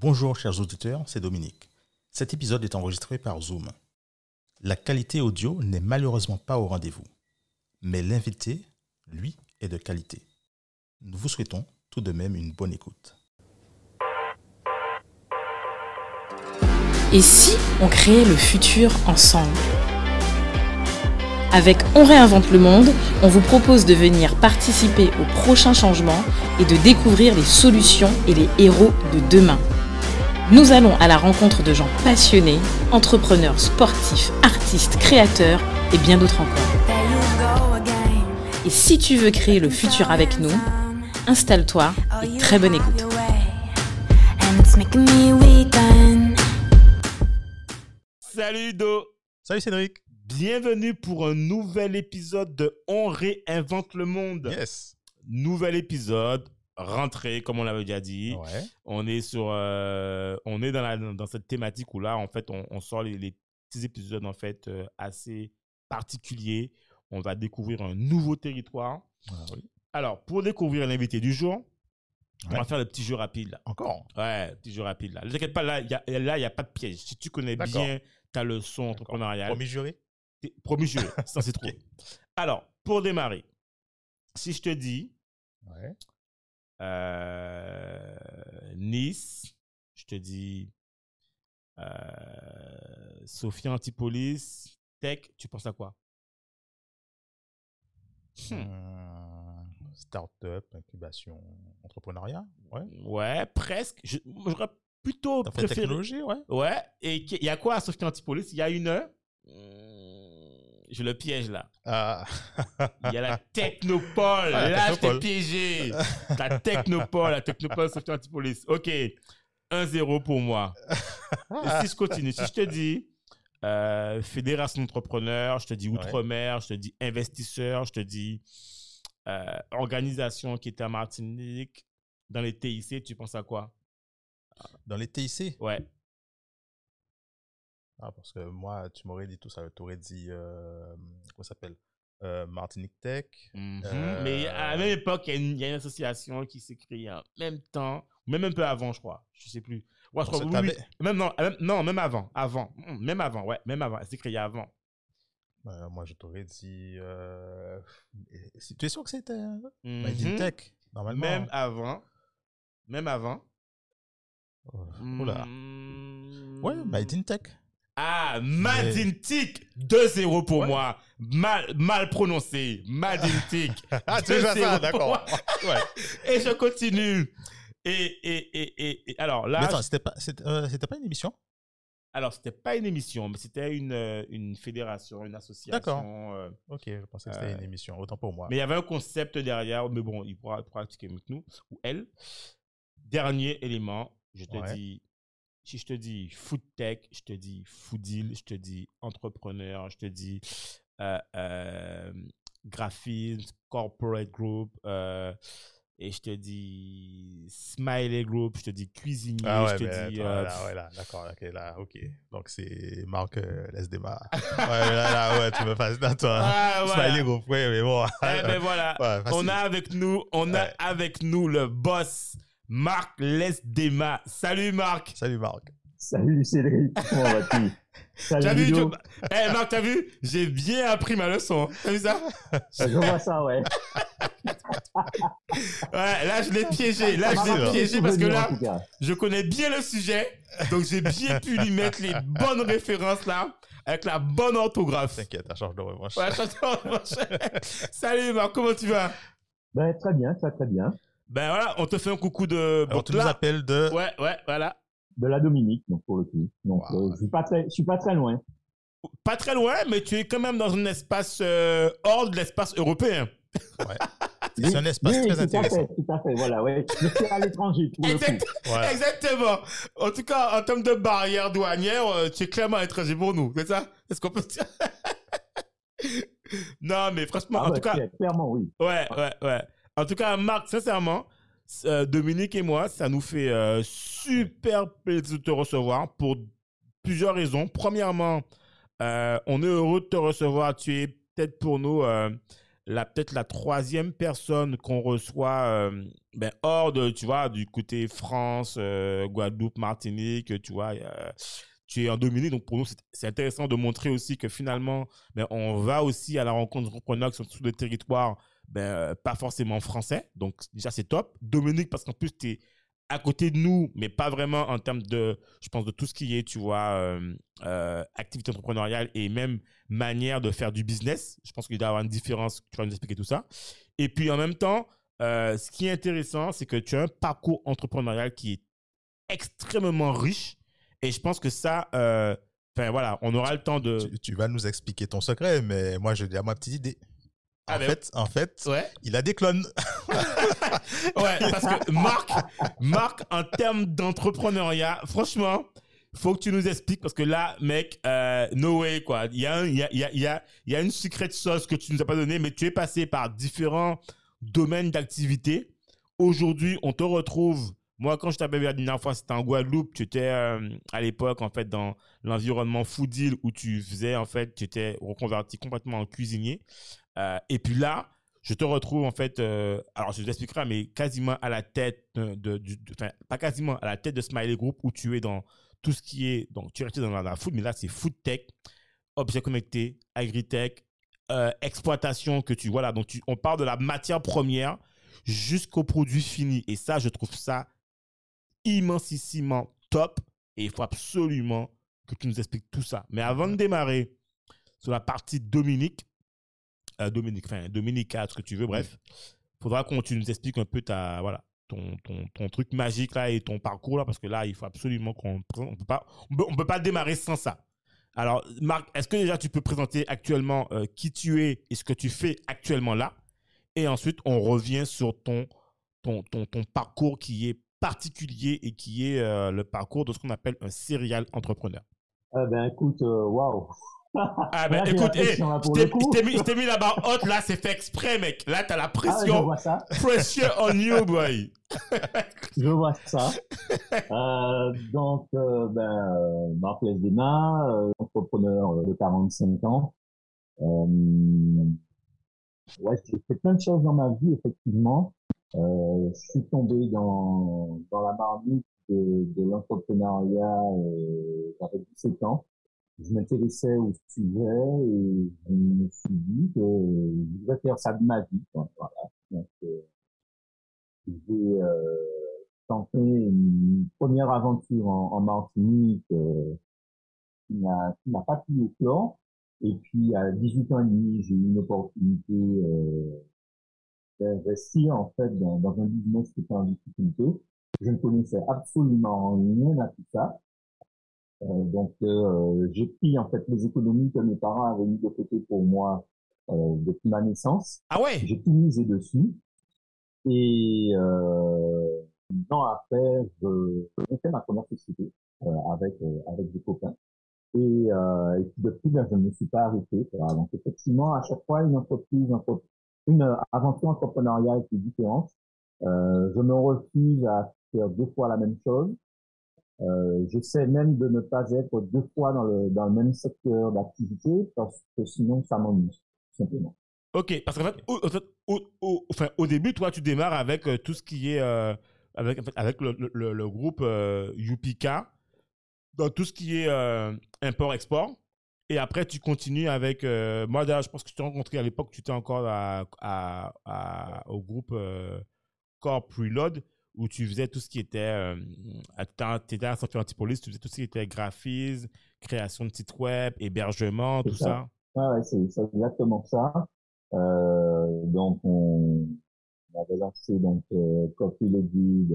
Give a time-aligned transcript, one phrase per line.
[0.00, 1.68] Bonjour chers auditeurs, c'est Dominique.
[2.10, 3.68] Cet épisode est enregistré par Zoom.
[4.62, 7.04] La qualité audio n'est malheureusement pas au rendez-vous,
[7.82, 8.62] mais l'invité,
[9.12, 10.22] lui, est de qualité.
[11.02, 13.14] Nous vous souhaitons tout de même une bonne écoute.
[17.12, 19.58] Et si on créait le futur ensemble?
[21.52, 22.88] Avec On réinvente le monde,
[23.22, 26.24] on vous propose de venir participer aux prochains changements
[26.58, 29.58] et de découvrir les solutions et les héros de demain.
[30.52, 32.58] Nous allons à la rencontre de gens passionnés,
[32.90, 35.60] entrepreneurs, sportifs, artistes, créateurs
[35.94, 37.86] et bien d'autres encore.
[38.66, 40.50] Et si tu veux créer le futur avec nous,
[41.28, 43.06] installe-toi et très bonne écoute.
[48.18, 49.04] Salut Do,
[49.44, 49.98] Salut Cédric.
[50.26, 54.48] bienvenue pour un nouvel épisode de On réinvente le monde.
[54.50, 54.96] Yes.
[55.28, 56.48] Nouvel épisode,
[56.82, 58.34] rentrée comme on l'avait déjà dit.
[58.34, 58.64] Ouais.
[58.84, 62.50] On est sur, euh, on est dans, la, dans cette thématique où là en fait
[62.50, 63.34] on, on sort les, les
[63.68, 65.52] petits épisodes en fait euh, assez
[65.88, 66.72] particuliers.
[67.10, 69.00] On va découvrir un nouveau territoire.
[69.30, 69.68] Ah oui.
[69.92, 71.64] Alors pour découvrir l'invité du jour,
[72.46, 73.50] on va faire le petit jeu rapide.
[73.50, 73.60] Là.
[73.66, 74.06] Encore?
[74.16, 75.22] Ouais, petit jeu rapide là.
[75.24, 76.96] Ne t'inquiète pas, là il y a, là, il y a pas de piège.
[76.96, 78.00] Si tu connais bien
[78.32, 79.98] ta leçon entrepreneuriale, Promis juré?
[80.62, 81.68] Promis juré, ça c'est trop.
[82.36, 83.44] Alors, pour démarrer,
[84.36, 85.12] si je te dis
[85.66, 85.94] Ouais.
[86.80, 88.16] Euh,
[88.76, 89.54] Nice,
[89.94, 90.70] je te dis
[91.78, 91.84] euh,
[93.26, 95.94] Sophia Antipolis, Tech, tu penses à quoi?
[98.50, 98.54] Hmm.
[98.54, 101.42] Euh, Start-up, incubation,
[101.82, 102.44] entrepreneuriat.
[102.70, 102.82] Ouais.
[103.04, 103.98] Ouais, presque.
[104.04, 104.68] Je- J'aurais
[105.02, 105.74] plutôt préféré.
[105.82, 106.36] technologie, ouais.
[106.48, 108.48] Ouais, et il y a quoi à Sophia Antipolis?
[108.52, 109.08] Il y a une.
[110.90, 111.70] Je le piège là.
[111.84, 112.24] Ah.
[113.04, 114.52] Il y a la Technopole.
[114.54, 115.92] Ah, la Là, je t'ai piégé.
[116.38, 118.64] La Technopole, la Technopole Software Antipolis.
[118.66, 118.90] OK.
[119.70, 120.74] 1-0 pour moi.
[120.90, 123.06] Et si je continue, si je te dis
[123.64, 125.94] euh, fédération d'entrepreneurs, je te dis Ouais.
[125.98, 128.42] outre-mer, je te dis investisseur, je te dis
[129.28, 131.86] euh, organisation qui était à Martinique,
[132.28, 133.72] dans les TIC, tu penses à quoi?
[134.86, 135.56] Dans les TIC.
[135.60, 135.78] Ouais.
[138.02, 139.68] Ah, parce que moi, tu m'aurais dit tout ça.
[139.74, 140.94] Tu aurais dit, euh,
[141.34, 141.76] comment ça s'appelle
[142.22, 143.24] euh, Martinique Tech.
[143.54, 143.82] Mhm.
[143.84, 146.44] Euh, Mais à la même époque, il y, a une- il y a une association
[146.44, 149.24] qui s'est créée en même temps, même un peu avant, je crois.
[149.32, 149.84] Je sais plus.
[150.12, 150.72] Ouais, je crois, oui, oui.
[151.00, 152.30] Même, non, même, non, même avant.
[152.34, 152.72] Avant.
[152.76, 153.58] Mm, Même avant, ouais.
[153.64, 153.98] Même avant.
[153.98, 154.66] Elle s'est créée avant.
[155.66, 156.96] Euh, moi, je t'aurais dit.
[156.98, 157.80] euh,
[158.78, 160.02] Tu es sûr que c'était euh, Mhm.
[160.02, 161.20] Made in Tech Normalement.
[161.20, 162.02] Même avant.
[162.88, 163.42] Même avant.
[165.00, 165.44] Oula.
[165.46, 166.60] Mm.
[166.62, 167.40] Ouais, Made in Tech.
[168.02, 169.66] Ah, Madintic.
[169.76, 170.66] 2-0 pour Ouais.
[170.66, 170.96] moi.
[171.18, 172.82] Mal, mal prononcé.
[172.86, 173.72] Madintic.
[174.06, 175.24] Ah, tu ça, 2-0 d'accord.
[175.64, 176.32] ouais.
[176.34, 177.32] Et je continue.
[177.84, 181.32] Et, et, et, et, alors là, Mais attends, c'était pas, c'était, euh, pas une émission?
[182.12, 185.70] Alors, c'était pas une émission, mais c'était une, euh, une fédération, une association.
[185.72, 186.02] D'accord.
[186.34, 187.98] euh, Ok, je pensais que c'était Euh, une émission.
[188.00, 188.48] Autant pour moi.
[188.50, 191.78] mais il y avait un concept derrière, mais bon, il pourra, expliquer avec nous, ou
[191.82, 192.06] elle.
[192.96, 194.74] Dernier élément, je te Ouais.
[194.74, 195.02] dis,
[195.64, 199.88] si je te dis food tech, je te dis food deal, je te dis entrepreneur,
[199.90, 200.40] je te dis
[201.00, 202.12] euh, euh,
[202.64, 205.32] graphisme, corporate group, euh,
[206.02, 210.20] et je te dis smiley group, je te dis cuisinier, Ah ouais, je te dis...
[210.20, 211.98] attends, euh, là, ouais, là, d'accord, ok, là, ok.
[212.32, 214.18] Donc c'est Marc euh, Lesdema.
[214.32, 216.40] ouais, là, là, ouais, tu me fasses dans toi.
[216.42, 217.08] Ah, voilà.
[217.10, 218.06] Smiley group, ouais, mais bon.
[218.22, 222.34] Eh ben voilà, Ouais, on a avec nous, on a avec nous le boss
[222.74, 224.20] Marc Lesdema.
[224.26, 225.12] Salut Marc.
[225.16, 225.72] Salut Marc.
[225.98, 227.70] Salut Cédric, comment vas-tu?
[228.30, 228.80] T'as vu, tu-
[229.30, 230.08] Eh Marc, t'as vu?
[230.22, 231.68] J'ai bien appris ma leçon.
[231.82, 232.18] T'as vu ça?
[232.78, 233.62] Je vois ça, ouais.
[235.92, 237.16] Ouais, là je l'ai piégé.
[237.16, 238.48] Là je l'ai rappelé piégé parce que là,
[239.00, 240.26] je connais bien le sujet,
[240.70, 243.48] donc j'ai bien pu lui mettre les bonnes références là,
[243.84, 245.16] avec la bonne orthographe.
[245.16, 246.16] T'inquiète, la charge de revanche.
[246.16, 246.30] Ouais.
[247.92, 249.10] Salut Marc, comment tu vas?
[249.74, 250.92] Ben, très bien, très très bien.
[251.30, 252.86] Ben voilà, on te fait un coucou de.
[252.90, 253.88] Alors, tu nous appelles de.
[253.94, 254.76] Ouais, ouais, voilà.
[255.16, 256.50] De la Dominique, donc pour le coup.
[256.64, 257.08] Donc, Wow.
[257.08, 258.40] euh, je suis pas très, je suis pas très loin.
[259.24, 262.74] Pas très loin, mais tu es quand même dans un espace euh, hors de l'espace
[262.76, 263.28] européen.
[264.56, 265.76] C'est un espace oui, très tout à intéressant.
[265.76, 266.84] fait, tout à fait, voilà, ouais.
[267.00, 267.90] Je suis à l'étranger.
[268.04, 268.92] Exact- Voilà.
[268.92, 269.58] Exactement.
[269.96, 273.52] En tout cas, en termes de barrière douanière, euh, tu es clairement étranger pour nous,
[273.56, 273.86] c'est ça?
[274.10, 274.64] Est-ce qu'on peut dire?
[276.80, 278.70] Non, mais franchement, Ah, en bah, tout cas, clair- clairement, oui.
[278.80, 279.62] ouais, ouais, ouais.
[280.00, 281.26] En tout cas, Marc, sincèrement,
[281.84, 286.36] euh, Dominique et moi, ça nous fait euh, super plaisir de te recevoir pour
[287.02, 287.68] plusieurs raisons.
[287.68, 288.40] Premièrement,
[289.02, 290.74] euh, on est heureux de te recevoir.
[290.74, 292.02] Tu es peut-être pour nous
[292.86, 295.90] la peut-être la troisième personne qu'on reçoit
[296.34, 300.94] ben, hors de, tu vois, du côté France, Guadeloupe, Martinique, tu vois.
[301.86, 305.06] tu es en Dominique, donc pour nous, c'est- c'est intéressant de montrer aussi que finalement,
[305.34, 308.36] ben, on va aussi à la rencontre d'entrepreneurs qui sont sur le territoire,
[308.70, 310.30] ben, euh, pas forcément français.
[310.36, 311.36] Donc, déjà, c'est top.
[311.42, 312.58] Dominique, parce qu'en plus, tu es
[313.08, 316.14] à côté de nous, mais pas vraiment en termes de, je pense, de tout ce
[316.14, 317.34] qui est, tu vois, euh,
[317.64, 319.58] euh, activité entrepreneuriale et même
[319.88, 321.38] manière de faire du business.
[321.42, 322.62] Je pense qu'il doit y avoir une différence.
[322.70, 323.46] Tu vas nous expliquer tout ça.
[323.98, 324.86] Et puis, en même temps,
[325.20, 328.62] ce qui est intéressant, c'est que tu as un parcours entrepreneurial qui est
[329.28, 330.56] extrêmement riche.
[331.02, 333.98] Et je pense que ça, enfin voilà, on aura le temps de.
[334.22, 336.98] Tu, vas nous expliquer ton secret, mais moi, j'ai déjà ma petite idée.
[337.70, 338.84] En Ah, fait, en fait, Ouais.
[339.02, 339.64] il a des clones.
[341.16, 342.30] Ouais, parce que Marc,
[342.80, 345.64] Marc, en termes d'entrepreneuriat, franchement,
[346.14, 349.26] faut que tu nous expliques parce que là, mec, euh, no way, quoi.
[349.32, 350.80] Il y a, il y, a, il y, a, il y, a, il y a
[350.80, 354.00] une secret sauce que tu nous as pas donnée, mais tu es passé par différents
[354.42, 355.68] domaines d'activité.
[356.18, 357.72] Aujourd'hui, on te retrouve.
[357.98, 359.92] Moi, quand je t'avais vu la dernière fois, c'était en Guadeloupe.
[359.94, 364.54] Tu étais euh, à l'époque, en fait, dans l'environnement foodil où tu faisais, en fait,
[364.54, 366.62] tu étais reconverti complètement en cuisinier.
[367.20, 368.08] Euh, et puis là,
[368.42, 372.08] je te retrouve en fait, euh, alors je vous expliquerai, mais quasiment à la tête
[372.14, 372.60] de,
[372.92, 375.44] enfin pas quasiment à la tête de Smiley Group où tu es dans
[375.82, 377.88] tout ce qui est, donc tu es resté dans la, la food, mais là c'est
[377.88, 378.40] food tech,
[379.16, 380.84] objets connectés, agritech,
[381.30, 384.78] euh, exploitation que tu voilà, donc tu, on parle de la matière première
[385.24, 387.68] jusqu'au produit fini et ça je trouve ça
[388.64, 390.18] immensissimement top
[390.56, 391.70] et il faut absolument
[392.06, 393.04] que tu nous expliques tout ça.
[393.10, 394.16] Mais avant de démarrer
[394.78, 396.06] sur la partie Dominique,
[397.08, 398.98] Dominique, enfin Dominica, ce que tu veux, bref,
[399.62, 403.30] faudra qu'on tu nous expliques un peu ta voilà ton, ton, ton truc magique là
[403.30, 406.36] et ton parcours là parce que là il faut absolument qu'on on peut pas on
[406.36, 407.64] peut, on peut pas démarrer sans ça.
[408.16, 411.84] Alors Marc, est-ce que déjà tu peux présenter actuellement euh, qui tu es et ce
[411.84, 413.14] que tu fais actuellement là?
[413.76, 415.46] Et ensuite on revient sur ton
[416.02, 420.18] ton, ton, ton parcours qui est particulier et qui est euh, le parcours de ce
[420.18, 421.82] qu'on appelle un serial entrepreneur.
[422.34, 423.68] Eh ben, écoute, euh, waouh.
[424.14, 427.40] Ah ben Là, écoute, hey, pression, là, je t'ai- mis, mis la barre haute là,
[427.42, 428.44] c'est fait exprès mec.
[428.48, 429.78] Là t'as la Ah, je pression, vois ça.
[430.02, 431.52] pressure on you boy.
[432.56, 433.28] Je vois ça.
[434.10, 436.82] Euh, donc, euh, ben, Marc
[437.70, 439.92] euh, entrepreneur euh, de 45 ans.
[440.60, 441.64] Euh,
[442.80, 445.12] ouais, j'ai fait plein de choses dans ma vie, effectivement.
[445.54, 452.44] Euh, je suis tombé dans, dans la marmite de, de l'entrepreneuriat euh, j'avais 17 ans.
[453.02, 458.04] Je m'intéressais au sujet et je me suis dit que je devais faire ça de
[458.04, 458.42] ma vie.
[458.54, 458.90] Voilà.
[459.30, 459.80] Donc, euh,
[461.06, 461.96] j'ai euh,
[462.68, 466.54] tenté une première aventure en, en Martinique euh,
[467.46, 469.18] qui n'a qui n'a pas pu éclore.
[469.62, 473.22] Et puis, à 18 ans et demi, j'ai eu une opportunité euh,
[474.20, 477.24] d'investir en fait dans, dans un business qui était en difficulté.
[477.80, 480.38] Je ne connaissais absolument rien à tout ça.
[481.42, 485.08] Euh, donc, euh, j'ai pris en fait les économies que mes parents avaient mis de
[485.08, 486.04] côté pour moi
[486.50, 487.80] euh, depuis ma naissance.
[487.88, 488.18] Ah ouais?
[488.24, 489.32] J'ai tout misé dessus.
[490.26, 492.02] Et euh,
[492.32, 495.10] un an après, je- j'ai fait ma première société
[495.46, 496.94] euh, avec euh, avec des copains.
[497.54, 497.58] Et,
[497.92, 500.08] euh, et puis depuis, ben, je ne me suis pas arrêté.
[500.12, 500.34] Voilà.
[500.34, 502.62] Donc effectivement, à chaque fois, une entreprise, entre-
[503.06, 505.30] une aventure entrepreneuriale qui est différente.
[505.82, 508.90] Euh, je me refuse à faire deux fois la même chose.
[509.82, 513.72] Euh, J'essaie même de ne pas être deux fois dans le dans le même secteur
[513.72, 516.00] d'activité parce que sinon ça m'ennuie
[516.32, 516.76] simplement.
[517.14, 517.82] Ok, parce qu'en fait,
[518.46, 521.74] au, au, enfin, au début, toi, tu démarres avec euh, tout ce qui est euh,
[522.14, 523.82] avec, avec le, le- groupe
[524.36, 525.12] Yupika,
[525.94, 526.68] dans tout ce qui est
[527.42, 528.16] import-export.
[528.68, 530.04] Et après, tu continues avec.
[530.48, 534.24] moi, d'ailleurs, je pense que je t'ai rencontré à l'époque, tu étais encore à, à-
[534.28, 534.72] au groupe
[535.80, 536.62] Corp Reload,
[536.96, 537.98] où tu faisais tout ce qui était.
[537.98, 538.36] Euh,
[539.48, 541.88] tu étais à Santé Antipolis, tu faisais tout ce qui était graphisme,
[542.20, 544.44] création de sites web, hébergement, tout ça.
[544.44, 544.68] ça?
[544.96, 545.40] Ah ouais, c'est
[545.72, 546.66] exactement ça.
[547.12, 549.06] Euh, donc on,
[549.74, 552.08] on avait lancé donc euh, Coffee Lady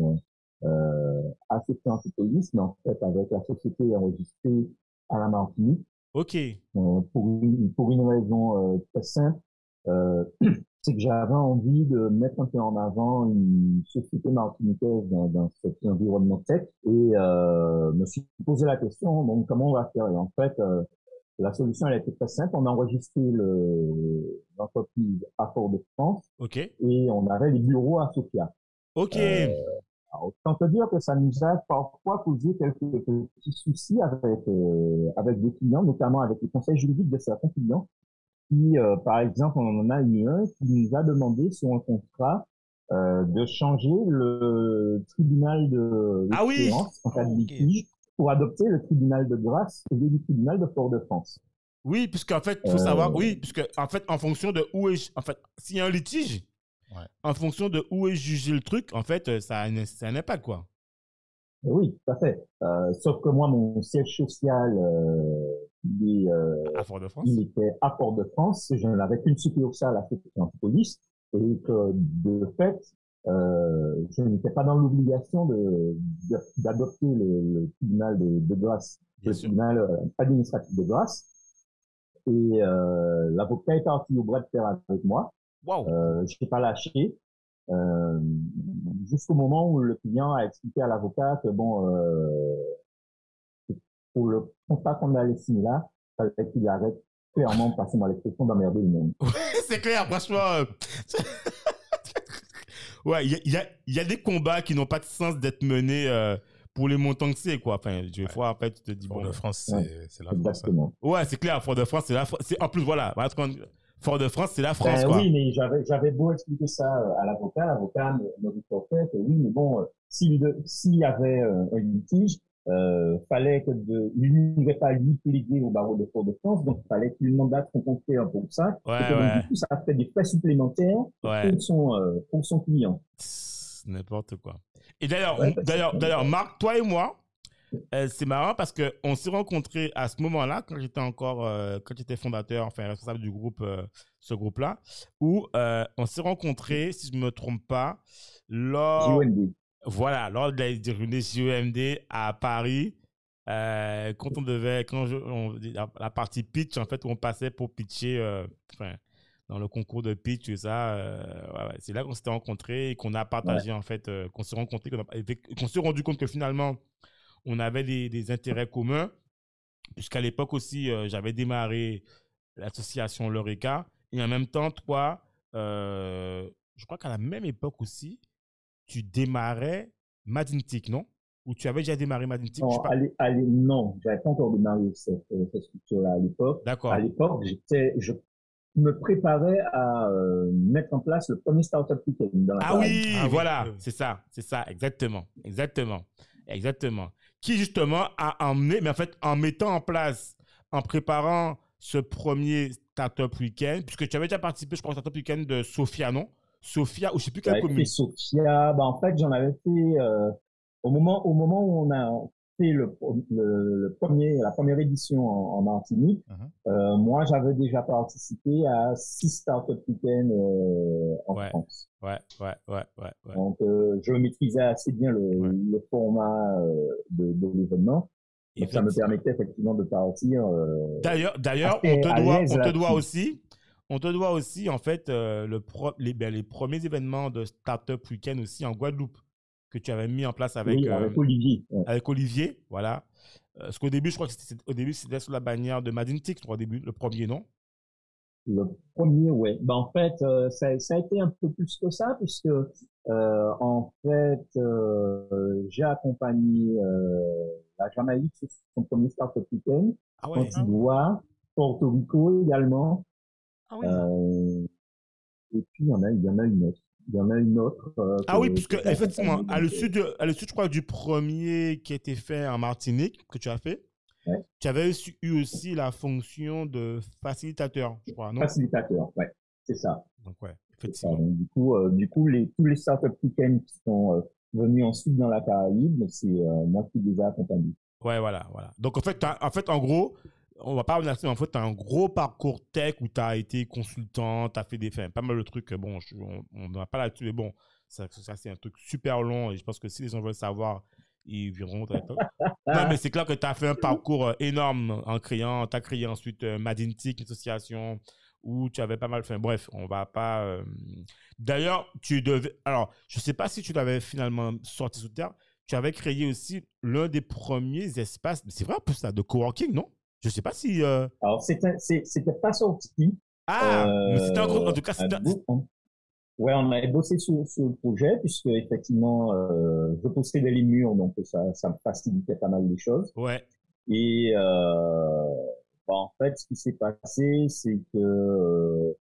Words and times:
euh, 0.64 1.22
à 1.50 1.64
Antipolis, 1.86 2.50
mais 2.54 2.62
en 2.62 2.78
fait 2.84 3.02
avec 3.04 3.30
la 3.32 3.42
société 3.44 3.96
enregistrée 3.96 4.68
à 5.10 5.20
la 5.20 5.28
Martinique 5.28 5.86
Ok. 6.14 6.36
euh, 6.36 7.02
pour 7.12 7.28
une 7.44 7.74
pour 7.74 7.92
une 7.92 8.02
raison 8.08 8.76
euh, 8.76 8.78
très 8.94 9.04
simple, 9.04 9.40
euh, 9.88 10.24
c'est 10.86 10.94
que 10.94 11.00
j'avais 11.00 11.34
envie 11.34 11.86
de 11.86 12.10
mettre 12.10 12.40
un 12.40 12.46
peu 12.46 12.60
en 12.60 12.76
avant 12.78 13.26
une 13.26 13.82
société 13.86 14.30
martiniquaise 14.30 15.10
dans, 15.10 15.26
dans 15.28 15.50
cet 15.62 15.78
environnement 15.86 16.42
tech 16.46 16.62
et 16.86 17.12
euh, 17.16 17.92
me 17.94 18.06
suis 18.06 18.26
posé 18.46 18.66
la 18.66 18.78
question 18.78 19.24
donc 19.24 19.48
comment 19.48 19.70
on 19.70 19.74
va 19.74 19.90
faire? 19.94 20.08
Et 20.08 20.16
en 20.16 20.32
fait 20.36 20.54
euh, 20.60 20.84
la 21.40 21.52
solution, 21.54 21.88
elle 21.88 22.00
été 22.00 22.14
très 22.14 22.30
simple. 22.30 22.52
On 22.54 22.66
a 22.66 22.70
enregistré 22.70 23.20
le- 23.20 24.42
l'entreprise 24.58 25.26
à 25.38 25.48
Fort-de-France 25.54 26.24
Ok. 26.40 26.56
et 26.58 27.10
on 27.12 27.28
avait 27.28 27.52
les 27.52 27.60
bureaux 27.60 28.00
à 28.00 28.10
Sofia. 28.14 28.54
Ok. 28.96 29.18
Euh, 29.18 29.48
alors, 30.14 30.28
autant 30.46 30.56
te 30.56 30.64
dire 30.72 30.88
que 30.90 31.00
ça 31.02 31.14
nous 31.16 31.32
a 31.44 31.58
parfois 31.68 32.20
causé 32.24 32.56
quelques 32.56 32.80
petits 32.80 33.52
soucis 33.52 34.02
avec, 34.02 34.48
euh, 34.48 35.10
avec 35.18 35.42
des 35.42 35.52
clients, 35.56 35.84
notamment 35.84 36.22
avec 36.22 36.38
les 36.42 36.48
conseils 36.48 36.78
juridiques 36.78 37.10
de 37.10 37.18
certains 37.18 37.50
clients, 37.50 37.86
qui, 38.50 38.78
euh, 38.78 38.96
par 38.98 39.20
exemple, 39.20 39.58
on 39.60 39.80
en 39.82 39.90
a 39.90 40.02
eu 40.02 40.28
un 40.28 40.44
qui 40.46 40.66
nous 40.66 40.96
a 40.96 41.04
demandé 41.04 41.50
sur 41.52 41.74
un 41.74 41.80
contrat 41.80 42.46
euh, 42.92 43.24
de 43.26 43.46
changer 43.46 43.90
le 44.08 45.04
tribunal 45.10 45.70
de 45.70 46.28
Ah 46.32 46.46
oui 46.46 46.72
en 47.04 47.10
cas 47.10 47.26
de 47.26 47.36
litige 47.36 47.86
pour 48.16 48.30
adopter 48.32 48.66
le 48.68 48.82
tribunal 48.84 49.28
de 49.28 49.36
grâce 49.36 49.84
au 49.92 49.96
lieu 49.96 50.10
du 50.10 50.22
tribunal 50.22 50.60
de 50.60 50.68
Fort-de-France. 50.68 51.40
Oui, 51.84 52.08
puisqu'en 52.08 52.42
fait, 52.42 52.60
il 52.64 52.72
faut 52.72 52.78
Euh, 52.78 52.80
savoir, 52.80 53.14
oui, 53.16 53.36
puisque 53.36 53.62
en 53.78 53.88
fait, 53.88 54.04
en 54.08 54.18
fonction 54.18 54.52
de 54.52 54.66
où 54.74 54.90
est, 54.90 55.12
en 55.16 55.22
fait, 55.22 55.38
s'il 55.58 55.78
y 55.78 55.80
a 55.80 55.86
un 55.86 55.90
litige, 55.90 56.44
Ouais. 56.96 57.04
en 57.24 57.34
fonction 57.34 57.68
de 57.68 57.84
où 57.92 58.08
est 58.08 58.16
jugé 58.16 58.52
le 58.54 58.62
truc, 58.62 58.90
en 58.94 59.02
fait, 59.04 59.40
ça 59.42 59.62
a 59.62 59.68
un, 59.68 59.86
ça 59.86 60.06
a 60.06 60.10
un 60.10 60.16
impact, 60.16 60.44
quoi. 60.46 60.66
Oui, 61.64 61.92
tout 62.06 62.12
à 62.12 62.16
fait. 62.18 62.40
Euh, 62.62 62.94
sauf 62.94 63.22
que 63.24 63.30
moi, 63.30 63.48
mon 63.48 63.82
siège 63.82 64.16
social, 64.16 64.72
euh, 64.78 65.55
il, 66.02 66.26
est, 66.28 66.32
euh, 66.32 66.64
À 66.76 66.84
Fort-de-France. 66.84 67.26
il 67.28 67.42
était 67.42 67.72
à 67.82 67.92
Port-de-France. 67.92 68.72
Je 68.76 68.88
n'avais 68.88 69.22
qu'une 69.22 69.38
succursale 69.38 69.98
à 69.98 70.08
police 70.60 71.00
et 71.34 71.58
que 71.66 71.92
de 71.94 72.46
fait, 72.58 72.80
euh, 73.28 73.96
je 74.12 74.22
n'étais 74.24 74.50
pas 74.52 74.64
dans 74.64 74.76
l'obligation 74.76 75.46
de 75.46 75.96
de- 76.30 76.38
d'adopter 76.64 77.08
le, 77.08 77.42
le 77.62 77.72
tribunal 77.78 78.18
de, 78.20 78.40
de 78.40 78.56
grâce, 78.56 79.00
Bien 79.22 79.30
le 79.30 79.34
sûr. 79.34 79.50
tribunal 79.50 79.78
euh, 79.80 79.88
administratif 80.18 80.76
de 80.78 80.84
grâce. 80.84 81.26
Et 82.28 82.64
euh, 82.64 83.30
l'avocat 83.34 83.76
est 83.76 83.84
parti 83.84 84.18
au 84.18 84.24
bras 84.24 84.40
de 84.42 84.48
fer 84.52 84.66
avec 84.90 85.04
moi. 85.04 85.32
Waouh. 85.66 85.88
Euh, 85.88 86.26
je 86.26 86.36
n'ai 86.42 86.48
pas 86.48 86.60
lâché. 86.60 87.16
Euh, 87.72 88.20
jusqu'au 89.06 89.34
moment 89.34 89.72
où 89.72 89.80
le 89.80 89.96
client 89.96 90.34
a 90.34 90.46
expliqué 90.46 90.82
à 90.82 90.88
l'avocat 90.88 91.40
que 91.44 91.50
bon, 91.50 91.88
euh, 91.88 92.56
pour 94.16 94.30
le 94.30 94.52
contrat 94.68 94.96
qu'on 94.96 95.14
allait 95.14 95.38
signer 95.38 95.62
là, 95.62 95.88
il 96.20 96.32
fallait 96.36 96.52
qu'il 96.52 96.68
arrête 96.68 96.96
clairement, 97.36 97.72
passez-moi 97.72 98.08
l'expression, 98.08 98.46
d'emmerder 98.46 98.82
le 98.82 98.88
monde. 98.88 99.12
c'est 99.68 99.82
clair, 99.82 100.08
franchement. 100.08 100.38
euh, 100.40 100.66
ouais, 103.06 103.26
il 103.26 103.32
y 103.32 103.36
a, 103.36 103.40
y 103.46 103.58
a- 103.58 103.68
y 103.88 104.00
a 104.00 104.04
des 104.06 104.22
combats 104.22 104.62
qui 104.62 104.76
n'ont 104.76 104.86
pas 104.86 105.00
de 105.00 105.06
sens 105.06 105.38
d'être 105.38 105.64
menés 105.64 106.08
euh, 106.08 106.38
pour 106.74 106.88
les 106.88 106.98
montants 106.98 107.32
que 107.32 107.38
c'est, 107.38 107.60
quoi. 107.60 107.76
Enfin, 107.76 108.02
des 108.04 108.28
fois, 108.28 108.50
en 108.52 108.56
fait, 108.56 108.72
tu 108.76 108.84
te 108.84 108.92
dis, 108.92 109.08
bon. 109.08 109.16
Fort-de-France, 109.16 109.64
c'est 109.68 109.76
Ouais. 109.76 110.06
c'est 110.10 110.24
la 110.24 110.32
France. 110.32 110.46
hein. 110.46 110.50
Exactement. 110.50 110.94
Ouais, 111.02 111.26
c'est 111.26 111.40
clair, 111.40 111.64
Fort-de-France, 111.64 112.04
c'est 112.08 112.14
la 112.14 112.26
France. 112.26 112.40
c'est- 112.44 112.62
En 112.62 112.70
plus, 112.70 112.84
voilà. 112.84 113.14
voilà, 113.16 113.30
parce 113.30 113.36
qu'on- 113.36 113.56
Fort-de-France, 114.02 114.52
c'est 114.54 114.62
la 114.62 114.74
France, 114.74 115.02
Ben 115.02 115.08
quoi. 115.08 115.18
oui, 115.18 115.32
mais 115.32 115.52
j'avais 115.54 115.84
j'avais 115.86 116.12
beau 116.12 116.32
expliquer 116.32 116.68
ça 116.68 116.86
euh, 116.86 117.22
à 117.22 117.26
l'avocat, 117.26 117.66
l'avocat 117.66 118.14
me, 118.14 118.26
me 118.50 118.56
reprochait 118.56 119.08
que 119.12 119.18
oui, 119.18 119.34
mais 119.36 119.50
bon, 119.50 119.86
s'il 120.10 120.40
de- 120.40 120.62
y 120.92 121.04
avait 121.04 121.40
euh, 121.42 121.66
un 121.74 121.80
litige, 121.80 122.38
euh, 122.68 123.18
fallait 123.30 123.64
que 123.64 123.72
de, 123.72 124.12
il 124.18 124.56
n'aurait 124.56 124.76
pas 124.76 124.94
lui 124.94 125.14
plaider 125.24 125.62
au 125.62 125.70
barreau 125.70 125.96
de 125.96 126.06
Fort-de-France, 126.12 126.64
donc 126.66 126.80
il 126.84 126.88
fallait 126.88 127.14
qu'il 127.16 127.34
mandate 127.36 127.70
son 127.74 127.82
confrère 127.82 128.30
pour 128.32 128.46
ça. 128.50 128.78
Ouais, 128.86 129.00
et 129.00 129.14
que 129.14 129.14
donc, 129.14 129.42
du 129.44 129.48
coup, 129.50 129.56
ça 129.56 129.68
fait 129.86 129.94
des 129.94 130.10
frais 130.12 130.24
supplémentaires 130.24 130.98
Ouais. 131.24 131.50
pour 131.52 131.62
son 131.62 131.94
euh, 131.96 132.20
pour 132.32 132.46
son 132.46 132.60
client. 132.60 133.02
N'importe 133.86 134.36
quoi. 134.38 134.60
Et 135.00 135.08
d'ailleurs, 135.08 135.40
d'ailleurs, 135.64 135.96
d'ailleurs, 135.96 136.26
Marc, 136.26 136.58
toi 136.60 136.78
et 136.78 136.82
moi, 136.82 137.18
euh, 137.94 138.08
c'est 138.12 138.26
marrant 138.26 138.56
parce 138.56 138.72
que 138.72 138.94
on 139.04 139.16
s'est 139.16 139.30
rencontrés 139.30 139.92
à 139.96 140.08
ce 140.08 140.22
moment-là 140.22 140.64
quand 140.68 140.80
j'étais 140.80 141.02
encore, 141.02 141.46
euh, 141.46 141.80
quand 141.84 141.96
j'étais 141.98 142.16
fondateur, 142.16 142.66
enfin 142.66 142.88
responsable 142.88 143.20
du 143.20 143.30
groupe, 143.32 143.60
euh, 143.62 143.84
ce 144.20 144.34
groupe-là, 144.34 144.80
où 145.20 145.46
on 145.54 146.06
s'est 146.06 146.22
rencontrés, 146.22 146.92
si 146.92 147.12
je 147.14 147.18
me 147.18 147.30
trompe 147.32 147.62
pas, 147.68 148.00
lors, 148.50 149.22
JOND. 149.22 149.52
Voilà, 149.86 150.30
lors 150.30 150.52
de 150.52 150.58
la 150.64 150.74
journée 150.94 151.22
JOMD 151.22 152.00
à 152.10 152.34
Paris. 152.34 152.96
euh, 153.50 154.14
quand 154.16 154.38
on 154.38 154.42
devait, 154.42 154.86
quand 154.86 155.06
je, 155.06 155.16
on- 155.18 155.56
la, 156.00 156.10
partie 156.10 156.44
pitch, 156.44 156.78
en 156.78 156.86
fait, 156.86 157.06
où 157.06 157.10
on 157.10 157.16
passait 157.16 157.52
pour 157.52 157.74
pitcher, 157.74 158.18
euh, 158.18 158.48
enfin, 158.74 158.96
dans 159.50 159.60
le 159.60 159.68
concours 159.68 160.02
de 160.02 160.16
pitch 160.16 160.50
et 160.50 160.58
ça, 160.58 160.96
euh, 160.96 161.52
ouais, 161.54 161.68
ouais, 161.68 161.76
c'est 161.80 161.94
là 161.94 162.04
qu'on 162.04 162.14
s'était 162.16 162.32
rencontrés 162.32 162.90
et 162.92 162.96
qu'on 162.96 163.14
a 163.14 163.24
partagé, 163.26 163.72
en 163.72 163.84
fait, 163.84 164.10
qu'on 164.34 164.42
s'est 164.44 164.56
rencontrés, 164.56 164.90
qu'on 165.60 165.68
s'est 165.68 165.80
rendu 165.80 166.02
compte 166.04 166.18
que 166.18 166.26
finalement, 166.28 166.78
on 167.46 167.60
avait 167.60 167.84
des, 167.84 168.10
des 168.10 168.32
intérêts 168.32 168.68
communs, 168.68 169.12
puisqu'à 169.96 170.22
l'époque 170.22 170.54
aussi, 170.54 170.90
j'avais 171.08 171.34
démarré 171.34 172.04
l'association 172.58 173.30
L'Eureka, 173.30 173.86
et 174.12 174.22
en 174.24 174.28
même 174.28 174.48
temps, 174.48 174.72
toi, 174.72 175.22
je 175.54 176.86
crois 176.86 176.98
qu'à 176.98 177.10
la 177.10 177.18
même 177.20 177.46
époque 177.46 177.82
aussi, 177.82 178.20
tu 178.86 179.04
démarrais 179.04 179.92
Madintic, 180.26 180.90
non? 180.90 181.06
Ou 181.46 181.54
tu 181.54 181.68
avais 181.68 181.82
déjà 181.82 181.96
démarré 181.96 182.26
Madintic 182.26 182.64
Non, 182.64 182.80
pas. 182.80 182.96
non, 183.36 183.98
j'avais 184.04 184.18
pas 184.18 184.30
encore 184.32 184.52
démarré 184.52 184.82
cette, 184.96 185.26
euh, 185.32 185.46
cette 185.52 185.64
structure-là 185.64 186.14
à 186.14 186.18
l'époque. 186.18 186.64
D'accord. 186.66 186.92
À 186.92 187.00
l'époque, 187.00 187.44
j'étais, 187.44 187.94
je 188.00 188.14
me 188.76 188.98
préparais 189.00 189.60
à 189.72 190.08
euh, 190.10 190.52
mettre 190.52 190.94
en 190.94 191.00
place 191.00 191.30
le 191.30 191.40
premier 191.40 191.62
startup 191.62 192.02
weekend 192.08 192.32
dans 192.34 192.56
la 192.56 192.66
Ah 192.66 192.78
oui, 192.78 193.14
Ah 193.16 193.24
oui, 193.24 193.30
voilà, 193.30 193.64
oui, 193.68 193.74
c'est 193.78 193.92
ça, 193.92 194.24
c'est 194.32 194.42
ça, 194.42 194.66
exactement, 194.70 195.28
exactement, 195.44 196.02
exactement. 196.48 197.10
Qui 197.42 197.58
justement 197.58 198.08
a 198.18 198.50
emmené, 198.50 198.82
mais 198.82 198.90
en 198.90 198.96
fait, 198.96 199.16
en 199.22 199.36
mettant 199.36 199.76
en 199.76 199.82
place, 199.82 200.36
en 200.72 200.82
préparant 200.82 201.58
ce 201.78 202.00
premier 202.00 202.72
Startup 202.74 203.32
Weekend, 203.40 203.86
puisque 203.86 204.08
tu 204.10 204.18
avais 204.18 204.28
déjà 204.28 204.40
participé, 204.40 204.76
je 204.76 204.82
crois, 204.82 204.94
au 204.94 204.98
Startup 205.00 205.16
Weekend 205.16 205.46
de 205.46 205.62
Sophia, 205.62 206.12
non? 206.12 206.28
Sophia, 206.66 207.14
ou 207.14 207.20
je 207.20 207.26
sais 207.26 207.32
plus 207.32 207.42
quelle 207.42 207.62
commune. 207.62 207.86
Sophia. 207.86 208.74
Bah, 208.74 208.84
en 208.86 209.00
fait, 209.00 209.16
j'en 209.18 209.32
avais 209.32 209.54
fait 209.64 210.00
euh, 210.00 210.32
au 210.84 210.90
moment 210.90 211.26
au 211.26 211.34
moment 211.34 211.64
où 211.64 211.86
on 211.86 211.92
a 211.92 212.10
fait 212.58 212.72
le, 212.72 212.98
le, 213.30 213.76
le 213.90 213.98
premier 214.00 214.38
la 214.38 214.50
première 214.52 214.80
édition 214.80 215.28
en, 215.28 215.58
en 215.58 215.62
Martinique. 215.62 216.24
Mhm. 216.28 216.50
euh, 216.68 216.98
moi, 216.98 217.24
j'avais 217.26 217.54
déjà 217.54 217.82
participé 217.84 218.66
à 218.66 218.96
six 218.96 219.30
startup 219.30 219.80
week-ends 219.88 220.30
euh, 220.32 221.16
en 221.28 221.36
Ouais. 221.36 221.50
France. 221.50 221.88
Ouais, 222.02 222.18
ouais, 222.40 222.54
ouais, 222.68 222.84
ouais, 222.98 223.12
ouais. 223.28 223.36
Donc, 223.36 223.58
je 223.60 224.12
maîtrisais 224.14 224.62
assez 224.62 224.92
bien 224.92 225.12
le, 225.12 225.20
Ouais. 225.20 225.50
le 225.52 225.80
format 225.92 226.56
de, 227.12 227.32
de 227.34 227.48
l'événement. 227.58 228.10
Donc, 228.58 228.70
ça 228.72 228.82
me 228.82 228.90
permettait 228.96 229.32
effectivement 229.32 229.74
de 229.74 229.84
partir. 229.84 230.46
D'ailleurs, 231.04 231.38
d'ailleurs, 231.38 231.80
on 231.84 232.00
te 232.02 232.22
doit, 232.24 232.40
on 232.40 232.64
te 232.70 232.72
doit 232.74 232.92
aussi, 232.94 233.42
on 233.90 234.00
te 234.00 234.08
doit 234.08 234.32
aussi 234.32 234.70
en 234.70 234.78
fait 234.78 235.10
euh, 235.10 235.46
le 235.48 235.60
pro- 235.60 235.94
les, 235.98 236.14
ben, 236.14 236.34
les 236.34 236.44
premiers 236.44 236.84
événements 236.86 237.30
de 237.30 237.46
Startup 237.46 238.02
Weekend 238.10 238.40
aussi 238.40 238.66
en 238.66 238.72
Guadeloupe 238.72 239.18
que 239.70 239.78
tu 239.78 239.92
avais 239.92 240.08
mis 240.08 240.26
en 240.26 240.34
place 240.34 240.56
avec 240.58 240.78
oui, 240.78 240.90
euh, 240.90 241.10
Olivier. 241.16 241.64
ouais. 241.70 241.84
avec 241.88 242.08
Olivier, 242.08 242.60
voilà. 242.70 243.04
Euh, 243.58 243.66
parce 243.66 243.78
qu'au 243.80 243.90
début, 243.90 244.10
je 244.10 244.16
crois 244.16 244.28
que 244.28 244.34
c'était 244.34 244.62
au 244.68 244.74
début 244.74 244.94
c'était 244.94 245.20
sous 245.20 245.32
la 245.32 245.40
bannière 245.40 245.82
de 245.82 245.92
Madintic, 245.92 246.38
je 246.38 246.44
crois 246.44 246.56
au 246.56 246.58
début, 246.58 246.80
le 246.80 246.92
premier 246.92 247.28
non? 247.28 247.46
Le 248.48 248.64
premier, 248.94 249.32
ouais. 249.32 249.58
Ben, 249.62 249.74
en 249.74 249.92
fait, 249.92 250.14
euh, 250.22 250.50
ça, 250.52 250.78
ça 250.80 250.96
a 250.96 251.00
été 251.00 251.20
un 251.20 251.34
peu 251.42 251.50
plus 251.50 251.78
que 251.82 251.90
ça, 251.90 252.16
puisque 252.20 252.48
en 253.08 253.92
fait, 254.04 254.60
j'ai 255.70 255.84
accompagné 255.84 256.76
la 257.80 257.90
Jamaïque 257.96 258.34
sur 258.36 258.48
son 258.76 258.84
premier 258.84 259.10
startup 259.10 259.46
weekend, 259.52 259.96
Ah 260.22 260.30
Antigua, 260.30 261.22
Porto 261.56 261.90
Rico 261.92 262.44
également, 262.44 263.04
Ah 263.70 263.78
oui. 263.78 263.88
euh, 263.88 264.68
et 265.58 265.62
puis 265.72 265.84
il 265.86 265.88
y 265.88 265.94
en 265.94 266.04
a, 266.04 266.12
il 266.12 266.22
y 266.24 266.30
en 266.30 266.38
a 266.40 266.46
une 266.46 266.64
autre. 266.66 266.80
Il 267.08 267.16
y 267.16 267.20
en 267.22 267.30
a 267.30 267.38
une 267.38 267.60
autre. 267.60 267.94
euh, 268.00 268.18
Ah 268.28 268.40
oui, 268.40 268.48
que- 268.50 268.54
puisque 268.54 268.78
effectivement, 268.86 269.42
à 269.48 269.60
le 269.60 269.68
donc, 269.68 269.76
sud, 269.76 269.94
de- 269.94 270.16
à 270.20 270.26
le 270.26 270.34
sud, 270.34 270.48
je 270.50 270.54
crois, 270.54 270.68
du 270.68 270.82
premier 270.82 271.80
qui 271.84 271.94
a 271.94 271.96
été 271.96 272.16
fait 272.16 272.48
en 272.48 272.58
Martinique, 272.58 273.26
que 273.32 273.38
tu 273.38 273.50
as 273.50 273.58
fait, 273.58 273.84
Ouais. 274.26 274.44
tu 274.60 274.68
avais 274.68 274.90
eu 275.22 275.40
aussi 275.42 275.76
la 275.76 275.92
fonction 275.92 276.66
de 276.66 277.00
facilitateur, 277.22 277.98
je 278.08 278.14
crois, 278.14 278.34
non? 278.34 278.42
Facilitateur, 278.42 279.12
ouais, 279.16 279.32
c'est 279.66 279.76
ça. 279.76 280.04
Donc 280.26 280.36
ouais, 280.42 280.56
effectivement. 280.78 281.16
Donc, 281.18 281.38
du 281.38 281.48
coup, 281.48 281.76
euh, 281.76 281.92
du 281.92 282.10
coup, 282.10 282.28
les, 282.28 282.50
tous 282.58 282.66
les 282.66 282.76
startup 282.76 283.14
week-ends 283.22 283.60
qui 283.68 283.76
sont 283.86 284.24
venus 284.54 284.84
ensuite 284.84 285.16
dans 285.16 285.30
la 285.30 285.42
Caraïbe, 285.42 286.06
c'est 286.08 286.28
moi 286.28 286.88
qui 286.92 287.00
les 287.02 287.20
ai 287.22 287.24
accompagnés. 287.24 287.74
Ouais, 288.04 288.20
voilà, 288.20 288.48
voilà. 288.52 288.72
Donc 288.80 288.98
en 288.98 289.02
fait, 289.02 289.24
en 289.24 289.52
fait, 289.52 289.70
en 289.70 289.78
gros, 289.78 290.16
on 290.60 290.76
va 290.76 290.84
pas 290.84 290.96
revenir 290.96 291.16
mais 291.24 291.30
en 291.30 291.36
fait, 291.36 291.52
tu 291.52 291.58
as 291.58 291.62
un 291.62 291.72
gros 291.74 292.08
parcours 292.10 292.62
tech 292.72 292.96
où 293.02 293.08
tu 293.08 293.20
as 293.22 293.36
été 293.36 293.66
consultant, 293.66 294.50
tu 294.50 294.60
as 294.60 294.64
fait 294.64 294.78
des 294.78 294.88
enfin, 294.90 295.10
pas 295.10 295.22
mal 295.22 295.38
de 295.38 295.42
trucs. 295.44 295.74
Bon, 295.74 296.00
je- 296.00 296.16
on 296.16 296.70
ne 296.70 296.74
va 296.76 296.86
pas 296.86 296.98
là-dessus, 297.00 297.26
mais 297.26 297.32
bon, 297.34 297.54
ça, 297.88 298.08
ça, 298.10 298.36
c'est 298.36 298.50
un 298.50 298.56
truc 298.56 298.78
super 298.78 299.22
long 299.22 299.52
et 299.52 299.58
je 299.58 299.64
pense 299.64 299.80
que 299.80 299.90
si 299.90 300.02
les 300.04 300.10
gens 300.10 300.22
veulent 300.22 300.34
savoir, 300.34 300.84
ils 301.26 301.52
viendront. 301.52 301.86
non, 302.72 302.86
mais 302.86 302.98
c'est 302.98 303.12
clair 303.12 303.26
que 303.26 303.34
tu 303.34 303.46
as 303.46 303.54
fait 303.54 303.68
un 303.68 303.76
parcours 303.76 304.28
euh, 304.28 304.34
énorme 304.40 305.04
en 305.06 305.20
créant, 305.20 305.68
tu 305.68 305.78
as 305.78 305.82
créé 305.82 306.06
ensuite 306.08 306.44
euh, 306.44 306.58
Madintic, 306.60 307.20
une 307.20 307.26
association 307.26 308.00
où 308.44 308.70
tu 308.70 308.82
avais 308.82 308.98
pas 308.98 309.08
mal 309.08 309.24
fait. 309.24 309.38
Bref, 309.40 309.70
on 309.74 309.88
va 309.88 310.06
pas. 310.06 310.44
euh, 310.46 310.64
D'ailleurs, 311.40 311.92
tu 312.02 312.22
devais. 312.22 312.58
Alors, 312.66 312.94
je 313.08 313.20
sais 313.20 313.34
pas 313.34 313.50
si 313.50 313.62
tu 313.62 313.74
l'avais 313.74 314.00
finalement 314.02 314.54
sorti 314.64 315.00
sous 315.00 315.10
terre. 315.10 315.34
Tu 315.68 315.76
avais 315.76 315.92
créé 315.92 316.28
aussi 316.28 316.64
l'un 316.84 317.08
des 317.08 317.22
premiers 317.22 318.00
espaces. 318.00 318.44
C'est 318.50 318.66
vrai, 318.66 318.76
plus, 318.86 318.94
ça, 318.96 319.12
de 319.12 319.22
coworking, 319.24 319.74
non? 319.74 319.92
Je 320.26 320.30
sais 320.32 320.42
pas 320.42 320.54
si. 320.54 320.82
euh, 320.82 321.08
Alors, 321.22 321.44
c'était, 321.44 321.76
pas 322.42 322.52
sorti. 322.52 323.16
Ah, 323.46 323.86
mais 324.10 324.20
c'était 324.20 324.40
en, 324.40 324.48
gros- 324.48 324.68
en 324.68 324.74
tout 324.74 324.82
cas, 324.82 324.94
Euh, 324.94 325.04
c'était. 325.04 325.16
un 325.16 325.22
on- 325.48 325.68
Ouais, 326.40 326.52
on 326.54 326.70
avait 326.72 326.88
bossé 326.88 327.18
sur, 327.20 327.48
sur 327.48 327.66
le 327.68 327.76
projet 327.76 328.18
puisque 328.22 328.48
effectivement, 328.48 329.34
euh, 329.36 329.94
je 330.04 330.08
possédais 330.10 330.50
les 330.50 330.64
murs, 330.64 330.96
donc 330.96 331.14
ça, 331.24 331.42
ça 331.54 331.70
me 331.70 331.76
facilitait 331.84 332.36
pas 332.36 332.48
mal 332.50 332.68
les 332.68 332.78
choses. 332.78 333.14
Ouais, 333.16 333.46
Et 333.88 334.34
euh, 334.36 335.34
en 335.88 336.12
fait, 336.18 336.38
ce 336.38 336.48
qui 336.48 336.56
s'est 336.56 336.74
passé, 336.74 337.46
c'est 337.50 337.80
que 337.94 338.00
euh, 338.00 338.94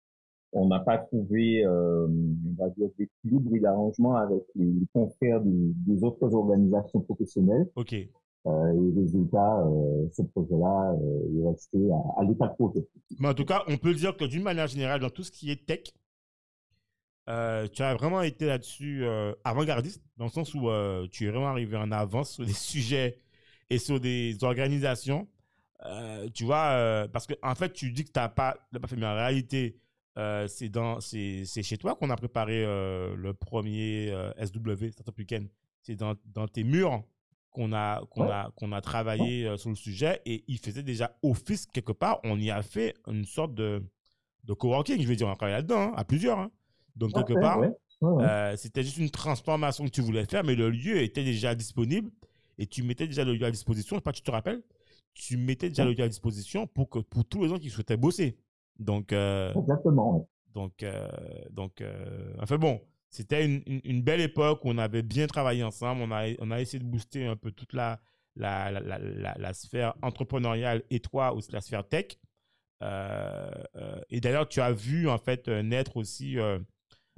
on 0.53 0.69
n'a 0.69 0.79
pas 0.81 0.99
trouvé, 0.99 1.65
euh, 1.65 2.07
on 2.07 2.63
va 2.63 2.69
dire, 2.69 2.89
d'équilibre 2.99 3.57
et 3.57 3.61
d'arrangement 3.61 4.15
avec 4.17 4.43
les, 4.55 4.73
confrères 4.93 5.41
des, 5.41 6.05
autres 6.05 6.33
organisations 6.35 7.01
professionnelles. 7.01 7.67
Ok. 7.77 7.97
Euh, 8.47 8.73
et 8.73 9.01
résultat, 9.01 9.61
euh, 9.61 10.07
ce 10.13 10.23
projet-là 10.23 10.93
euh, 10.93 11.41
est 11.41 11.49
resté 11.49 11.79
à, 11.91 12.21
à 12.21 12.25
l'état 12.25 12.49
de 12.49 12.55
projet. 12.55 12.87
Mais 13.19 13.29
en 13.29 13.35
tout 13.35 13.47
cas, 13.47 13.63
on 13.69 13.79
peut 13.79 13.95
dire 13.95 14.17
que 14.17 14.25
d'une 14.27 14.43
manière 14.43 14.67
générale, 14.67 15.01
dans 15.01 15.09
tout 15.09 15.23
ce 15.23 15.31
qui 15.31 15.51
est 15.51 15.65
tech, 15.67 15.95
euh, 17.29 17.67
tu 17.69 17.83
as 17.83 17.95
vraiment 17.95 18.21
été 18.23 18.47
là-dessus 18.47 19.05
euh, 19.05 19.33
avant-gardiste, 19.45 20.03
dans 20.19 20.27
le 20.27 20.31
sens 20.31 20.53
où 20.55 20.69
euh, 20.69 21.07
tu 21.11 21.27
es 21.27 21.31
vraiment 21.31 21.49
arrivé 21.49 21.77
en 21.77 21.91
avance 21.91 22.33
sur 22.33 22.45
des 22.45 22.53
sujets 22.53 23.19
et 23.71 23.79
sur 23.79 23.99
des 24.01 24.37
organisations. 24.45 25.27
tu 26.35 26.45
vois, 26.45 27.09
parce 27.13 27.27
qu'en 27.27 27.51
en 27.51 27.55
fait, 27.55 27.73
tu 27.73 27.93
dis 27.93 28.05
que 28.05 28.13
tu 28.13 28.19
n'as 28.19 28.29
pas, 28.29 28.57
pas 28.81 28.89
fait, 28.89 28.97
mais 28.97 29.07
en 29.07 29.15
réalité, 29.15 29.79
c'est 30.17 30.71
c'est 31.01 31.63
chez 31.63 31.79
toi 31.79 31.95
qu'on 31.95 32.11
a 32.11 32.17
préparé 32.17 32.65
le 32.65 33.33
premier 33.33 34.15
SW 34.43 34.91
Startup 34.91 35.17
Weekend. 35.19 35.49
C'est 35.83 35.97
dans, 35.97 36.15
dans, 36.27 36.49
tes 36.49 36.65
murs 36.65 37.05
qu'on 37.55 37.73
a 37.73 38.05
qu'on 38.11 38.29
a 38.29 38.51
qu'on 38.57 38.73
a 38.73 38.83
travaillé 38.83 39.57
sur 39.57 39.71
le 39.71 39.77
sujet 39.77 40.21
et 40.27 40.45
il 40.49 40.59
faisait 40.59 40.83
déjà 40.83 41.17
office 41.23 41.65
quelque 41.65 41.93
part. 41.93 42.21
On 42.25 42.39
y 42.39 42.51
a 42.51 42.61
fait 42.63 42.95
une 43.07 43.25
sorte 43.25 43.55
de 43.55 43.83
de 44.45 44.53
coworking, 44.53 45.01
je 45.01 45.09
veux 45.09 45.17
dire, 45.17 45.27
on 45.27 45.33
a 45.33 45.37
travaillé 45.37 45.57
là-dedans 45.57 45.81
hein, 45.81 45.93
à 45.97 46.05
plusieurs. 46.05 46.39
Hein. 46.39 46.51
Donc, 46.97 47.13
quelque 47.15 47.41
part, 47.41 47.61
euh, 48.03 48.57
c'était 48.57 48.83
juste 48.83 48.99
une 48.99 49.11
transformation 49.11 49.85
que 49.85 49.91
tu 49.91 50.01
voulais 50.01 50.25
faire, 50.27 50.45
mais 50.45 50.55
le 50.55 50.71
lieu 50.71 50.99
était 51.03 51.25
déjà 51.25 51.55
disponible 51.55 52.11
et 52.59 52.67
tu 52.67 52.83
mettais 52.83 53.07
déjà 53.07 53.25
le 53.25 53.35
lieu 53.35 53.47
à 53.47 53.51
disposition. 53.51 53.97
Je 53.97 54.01
sais 54.01 54.05
pas, 54.05 54.13
tu 54.13 54.23
te 54.23 54.31
rappelles 54.31 54.63
Tu 55.15 55.37
mettais 55.37 55.69
déjà 55.71 55.85
le 55.85 55.93
lieu 55.93 56.05
à 56.05 56.09
disposition 56.09 56.67
pour, 56.67 56.89
que, 56.89 56.99
pour 57.01 57.25
tous 57.25 57.43
les 57.43 57.49
gens 57.49 57.59
qui 57.59 57.71
souhaitaient 57.71 57.97
bosser. 57.97 58.37
Donc, 58.79 59.13
euh, 59.13 59.53
Exactement. 59.55 60.29
Donc, 60.53 60.85
euh, 60.85 61.09
donc 61.51 61.83
enfin 62.41 62.59
bon, 62.59 62.81
c'était 63.15 63.45
une, 63.45 63.63
une, 63.85 64.03
belle 64.03 64.21
époque 64.21 64.65
où 64.65 64.71
on 64.71 64.79
avait 64.79 65.03
bien 65.03 65.27
travaillé 65.27 65.63
ensemble. 65.63 66.03
On 66.03 66.11
a, 66.11 66.27
on 66.41 66.51
a 66.51 66.61
essayé 66.61 66.79
de 66.79 66.89
booster 66.89 67.27
un 67.27 67.37
peu 67.37 67.51
toute 67.51 67.73
la, 67.73 68.01
la, 68.37 68.71
la, 68.71 68.99
la, 68.99 69.35
la 69.39 69.53
sphère 69.55 69.95
entrepreneuriale 70.03 70.83
et 70.91 71.01
toi 71.01 71.33
aussi 71.33 71.53
la 71.53 71.61
sphère 71.61 71.89
tech. 71.89 72.19
et 72.83 74.21
d'ailleurs, 74.21 74.49
tu 74.49 74.61
as 74.61 74.73
vu 74.73 75.09
en 75.09 75.19
fait 75.19 75.49
naître 75.49 75.97
aussi 75.97 76.39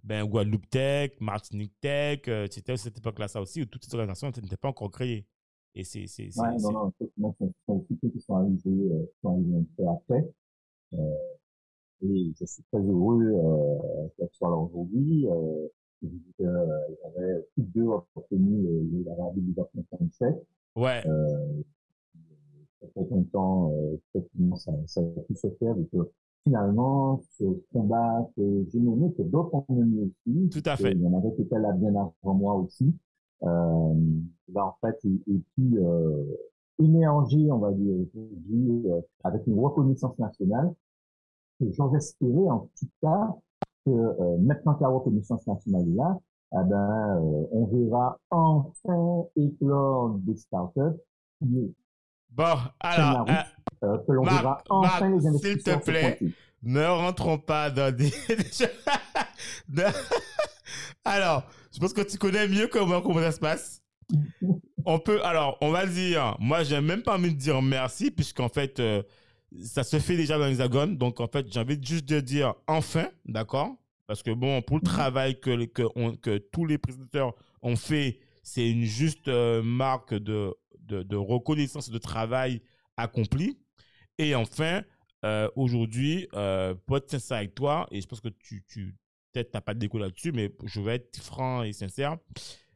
ben, 0.06 0.24
Guadeloupe 0.24 0.70
Tech, 0.70 1.12
Martinique 1.20 1.74
Tech, 1.80 2.20
euh, 2.28 2.46
c'était 2.50 2.72
à 2.72 2.76
cette 2.76 2.96
époque-là 2.98 3.26
ça 3.26 3.40
aussi, 3.40 3.62
où 3.62 3.66
toutes 3.66 3.84
ces 3.84 3.94
organisations 3.94 4.28
n'étaient 4.28 4.56
pas 4.56 4.68
encore 4.68 4.90
créées. 4.90 5.26
Et 5.74 5.84
c'est. 5.84 6.06
c'est, 6.06 6.28
ouais, 6.38 6.56
non, 6.60 6.72
non, 6.72 6.88
effectivement, 6.90 7.36
ce 7.38 7.46
sont 7.66 7.72
aussi 7.74 7.98
ceux 8.00 8.08
qui 8.10 8.20
sont 8.20 8.36
arrivés, 8.36 8.60
euh, 8.66 9.04
qui 9.04 9.20
sont 9.20 9.32
arrivés 9.32 9.56
un 9.56 9.64
peu 9.76 9.88
après. 9.88 10.30
Euh, 10.94 11.16
et 12.02 12.32
je 12.38 12.44
suis 12.44 12.62
très 12.70 12.80
heureux 12.80 13.20
euh, 13.20 14.08
qu'elle 14.16 14.28
soit 14.32 14.48
là 14.48 14.56
aujourd'hui. 14.56 15.26
Euh, 16.04 16.08
euh, 16.40 17.08
avait 17.16 17.46
toutes 17.54 17.72
deux 17.72 17.88
obtenu 18.14 19.04
la 19.04 19.14
réhabilitation 19.14 19.84
de 20.00 20.26
Ouais. 20.76 21.02
Euh, 21.06 21.62
ça 22.80 22.86
fait 22.92 23.10
longtemps, 23.10 23.72
effectivement, 24.14 24.56
ça, 24.56 24.72
ça 24.86 25.00
a 25.00 25.20
pu 25.22 25.34
se 25.34 25.48
faire. 25.58 25.74
Donc, 25.74 26.08
finalement, 26.44 27.22
ce 27.38 27.44
combat 27.72 28.28
que 28.36 28.66
j'ai 28.70 28.78
mené, 28.78 29.12
que 29.14 29.22
d'autres 29.22 29.54
ont 29.54 29.64
mené 29.68 30.02
aussi. 30.02 30.48
Tout 30.50 30.62
à 30.68 30.76
fait. 30.76 30.92
Il 30.92 31.02
y 31.02 31.06
en 31.06 31.18
avait 31.18 31.34
qui 31.34 31.42
étaient 31.42 31.58
là 31.58 31.72
bien 31.72 31.90
avant 31.90 32.34
moi 32.34 32.54
aussi. 32.54 32.94
Euh, 33.42 33.94
là, 34.52 34.66
en 34.66 34.76
fait, 34.80 34.98
et, 35.04 35.40
puis 35.54 35.78
euh, 35.78 36.24
énergie, 36.78 37.48
on 37.50 37.58
va 37.58 37.72
dire, 37.72 38.06
euh, 38.14 39.00
avec 39.24 39.46
une 39.46 39.58
reconnaissance 39.58 40.18
nationale. 40.18 40.72
Et 41.60 41.72
j'en 41.72 41.92
espérais 41.94 42.50
en 42.50 42.68
tout 42.78 42.88
cas 43.02 43.34
que 43.86 43.90
euh, 43.90 44.36
maintenant 44.38 44.74
que 44.74 44.82
la 44.82 44.88
reconnaissance 44.88 45.46
nationale 45.46 45.86
là, 45.94 46.18
eh 46.52 46.68
ben, 46.68 47.16
euh, 47.16 47.46
on 47.52 47.66
verra 47.66 48.18
enfin 48.30 49.24
éclore 49.36 50.18
des 50.18 50.36
startups 50.36 51.00
qui 51.38 51.74
Bon, 52.30 52.56
alors, 52.80 53.24
euh, 53.84 53.98
que 53.98 54.12
l'on 54.12 54.24
verra 54.24 54.58
enfin 54.68 55.08
les 55.10 55.20
S'il 55.38 55.62
te 55.62 55.78
plaît, 55.78 56.18
ne 56.62 56.84
rentrons 56.84 57.38
pas 57.38 57.70
dans 57.70 57.94
des. 57.94 58.12
alors, 61.04 61.44
je 61.72 61.78
pense 61.78 61.92
que 61.92 62.02
tu 62.02 62.18
connais 62.18 62.48
mieux 62.48 62.68
comment, 62.68 63.00
comment 63.00 63.20
ça 63.20 63.32
se 63.32 63.40
passe. 63.40 63.82
On 64.88 65.00
peut, 65.00 65.24
alors, 65.24 65.58
on 65.62 65.72
va 65.72 65.84
dire, 65.84 66.36
moi, 66.38 66.62
j'ai 66.62 66.80
même 66.80 67.02
pas 67.02 67.16
envie 67.16 67.34
de 67.34 67.38
dire 67.38 67.60
merci, 67.60 68.12
puisqu'en 68.12 68.48
fait, 68.48 68.80
ça 69.62 69.84
se 69.84 69.98
fait 69.98 70.16
déjà 70.16 70.38
dans 70.38 70.46
l'hexagone. 70.46 70.96
Donc, 70.96 71.20
en 71.20 71.28
fait, 71.28 71.46
j'ai 71.52 71.60
envie 71.60 71.78
juste 71.82 72.06
de 72.06 72.20
dire 72.20 72.54
enfin, 72.66 73.08
d'accord? 73.24 73.76
Parce 74.06 74.22
que 74.22 74.30
bon, 74.30 74.62
pour 74.62 74.76
le 74.76 74.82
mhm. 74.82 74.88
travail 74.88 75.40
que, 75.40 75.64
que, 75.66 76.16
que 76.16 76.38
tous 76.38 76.64
les 76.64 76.78
présentateurs 76.78 77.34
ont 77.62 77.76
fait, 77.76 78.20
c'est 78.42 78.70
une 78.70 78.84
juste 78.84 79.28
euh, 79.28 79.62
marque 79.62 80.14
de, 80.14 80.54
de, 80.80 81.02
de 81.02 81.16
reconnaissance 81.16 81.90
de 81.90 81.98
travail 81.98 82.62
accompli. 82.96 83.58
Et 84.18 84.34
enfin, 84.34 84.82
euh, 85.24 85.48
aujourd'hui, 85.56 86.28
euh, 86.34 86.74
pour 86.86 86.98
être 86.98 87.10
sincère 87.10 87.38
avec 87.38 87.54
toi, 87.54 87.86
et 87.90 88.00
je 88.00 88.06
pense 88.06 88.20
que 88.20 88.28
tu, 88.28 88.64
tu 88.68 88.94
peut-être 89.32 89.52
n'as 89.54 89.60
pas 89.60 89.74
de 89.74 89.80
déco 89.80 89.98
là-dessus, 89.98 90.32
mais 90.32 90.52
je 90.64 90.80
vais 90.80 90.96
être 90.96 91.20
franc 91.20 91.62
et 91.62 91.72
sincère, 91.72 92.16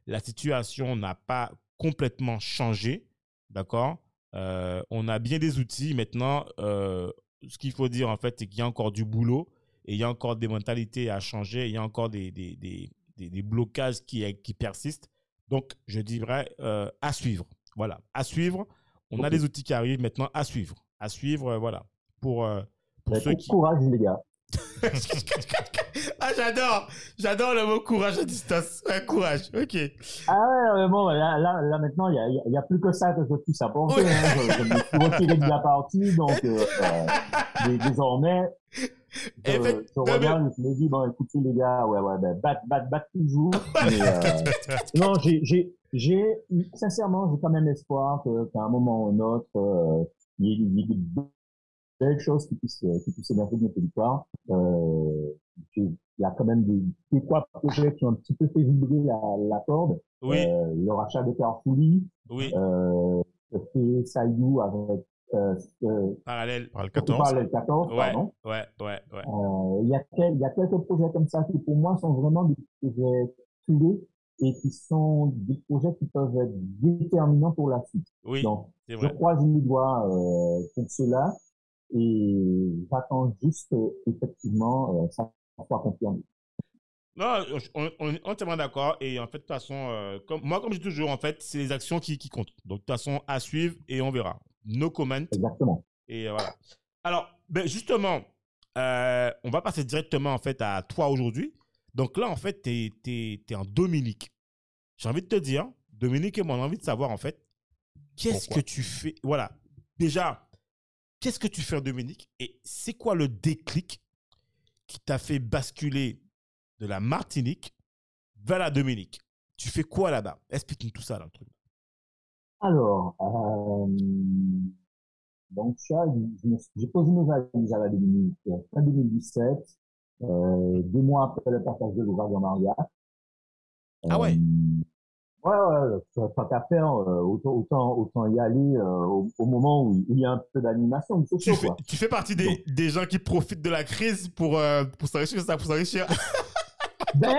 la 0.07 0.19
situation 0.19 0.97
n'a 0.97 1.15
pas 1.15 1.53
complètement 1.79 2.39
changé, 2.41 3.07
d'accord? 3.49 3.99
Euh, 4.35 4.83
On 4.91 5.09
a 5.09 5.19
bien 5.19 5.39
des 5.39 5.59
outils 5.59 5.95
maintenant. 5.95 6.45
ce 6.59 7.59
qu'il 7.59 7.73
faut 7.73 7.89
dire 7.89 8.09
en 8.09 8.17
fait, 8.17 8.37
c'est 8.39 8.47
qu'il 8.47 8.59
y 8.59 8.63
a 8.63 8.67
encore 8.67 8.93
du 8.93 9.05
boulot 9.05 9.49
et 9.87 9.95
il 9.95 9.99
y 9.99 10.05
a 10.05 10.11
encore 10.11 10.37
des 10.37 10.49
mentalités 10.49 11.11
à 11.11 11.21
changer, 11.21 11.67
il 11.67 11.73
y 11.73 11.77
a 11.77 11.83
encore 11.83 12.11
des, 12.11 12.31
des, 12.31 12.55
des, 12.57 12.91
des, 13.17 13.43
blocages 13.43 14.05
qui, 14.05 14.35
qui 14.43 14.55
persistent. 14.55 15.09
Donc, 15.49 15.73
je 15.87 16.01
dirais 16.01 16.49
à 17.01 17.13
suivre. 17.13 17.47
Voilà, 17.77 18.01
à 18.15 18.25
suivre. 18.25 18.67
On 19.11 19.23
a 19.23 19.31
des 19.31 19.45
outils 19.45 19.65
qui 19.65 19.75
arrivent 19.75 20.01
maintenant 20.01 20.29
à 20.35 20.45
suivre. 20.45 20.75
À 20.99 21.09
suivre, 21.09 21.57
voilà. 21.57 21.85
Pour, 22.21 22.45
euh, 22.45 22.63
pour 23.05 23.17
ceux 23.17 23.35
qui. 23.35 23.49
Courage, 23.49 23.83
les 23.91 23.99
gars. 23.99 24.21
ah, 26.21 26.29
j'adore, 26.37 26.89
j'adore 27.19 27.55
le 27.55 27.67
mot 27.67 27.81
courage 27.81 28.19
à 28.19 28.25
distance. 28.25 28.83
courage, 29.07 29.51
ok. 29.55 29.77
Ah 30.27 30.33
ouais, 30.33 30.83
mais 30.83 30.89
bon, 30.89 31.09
là, 31.09 31.39
là, 31.39 31.61
là 31.63 31.79
maintenant, 31.79 32.09
il 32.09 32.15
n'y 32.15 32.19
a, 32.19 32.49
y 32.49 32.57
a, 32.57 32.63
plus 32.63 32.81
que 32.81 32.93
ça 32.93 33.13
que 33.13 33.23
je 33.29 33.35
puisse 33.37 33.61
apporter. 33.63 34.03
Hein. 34.03 34.11
Je, 34.37 34.53
je, 34.53 34.63
me 34.63 34.79
suis 34.79 34.99
retiré 34.99 35.37
de 35.37 35.47
la 35.47 35.59
partie, 35.59 36.17
donc 36.17 36.45
euh, 36.45 36.59
euh, 37.69 37.79
désormais, 37.89 38.43
je, 38.73 38.83
je 39.45 40.01
regarde, 40.01 40.51
je 40.57 40.63
me 40.63 40.75
dis, 40.75 40.89
bon, 40.89 41.11
écoutez 41.11 41.39
les 41.45 41.53
gars, 41.53 41.87
ouais, 41.87 42.01
ouais, 42.01 42.19
ben, 42.21 42.39
bat, 42.43 42.61
bat, 42.67 42.81
bat 42.81 43.07
toujours. 43.13 43.51
Mais, 43.85 44.01
euh, 44.01 44.77
non, 44.95 45.15
j'ai, 45.23 45.41
j'ai, 45.43 45.73
j'ai, 45.93 46.25
sincèrement, 46.75 47.31
j'ai 47.31 47.41
quand 47.41 47.51
même 47.51 47.69
espoir 47.69 48.23
qu'à 48.25 48.61
un 48.61 48.69
moment 48.69 49.05
ou 49.05 49.09
un 49.11 49.19
autre, 49.21 50.09
il 50.39 50.49
y 50.49 50.83
ait, 50.83 50.97
belles 52.01 52.19
choses 52.19 52.47
qui 52.49 52.55
puissent, 52.57 52.83
euh, 52.85 52.99
qui 53.05 53.13
puissent 53.13 53.31
émerger 53.31 53.57
de 53.57 53.63
notre 53.63 53.75
territoire. 53.75 54.27
Euh, 54.51 55.33
il 55.77 55.95
y 56.19 56.25
a 56.25 56.31
quand 56.31 56.45
même 56.45 56.65
des, 56.65 56.83
des 57.13 57.23
trois 57.25 57.47
projets 57.53 57.95
qui 57.95 58.05
ont 58.05 58.11
un 58.11 58.15
petit 58.15 58.35
peu 58.35 58.49
fait 58.49 58.63
vibrer 58.63 59.01
la, 59.05 59.21
la 59.49 59.61
corde. 59.67 59.99
Oui. 60.23 60.39
Euh, 60.47 60.75
le 60.75 60.93
rachat 60.93 61.23
de 61.23 61.33
Carrefouli. 61.33 62.03
Oui. 62.31 62.53
Euh, 62.55 63.23
fait 63.73 64.07
Sayou 64.07 64.61
avec 64.61 65.05
euh, 65.35 65.55
euh, 65.85 66.15
parallèle, 66.25 66.71
parallèle 66.71 66.93
14. 66.93 67.19
Parallèle 67.19 67.51
14, 67.51 67.89
ouais, 67.91 67.97
pardon. 67.97 68.33
Ouais, 68.45 68.65
ouais, 68.81 69.01
ouais. 69.13 69.23
Euh, 69.27 69.81
il 69.83 69.89
y 69.89 69.95
a 69.95 70.03
il 70.31 70.39
y 70.39 70.45
a 70.45 70.51
quelques 70.51 70.79
projets 70.87 71.11
comme 71.13 71.29
ça 71.29 71.45
qui 71.45 71.59
pour 71.59 71.77
moi 71.77 71.97
sont 72.01 72.13
vraiment 72.13 72.45
des 72.45 72.57
projets 72.81 73.35
clés 73.67 74.09
et 74.43 74.55
qui 74.55 74.71
sont 74.71 75.33
des 75.37 75.61
projets 75.69 75.95
qui 75.99 76.07
peuvent 76.07 76.37
être 76.37 76.53
déterminants 76.81 77.53
pour 77.53 77.69
la 77.71 77.83
suite. 77.89 78.07
Oui, 78.25 78.43
Donc, 78.43 78.69
je 78.89 79.07
croise 79.09 79.45
les 79.45 79.61
doigts 79.61 80.07
euh, 80.09 80.63
pour 80.75 80.91
cela 80.91 81.33
et 81.95 82.87
j'attends 82.91 83.35
juste 83.43 83.75
effectivement 84.07 85.05
euh, 85.05 85.09
ça 85.11 85.31
soit 85.67 85.81
confirmé. 85.81 86.23
Non, 87.17 87.45
on, 87.75 87.91
on, 87.99 88.15
est 88.15 88.27
entièrement 88.27 88.57
d'accord. 88.57 88.97
Et 89.01 89.19
en 89.19 89.27
fait, 89.27 89.39
de 89.39 89.43
toute 89.43 89.49
façon, 89.49 89.75
euh, 89.75 90.19
comme, 90.27 90.41
moi, 90.43 90.61
comme 90.61 90.73
je 90.73 90.79
dis 90.79 90.85
toujours, 90.85 91.11
en 91.11 91.19
fait, 91.19 91.43
c'est 91.43 91.59
les 91.59 91.73
actions 91.73 92.01
qui, 92.01 92.17
qui 92.19 92.29
comptent. 92.29 92.53
Donc, 92.65 92.79
de 92.79 92.85
toute 92.85 92.87
façon, 92.87 93.21
à 93.27 93.41
suivre 93.41 93.77
et 93.89 94.01
on 94.01 94.11
verra. 94.11 94.41
No 94.65 94.91
comment. 94.91 95.17
Exactement. 95.17 95.85
Et 96.09 96.29
euh, 96.29 96.33
voilà. 96.33 96.55
Alors, 97.05 97.29
ben 97.49 97.67
justement, 97.67 98.23
euh, 98.79 99.31
on 99.45 99.51
va 99.51 99.61
passer 99.61 99.85
directement, 99.85 100.33
en 100.33 100.39
fait, 100.39 100.63
à 100.63 100.83
toi 100.83 101.09
aujourd'hui. 101.09 101.53
Donc 101.95 102.17
là, 102.17 102.29
en 102.29 102.37
fait, 102.37 102.63
tu 102.63 102.71
es, 102.71 103.43
es, 103.51 103.55
en 103.55 103.65
Dominique. 103.65 104.33
J'ai 104.97 105.09
envie 105.09 105.23
de 105.23 105.27
te 105.27 105.37
dire, 105.37 105.69
Dominique 105.93 106.39
et 106.39 106.43
moi, 106.43 106.57
on 106.57 106.63
a 106.63 106.67
envie 106.67 106.79
de 106.79 106.85
savoir, 106.85 107.11
en 107.11 107.17
fait, 107.17 107.45
qu'est-ce 108.17 108.49
que 108.49 108.61
tu 108.61 108.83
fais? 108.83 109.15
Voilà. 109.23 109.51
Déjà, 109.99 110.49
Qu'est-ce 111.21 111.39
que 111.39 111.49
tu 111.49 111.61
fais 111.61 111.77
en 111.77 111.81
Dominique 111.83 112.31
et 112.39 112.59
c'est 112.65 112.95
quoi 112.95 113.15
le 113.15 113.29
déclic 113.29 114.03
qui 114.87 114.99
t'a 115.01 115.19
fait 115.19 115.39
basculer 115.39 116.23
de 116.79 116.87
la 116.87 116.99
Martinique 116.99 117.75
vers 118.43 118.59
la 118.59 118.71
Dominique? 118.71 119.21
Tu 119.59 119.69
fais 119.69 119.83
quoi 119.83 120.11
là-bas? 120.11 120.41
Explique-nous 120.49 120.91
tout 120.91 121.03
ça 121.03 121.19
dans 121.19 121.27
le 121.27 121.31
truc. 121.31 121.49
Alors, 122.63 123.15
euh, 123.21 123.87
Donc, 125.51 125.77
j'ai 126.77 126.87
posé 126.87 127.11
mes 127.11 127.25
valises 127.25 127.73
à 127.75 127.79
la 127.79 127.89
Dominique 127.91 128.39
fin 128.73 128.81
2017, 128.81 129.47
euh, 130.23 130.83
deux 130.85 131.03
mois 131.03 131.25
après 131.25 131.51
le 131.51 131.63
passage 131.63 131.95
de 131.95 132.03
l'ouragan 132.03 132.41
Maria. 132.41 132.75
Ah 134.09 134.19
ouais? 134.19 134.39
Ouais, 135.43 135.57
ouais, 135.57 136.29
pas 136.37 136.45
qu'à 136.45 136.67
faire, 136.69 136.93
autant, 136.93 137.51
autant, 137.53 137.97
autant 137.97 138.27
y 138.27 138.39
aller 138.39 138.77
euh, 138.77 139.25
au, 139.39 139.47
moment 139.47 139.85
où 139.85 140.05
il 140.11 140.19
y 140.19 140.25
a 140.27 140.33
un 140.33 140.43
peu 140.53 140.61
d'animation. 140.61 141.23
Tu, 141.23 141.55
fais, 141.55 141.69
tu 141.87 141.97
fais 141.97 142.09
partie 142.09 142.37
des, 142.37 142.63
des 142.67 142.91
gens 142.91 143.07
qui 143.07 143.19
profitent 143.19 143.63
de 143.63 143.71
la 143.71 143.83
crise 143.83 144.29
pour, 144.29 144.59
euh, 144.59 144.85
pour 144.99 145.09
s'enrichir, 145.09 145.41
ça, 145.41 145.57
pour 145.57 145.67
s'enrichir. 145.67 146.07
ben, 147.15 147.35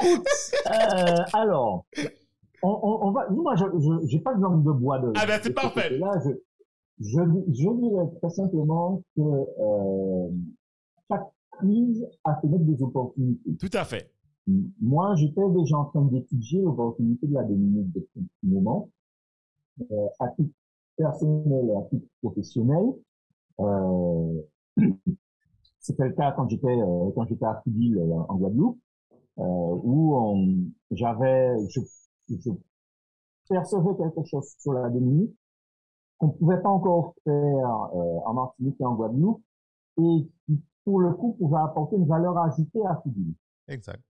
écoute, 0.00 0.26
euh, 0.66 1.16
alors, 1.34 1.84
on, 2.62 2.68
on, 2.82 3.08
on, 3.08 3.10
va, 3.10 3.28
moi, 3.28 3.54
je, 3.56 3.64
j'ai 4.08 4.20
pas 4.20 4.34
de 4.34 4.40
langue 4.40 4.64
de 4.64 4.72
bois 4.72 4.98
de. 5.00 5.12
Ah 5.14 5.26
ben, 5.26 5.38
c'est 5.42 5.52
parfait. 5.52 5.98
Là, 5.98 6.12
je, 6.24 6.30
je, 7.00 7.20
je 7.48 7.80
dirais 7.80 8.06
très 8.22 8.30
simplement 8.30 9.02
que 9.16 9.20
euh, 9.20 10.28
chaque 11.10 11.28
crise 11.58 12.06
a 12.24 12.40
fait 12.40 12.48
des 12.48 12.82
opportunités. 12.82 13.56
Tout 13.60 13.76
à 13.76 13.84
fait. 13.84 14.13
Moi, 14.46 15.14
j'étais 15.16 15.48
déjà 15.50 15.78
en 15.78 15.86
train 15.86 16.02
d'étudier 16.02 16.60
l'opportunité 16.60 17.26
de 17.26 17.34
la 17.34 17.44
Dominique 17.44 17.92
depuis 17.92 18.20
un 18.20 18.48
moment, 18.48 18.90
euh, 19.90 20.06
à 20.20 20.28
titre 20.28 20.54
personnel 20.96 21.66
et 21.68 21.76
à 21.76 21.82
titre 21.88 22.06
professionnel. 22.22 22.84
Euh, 23.60 24.42
C'était 25.84 26.08
le 26.08 26.14
cas 26.14 26.32
quand 26.32 26.48
j'étais 26.48 26.66
euh, 26.66 27.10
quand 27.14 27.26
j'étais 27.26 27.44
à 27.44 27.60
Fudil 27.62 27.98
euh, 27.98 28.14
en 28.30 28.36
Guadeloupe, 28.36 28.78
euh, 29.38 29.42
où 29.42 30.64
j'avais 30.90 31.54
je, 31.68 31.80
je 32.30 32.50
percevais 33.50 33.94
quelque 33.98 34.24
chose 34.24 34.54
sur 34.58 34.72
la 34.72 34.88
Dominique 34.88 35.36
qu'on 36.16 36.28
ne 36.28 36.32
pouvait 36.32 36.62
pas 36.62 36.70
encore 36.70 37.14
faire 37.24 37.68
en 38.26 38.32
Martinique 38.32 38.80
et 38.80 38.84
en 38.84 38.94
Guadeloupe, 38.94 39.42
et 39.98 40.26
qui 40.46 40.62
pour 40.84 41.00
le 41.00 41.12
coup 41.12 41.34
pouvait 41.34 41.60
apporter 41.60 41.96
une 41.96 42.06
valeur 42.06 42.38
ajoutée 42.38 42.80
à 42.86 42.98
Fudil. 43.02 43.34
Exact. 43.68 44.00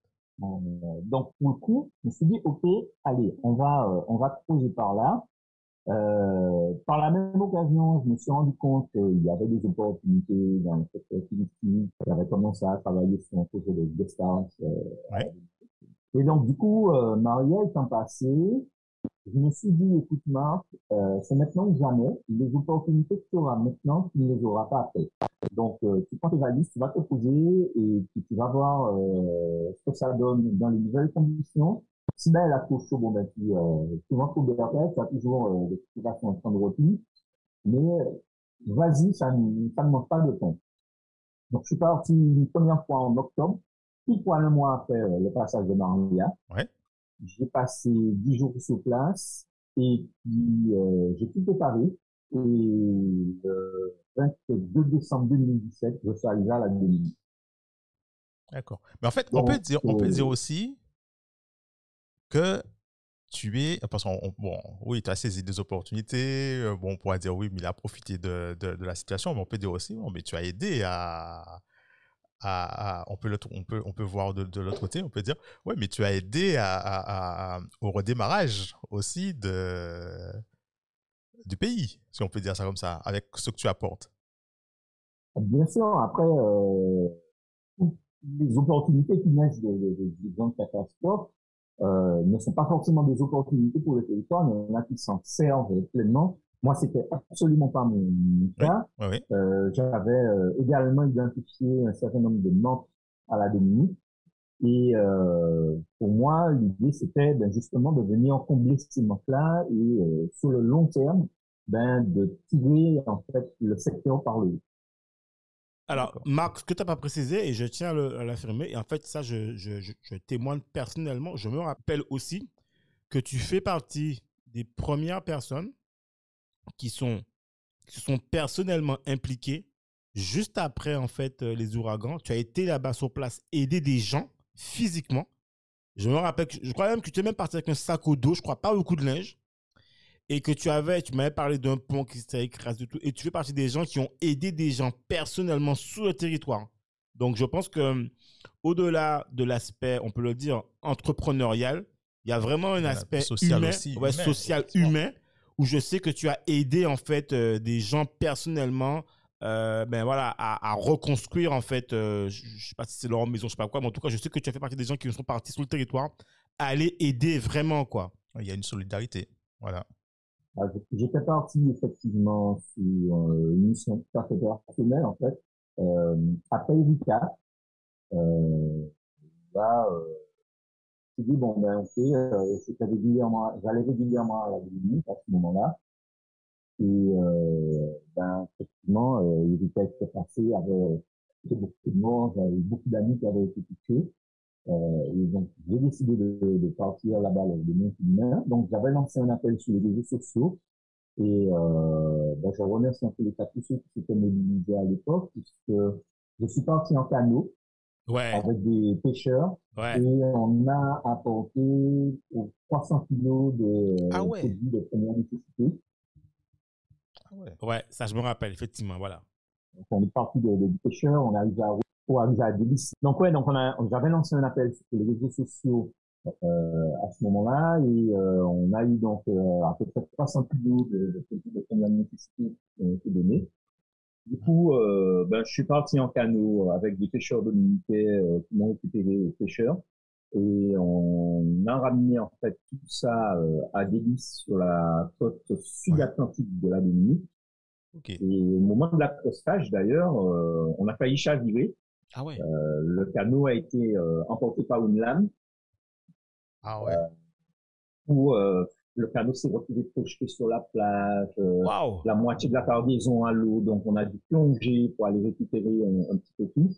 Euh, 0.42 0.46
donc 1.04 1.32
pour 1.38 1.50
le 1.50 1.56
coup, 1.56 1.90
je 2.02 2.08
me 2.08 2.12
suis 2.12 2.26
dit 2.26 2.40
ok, 2.44 2.62
allez, 3.04 3.34
on 3.42 3.52
va 3.52 3.88
euh, 3.88 4.00
on 4.08 4.16
va 4.16 4.30
creuser 4.46 4.68
par 4.70 4.94
là. 4.94 5.24
Euh, 5.86 6.72
par 6.86 6.98
la 6.98 7.10
même 7.10 7.40
occasion, 7.40 8.02
je 8.04 8.10
me 8.10 8.16
suis 8.16 8.30
rendu 8.30 8.56
compte 8.56 8.90
qu'il 8.92 9.22
y 9.22 9.28
avait 9.28 9.46
des 9.46 9.64
opportunités 9.66 10.58
dans 10.60 10.76
le 10.76 10.84
secteur 10.92 11.20
touristique. 11.28 11.92
J'avais 12.06 12.26
commencé 12.26 12.64
à 12.64 12.78
travailler 12.78 13.20
sur 13.20 13.38
un 13.38 13.44
projet 13.44 13.72
de 13.72 13.84
guest 13.96 14.18
euh, 14.20 14.72
ouais. 15.12 15.34
Et 16.14 16.24
donc 16.24 16.46
du 16.46 16.56
coup, 16.56 16.90
euh, 16.90 17.16
Maria 17.16 17.64
étant 17.64 17.84
passée, 17.84 18.66
je 19.26 19.38
me 19.38 19.50
suis 19.50 19.72
dit, 19.72 19.96
écoute 19.96 20.20
Marc, 20.26 20.66
euh, 20.92 21.18
c'est 21.22 21.34
maintenant 21.34 21.66
ou 21.66 21.76
jamais. 21.76 22.10
Les 22.28 22.54
opportunités 22.54 23.16
que 23.16 23.24
tu 23.30 23.36
auras 23.36 23.56
maintenant, 23.56 24.10
tu 24.12 24.18
ne 24.18 24.34
les 24.34 24.44
auras 24.44 24.66
pas 24.66 24.80
après. 24.80 25.10
Donc, 25.52 25.78
euh, 25.82 26.06
tu 26.10 26.16
prends 26.18 26.30
tes 26.30 26.36
valises, 26.36 26.70
tu 26.70 26.78
vas 26.78 26.88
te 26.88 27.00
poser 27.00 27.72
et 27.74 28.04
puis 28.12 28.22
tu 28.28 28.34
vas 28.34 28.48
voir 28.48 28.94
euh, 28.94 29.72
ce 29.78 29.90
que 29.90 29.96
ça 29.96 30.12
donne 30.12 30.56
dans 30.58 30.68
les 30.68 30.78
nouvelles 30.78 31.10
conditions. 31.12 31.82
Si 32.16 32.30
ben, 32.30 32.46
la 32.48 32.60
couche 32.60 32.86
chaud, 32.88 32.98
bon 32.98 33.10
ben 33.10 33.26
tu, 33.34 33.54
euh, 33.54 33.96
tu 34.08 34.14
vas 34.14 34.26
trouver 34.28 34.54
après, 34.60 34.92
tu 34.92 35.00
as 35.00 35.06
toujours 35.06 35.46
euh, 35.48 35.68
des 35.70 35.82
situations 35.94 36.28
en 36.28 36.34
train 36.34 36.50
de 36.50 36.58
repli. 36.58 37.02
Mais 37.64 37.98
vas-y, 38.66 39.14
ça, 39.14 39.32
ne 39.32 39.70
manque 39.90 40.08
pas 40.08 40.20
de 40.20 40.32
temps. 40.32 40.58
Donc, 41.50 41.62
je 41.62 41.68
suis 41.68 41.76
parti 41.76 42.12
une 42.12 42.46
première 42.48 42.84
fois 42.84 43.00
en 43.00 43.16
octobre, 43.16 43.58
puis 44.04 44.22
fois 44.22 44.36
un 44.36 44.50
mois 44.50 44.74
après 44.74 44.98
le 44.98 45.30
passage 45.30 45.66
de 45.66 45.72
Maria. 45.72 46.30
Ouais. 46.54 46.68
J'ai 47.22 47.46
passé 47.46 47.90
dix 47.92 48.38
jours 48.38 48.54
sur 48.58 48.82
place 48.82 49.46
et 49.76 50.04
puis 50.22 50.74
euh, 50.74 51.14
j'ai 51.16 51.30
tout 51.30 51.42
préparé. 51.42 51.84
Et 52.32 52.38
le 52.38 53.96
22 54.16 54.84
décembre 54.84 55.26
2017, 55.28 56.00
je 56.04 56.12
suis 56.12 56.26
arrivé 56.26 56.50
à 56.50 56.58
la 56.58 56.68
demi. 56.68 57.16
D'accord. 58.50 58.80
Mais 59.00 59.08
en 59.08 59.10
fait, 59.10 59.28
on 59.32 59.44
peut 59.44 59.58
dire, 59.58 59.80
on 59.84 59.96
peut 59.96 60.08
dire 60.08 60.26
aussi 60.26 60.76
que 62.28 62.62
tu 63.30 63.60
es, 63.60 63.80
parce 63.90 64.04
qu'on, 64.04 64.32
bon, 64.38 64.58
oui, 64.82 65.02
tu 65.02 65.10
as 65.10 65.16
saisi 65.16 65.42
des 65.42 65.58
opportunités, 65.58 66.62
euh, 66.62 66.76
bon, 66.76 66.92
on 66.92 66.96
pourrait 66.96 67.18
dire 67.18 67.36
oui, 67.36 67.48
mais 67.50 67.58
il 67.58 67.66
a 67.66 67.72
profité 67.72 68.16
de, 68.16 68.56
de, 68.60 68.76
de 68.76 68.84
la 68.84 68.94
situation, 68.94 69.34
mais 69.34 69.40
on 69.40 69.46
peut 69.46 69.58
dire 69.58 69.72
aussi, 69.72 69.94
bon, 69.94 70.10
mais 70.10 70.22
tu 70.22 70.36
as 70.36 70.42
aidé 70.42 70.82
à, 70.84 71.60
on, 72.44 73.16
peut 73.16 73.36
on, 73.50 73.64
peut, 73.64 73.82
on 73.84 73.92
peut 73.92 74.02
voir 74.02 74.34
de, 74.34 74.44
de 74.44 74.60
l'autre 74.60 74.80
côté, 74.80 75.02
on 75.02 75.08
peut 75.08 75.22
dire, 75.22 75.36
ouais, 75.64 75.74
mais 75.76 75.88
tu 75.88 76.04
as 76.04 76.12
aidé 76.12 76.56
au 77.80 77.90
redémarrage 77.90 78.76
aussi 78.90 79.34
de, 79.34 80.32
du 81.46 81.56
pays, 81.56 82.00
si 82.10 82.22
on 82.22 82.28
peut 82.28 82.40
dire 82.40 82.56
ça 82.56 82.64
comme 82.64 82.76
ça, 82.76 82.96
avec 83.04 83.26
ce 83.34 83.50
que 83.50 83.56
tu 83.56 83.68
apportes. 83.68 84.10
Bien 85.36 85.66
sûr, 85.66 85.98
après, 85.98 86.22
euh, 86.22 87.08
les 88.38 88.56
opportunités 88.56 89.20
qui 89.20 89.28
naissent 89.28 89.60
des 89.60 89.68
de, 89.68 89.96
de, 89.98 90.14
de, 90.22 90.56
catastrophes 90.56 91.28
euh, 91.80 92.22
ne 92.24 92.38
sont 92.38 92.52
pas 92.52 92.66
forcément 92.66 93.02
des 93.02 93.20
opportunités 93.20 93.80
pour 93.80 93.96
le 93.96 94.06
territoire, 94.06 94.44
mais 94.44 94.54
il 94.54 94.70
y 94.70 94.74
en 94.74 94.78
a 94.78 94.82
qui 94.82 94.96
s'en 94.96 95.20
servent 95.24 95.82
pleinement 95.92 96.38
moi, 96.64 96.74
c'était 96.74 97.06
absolument 97.10 97.68
pas 97.68 97.84
mon, 97.84 98.10
cas. 98.58 98.86
Euh, 99.02 99.70
J'avais 99.74 100.10
euh, 100.10 100.54
également 100.58 101.04
identifié 101.04 101.86
un 101.86 101.92
certain 101.92 102.20
nombre 102.20 102.42
de 102.42 102.48
manques 102.48 102.88
à 103.28 103.36
la 103.36 103.50
Dominique. 103.50 103.94
Et 104.62 104.96
euh, 104.96 105.76
pour 105.98 106.08
moi, 106.08 106.52
l'idée, 106.52 106.90
c'était 106.92 107.34
ben, 107.34 107.52
justement 107.52 107.92
de 107.92 108.00
venir 108.00 108.42
combler 108.48 108.78
ces 108.78 109.02
manques-là 109.02 109.66
et 109.70 110.30
sur 110.32 110.48
le 110.48 110.62
long 110.62 110.86
terme, 110.86 111.28
ben, 111.68 112.02
de 112.02 112.38
tirer 112.48 113.02
en 113.06 113.22
fait 113.30 113.54
le 113.60 113.76
secteur 113.76 114.22
par 114.22 114.38
le 114.40 114.46
haut. 114.46 114.60
Alors, 115.88 116.18
Marc, 116.24 116.60
ce 116.60 116.64
que 116.64 116.72
tu 116.72 116.80
n'as 116.80 116.86
pas 116.86 116.96
précisé, 116.96 117.46
et 117.46 117.52
je 117.52 117.66
tiens 117.66 117.90
à 117.90 118.24
l'affirmer, 118.24 118.70
et 118.70 118.76
en 118.76 118.84
fait, 118.84 119.04
ça, 119.04 119.20
je, 119.20 119.54
je, 119.54 119.82
je, 119.82 120.16
témoigne 120.26 120.60
personnellement, 120.72 121.36
je 121.36 121.50
me 121.50 121.58
rappelle 121.58 122.00
aussi 122.08 122.48
que 123.10 123.18
tu 123.18 123.36
fais 123.36 123.60
partie 123.60 124.22
des 124.46 124.64
premières 124.64 125.20
personnes 125.22 125.70
qui 126.76 126.90
sont 126.90 127.22
qui 127.86 128.00
sont 128.00 128.18
personnellement 128.18 128.98
impliqués 129.06 129.66
juste 130.14 130.58
après 130.58 130.94
en 130.94 131.08
fait 131.08 131.42
euh, 131.42 131.54
les 131.54 131.76
ouragans. 131.76 132.18
Tu 132.18 132.32
as 132.32 132.36
été 132.36 132.64
là-bas 132.64 132.92
sur 132.92 133.12
place 133.12 133.42
aider 133.52 133.80
des 133.80 133.98
gens 133.98 134.30
physiquement. 134.54 135.28
Je 135.96 136.08
me 136.08 136.16
rappelle 136.16 136.46
que 136.46 136.56
je 136.62 136.72
crois 136.72 136.88
même 136.88 137.00
que 137.00 137.10
tu 137.10 137.20
es 137.20 137.22
même 137.22 137.34
parti 137.34 137.56
avec 137.56 137.68
un 137.68 137.74
sac 137.74 138.06
au 138.08 138.16
dos, 138.16 138.34
je 138.34 138.42
crois 138.42 138.60
pas 138.60 138.74
beaucoup 138.74 138.96
de 138.96 139.04
linge 139.04 139.38
et 140.28 140.40
que 140.40 140.52
tu 140.52 140.70
avais 140.70 141.02
tu 141.02 141.12
m'avais 141.12 141.30
parlé 141.30 141.58
d'un 141.58 141.76
pont 141.76 142.04
qui 142.04 142.18
s'était 142.18 142.44
écrasé 142.44 142.86
tout 142.86 142.98
et 143.02 143.12
tu 143.12 143.22
fais 143.22 143.30
partie 143.30 143.52
des 143.52 143.68
gens 143.68 143.84
qui 143.84 143.98
ont 143.98 144.08
aidé 144.20 144.52
des 144.52 144.70
gens 144.70 144.92
personnellement 145.08 145.74
sur 145.74 146.04
le 146.04 146.14
territoire. 146.14 146.68
Donc 147.14 147.36
je 147.36 147.44
pense 147.44 147.68
que 147.68 148.08
au-delà 148.62 149.26
de 149.30 149.44
l'aspect, 149.44 149.98
on 150.02 150.10
peut 150.10 150.22
le 150.22 150.34
dire 150.34 150.62
entrepreneurial, 150.82 151.84
il 152.24 152.30
y 152.30 152.32
a 152.32 152.38
vraiment 152.38 152.72
un 152.72 152.84
aspect 152.84 153.20
social 153.20 153.58
humain, 153.58 153.68
aussi, 153.68 153.96
ouais, 153.98 154.12
social 154.12 154.64
humain 154.74 155.12
où 155.58 155.64
je 155.64 155.78
sais 155.78 156.00
que 156.00 156.10
tu 156.10 156.28
as 156.28 156.38
aidé 156.46 156.86
en 156.86 156.96
fait 156.96 157.32
euh, 157.32 157.58
des 157.58 157.80
gens 157.80 158.06
personnellement 158.06 159.04
euh, 159.42 159.84
ben 159.84 160.04
voilà 160.04 160.34
à, 160.38 160.70
à, 160.70 160.74
reconstruire 160.74 161.52
en 161.52 161.60
fait 161.60 161.92
euh, 161.92 162.28
je, 162.28 162.44
ne 162.44 162.58
sais 162.58 162.74
pas 162.76 162.84
si 162.84 162.98
c'est 162.98 163.08
leur 163.08 163.26
maison 163.26 163.46
je 163.46 163.52
sais 163.52 163.56
pas 163.56 163.68
quoi 163.68 163.80
mais 163.80 163.88
en 163.88 163.90
tout 163.90 164.00
cas 164.00 164.08
je 164.08 164.16
sais 164.16 164.28
que 164.28 164.38
tu 164.38 164.48
as 164.48 164.52
fait 164.52 164.58
partie 164.58 164.76
des 164.76 164.84
gens 164.84 164.96
qui 164.96 165.12
sont 165.12 165.22
partis 165.22 165.52
sur 165.52 165.60
le 165.62 165.66
territoire. 165.66 166.10
À 166.58 166.66
aller 166.66 166.96
aider 167.00 167.38
vraiment 167.38 167.84
quoi. 167.84 168.12
Il 168.38 168.46
y 168.46 168.50
a 168.50 168.54
une 168.54 168.62
solidarité. 168.62 169.28
Voilà. 169.60 169.84
Ah, 170.56 170.62
j'étais 170.92 171.20
parti 171.20 171.68
effectivement 171.68 172.58
sur 172.58 173.32
une 173.32 173.68
mission 173.68 173.98
tout 173.98 174.18
à 174.18 174.24
fait 174.24 174.36
personnelle 174.66 175.04
en 175.04 175.16
fait. 175.16 175.42
Euh, 175.80 176.16
après 176.52 176.72
Erika 176.72 177.36
euh, 178.12 178.86
là 179.52 179.88
suis 181.14 181.24
dit, 181.24 181.36
bon, 181.36 181.58
ben, 181.58 181.78
ok, 181.78 181.98
euh, 181.98 182.58
c'était 182.64 182.84
régulièrement, 182.84 183.60
j'allais 183.62 183.82
régulièrement 183.82 184.44
à 184.44 184.50
la 184.50 184.60
clinique 184.60 185.08
à 185.08 185.14
ce 185.14 185.30
moment-là. 185.32 185.78
Et, 186.80 186.84
euh, 186.84 187.92
ben, 188.16 188.48
effectivement, 188.54 189.18
euh, 189.20 189.44
les 189.46 189.64
états 189.64 189.86
qui 189.86 190.06
passé 190.12 190.52
avait 190.54 191.02
beaucoup 191.44 191.72
de 191.86 191.98
morts, 192.00 192.32
j'avais 192.36 192.50
beaucoup 192.56 192.88
d'amis 192.88 193.18
qui 193.18 193.26
avaient 193.26 193.44
été 193.44 193.62
touchés. 193.62 194.10
Euh, 194.68 195.04
et 195.12 195.26
donc, 195.26 195.48
j'ai 195.68 195.78
décidé 195.78 196.16
de, 196.16 196.38
de 196.42 196.68
partir 196.70 197.20
là-bas 197.20 197.42
le 197.44 197.74
9 197.74 198.48
Donc, 198.48 198.68
j'avais 198.70 198.90
lancé 198.90 199.20
un 199.20 199.28
appel 199.30 199.60
sur 199.60 199.74
les 199.74 199.80
réseaux 199.80 200.02
sociaux. 200.02 200.58
Et 201.18 201.48
euh, 201.52 202.34
ben, 202.38 202.52
je 202.52 202.62
remercie 202.62 203.06
un 203.06 203.10
peu 203.10 203.22
les 203.22 203.34
ceux 203.62 203.76
qui 203.76 203.88
s'étaient 203.94 204.14
mobilisés 204.14 204.76
à 204.76 204.84
l'époque, 204.84 205.30
puisque 205.32 205.78
je 206.40 206.46
suis 206.46 206.62
parti 206.62 206.96
en 206.96 207.04
canot 207.04 207.52
ouais. 208.08 208.32
avec 208.32 208.62
des 208.62 208.96
pêcheurs. 209.02 209.56
Ouais. 209.76 210.00
Et 210.00 210.24
on 210.24 210.66
a 210.68 211.02
apporté 211.04 211.60
300 212.68 213.06
kilos 213.08 213.54
de 213.54 213.96
ah 214.12 214.22
ouais. 214.22 214.40
produits 214.40 214.70
de 214.70 214.80
première 214.80 215.16
nécessité. 215.16 215.80
Ah 217.26 217.36
ouais. 217.36 217.68
ouais, 217.68 217.84
ça 217.90 218.06
je 218.06 218.14
me 218.14 218.20
rappelle, 218.20 218.52
effectivement, 218.52 218.98
voilà. 218.98 219.22
Donc, 219.74 219.86
on 219.90 220.02
est 220.02 220.12
parti 220.12 220.38
de, 220.38 220.48
de, 220.48 220.70
pêcheurs, 220.82 221.24
on 221.24 221.34
arrive 221.34 221.60
à 221.60 221.76
pour 222.06 222.20
arriver 222.20 222.42
à 222.42 222.52
Délice. 222.52 222.92
Donc 223.02 223.20
ouais, 223.20 223.32
donc 223.32 223.48
on 223.48 223.54
a, 223.54 223.76
j'avais 223.90 224.10
lancé 224.10 224.34
un 224.34 224.42
appel 224.44 224.72
sur 224.74 224.84
les 224.92 225.04
réseaux 225.04 225.30
sociaux 225.30 225.90
euh, 226.26 226.90
à 227.02 227.10
ce 227.12 227.24
moment-là 227.24 227.78
et 227.80 228.14
euh, 228.14 228.46
on 228.46 228.72
a 228.72 228.82
eu 228.84 228.96
donc 228.96 229.22
euh, 229.28 229.62
à 229.62 229.76
peu 229.78 229.84
près 229.86 230.02
300 230.12 230.44
kilos 230.44 230.88
de, 230.90 231.12
de 231.12 231.24
produits 231.28 231.50
de 231.50 231.60
première 231.68 231.90
nécessité 231.90 232.54
qui 232.76 232.82
ont 232.82 232.94
été 232.94 233.10
données. 233.10 233.48
Du 234.26 234.38
coup, 234.38 234.74
euh, 234.74 235.24
ben, 235.28 235.42
je 235.44 235.52
suis 235.52 235.64
parti 235.64 236.00
en 236.00 236.08
canot 236.08 236.70
avec 236.70 236.98
des 236.98 237.08
pêcheurs 237.08 237.42
dominicains 237.42 237.94
euh, 237.94 238.40
qui 238.48 238.56
m'ont 238.56 238.68
récupéré 238.72 239.04
les 239.04 239.30
pêcheurs. 239.38 239.78
Et 240.32 240.74
on 240.78 241.44
a 241.66 241.76
ramené 241.78 242.18
en 242.18 242.32
fait 242.40 242.58
tout 242.68 242.78
ça 242.86 243.36
euh, 243.36 243.60
à 243.72 243.84
Délice 243.84 244.42
sur 244.44 244.58
la 244.58 245.10
côte 245.18 245.42
sud-atlantique 245.62 246.48
de 246.60 246.68
la 246.70 246.80
Dominique. 246.80 247.22
Ok. 247.96 248.10
Et 248.10 248.18
au 248.20 248.60
moment 248.60 248.88
de 248.92 248.98
l'accostage 248.98 249.70
d'ailleurs, 249.70 250.18
euh, 250.18 250.74
on 250.78 250.88
a 250.88 250.96
failli 250.96 251.16
chavirer. 251.16 251.74
Ah 252.14 252.24
ouais. 252.24 252.40
Euh, 252.40 252.80
le 252.84 253.04
canot 253.06 253.46
a 253.46 253.54
été 253.54 253.96
euh, 253.96 254.22
emporté 254.28 254.64
par 254.64 254.84
une 254.86 254.98
lame 254.98 255.28
Ah 256.62 256.82
ouais. 256.82 256.94
euh, 258.08 258.64
le 258.96 259.06
canot 259.08 259.34
s'est 259.34 259.48
retrouvé 259.48 259.82
projeté 259.94 260.26
sur 260.28 260.48
la 260.48 260.60
plage. 260.72 261.28
euh, 261.38 261.64
Waouh! 261.64 262.00
la 262.04 262.14
moitié 262.14 262.48
de 262.48 262.54
la 262.54 262.62
cargaison 262.62 263.24
à 263.24 263.32
l'eau, 263.32 263.60
donc 263.60 263.82
on 263.86 263.96
a 263.96 264.04
dû 264.04 264.18
plonger 264.28 264.92
pour 264.96 265.06
aller 265.06 265.20
récupérer 265.22 265.64
un, 265.84 266.14
un 266.14 266.16
petit 266.18 266.32
peu 266.38 266.46
tout. 266.54 266.70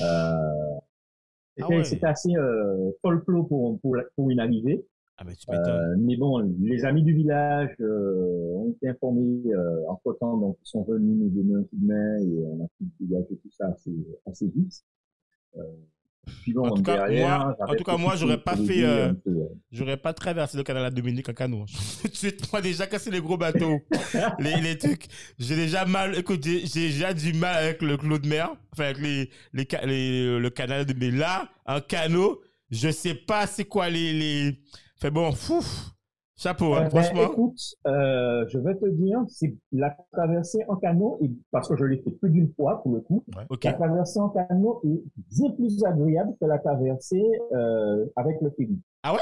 Euh, 0.00 0.04
Ah 0.04 0.78
c'était 1.58 1.76
ouais. 1.76 1.84
c'était 1.84 2.06
assez 2.06 2.34
euh, 2.34 2.90
folklore 3.02 3.46
pour, 3.48 3.78
pour, 3.80 3.96
pour 4.16 4.30
une 4.30 4.40
arrivée. 4.40 4.84
Ah, 5.18 5.24
mais 5.26 5.34
tu. 5.34 5.46
Euh, 5.50 5.94
mais 5.98 6.16
bon, 6.16 6.38
les 6.60 6.84
amis 6.86 7.02
du 7.02 7.12
village 7.14 7.76
euh, 7.80 8.54
ont 8.56 8.70
été 8.70 8.88
informés 8.88 9.42
euh, 9.54 9.86
entre 9.88 10.14
temps, 10.18 10.38
donc 10.38 10.56
ils 10.64 10.68
sont 10.68 10.82
venus 10.84 11.16
nous 11.18 11.28
donner 11.28 11.54
un 11.60 11.62
coup 11.64 11.76
de 11.76 11.86
main 11.86 12.18
et 12.18 12.44
on 12.46 12.64
a 12.64 12.68
pu 12.78 12.84
dégager 12.98 13.36
tout 13.36 13.50
ça 13.50 13.66
assez, 13.68 13.92
assez 14.26 14.46
vite. 14.48 14.82
Euh, 16.28 16.60
En 16.60 16.70
tout 16.74 16.82
cas, 16.82 16.96
derrière, 17.08 17.38
moi- 17.38 17.56
en 17.68 17.74
tout 17.74 17.84
cas, 17.84 17.96
moi, 17.96 18.14
j'aurais 18.16 18.38
pas 18.38 18.56
fait, 18.56 18.84
euh, 18.84 19.12
euh, 19.26 19.48
J'aurais 19.72 19.96
pas 19.96 20.12
traversé 20.12 20.56
le 20.56 20.62
canal 20.62 20.84
à 20.84 20.90
Dominique 20.90 21.28
en 21.28 21.32
canot. 21.32 21.64
Suite, 22.12 22.50
moi, 22.52 22.60
déjà 22.62 22.86
cassé 22.86 23.10
les 23.10 23.20
gros 23.20 23.36
bateaux. 23.36 23.80
les, 24.38 24.60
les 24.60 24.78
trucs. 24.78 25.06
J'ai 25.38 25.56
déjà 25.56 25.84
mal, 25.84 26.16
écoute, 26.18 26.44
j'ai 26.44 26.60
déjà 26.62 27.12
du 27.14 27.32
mal 27.32 27.56
avec 27.64 27.82
le 27.82 27.96
clos 27.96 28.18
de 28.18 28.28
mer. 28.28 28.50
Enfin, 28.72 28.84
avec 28.84 28.98
les, 28.98 29.30
les, 29.52 29.66
les- 29.84 30.38
le 30.38 30.50
canal 30.50 30.86
de, 30.86 30.94
mais 30.94 31.10
là, 31.10 31.48
un 31.66 31.80
canot, 31.80 32.40
je 32.70 32.90
sais 32.90 33.14
pas 33.14 33.46
c'est 33.46 33.64
quoi 33.64 33.88
les, 33.90 34.12
les, 34.12 34.58
fait 35.00 35.10
bon, 35.10 35.32
fou. 35.32 35.64
Chapeau, 36.36 36.74
hein, 36.74 36.78
Euh, 36.86 36.88
ben, 36.88 36.90
franchement. 36.90 37.32
écoute, 37.32 37.60
euh, 37.86 38.44
je 38.48 38.58
vais 38.58 38.74
te 38.76 38.88
dire, 38.88 39.20
c'est 39.28 39.54
la 39.70 39.94
traversée 40.12 40.64
en 40.68 40.76
canot, 40.76 41.18
et, 41.20 41.30
parce 41.50 41.68
que 41.68 41.76
je 41.76 41.84
l'ai 41.84 41.98
fait 41.98 42.10
plus 42.10 42.30
d'une 42.30 42.52
fois 42.54 42.82
pour 42.82 42.92
le 42.94 43.00
coup, 43.00 43.22
ok. 43.50 43.64
la 43.64 43.72
traversée 43.74 44.18
en 44.18 44.30
canot 44.30 44.80
est 44.84 45.02
bien 45.30 45.50
plus 45.50 45.84
agréable 45.84 46.34
que 46.40 46.46
la 46.46 46.58
traversée 46.58 47.22
euh, 47.52 48.06
avec 48.16 48.40
le 48.40 48.50
ferry. 48.50 48.78
Ah 49.02 49.12
ouais? 49.14 49.20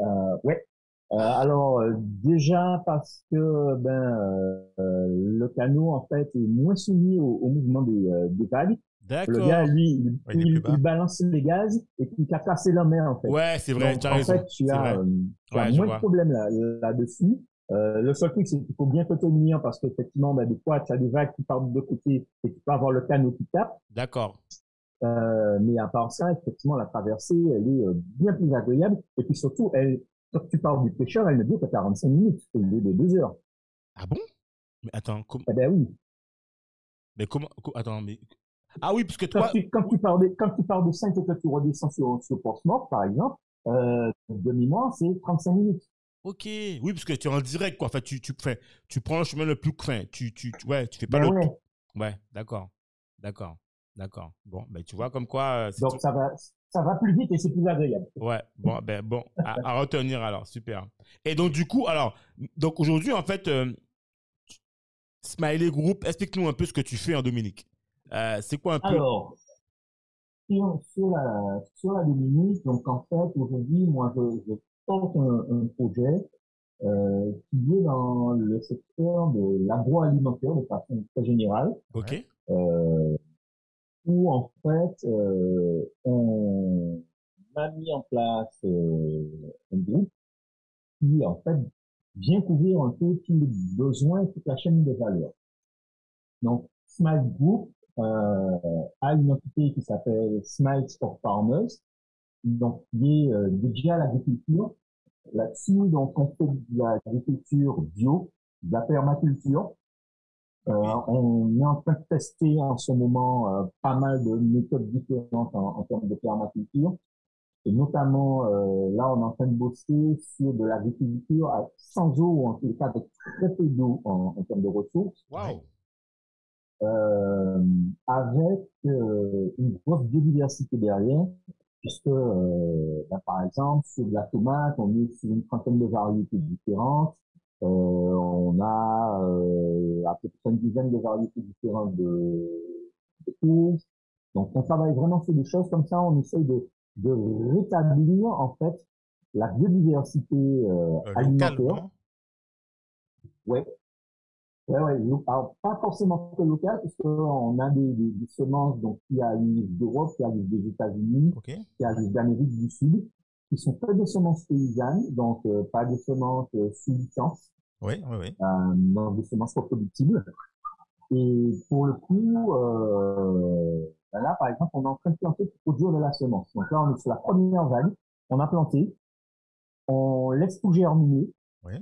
Euh, 0.00 0.36
ouais. 0.44 0.64
Euh, 1.12 1.16
alors 1.18 1.80
euh, 1.80 1.92
déjà 1.98 2.82
parce 2.86 3.24
que 3.30 3.74
ben 3.76 3.90
euh, 3.92 4.58
euh, 4.80 5.06
le 5.38 5.48
canot 5.48 5.90
en 5.92 6.06
fait 6.08 6.28
est 6.34 6.38
moins 6.48 6.74
soumis 6.74 7.20
au, 7.20 7.38
au 7.42 7.48
mouvement 7.50 7.82
des, 7.82 8.08
euh, 8.10 8.26
des 8.30 8.46
vagues. 8.46 8.76
Le 9.06 9.08
D'accord. 9.08 9.48
gars 9.48 9.66
lui 9.66 9.90
il, 9.90 10.18
Ouais, 10.26 10.34
il 10.34 10.62
il- 10.66 10.76
balance 10.78 11.20
les 11.20 11.42
gaz 11.42 11.84
et 11.98 12.06
puis 12.06 12.24
il 12.26 12.34
a 12.34 12.38
cassé 12.38 12.72
la 12.72 12.84
mer 12.84 13.04
en 13.04 13.20
fait. 13.20 13.28
Ouais, 13.28 13.56
c'est 13.58 13.72
vrai, 13.74 13.92
Donc, 13.94 14.04
as 14.06 14.12
en 14.12 14.16
raison. 14.16 14.32
fait, 14.32 14.46
tu 14.46 14.70
as, 14.70 14.96
euh, 14.98 15.04
tu 15.46 15.58
as 15.58 15.64
Ouais, 15.70 15.72
moins 15.76 15.86
de 15.94 15.98
problèmes 15.98 16.32
là, 16.32 16.48
là-dessus. 16.80 17.36
Euh, 17.70 18.00
le 18.02 18.14
seul 18.14 18.30
truc, 18.32 18.46
c'est 18.46 18.58
qu'il 18.64 18.74
faut 18.74 18.86
bien 18.86 19.04
te 19.04 19.14
tenir 19.14 19.60
parce 19.62 19.78
qu'effectivement, 19.78 20.32
ben, 20.34 20.46
des 20.48 20.58
fois, 20.64 20.80
tu 20.80 20.92
as 20.92 20.96
des 20.96 21.08
vagues 21.08 21.32
qui 21.34 21.42
partent 21.42 21.72
de 21.72 21.80
côté 21.80 22.26
et 22.44 22.50
tu 22.52 22.60
peux 22.64 22.72
avoir 22.72 22.92
le 22.92 23.02
canot 23.02 23.32
qui 23.32 23.44
tape. 23.52 23.76
D'accord. 23.90 24.38
Euh, 25.02 25.58
mais 25.60 25.78
à 25.78 25.88
part 25.88 26.10
ça, 26.12 26.32
effectivement, 26.32 26.76
la 26.76 26.86
traversée, 26.86 27.34
elle 27.34 27.68
est 27.68 27.86
euh, 27.86 27.92
bien 27.94 28.32
plus 28.32 28.54
agréable. 28.54 28.96
Et 29.18 29.24
puis 29.24 29.34
surtout, 29.34 29.70
elle, 29.74 30.00
quand 30.32 30.46
tu 30.48 30.58
parles 30.58 30.82
du 30.84 30.90
pêcheur, 30.92 31.28
elle 31.28 31.36
ne 31.38 31.42
dure 31.44 31.60
que 31.60 31.66
45 31.66 32.08
minutes 32.08 32.40
au 32.54 32.58
lieu 32.58 32.80
de 32.80 32.92
2 32.92 33.16
heures. 33.16 33.34
Ah 33.96 34.06
bon? 34.06 34.16
Mais 34.82 34.90
attends, 34.94 35.22
com- 35.24 35.42
Eh 35.48 35.52
ben 35.52 35.70
oui. 35.72 35.88
mais 37.16 37.26
comment, 37.26 37.48
co- 37.62 37.72
attends, 37.74 38.00
mais, 38.00 38.18
ah 38.80 38.94
oui, 38.94 39.04
parce 39.04 39.16
que 39.16 39.26
Quand 39.26 39.40
toi, 39.40 39.50
tu, 39.54 39.68
quand 39.70 39.88
tu 39.88 39.98
pars 39.98 40.18
de, 40.18 40.28
quand 40.38 40.50
tu 40.50 40.62
pars 40.64 40.82
de 40.84 40.92
5 40.92 41.16
et 41.16 41.24
que 41.24 41.40
tu 41.40 41.46
redescends 41.48 41.90
sur, 41.90 42.20
sur 42.22 42.40
Portsmouth, 42.42 42.88
par 42.90 43.04
exemple, 43.04 43.36
euh, 43.66 44.10
de 44.28 44.52
mémoire, 44.52 44.92
c'est 44.94 45.06
35 45.22 45.52
minutes. 45.52 45.82
Ok, 46.24 46.44
oui, 46.46 46.92
parce 46.92 47.04
que 47.04 47.12
tu 47.12 47.28
es 47.28 47.30
en 47.30 47.40
direct, 47.40 47.76
quoi. 47.76 47.86
Enfin, 47.88 48.00
tu, 48.00 48.20
tu, 48.20 48.32
fais, 48.40 48.58
tu 48.88 49.00
prends 49.00 49.18
le 49.18 49.24
chemin 49.24 49.44
le 49.44 49.56
plus. 49.56 49.72
Enfin, 49.78 50.02
tu, 50.10 50.32
tu, 50.32 50.52
tu- 50.52 50.66
ouais, 50.66 50.86
tu 50.88 50.98
fais 50.98 51.06
pas 51.06 51.18
Ben 51.20 51.30
le. 51.30 51.38
ouais. 51.38 51.50
Ouais, 51.96 52.14
d'accord. 52.32 52.70
D'accord. 53.18 53.56
D'accord. 53.96 54.32
Bon, 54.46 54.64
ben, 54.70 54.82
tu 54.82 54.96
vois, 54.96 55.10
comme 55.10 55.26
quoi. 55.26 55.68
euh, 55.68 55.72
Donc 55.80 55.92
tout- 55.92 55.98
ça 56.00 56.10
va, 56.12 56.30
ça 56.70 56.82
va 56.82 56.94
plus 56.96 57.14
vite 57.14 57.30
et 57.30 57.38
c'est 57.38 57.50
plus 57.52 57.66
agréable. 57.68 58.06
Ouais, 58.16 58.42
bon, 58.58 58.78
ben, 58.82 59.02
bon, 59.02 59.22
à, 59.44 59.56
à 59.68 59.80
retenir 59.80 60.22
alors, 60.22 60.46
super. 60.46 60.86
Et 61.24 61.34
donc, 61.34 61.52
du 61.52 61.66
coup, 61.66 61.86
alors, 61.86 62.16
donc 62.56 62.80
aujourd'hui, 62.80 63.12
en 63.12 63.22
fait, 63.22 63.46
euh, 63.46 63.72
Smiley 65.22 65.70
Group, 65.70 66.04
explique-nous 66.06 66.48
un 66.48 66.52
peu 66.52 66.66
ce 66.66 66.72
que 66.72 66.80
tu 66.80 66.96
fais 66.96 67.14
en 67.14 67.22
Dominique. 67.22 67.66
Euh, 68.12 68.38
c'est 68.42 68.58
quoi 68.58 68.74
un 68.74 68.80
peu? 68.80 68.88
Alors, 68.88 69.34
sur, 70.48 71.10
la, 71.10 71.60
sur 71.74 71.92
la 71.92 72.04
Dominique, 72.04 72.64
donc 72.64 72.86
en 72.86 73.06
fait, 73.08 73.38
aujourd'hui, 73.38 73.86
moi, 73.86 74.12
je, 74.14 74.40
je 74.46 74.54
porte 74.86 75.16
un, 75.16 75.46
un 75.50 75.66
projet 75.76 76.28
euh, 76.82 77.32
qui 77.50 77.74
est 77.74 77.82
dans 77.82 78.32
le 78.32 78.60
secteur 78.60 79.28
de 79.30 79.66
l'agroalimentaire 79.66 80.54
de 80.54 80.66
façon 80.66 81.02
très 81.14 81.24
générale, 81.24 81.74
ok. 81.94 82.26
euh, 82.50 83.16
où 84.04 84.30
en 84.30 84.50
fait, 84.62 85.06
euh, 85.08 85.82
on 86.04 87.00
a 87.56 87.70
mis 87.70 87.90
en 87.92 88.02
place 88.02 88.58
euh, 88.64 89.24
un 89.72 89.78
groupe 89.78 90.10
qui, 91.00 91.24
en 91.24 91.36
fait, 91.42 91.56
vient 92.16 92.42
couvrir 92.42 92.82
un 92.82 92.90
peu 92.90 93.16
tous 93.24 93.32
les 93.32 93.48
besoins 93.76 94.22
et 94.24 94.30
toute 94.32 94.46
la 94.46 94.56
chaîne 94.56 94.84
de 94.84 94.92
valeur. 94.92 95.30
Donc, 96.42 96.68
Smile 96.86 97.32
Group 97.40 97.70
euh, 97.98 98.82
a 99.00 99.14
une 99.14 99.32
entité 99.32 99.72
qui 99.72 99.82
s'appelle 99.82 100.40
Smiles 100.44 100.86
for 100.98 101.18
Farmers, 101.22 101.68
donc 102.44 102.82
qui 102.90 103.26
est 103.26 103.32
euh, 103.32 103.48
dédiée 103.50 103.90
à 103.92 103.98
l'agriculture. 103.98 104.72
Là-dessus, 105.32 105.88
donc 105.88 106.18
on 106.18 106.26
fait 106.38 106.52
de 106.70 106.78
l'agriculture 106.78 107.80
bio, 107.96 108.30
de 108.62 108.72
la 108.72 108.82
permaculture. 108.82 109.72
Euh, 110.68 110.72
on 111.08 111.50
est 111.58 111.64
en 111.64 111.76
train 111.82 111.92
de 111.92 112.04
tester 112.08 112.60
en 112.60 112.76
ce 112.78 112.90
moment 112.92 113.54
euh, 113.54 113.64
pas 113.82 113.96
mal 113.96 114.22
de 114.24 114.30
méthodes 114.36 114.90
différentes 114.90 115.54
en, 115.54 115.78
en 115.78 115.82
termes 115.84 116.08
de 116.08 116.14
permaculture. 116.14 116.96
Et 117.66 117.72
notamment, 117.72 118.44
euh, 118.46 118.90
là, 118.94 119.14
on 119.14 119.20
est 119.20 119.24
en 119.24 119.30
train 119.32 119.46
de 119.46 119.54
bosser 119.54 120.18
sur 120.36 120.52
de 120.52 120.64
l'agriculture 120.64 121.48
à- 121.50 121.68
sans 121.76 122.18
eau, 122.20 122.46
en 122.46 122.54
tout 122.54 122.74
cas 122.78 122.86
avec 122.86 123.04
très 123.38 123.54
peu 123.54 123.64
d'eau 123.66 124.00
en, 124.04 124.34
en 124.38 124.42
termes 124.44 124.60
de 124.62 124.68
ressources 124.68 125.24
Waouh. 125.30 125.60
Euh, 126.84 127.62
avec 128.06 128.60
euh, 128.86 129.50
une 129.58 129.78
grosse 129.86 130.04
biodiversité 130.06 130.76
derrière, 130.76 131.26
puisque 131.80 132.06
euh, 132.06 133.02
ben, 133.10 133.20
par 133.26 133.42
exemple 133.44 133.86
sur 133.86 134.06
de 134.06 134.12
la 134.12 134.22
tomate, 134.22 134.74
on 134.78 134.90
est 134.96 135.12
sur 135.14 135.30
une 135.30 135.44
trentaine 135.44 135.78
de 135.78 135.86
variétés 135.86 136.38
différentes. 136.38 137.16
Euh, 137.62 137.66
on 137.66 138.60
a 138.60 139.20
euh, 139.22 140.04
à 140.06 140.18
peu 140.20 140.28
près 140.28 140.50
une 140.52 140.58
dizaine 140.58 140.90
de 140.90 140.98
variétés 140.98 141.40
différentes 141.40 141.94
de, 141.96 142.50
de. 143.42 143.76
Donc 144.34 144.50
on 144.54 144.62
travaille 144.62 144.94
vraiment 144.94 145.22
sur 145.22 145.32
des 145.34 145.44
choses 145.44 145.68
comme 145.70 145.86
ça. 145.86 146.00
On 146.00 146.18
essaye 146.20 146.44
de, 146.44 146.68
de 146.96 147.12
rétablir 147.54 148.26
en 148.26 148.56
fait 148.58 148.74
la 149.34 149.48
biodiversité 149.48 150.36
euh, 150.36 150.98
alimentaire. 151.16 151.88
Ouais. 153.46 153.64
Ouais, 154.68 154.80
ouais. 154.80 154.98
lo- 154.98 155.22
Alors, 155.26 155.54
pas 155.62 155.76
forcément 155.80 156.32
que 156.36 156.42
local, 156.42 156.80
parce 156.82 156.94
qu'on 156.96 157.58
a 157.58 157.70
des, 157.70 157.92
des, 157.92 158.10
des 158.12 158.26
semences 158.28 158.78
donc, 158.80 158.98
qui 159.08 159.20
arrivent 159.20 159.76
d'Europe, 159.76 160.12
qui 160.16 160.24
arrivent 160.24 160.48
des 160.48 160.68
États-Unis, 160.68 161.32
Ok. 161.36 161.50
qui 161.76 161.84
arrivent 161.84 162.12
d'Amérique 162.12 162.48
du 162.58 162.70
Sud, 162.70 163.06
qui 163.50 163.58
sont 163.58 163.74
pas 163.74 163.92
des 163.92 164.06
semences 164.06 164.44
paysannes, 164.44 165.04
donc 165.10 165.44
euh, 165.46 165.64
pas 165.72 165.84
des 165.84 165.98
semences 165.98 166.48
euh, 166.54 166.70
sous 166.74 166.92
licence, 166.92 167.50
Oui, 167.82 168.02
oui, 168.10 168.16
oui. 168.20 168.36
euh, 168.40 168.72
donc 168.74 169.16
des 169.16 169.24
semences 169.24 169.54
reproductibles. 169.54 170.24
Et 171.10 171.50
pour 171.68 171.84
le 171.86 171.92
coup, 171.92 172.54
euh, 172.54 173.84
ben 174.14 174.22
là, 174.22 174.34
par 174.38 174.48
exemple, 174.48 174.70
on 174.72 174.82
est 174.84 174.86
en 174.88 174.96
train 174.96 175.10
de 175.10 175.16
planter 175.16 175.44
pour 175.44 175.74
produire 175.74 175.92
de 175.92 176.02
la 176.02 176.12
semence. 176.12 176.50
Donc 176.54 176.70
là, 176.70 176.82
on 176.82 176.94
est 176.94 176.98
sur 176.98 177.10
la 177.10 177.16
première 177.16 177.68
vague, 177.68 177.92
on 178.30 178.40
a 178.40 178.46
planté, 178.46 178.96
on 179.88 180.30
laisse 180.30 180.58
tout 180.62 180.72
germiner, 180.72 181.30
Oui. 181.64 181.74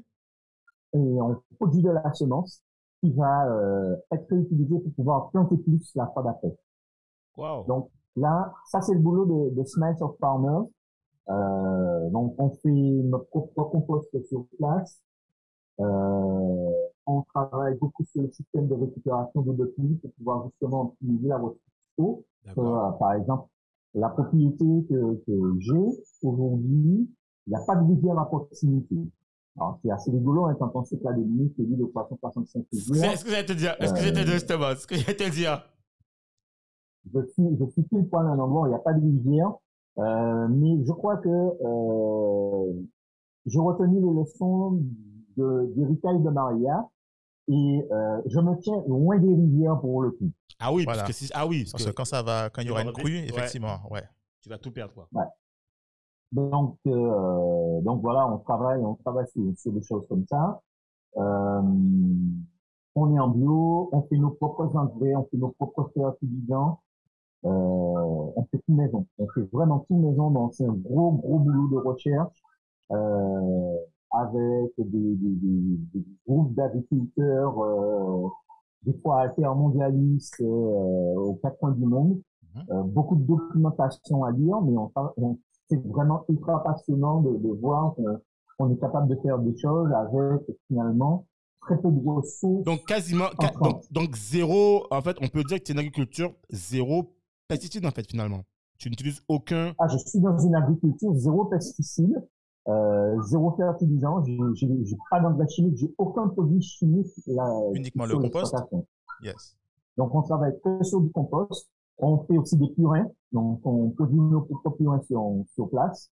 et 0.95 0.99
on 1.21 1.41
produit 1.59 1.83
de 1.83 1.91
la 1.91 2.13
semence 2.13 2.61
qui 3.03 3.11
va 3.13 3.49
euh, 3.49 3.97
être 4.13 4.29
réutilisée 4.31 4.79
pour 4.79 4.93
pouvoir 4.93 5.31
planter 5.31 5.57
plus 5.57 5.93
la 5.97 6.07
fois 6.07 6.23
d'après. 6.23 6.57
Donc 7.67 7.91
là, 8.17 8.55
ça 8.67 8.81
c'est 8.81 8.95
le 8.95 9.01
boulot 9.01 9.27
de, 9.27 9.55
de 9.57 9.65
Smiles 9.65 9.97
of 10.01 10.17
Farmers. 10.21 10.67
Euh, 11.29 12.11
donc 12.11 12.35
on 12.39 12.51
fait 12.51 12.69
notre 12.71 13.27
propre 13.27 13.65
compost 13.65 14.09
sur 14.29 14.47
place. 14.57 15.01
Euh, 15.81 16.71
on 17.07 17.23
travaille 17.35 17.77
beaucoup 17.79 18.05
sur 18.05 18.23
le 18.23 18.31
système 18.31 18.69
de 18.69 18.75
récupération 18.75 19.43
d'eau 19.43 19.55
de 19.55 19.65
pluie 19.65 19.97
pour 19.97 20.13
pouvoir 20.13 20.47
justement 20.47 20.83
optimiser 20.83 21.29
la 21.29 21.39
ressource. 21.39 22.23
D'accord. 22.47 22.87
Euh, 22.87 22.91
par 22.99 23.15
exemple, 23.15 23.49
la 23.95 24.09
propriété 24.11 24.65
que, 24.89 25.23
que 25.27 25.59
j'ai 25.59 26.03
aujourd'hui, 26.23 27.11
il 27.47 27.51
n'y 27.51 27.57
a 27.57 27.65
pas 27.67 27.75
de 27.75 27.85
rivière 27.85 28.19
à 28.19 28.27
proximité. 28.27 28.97
Alors, 29.57 29.79
c'est 29.83 29.91
assez 29.91 30.11
rigolo 30.11 30.47
hein, 30.47 30.57
quand 30.59 30.71
on 30.75 30.83
sait 30.85 30.97
que 30.99 31.05
la 31.05 31.13
Dominique 31.13 31.53
est 31.59 31.65
de 31.65 31.85
365 31.87 32.65
C'est 32.73 32.93
rivières. 32.93 33.19
ce 33.19 33.25
que 33.25 33.31
j'allais 33.31 33.47
te 33.47 33.53
dire. 33.53 33.77
Est-ce 33.81 33.93
que 33.93 33.99
j'allais 34.01 34.13
te 34.13 34.25
dire 34.25 34.33
justement 34.33 34.75
Ce 34.77 34.87
que 34.87 34.97
j'allais 34.97 35.17
te 35.17 35.31
dire. 35.31 35.69
Je 37.13 37.21
suis, 37.33 37.57
je 37.59 37.65
suis 37.73 37.83
pile 37.83 38.09
poil 38.09 38.27
à 38.27 38.31
un 38.31 38.39
endroit 38.39 38.69
il 38.69 38.71
n'y 38.71 38.77
a 38.77 38.79
pas 38.79 38.93
de 38.93 39.01
rivière. 39.01 39.53
Euh, 39.99 40.49
mais 40.49 40.83
je 40.87 40.93
crois 40.93 41.17
que 41.19 41.29
euh, 41.29 42.73
j'ai 43.45 43.59
retenu 43.59 43.97
les 44.01 44.21
leçons 44.21 44.81
de, 45.37 45.73
du 45.75 45.85
Ritail 45.85 46.23
de 46.23 46.31
Maria 46.31 46.89
et 47.49 47.83
euh, 47.93 48.23
je 48.27 48.39
me 48.41 48.57
tiens 48.61 48.83
loin 48.87 49.19
des 49.19 49.35
rivières 49.35 49.79
pour 49.81 50.03
le 50.03 50.13
coup. 50.13 50.31
Ah 50.59 50.73
oui, 50.73 50.85
Voilà. 50.85 51.03
parce 51.03 51.13
que 51.13 51.27
si, 51.27 51.31
ah 51.35 51.47
oui, 51.47 51.65
parce 51.65 51.73
Parce 51.73 51.85
que 51.85 51.91
que 51.91 51.95
quand 51.97 52.05
ça 52.07 52.23
va, 52.23 52.49
quand 52.51 52.63
il 52.63 52.69
y 52.69 52.71
aura 52.71 52.83
une 52.83 52.93
crue, 52.93 53.17
ouais. 53.19 53.25
effectivement, 53.29 53.81
ouais. 53.91 54.05
tu 54.41 54.49
vas 54.49 54.59
tout 54.59 54.71
perdre 54.71 54.95
quoi. 54.95 55.09
Donc, 56.33 56.77
euh, 56.87 57.81
donc 57.83 58.01
voilà, 58.01 58.31
on 58.33 58.39
travaille, 58.39 58.81
on 58.85 58.95
travaille 58.95 59.27
sur, 59.29 59.43
sur 59.57 59.73
des 59.73 59.83
choses 59.83 60.07
comme 60.09 60.25
ça. 60.27 60.61
Euh, 61.19 61.63
on 62.95 63.15
est 63.15 63.19
en 63.19 63.29
bio, 63.29 63.89
on 63.93 64.03
fait 64.03 64.17
nos 64.17 64.31
propres 64.31 64.75
engrais, 64.77 65.15
on 65.15 65.25
fait 65.25 65.37
nos 65.37 65.49
propres 65.51 65.91
fertilisants. 65.95 66.79
Euh, 67.45 67.49
on 67.51 68.45
fait 68.51 68.59
tout 68.67 68.75
maison. 68.75 69.07
On 69.19 69.27
fait 69.29 69.43
vraiment 69.53 69.81
tout 69.89 69.97
maison. 69.97 70.31
Donc 70.31 70.55
c'est 70.55 70.65
un 70.67 70.73
gros 70.75 71.13
gros 71.13 71.39
boulot 71.39 71.69
de 71.69 71.77
recherche 71.77 72.43
euh, 72.93 73.77
avec 74.13 74.73
des, 74.79 74.85
des, 75.17 75.17
des, 75.17 75.79
des 75.95 76.05
groupes 76.27 76.55
d'agriculteurs, 76.55 77.59
euh, 77.63 78.29
des 78.85 78.93
fois 79.01 79.21
altermondialistes 79.21 80.41
euh, 80.41 81.15
aux 81.17 81.35
quatre 81.43 81.59
coins 81.59 81.73
du 81.73 81.85
monde. 81.85 82.21
Mhm. 82.55 82.63
Euh, 82.71 82.83
beaucoup 82.83 83.17
de 83.17 83.25
documentation 83.25 84.25
à 84.25 84.31
lire, 84.33 84.61
mais 84.61 84.77
on- 84.77 85.39
c'est 85.73 85.89
vraiment 85.89 86.25
ultra 86.29 86.63
passionnant 86.63 87.21
de, 87.23 87.37
de 87.37 87.61
voir 87.61 87.95
qu'on 88.59 88.73
est 88.73 88.79
capable 88.79 89.09
de 89.09 89.17
faire 89.23 89.39
des 89.39 89.57
choses 89.57 89.91
avec 89.93 90.43
finalement 90.69 91.27
très 91.63 91.81
peu 91.81 91.91
de 91.91 92.09
ressources. 92.09 92.65
Donc 92.65 92.85
quasiment, 92.87 93.29
donc, 93.61 93.83
donc 93.91 94.17
zéro. 94.17 94.87
En 94.91 95.01
fait, 95.01 95.17
on 95.21 95.29
peut 95.29 95.45
dire 95.45 95.59
que 95.59 95.65
c'est 95.67 95.73
une 95.73 95.79
agriculture 95.79 96.35
zéro 96.51 97.15
pesticide 97.49 97.87
en 97.87 97.91
fait 97.91 98.07
finalement. 98.07 98.43
Tu 98.79 98.91
n'utilises 98.91 99.23
aucun. 99.29 99.75
Ah, 99.79 99.87
je 99.89 99.97
suis 99.99 100.21
dans 100.21 100.37
une 100.39 100.55
agriculture 100.55 101.15
zéro 101.15 101.45
pesticide, 101.47 102.15
euh, 102.69 103.23
zéro 103.23 103.55
fertilisant, 103.57 104.25
j'ai 104.25 104.97
pas 105.11 105.21
d'engrais 105.21 105.49
chimique, 105.49 105.77
j'ai 105.77 105.95
aucun 105.99 106.29
produit 106.29 106.61
chimique 106.61 107.07
là, 107.29 107.49
Uniquement 107.75 108.07
sur 108.07 108.19
le 108.19 108.29
compost. 108.29 108.57
Yes. 109.23 109.57
Donc 109.97 110.15
on 110.15 110.23
travaille 110.23 110.59
que 110.63 110.83
sur 110.83 111.01
du 111.01 111.11
compost. 111.13 111.71
On 111.99 112.19
fait 112.25 112.37
aussi 112.39 112.57
des 112.57 112.69
purins, 112.71 113.07
donc 113.33 113.61
on 113.65 113.91
produit 113.91 114.19
nos 114.21 114.41
propres 114.43 114.71
purins 114.77 115.01
sur, 115.03 115.23
sur 115.55 115.69
place. 115.71 116.11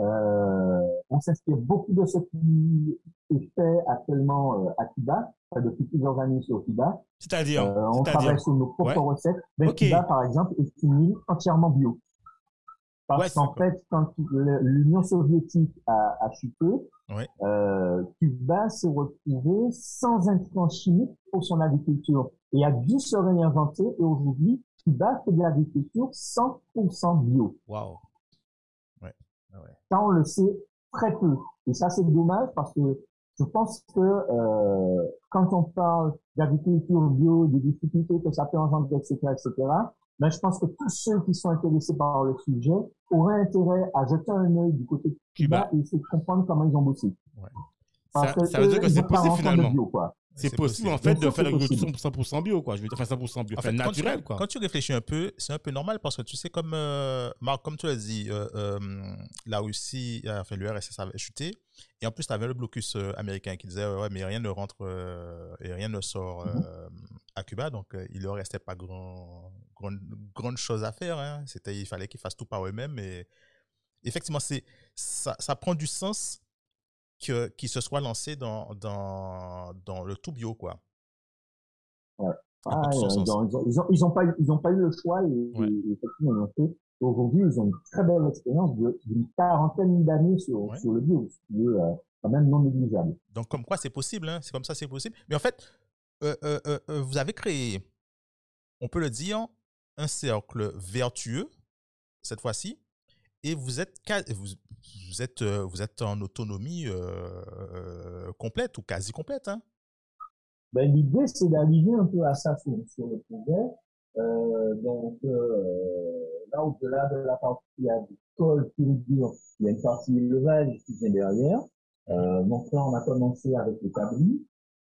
Euh, 0.00 0.80
on 1.10 1.20
s'inspire 1.20 1.56
beaucoup 1.56 1.92
de 1.92 2.04
ce 2.04 2.18
qui 2.18 2.98
est 3.30 3.48
fait 3.54 3.78
actuellement 3.86 4.66
euh, 4.66 4.70
à 4.78 4.86
Cuba, 4.86 5.30
enfin, 5.50 5.60
depuis 5.64 5.84
plusieurs 5.84 6.18
années 6.18 6.42
sur 6.42 6.64
Cuba. 6.64 7.00
C'est-à-dire? 7.20 7.62
Euh, 7.64 7.86
on 7.94 8.02
travaille 8.02 8.40
sur 8.40 8.54
nos 8.54 8.66
propres 8.66 8.96
Ouais. 8.96 8.96
recettes. 8.96 9.36
Ok. 9.60 9.76
Cuba, 9.76 10.02
par 10.02 10.24
exemple, 10.24 10.54
est 10.58 10.82
une 10.82 11.00
île 11.00 11.14
entièrement 11.28 11.70
bio. 11.70 11.98
Parce 13.06 13.22
Ouais, 13.22 13.30
qu'en 13.34 13.54
fait, 13.54 13.84
quand 13.90 14.12
l'Union 14.62 15.02
soviétique 15.02 15.78
a, 15.86 16.16
a 16.24 16.30
chuté, 16.32 16.64
Ouais. 17.14 17.28
euh, 17.42 18.02
Cuba 18.18 18.68
s'est 18.70 18.88
retrouvé 18.88 19.70
sans 19.70 20.28
intrants 20.28 20.70
chimiques 20.70 21.16
pour 21.30 21.44
son 21.44 21.60
agriculture 21.60 22.30
et 22.54 22.64
a 22.64 22.70
dû 22.70 22.98
se 22.98 23.16
réinventer. 23.16 23.84
Et 23.84 24.02
aujourd'hui, 24.02 24.62
Cuba 24.82 25.20
fait 25.24 25.32
de 25.32 25.42
l'agriculture 25.42 26.10
100% 26.10 27.24
bio. 27.24 27.56
Waouh. 27.68 27.98
Ça, 29.90 30.02
on 30.02 30.08
le 30.08 30.24
sait 30.24 30.56
très 30.92 31.12
peu. 31.18 31.36
Et 31.66 31.74
ça, 31.74 31.90
c'est 31.90 32.04
dommage 32.04 32.48
parce 32.54 32.72
que 32.72 32.80
je 33.38 33.44
pense 33.44 33.82
que 33.94 34.00
euh, 34.00 35.04
quand 35.28 35.52
on 35.52 35.64
parle 35.64 36.14
d'agriculture 36.36 37.00
bio, 37.10 37.46
des 37.46 37.60
difficultés 37.60 38.20
que 38.20 38.32
ça 38.32 38.46
peut 38.46 38.58
engendrer, 38.58 38.96
etc., 38.96 39.18
etc., 39.32 39.52
ben, 40.20 40.30
je 40.30 40.38
pense 40.38 40.60
que 40.60 40.66
tous 40.66 40.88
ceux 40.88 41.20
qui 41.22 41.34
sont 41.34 41.50
intéressés 41.50 41.96
par 41.96 42.22
le 42.22 42.36
sujet 42.38 42.70
auraient 43.10 43.40
intérêt 43.40 43.90
à 43.94 44.06
jeter 44.06 44.30
un 44.30 44.56
œil 44.58 44.72
du 44.72 44.86
côté 44.86 45.08
de 45.08 45.18
Cuba, 45.34 45.62
Cuba. 45.62 45.70
et 45.72 45.80
essayer 45.80 45.98
de 45.98 46.06
comprendre 46.06 46.46
comment 46.46 46.64
ils 46.68 46.76
ont 46.76 46.82
bossé. 46.82 47.12
Ça, 48.12 48.20
Parce 48.22 48.50
ça 48.50 48.60
veut 48.60 48.68
dire 48.68 48.76
eux, 48.76 48.80
que 48.80 48.86
ils 48.86 48.92
c'est 48.92 49.06
possible 49.06 49.34
finalement. 49.34 49.70
bio, 49.70 49.86
quoi. 49.86 50.14
C'est 50.36 50.56
possible, 50.56 50.88
possible. 50.88 50.88
en 50.88 50.98
fait 50.98 51.14
de 51.14 51.30
faire 51.30 51.44
l'agriculture 51.44 51.92
possible. 51.92 52.22
100% 52.22 52.42
bio 52.42 52.62
quoi. 52.62 52.76
Je 52.76 52.82
veux 52.82 52.88
dire, 52.88 52.98
enfin 53.00 53.14
100% 53.16 53.44
bio, 53.46 53.56
En 53.56 53.60
enfin 53.60 53.70
fait, 53.70 53.76
quand 53.76 53.84
naturel 53.86 54.16
tu, 54.18 54.24
quoi. 54.24 54.36
quand 54.36 54.46
tu 54.46 54.58
réfléchis 54.58 54.92
un 54.92 55.00
peu, 55.00 55.32
c'est 55.38 55.52
un 55.52 55.58
peu 55.58 55.70
normal 55.70 56.00
parce 56.00 56.16
que 56.16 56.22
tu 56.22 56.36
sais, 56.36 56.50
comme 56.50 56.72
euh, 56.74 57.30
Marc, 57.40 57.62
comme 57.62 57.76
tu 57.76 57.86
l'as 57.86 57.94
dit, 57.96 58.26
euh, 58.30 58.48
euh, 58.54 58.78
la 59.46 59.60
Russie, 59.60 60.22
euh, 60.26 60.40
enfin 60.40 60.56
l'URSS 60.56 60.98
avait 60.98 61.16
chuté, 61.18 61.56
et 62.00 62.06
en 62.06 62.10
plus, 62.10 62.26
tu 62.26 62.32
avais 62.32 62.46
le 62.46 62.54
blocus 62.54 62.96
euh, 62.96 63.12
américain 63.16 63.56
qui 63.56 63.66
disait, 63.66 63.86
ouais, 63.86 64.08
mais 64.10 64.24
rien 64.24 64.40
ne 64.40 64.48
rentre 64.48 64.76
euh, 64.82 65.54
et 65.60 65.72
rien 65.72 65.88
ne 65.88 66.00
sort 66.00 66.46
euh, 66.46 66.88
à 67.36 67.44
Cuba, 67.44 67.70
donc 67.70 67.94
euh, 67.94 68.06
il 68.10 68.18
ne 68.18 68.24
leur 68.24 68.34
restait 68.34 68.58
pas 68.58 68.74
grand, 68.74 69.52
grande, 69.76 70.00
grande 70.34 70.56
chose 70.56 70.84
à 70.84 70.92
faire. 70.92 71.18
Hein. 71.18 71.44
C'était, 71.46 71.76
il 71.76 71.86
fallait 71.86 72.08
qu'ils 72.08 72.20
fassent 72.20 72.36
tout 72.36 72.44
par 72.44 72.66
eux-mêmes, 72.66 72.98
et 72.98 73.26
effectivement, 74.04 74.40
c'est, 74.40 74.64
ça, 74.94 75.36
ça 75.38 75.54
prend 75.56 75.74
du 75.74 75.86
sens 75.86 76.40
que, 77.26 77.48
qu'ils 77.48 77.68
se 77.68 77.80
soient 77.80 78.00
lancés 78.00 78.36
dans, 78.36 78.74
dans, 78.74 79.72
dans 79.84 80.04
le 80.04 80.16
tout 80.16 80.32
bio, 80.32 80.54
quoi. 80.54 80.78
Ah, 82.18 82.32
dans- 82.64 82.90
ils, 82.92 83.30
ont, 83.30 83.44
ils, 83.66 83.80
ont, 83.80 83.86
ils 83.90 84.04
ont 84.04 84.10
pas 84.10 84.24
eu, 84.24 84.32
ils 84.38 84.50
ont 84.50 84.58
pas 84.58 84.70
eu 84.70 84.76
le 84.76 84.90
choix 85.02 85.22
et, 85.22 85.26
Ouais. 85.58 85.68
et. 85.68 86.68
Et 87.00 87.06
Aujourd'hui, 87.06 87.42
ils 87.44 87.60
ont 87.60 87.64
une 87.66 87.72
très 87.90 88.04
belle 88.04 88.26
expérience 88.28 88.70
d'une 89.04 89.28
quarantaine 89.36 90.04
d'années 90.04 90.38
sur, 90.38 90.62
Ouais. 90.62 90.78
sur 90.78 90.92
le 90.92 91.00
bio, 91.00 91.28
ce 91.28 91.36
qui 91.48 91.60
est 91.62 91.66
euh, 91.66 91.92
quand 92.22 92.30
même 92.30 92.48
non 92.48 92.60
négligeable. 92.60 93.16
Donc, 93.32 93.48
comme 93.48 93.64
quoi, 93.64 93.76
c'est 93.76 93.90
possible, 93.90 94.28
hein, 94.28 94.38
c'est 94.40 94.52
comme 94.52 94.64
ça, 94.64 94.74
c'est 94.74 94.86
possible. 94.88 95.14
Mais 95.28 95.34
en 95.34 95.40
fait, 95.40 95.60
euh, 96.22 96.34
euh, 96.44 96.78
vous 97.02 97.18
avez 97.18 97.32
créé, 97.32 97.84
on 98.80 98.88
peut 98.88 99.00
le 99.00 99.10
dire, 99.10 99.46
un 99.98 100.06
cercle 100.06 100.72
vertueux, 100.76 101.50
cette 102.22 102.40
fois-ci, 102.40 102.78
et 103.44 103.54
vous 103.54 103.78
êtes, 103.78 104.00
vous, 105.08 105.22
êtes, 105.22 105.42
euh, 105.42 105.64
vous 105.64 105.82
êtes 105.82 106.00
en 106.02 106.20
autonomie 106.22 106.86
euh, 106.86 107.42
euh, 107.74 108.32
complète 108.38 108.76
ou 108.78 108.82
quasi 108.82 109.12
complète. 109.12 109.48
Hein? 109.48 109.60
Ben, 110.72 110.90
l'idée, 110.90 111.26
c'est 111.26 111.48
d'arriver 111.48 111.92
un 111.92 112.06
peu 112.06 112.24
à 112.24 112.34
ça 112.34 112.56
sur, 112.56 112.72
sur 112.88 113.06
le 113.06 113.18
projet. 113.28 113.70
Donc, 114.82 115.18
là, 115.22 116.64
au-delà 116.64 117.06
de 117.12 117.16
la 117.26 117.36
partie 117.36 117.88
agricole, 117.88 118.70
pure 118.76 118.94
dure, 119.08 119.34
il 119.60 119.66
y 119.66 119.68
a 119.68 119.72
une 119.72 119.82
partie 119.82 120.16
élevage 120.16 120.68
qui 120.86 120.94
vient 120.98 121.10
derrière. 121.10 121.60
Donc 122.44 122.72
là, 122.72 122.84
on 122.86 122.94
a 122.94 123.00
commencé 123.02 123.54
avec 123.54 123.76
les 123.82 123.90
cabris. 123.92 124.40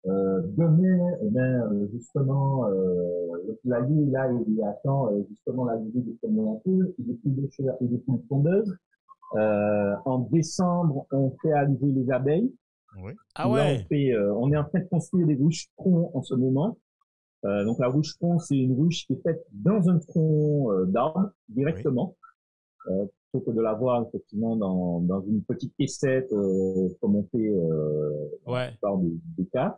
Euh, 0.06 0.42
demain, 0.56 1.18
eh 1.22 1.30
ben, 1.30 1.62
euh, 1.64 1.88
justement, 1.92 2.66
euh, 2.68 3.28
le 3.48 3.56
poulailler, 3.62 4.06
là, 4.06 4.30
il 4.48 4.64
attend 4.64 5.12
euh, 5.12 5.24
justement 5.30 5.66
l'arrivée 5.66 6.02
des 6.02 6.14
premières 6.22 6.60
poules 6.64 6.94
et 7.00 7.04
des 7.04 7.14
poules 7.16 7.36
léchères 7.42 7.76
et 7.82 7.86
des 7.88 7.98
poules 7.98 8.22
pondeuses. 8.30 8.74
Euh, 9.36 9.96
en 10.06 10.20
décembre, 10.20 11.06
on 11.12 11.32
fait 11.42 11.52
arriver 11.52 11.92
les 11.92 12.10
abeilles. 12.12 12.54
Oui. 13.04 13.12
Ah 13.36 13.44
Là, 13.44 13.50
ouais. 13.54 13.80
on, 13.84 13.88
fait, 13.88 14.14
euh, 14.14 14.34
on 14.36 14.52
est 14.54 14.58
en 14.58 14.64
train 14.64 14.80
de 14.80 14.88
construire 14.88 15.28
des 15.28 15.36
ruches 15.36 15.68
troncs 15.78 16.10
en 16.16 16.22
ce 16.22 16.36
moment. 16.36 16.78
Euh, 17.46 17.66
donc 17.66 17.78
la 17.80 17.90
ruche 17.90 18.18
tronc, 18.18 18.40
c'est 18.40 18.56
une 18.58 18.80
ruche 18.80 19.06
qui 19.06 19.14
est 19.14 19.22
faite 19.22 19.46
dans 19.52 19.90
un 19.90 20.00
tronc 20.00 20.72
euh, 20.72 20.86
d'arbre 20.86 21.32
directement, 21.50 22.16
euh, 22.90 23.06
plutôt 23.32 23.46
que 23.52 23.56
de 23.56 23.62
l'avoir 23.62 24.06
effectivement 24.08 24.56
dans, 24.56 25.00
dans 25.02 25.22
une 25.22 25.42
petite 25.44 25.74
caissette 25.78 26.32
euh, 26.34 26.90
comme 27.02 27.16
on 27.18 27.24
fait 27.32 27.50
euh, 27.50 28.12
Ouais. 28.46 28.72
par 28.82 28.98
des, 28.98 29.12
des 29.38 29.46
cas. 29.48 29.76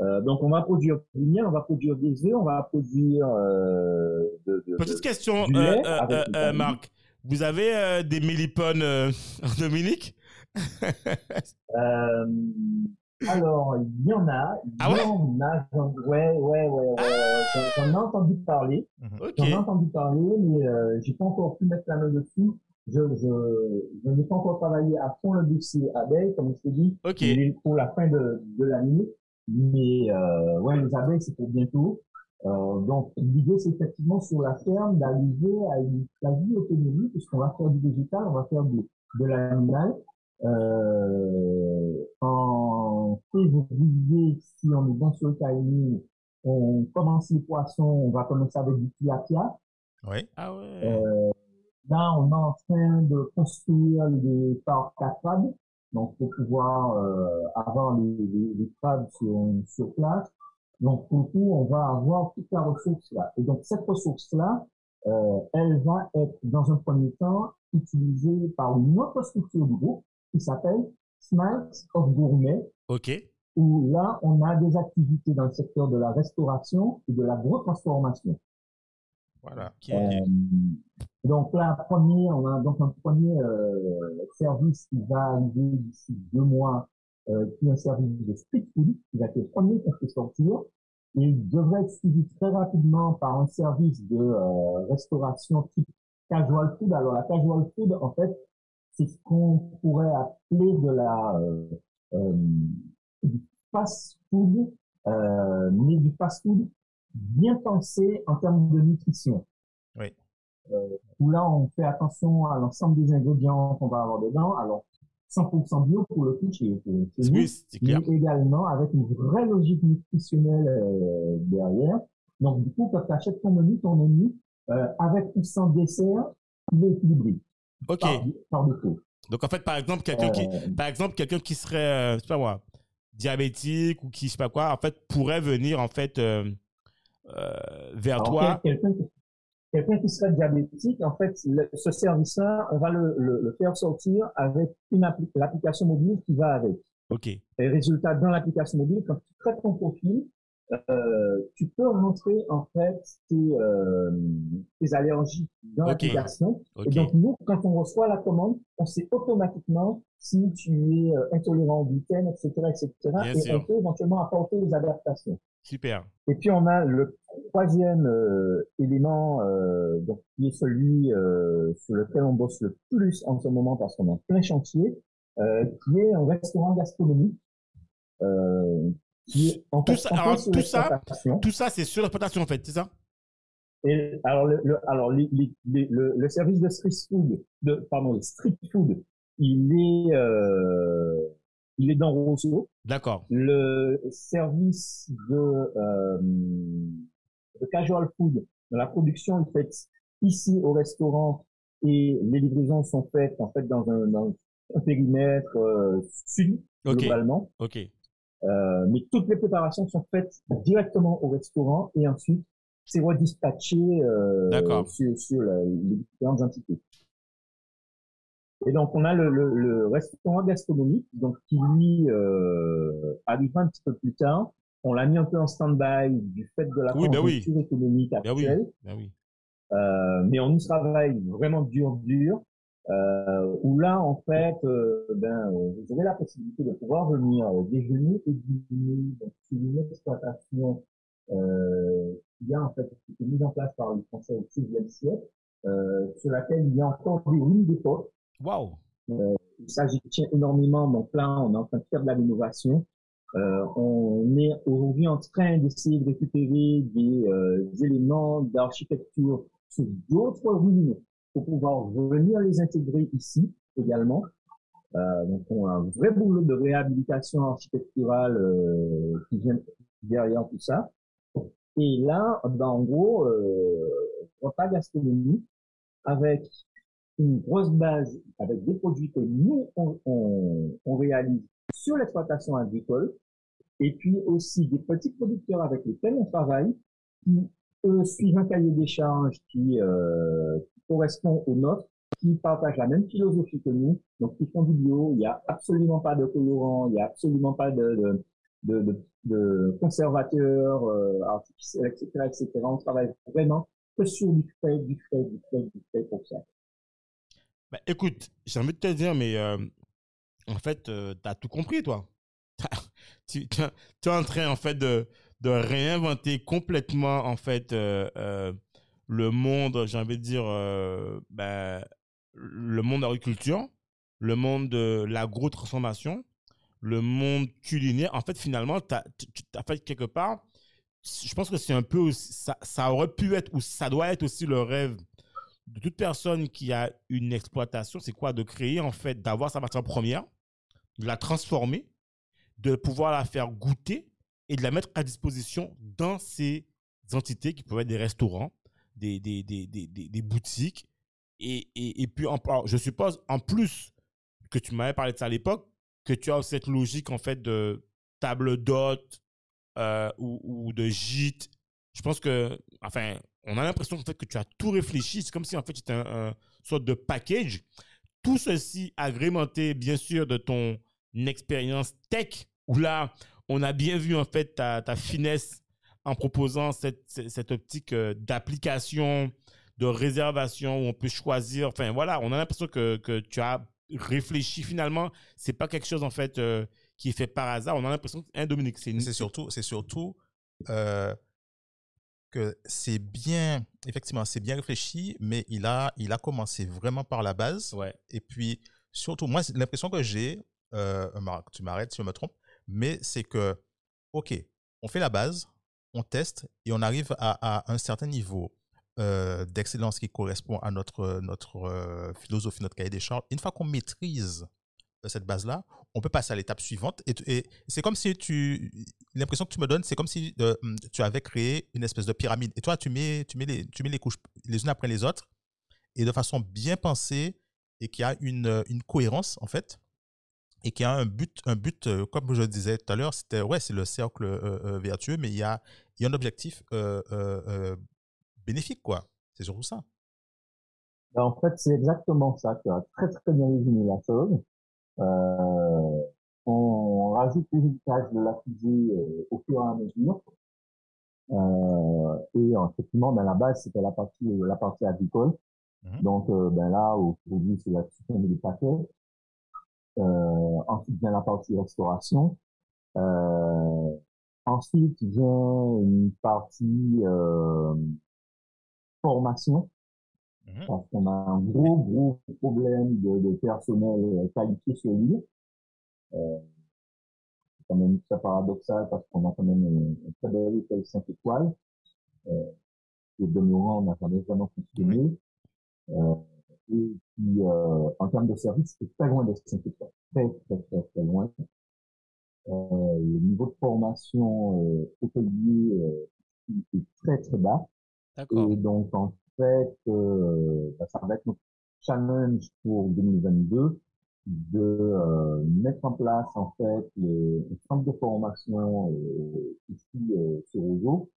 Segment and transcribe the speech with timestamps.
[0.00, 3.26] Euh, donc on va produire du miel, on va produire des œufs, on va produire
[3.28, 6.56] euh, de, de- Petite question, du euh, lait euh, avec.
[6.56, 6.90] Marc.
[7.26, 9.10] Vous avez euh, des mélipones euh,
[9.42, 10.14] en Dominique?
[11.76, 12.26] Euh,
[13.28, 15.66] alors, il y en a, il Ah ouais y en a,
[16.06, 16.94] ouais, ouais, ouais, ouais,
[17.76, 18.86] j'en- j'en ai entendu parler.
[19.22, 19.32] Ok.
[19.38, 22.50] J'en ai entendu parler, mais euh, j'ai pas encore pu mettre la main dessus.
[22.86, 26.70] Je, je, je n'ai pas encore travaillé à fond le dossier abeilles, comme je t'ai
[26.70, 27.22] dit, Ok.
[27.22, 29.08] il est pour la fin de, de l'année.
[29.48, 32.00] Mais euh, ouais, les abeilles, c'est pour bientôt.
[32.44, 37.70] Euh, donc l'idée, c'est effectivement sur la ferme d'arriver à une quasi-autonomie, puisqu'on va faire
[37.70, 38.86] du végétal, on va faire de,
[39.18, 39.94] de l'animal.
[40.42, 46.00] Euh, en février, si on est bon sur le timing,
[46.44, 49.56] on commence les poissons, on va commencer avec du tilapia.
[50.06, 50.28] Oui.
[50.36, 50.80] Ah ouais.
[50.84, 51.30] Euh,
[51.88, 55.52] là, on est en train de construire des parcs à crabes.
[55.92, 60.28] donc pour pouvoir euh, avoir les, les, les crabes sur, sur place.
[60.80, 63.32] Donc pour le coup, on va avoir toute la ressource là.
[63.38, 64.66] Et donc cette ressource là,
[65.06, 70.04] euh, elle va être dans un premier temps utilisée par une autre structure du groupe
[70.34, 72.60] qui s'appelle Smiles of Gourmet.
[72.88, 73.10] Ok.
[73.56, 77.36] Où là, on a des activités dans le secteur de la restauration et de la
[77.36, 78.36] transformation.
[79.40, 79.72] Voilà.
[79.90, 80.08] Euh,
[81.22, 86.42] donc là, premier, on a donc un premier euh, service qui va arriver d'ici deux
[86.42, 86.88] mois,
[87.28, 90.08] euh, qui est un service de street food, qui va être le premier qu'on fait
[90.08, 90.62] sortir.
[91.16, 95.88] Et il devrait être suivi très rapidement par un service de euh, restauration type
[96.28, 96.92] casual food.
[96.92, 98.36] Alors la casual food, en fait,
[98.94, 101.66] c'est ce qu'on pourrait appeler de la euh,
[102.14, 102.32] euh,
[103.22, 104.72] du fast food,
[105.06, 106.68] mais du fast food
[107.14, 109.44] bien pensé en termes de nutrition.
[109.96, 110.12] Oui.
[110.72, 114.54] Euh, où là, on fait attention à l'ensemble des ingrédients qu'on va avoir dedans.
[114.56, 114.84] Alors,
[115.30, 116.64] 100% bio pour le coup, c'est
[117.30, 121.98] oui, mais également avec une vraie logique nutritionnelle euh, derrière.
[122.40, 124.32] Donc, du coup, quand tu achètes ton menu, ton menu,
[124.70, 126.24] euh, avec ou sans dessert,
[126.72, 127.36] il est équilibré.
[127.88, 128.00] OK.
[128.50, 129.00] Par, défaut.
[129.30, 132.26] Donc, en fait, par exemple, quelqu'un qui, euh, par exemple, quelqu'un qui serait, je sais
[132.28, 132.60] pas moi,
[133.12, 136.50] diabétique ou qui, je sais pas quoi, en fait, pourrait venir, en fait, euh,
[137.94, 138.60] vers toi.
[138.62, 144.70] Quelqu'un qui serait diabétique, en fait, ce service-là, on va le, le, faire sortir avec
[144.92, 145.04] une
[145.34, 146.76] l'application mobile qui va avec.
[147.10, 147.26] OK.
[147.26, 150.26] Et résultat, dans l'application mobile, quand tu crées ton profil,
[150.72, 154.10] euh, tu peux rentrer en fait tes, euh,
[154.80, 156.62] tes allergies dans l'application.
[156.86, 161.28] Et donc nous, quand on reçoit la commande, on sait automatiquement si tu es euh,
[161.32, 162.90] intolérant au gluten, etc., etc.
[163.46, 165.38] et on peut éventuellement apporter des adaptations.
[165.62, 166.04] Super.
[166.28, 167.16] Et puis on a le
[167.48, 173.22] troisième euh, élément, euh, donc qui est celui euh, sur lequel on bosse le plus
[173.26, 174.98] en ce moment parce qu'on est en plein chantier,
[175.38, 177.38] euh, qui est un restaurant gastronomique.
[178.22, 178.90] Euh,
[179.70, 181.00] en tout, ça, alors, tout ça,
[181.40, 182.90] tout ça, c'est sur l'exploitation en fait, c'est ça?
[183.86, 188.14] Et alors, le, le alors les, les, le, le, service de street food, de pardon,
[188.14, 189.02] le street food,
[189.38, 191.28] il est euh,
[191.78, 192.68] il est dans Roseau.
[192.84, 193.26] D'accord.
[193.30, 195.36] Le service de,
[195.76, 196.18] euh,
[197.60, 199.74] de casual food, la production est faite
[200.22, 201.44] ici au restaurant
[201.82, 204.34] et les livraisons sont faites en fait dans un, dans
[204.74, 207.50] un périmètre euh, sud globalement.
[207.58, 207.78] Ok.
[208.42, 212.44] Euh, mais toutes les préparations sont faites directement au restaurant et ensuite
[212.84, 216.78] c'est redispatché euh, sur, sur les différentes entités.
[218.66, 223.66] Et donc, on a le, le, le restaurant gastronomique, donc qui lui euh, arrive un
[223.68, 224.52] petit peu plus tard.
[224.84, 227.44] On l'a mis un peu en stand-by du fait de la oui, ben oui.
[227.58, 228.66] économique ben actuelle.
[228.82, 229.10] Ben oui.
[229.72, 232.42] Euh, mais on y travaille vraiment dur, dur.
[232.90, 238.22] Euh, où là, en fait, euh, ben, vous avez la possibilité de pouvoir venir déjeuner
[238.26, 240.82] et dîner donc, sur une exploitation
[241.30, 245.22] euh, qui a en fait été mise en place par les Français au XVIe siècle,
[245.64, 248.10] euh, sur laquelle il y a encore des ruines d'époque
[248.42, 248.72] Wow.
[249.10, 249.34] Euh,
[249.66, 250.86] ça, j'y tiens énormément.
[250.86, 252.84] Mon plan, on est en train de faire de la rénovation.
[253.36, 260.52] Euh, on est aujourd'hui en train d'essayer de récupérer des, euh, éléments d'architecture sur d'autres
[260.52, 260.96] ruines
[261.34, 264.22] pour pouvoir venir les intégrer ici également.
[264.94, 269.58] Euh, donc, on a un vrai boulot de réhabilitation architecturale euh, qui vient
[270.02, 270.90] derrière tout ça.
[271.76, 273.90] Et là, ben, en gros, euh,
[274.40, 275.44] repas gastronomie
[276.04, 276.48] avec
[277.18, 281.42] une grosse base avec des produits que nous, on, on, on réalise
[281.74, 283.12] sur l'exploitation agricole,
[283.80, 286.74] et puis aussi des petits producteurs avec lesquels on travaille,
[287.24, 287.50] qui
[287.84, 290.58] eux suivent un cahier des charges qui, euh,
[290.88, 291.86] correspond au nôtre,
[292.18, 295.42] qui partagent la même philosophie que nous, donc qui font du bio, il n'y a
[295.48, 298.24] absolument pas de colorant, il n'y a absolument pas de,
[298.62, 302.50] de, de, conservateurs euh, artificiels, etc., etc.
[302.62, 306.36] On travaille vraiment que sur du frais, du frais, du frais, du frais pour ça.
[307.70, 309.58] Bah, écoute, j'ai envie de te dire, mais euh,
[310.46, 312.06] en fait, euh, tu as tout compris, toi.
[313.26, 315.08] tu, es en train, en fait, de,
[315.40, 318.52] de réinventer complètement, en fait, euh,
[319.06, 320.44] le monde, j'ai envie de dire,
[321.30, 321.84] ben,
[322.34, 323.68] le monde de l'agriculture,
[324.18, 326.24] le monde de l'agro-transformation,
[326.80, 328.14] le monde culinaire.
[328.14, 329.04] En fait, finalement, tu as,
[329.66, 330.44] fait quelque part,
[331.02, 334.22] je pense que c'est un peu, ça, ça aurait pu être, ou ça doit être
[334.22, 334.96] aussi le rêve
[335.66, 338.32] de toute personne qui a une exploitation, c'est quoi?
[338.32, 340.24] De créer, en fait, d'avoir sa matière première,
[340.98, 341.86] de la transformer,
[342.58, 344.06] de pouvoir la faire goûter
[344.48, 346.66] et de la mettre à disposition dans ces
[347.12, 348.52] entités qui peuvent être des restaurants,
[348.96, 350.86] des, des, des, des, des boutiques.
[351.40, 353.92] Et, et, puis, en, je suppose, en plus
[354.50, 355.68] que tu m'avais parlé de ça à l'époque,
[356.04, 357.84] que tu as cette logique en fait de
[358.20, 359.20] table d'hôte
[359.78, 361.50] euh, ou, ou, de gîte.
[361.94, 365.22] Je pense que, enfin, on a l'impression en fait que tu as tout réfléchi.
[365.22, 367.64] C'est comme si en fait c'était un, un sorte de package.
[368.22, 370.78] Tout ceci agrémenté, bien sûr, de ton
[371.14, 373.14] expérience tech, où là,
[373.48, 375.63] on a bien vu en fait ta finesse
[376.04, 379.32] en proposant cette, cette optique euh, d'application,
[379.78, 381.68] de réservation où on peut choisir.
[381.68, 385.10] Enfin, voilà, on a l'impression que, que tu as réfléchi finalement.
[385.36, 387.76] C'est pas quelque chose en fait euh, qui est fait par hasard.
[387.76, 390.16] On a l'impression hein, Dominique, c'est C'est surtout, c'est surtout
[390.68, 391.14] euh,
[392.30, 397.22] que c'est bien, effectivement, c'est bien réfléchi, mais il a, il a commencé vraiment par
[397.22, 397.72] la base.
[397.74, 397.94] Ouais.
[398.10, 398.60] Et puis,
[398.92, 400.44] surtout, moi, l'impression que j'ai,
[400.74, 401.08] euh,
[401.52, 402.32] tu m'arrêtes si je me trompe,
[402.66, 403.56] mais c'est que,
[404.12, 404.34] OK,
[404.82, 405.46] on fait la base,
[405.94, 408.52] on teste et on arrive à, un certain niveau
[408.98, 413.22] euh, d'excellence qui correspond à notre, notre euh, philosophie, notre cahier des charges.
[413.30, 414.46] Une fois qu'on maîtrise
[415.04, 415.64] euh, cette base-là,
[415.94, 417.02] on peut passer à l'étape suivante.
[417.06, 418.70] Et, c'est comme si tu.
[419.14, 420.54] L'impression que tu me donnes, c'est comme si euh,
[420.92, 422.52] tu avais créé une espèce de pyramide.
[422.56, 425.04] Et toi, tu mets, tu mets, les, tu mets les couches les unes après les
[425.04, 425.24] autres
[425.96, 427.36] et de façon bien pensée
[427.80, 429.78] et qui a une, cohérence, en fait
[430.66, 433.42] et qui a un but, un but euh, comme je disais tout à l'heure, c'était
[433.42, 435.62] ouais, c'est le cercle euh, euh, vertueux, mais il y a,
[435.98, 436.62] il y a un objectif
[438.46, 439.04] bénéfique, quoi.
[439.34, 439.82] C'est surtout ça.
[441.14, 442.60] Ben, en fait, c'est exactement ça.
[442.62, 444.40] Tu as très très bien résumé la chose.
[446.46, 450.20] on rajoute les héritages de la fusée au fur et à mesure.
[452.34, 455.32] et effectivement, ben, la base, c'était la partie, la partie agricole.
[455.82, 456.00] Mmh.
[456.02, 458.88] Donc, ben là, aujourd'hui, c'est la question des paquets.
[459.98, 462.36] Euh, ensuite vient la partie restauration.
[462.96, 463.96] Euh,
[464.46, 467.74] ensuite vient une partie euh,
[469.02, 469.68] formation.
[470.46, 470.66] Mmh.
[470.66, 475.22] Parce qu'on a un gros, gros problème de, de personnel qualifié sur l'île.
[476.14, 476.38] Euh,
[477.58, 480.84] c'est quand même très paradoxal parce qu'on a quand même une, une très belle école
[480.84, 481.52] 5 étoiles.
[482.28, 482.50] Euh,
[483.18, 485.16] de demeurant, on n'a jamais vraiment fonctionné.
[485.90, 486.14] Euh,
[486.72, 489.90] et puis, euh, en termes de service, c'est très loin de 5 étoiles.
[490.14, 491.30] Très, très, très, très loin.
[492.48, 496.08] Euh, le niveau de formation euh, hôtelier euh,
[496.74, 497.66] est très, très bas.
[498.32, 501.40] Et donc, en fait, euh, bah, ça va être notre
[501.82, 503.78] challenge pour 2022
[504.26, 510.40] de euh, mettre en place, en fait, le, le centre de formation euh, ici euh,
[510.50, 511.10] sur Ozo.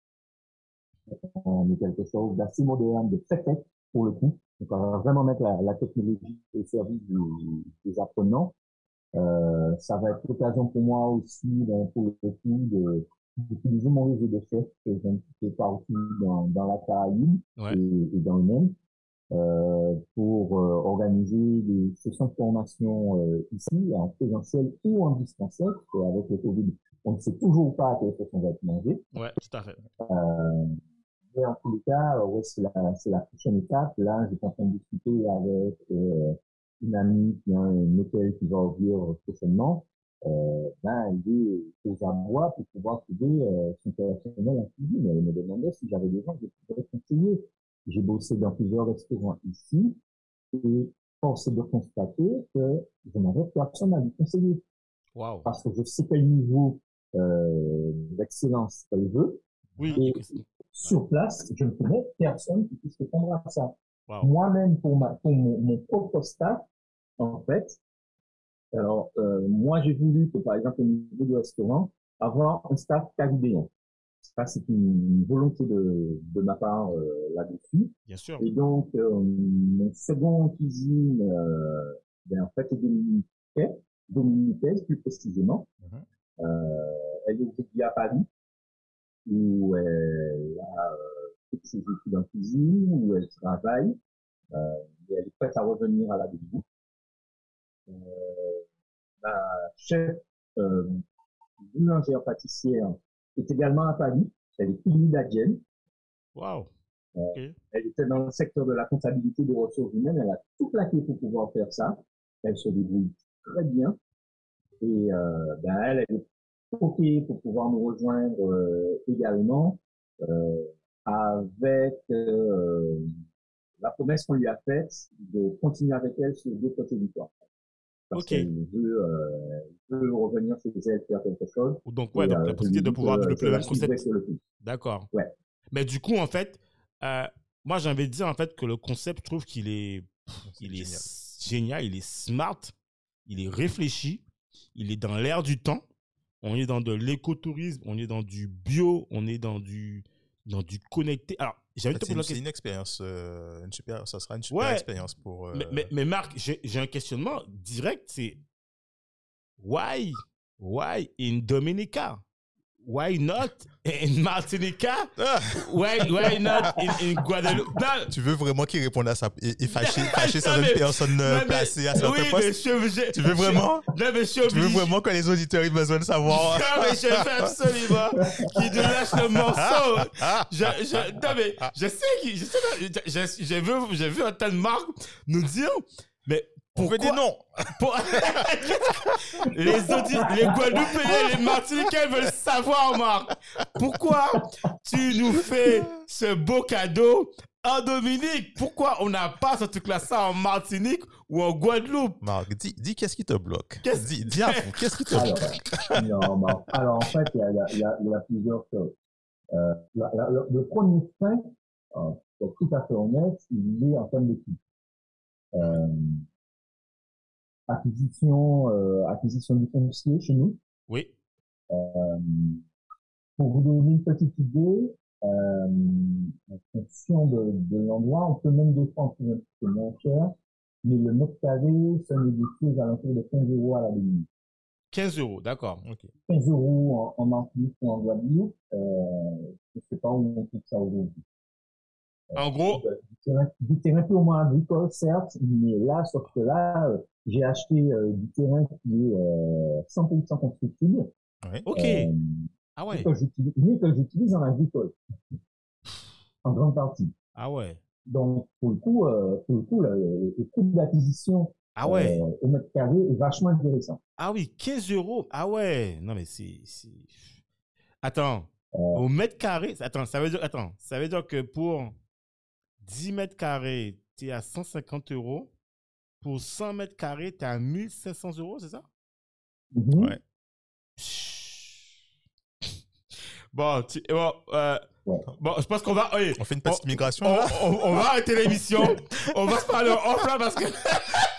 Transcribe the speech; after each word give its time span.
On 1.45 1.69
est 1.71 1.77
quelque 1.77 2.03
chose 2.05 2.35
d'assez 2.37 2.63
moderne, 2.63 3.09
de 3.09 3.17
très 3.27 3.41
tech 3.43 3.57
pour 3.91 4.05
le 4.05 4.11
coup. 4.11 4.37
Donc, 4.59 4.71
on 4.71 4.91
va 4.91 4.97
vraiment 4.99 5.23
mettre 5.23 5.41
la, 5.41 5.61
la 5.61 5.73
technologie 5.75 6.37
au 6.53 6.63
service 6.63 7.01
du, 7.07 7.63
des 7.85 7.99
apprenants. 7.99 8.53
Euh, 9.17 9.75
ça 9.79 9.97
va 9.97 10.11
être 10.11 10.21
l'occasion 10.27 10.65
pour 10.67 10.81
moi 10.81 11.09
aussi, 11.09 11.47
pour 11.93 12.15
le 12.23 12.29
coup, 12.31 12.59
de 12.71 13.07
d'utiliser 13.37 13.87
mon 13.87 14.05
réseau 14.05 14.27
de 14.27 14.39
chefs 14.49 14.65
que 14.83 14.99
j'ai 14.99 15.09
un 15.09 15.15
petit 15.15 15.33
peu 15.41 15.49
partout 15.51 15.93
dans, 16.21 16.47
dans 16.47 16.67
la 16.67 16.77
Caraïbe 16.87 17.37
ouais. 17.57 17.77
et, 17.77 18.17
et, 18.17 18.19
dans 18.19 18.37
le 18.37 18.43
monde 18.43 18.73
euh, 19.31 19.93
pour 20.15 20.59
euh, 20.59 20.73
organiser 20.85 21.61
des 21.61 21.93
sessions 21.95 22.25
de 22.27 22.33
formation 22.33 23.21
euh, 23.21 23.47
ici, 23.51 23.91
en 23.93 24.07
présentiel 24.07 24.71
ou 24.83 25.05
en 25.05 25.11
distanciel, 25.17 25.69
qu'avec 25.91 26.29
le 26.29 26.37
Covid, 26.37 26.73
on 27.05 27.13
ne 27.13 27.19
sait 27.19 27.33
toujours 27.33 27.75
pas 27.75 27.91
à 27.91 27.97
quelle 27.99 28.13
façon 28.13 28.37
on 28.37 28.39
va 28.39 28.49
être 28.49 28.63
mangé. 28.63 29.01
Ouais, 29.13 29.31
tout 29.41 29.57
à 29.57 29.61
fait. 29.61 29.75
Euh, 30.01 30.65
mais 31.35 31.45
en 31.45 31.55
tous 31.61 31.75
les 31.75 31.81
cas, 31.81 32.25
ouais, 32.25 32.41
c'est 32.43 32.61
la, 32.61 32.71
la 33.05 33.19
prochaine 33.19 33.57
étape. 33.57 33.93
Là, 33.97 34.27
j'étais 34.29 34.45
en 34.45 34.51
train 34.51 34.65
de 34.65 34.77
discuter 34.77 35.29
avec 35.29 35.75
euh, 35.91 36.33
une 36.81 36.95
amie 36.95 37.39
qui 37.43 37.53
a 37.53 37.59
un 37.59 37.99
hôtel 37.99 38.35
qui 38.37 38.47
va 38.47 38.57
ouvrir 38.57 39.15
prochainement. 39.25 39.85
Euh, 40.25 40.69
ben, 40.83 41.21
elle 41.25 41.33
est 41.33 41.63
aux 41.85 42.07
abois 42.07 42.51
pour 42.55 42.65
pouvoir 42.67 43.01
trouver 43.01 43.43
euh, 43.43 43.73
son 43.83 43.91
personnel 43.91 44.59
en 44.59 44.71
cuisine. 44.75 45.07
Elle 45.09 45.21
me 45.21 45.31
demandait 45.31 45.71
si 45.73 45.87
j'avais 45.87 46.07
des 46.07 46.23
gens 46.23 46.33
que 46.35 46.47
je 46.47 46.73
pouvais 46.73 46.87
conseiller. 46.91 47.45
J'ai 47.85 48.01
bossé 48.01 48.35
dans 48.35 48.51
plusieurs 48.51 48.87
restaurants 48.87 49.37
ici 49.47 49.95
et 50.53 50.91
force 51.21 51.49
de 51.49 51.61
constater 51.61 52.47
que 52.53 52.81
je 53.13 53.19
n'avais 53.19 53.45
personne 53.53 53.93
à 53.93 53.99
lui 53.99 54.11
conseiller. 54.13 54.61
Wow. 55.15 55.39
Parce 55.43 55.63
que 55.63 55.69
je 55.75 55.83
sais 55.83 56.05
quel 56.07 56.27
niveau 56.27 56.79
euh, 57.15 57.91
d'excellence 58.11 58.85
qu'elle 58.89 59.07
veut. 59.07 59.41
Oui. 59.79 59.93
Et 59.97 60.13
sur 60.71 61.07
place, 61.07 61.51
je 61.55 61.63
ne 61.63 61.71
connais 61.71 62.05
personne 62.17 62.67
qui 62.67 62.75
puisse 62.75 62.97
répondre 62.97 63.33
à 63.33 63.49
ça. 63.49 63.73
Wow. 64.07 64.25
Moi-même, 64.25 64.77
pour, 64.79 64.97
ma, 64.97 65.09
pour 65.21 65.31
mon, 65.33 65.57
mon, 65.59 65.77
propre 65.79 66.21
staff, 66.21 66.59
en 67.17 67.41
fait, 67.41 67.79
alors 68.73 69.11
euh, 69.17 69.47
moi 69.47 69.81
j'ai 69.81 69.93
voulu 69.93 70.29
que 70.29 70.37
par 70.39 70.55
exemple 70.55 70.81
au 70.81 70.85
niveau 70.85 71.25
du 71.25 71.35
restaurant, 71.35 71.91
avoir 72.19 72.61
un 72.69 72.75
staff 72.75 73.03
caribéen. 73.17 73.67
Ça 74.21 74.45
c'est 74.45 74.67
une 74.69 75.25
volonté 75.27 75.65
de, 75.65 76.19
de 76.21 76.41
ma 76.41 76.55
part 76.55 76.91
euh, 76.91 77.29
là-dessus. 77.35 77.89
Bien 78.05 78.17
sûr. 78.17 78.39
Et 78.41 78.51
donc 78.51 78.89
euh, 78.95 79.09
mon 79.09 79.91
second 79.93 80.49
cuisine, 80.49 81.21
euh, 81.21 81.93
ben, 82.25 82.43
en 82.43 82.49
fait 82.55 82.67
est 82.71 82.75
dominicaine, 82.75 83.75
dominicaise 84.09 84.83
plus 84.85 84.97
précisément. 84.97 85.67
Mm 85.79 85.85
-hmm. 85.87 86.03
elle 87.27 87.41
est 87.41 87.83
à 87.83 87.89
Paris 87.89 88.25
où 89.29 89.75
elle 89.75 90.57
a 90.77 90.93
euh, 90.93 91.16
ses 91.63 91.79
études 91.79 92.15
en 92.15 92.23
cuisine, 92.23 92.87
où 92.91 93.15
elle 93.15 93.27
travaille, 93.29 93.95
euh, 94.53 94.79
et 95.09 95.15
elle 95.15 95.27
est 95.27 95.33
prête 95.39 95.55
à 95.57 95.63
revenir 95.63 96.11
à 96.11 96.17
la 96.17 96.27
Belgique. 96.27 96.65
Euh, 97.89 97.93
la 99.23 99.71
chef 99.75 100.15
euh, 100.57 100.87
boulangère 101.73 102.23
pâtissière 102.23 102.93
est 103.37 103.49
également 103.49 103.87
à 103.87 103.93
Paris. 103.93 104.29
Elle 104.57 104.71
est 104.71 104.83
timidadienne. 104.83 105.59
Wow. 106.35 106.67
Euh, 107.15 107.21
okay. 107.31 107.55
Elle 107.71 107.87
était 107.87 108.05
dans 108.05 108.25
le 108.25 108.31
secteur 108.31 108.65
de 108.65 108.73
la 108.73 108.85
comptabilité 108.85 109.43
des 109.43 109.53
ressources 109.53 109.93
humaines. 109.93 110.19
Elle 110.21 110.29
a 110.29 110.41
tout 110.57 110.69
plaqué 110.69 111.01
pour 111.01 111.17
pouvoir 111.19 111.51
faire 111.51 111.71
ça. 111.71 111.97
Elle 112.43 112.57
se 112.57 112.69
débrouille 112.69 113.11
très 113.43 113.63
bien. 113.63 113.95
Et 114.81 115.13
euh, 115.13 115.55
ben 115.63 115.75
elle, 115.83 116.05
elle 116.07 116.15
est 116.17 116.25
OK 116.71 117.25
pour 117.27 117.41
pouvoir 117.41 117.69
nous 117.69 117.85
rejoindre 117.85 118.51
euh, 118.51 119.03
également 119.07 119.79
euh, 120.21 120.63
avec 121.07 121.93
euh, 122.11 122.99
la 123.79 123.91
promesse 123.91 124.25
qu'on 124.25 124.33
lui 124.33 124.47
a 124.47 124.57
faite 124.65 124.91
de 125.19 125.57
continuer 125.61 125.93
avec 125.93 126.13
elle 126.19 126.35
sur 126.35 126.51
d'autres 126.51 126.83
territoires. 126.83 127.29
Parce 128.09 128.23
OK. 128.23 128.29
qu'elle 128.29 128.65
veut, 128.73 129.01
euh, 129.01 129.59
veut 129.89 130.13
revenir 130.13 130.55
chez 130.61 130.69
elle 130.85 131.01
faire 131.07 131.23
quelque 131.23 131.45
chose. 131.53 131.77
Donc, 131.85 132.13
ouais, 132.13 132.27
donc 132.27 132.45
la 132.45 132.53
possibilité 132.53 132.89
de 132.89 132.93
pouvoir 132.93 133.19
développer 133.19 133.45
le 133.45 133.51
même 133.51 133.63
concept. 133.63 134.05
Le 134.05 134.39
D'accord. 134.61 135.07
Ouais. 135.13 135.25
Mais 135.71 135.85
du 135.85 135.99
coup, 135.99 136.17
en 136.17 136.27
fait, 136.27 136.59
euh, 137.03 137.23
moi, 137.63 137.79
j'ai 137.79 137.89
envie 137.89 138.07
de 138.07 138.13
dire, 138.13 138.27
en 138.27 138.33
fait, 138.33 138.55
que 138.55 138.65
le 138.65 138.75
concept, 138.75 139.19
je 139.19 139.29
trouve 139.29 139.45
qu'il 139.45 139.69
est, 139.69 140.03
il 140.59 140.73
est 140.73 140.83
génial. 140.83 140.99
génial, 141.39 141.85
il 141.85 141.95
est 141.95 142.05
smart, 142.05 142.59
il 143.27 143.41
est 143.45 143.49
réfléchi. 143.49 144.21
il 144.75 144.91
est 144.91 144.97
dans 144.97 145.17
l'air 145.17 145.41
du 145.41 145.57
temps. 145.57 145.83
On 146.43 146.55
est 146.55 146.65
dans 146.65 146.81
de 146.81 146.93
l'écotourisme, 146.93 147.81
on 147.85 147.97
est 147.97 148.07
dans 148.07 148.23
du 148.23 148.47
bio, 148.47 149.07
on 149.09 149.25
est 149.25 149.39
dans 149.39 149.59
du, 149.59 150.03
dans 150.47 150.63
du 150.63 150.79
connecté. 150.79 151.35
Alors, 151.39 151.55
j'avais 151.75 151.97
C'est 152.01 152.11
une, 152.11 152.23
c'est 152.23 152.37
une 152.39 152.47
expérience, 152.47 152.99
euh, 153.01 153.63
une 153.63 153.71
super, 153.73 154.07
ça 154.07 154.19
sera 154.19 154.35
une 154.35 154.43
super 154.43 154.65
Ouais. 154.65 154.73
expérience 154.73 155.13
pour. 155.13 155.47
euh, 155.47 155.53
Mais, 155.55 155.67
mais, 155.71 155.87
mais 155.91 156.05
Marc, 156.05 156.33
j'ai 156.35 156.59
j'ai 156.63 156.79
un 156.79 156.87
questionnement 156.87 157.43
direct, 157.47 158.05
c'est 158.07 158.37
why, 159.59 160.13
why 160.59 161.09
in 161.19 161.39
Dominica? 161.43 162.19
Why 162.87 163.17
not? 163.19 163.49
In 163.83 164.21
Martinica? 164.21 164.93
Ah, 165.17 165.39
Why, 165.71 165.99
why 166.09 166.37
not 166.39 166.73
in, 166.77 166.89
in 167.01 167.13
Guadeloupe? 167.15 167.73
Non, 167.79 168.05
tu 168.11 168.21
veux 168.21 168.33
vraiment 168.33 168.65
qu'il 168.65 168.81
réponde 168.81 169.07
à 169.07 169.15
ça 169.15 169.29
et, 169.41 169.63
et 169.63 169.67
fâcher, 169.67 170.01
fâcher 170.01 170.41
certaines 170.41 170.73
personnes 170.73 171.19
euh, 171.21 171.39
placées 171.41 171.87
à 171.87 171.95
certains 171.95 172.11
oui, 172.11 172.53
je 172.53 172.69
obligé. 172.69 173.11
Tu 173.13 173.21
veux 173.21 173.29
je 173.29 173.33
vraiment? 173.33 173.81
Non, 173.97 174.11
Tu 174.49 174.59
veux 174.59 174.67
vraiment 174.67 174.99
que 175.01 175.09
les 175.09 175.29
auditeurs 175.29 175.63
aient 175.63 175.69
besoin 175.69 175.99
de 175.99 176.03
savoir? 176.05 176.59
Non, 176.59 176.81
mais 176.81 176.95
je 176.95 177.07
veux 177.07 177.43
absolument 177.43 178.09
qu'il 178.57 178.71
nous 178.71 178.81
lâche 178.81 179.13
le 179.21 179.29
morceau. 179.29 180.09
Je, 180.51 180.57
je, 180.57 181.11
non, 181.11 181.33
mais 181.35 181.55
je 181.75 181.87
sais 181.87 181.97
je 183.05 183.09
sais, 183.27 183.43
j'ai 183.43 183.61
vu, 183.61 183.71
j'ai 183.91 184.09
vu 184.09 184.23
un 184.23 184.31
tas 184.31 184.49
de 184.49 184.55
marques 184.55 184.87
nous 185.27 185.43
dire, 185.43 185.69
mais 186.25 186.45
Pourquoi 186.77 186.97
des 186.97 187.11
noms 187.11 187.35
pour- 187.79 187.95
les 189.55 189.65
les 189.65 190.45
Guadeloupéens, 190.45 191.37
les 191.37 191.43
Martiniquais 191.43 192.07
veulent 192.07 192.31
savoir, 192.31 192.97
Marc. 192.97 193.31
Pourquoi 193.73 194.25
tu 194.87 195.19
nous 195.19 195.33
fais 195.33 195.81
ce 196.07 196.33
beau 196.33 196.61
cadeau 196.61 197.31
en 197.65 197.81
Dominique? 197.81 198.53
Pourquoi 198.57 198.97
on 199.01 199.09
n'a 199.09 199.29
pas 199.29 199.57
ce 199.57 199.65
truc-là, 199.65 199.99
ça 199.99 200.23
en 200.29 200.33
Martinique 200.33 201.03
ou 201.29 201.41
en 201.41 201.51
Guadeloupe? 201.51 202.21
Marc, 202.21 202.53
dis, 202.55 202.73
dis 202.77 202.95
qu'est-ce 202.95 203.15
qui 203.15 203.25
te 203.25 203.33
bloque? 203.37 203.79
Qu'est-ce- 203.83 204.07
Dis, 204.07 204.23
dis 204.25 204.43
à 204.43 204.51
vous, 204.51 204.71
qu'est-ce 204.79 204.97
qui 204.97 205.03
te 205.03 205.15
Alors, 205.15 205.33
bloque? 205.33 206.03
non. 206.03 206.63
Alors, 206.73 206.97
en 206.97 207.01
fait, 207.01 207.27
il 207.33 207.39
y 207.39 207.43
a, 207.43 207.49
y 207.73 207.77
y 207.79 208.07
y 208.09 208.15
plusieurs 208.27 208.63
choses. 208.71 208.91
Euh, 209.53 209.73
la- 209.95 210.11
la- 210.13 210.29
le- 210.29 210.47
le 210.51 210.65
premier 210.67 211.01
frein, 211.17 211.39
euh, 211.95 212.11
pour 212.39 212.53
tout 212.59 212.69
à 212.75 212.81
fait 212.87 212.93
honnête, 212.93 213.39
il 213.49 213.91
est 213.91 213.97
en 213.97 214.03
termes 214.05 214.27
d'équipe. 214.27 214.59
Euh, 215.55 215.87
acquisition, 217.67 218.69
euh, 218.69 219.05
acquisition 219.07 219.55
du 219.55 219.67
foncier 219.67 220.19
chez 220.19 220.33
nous. 220.33 220.55
Oui. 220.89 221.07
Euh, 221.71 222.17
pour 223.35 223.49
vous 223.49 223.61
donner 223.61 223.91
une 223.91 224.03
petite 224.03 224.37
idée, 224.37 224.95
euh, 225.23 225.67
en 226.51 226.59
fonction 226.71 227.27
de, 227.27 227.51
de 227.53 227.77
l'endroit, 227.77 228.29
on 228.31 228.35
peut 228.35 228.51
même 228.51 228.73
défendre 228.73 229.15
un 229.21 229.35
petit 229.35 229.45
peu 229.59 229.67
moins 229.67 229.93
cher, 230.01 230.31
mais 230.83 230.97
le 230.97 231.13
mètre 231.13 231.39
carré 231.41 231.67
se 232.07 232.13
négocie 232.13 232.65
aux 232.65 232.81
alentours 232.81 233.13
de 233.15 233.21
15 233.31 233.49
euros 233.49 233.75
à 233.75 233.81
la 233.81 233.91
demi. 233.91 234.25
15 234.91 235.19
euros, 235.19 235.41
d'accord. 235.41 235.83
15 236.29 236.49
euros 236.49 237.13
en, 237.17 237.21
en 237.21 237.25
Martinique 237.25 237.75
ou 237.81 237.91
en 237.91 237.97
Guadeloupe, 237.99 238.55
euh, 238.73 238.77
je 239.75 239.81
sais 239.89 239.97
pas 239.97 240.09
où 240.09 240.33
on 240.37 240.45
trouve 240.45 240.61
ça 240.65 240.77
aujourd'hui. 240.77 241.23
En 242.35 242.51
gros, 242.51 242.81
Du 242.81 243.15
terrain, 243.23 243.47
du 243.61 243.79
terrain 243.79 244.03
purement 244.03 244.33
agricole, 244.33 244.91
certes, 244.91 245.37
mais 245.41 245.77
là, 245.79 246.03
sauf 246.05 246.23
que 246.33 246.41
là, 246.41 246.87
euh, 246.89 246.97
j'ai 247.25 247.43
acheté 247.43 247.75
euh, 247.91 248.11
du 248.13 248.27
terrain 248.31 248.65
qui 248.65 248.93
est 248.93 249.13
euh, 249.15 249.81
100% 249.87 250.39
constructible. 250.39 251.05
ok. 251.65 251.79
Euh, 251.85 252.11
ah 252.75 252.85
ouais. 252.85 253.03
mais 253.05 253.77
que 253.79 253.93
j'utilise 253.95 254.35
en 254.35 254.43
agricole, 254.43 254.91
en 256.43 256.51
grande 256.53 256.75
partie. 256.75 257.09
Ah 257.33 257.49
ouais. 257.51 257.77
Donc, 258.05 258.47
pour 258.59 258.69
le 258.71 258.75
coup, 258.77 259.05
euh, 259.07 259.37
pour 259.47 259.55
le 259.57 259.61
coup, 259.63 259.81
le, 259.81 260.33
le 260.37 260.43
coût 260.51 260.63
d'acquisition 260.73 261.53
Ah 261.75 261.89
ouais. 261.89 262.19
euh, 262.21 262.25
au 262.41 262.47
mètre 262.47 262.71
carré 262.73 262.97
est 262.97 263.15
vachement 263.15 263.49
intéressant. 263.49 264.01
Ah 264.17 264.31
oui, 264.31 264.53
15 264.57 264.91
euros. 264.91 265.27
Ah 265.31 265.47
ouais. 265.47 265.97
Non, 266.01 266.13
mais 266.15 266.25
c'est. 266.25 266.61
c'est- 266.65 266.89
Attends. 268.01 268.45
Euh, 268.75 268.79
Au 268.79 269.07
mètre 269.09 269.37
carré. 269.37 269.75
Attends, 269.79 270.05
ça 270.05 270.19
veut 270.21 270.29
dire, 270.29 270.39
attends, 270.43 270.71
ça 270.77 270.99
veut 270.99 271.07
dire 271.09 271.25
que 271.25 271.41
pour 271.41 271.91
10 272.87 273.11
mètres 273.11 273.37
carrés, 273.37 273.99
tu 274.17 274.27
es 274.27 274.31
à 274.31 274.41
150 274.41 275.11
euros. 275.11 275.51
Pour 276.21 276.41
100 276.41 276.73
mètres 276.73 276.95
carrés, 276.97 277.31
tu 277.35 277.43
es 277.45 277.47
à 277.47 277.59
1500 277.59 278.37
euros, 278.39 278.57
c'est 278.59 278.69
ça? 278.69 278.81
mhm. 279.75 280.05
Ouais. 280.05 280.19
Bon, 283.53 283.81
tu- 283.83 284.01
bon, 284.09 284.33
euh, 284.53 284.77
Ouais. 285.05 285.17
bon, 285.39 285.55
je 285.59 285.65
pense 285.65 285.81
qu'on 285.81 285.93
va. 285.93 286.11
oui, 286.15 286.33
On 286.39 286.43
fait 286.43 286.55
une 286.55 286.61
petite 286.61 286.81
on- 286.83 286.87
migration 286.87 287.25
on, 287.25 287.35
là 287.37 287.47
on- 287.61 287.79
on 287.83 287.95
va 287.95 288.09
arrêter 288.09 288.35
l'émission. 288.35 288.95
on 289.35 289.45
va 289.45 289.59
se 289.59 289.65
parler 289.65 289.89
en 289.91 290.13
off 290.13 290.25
là 290.27 290.37
parce 290.37 290.55
que. 290.55 290.65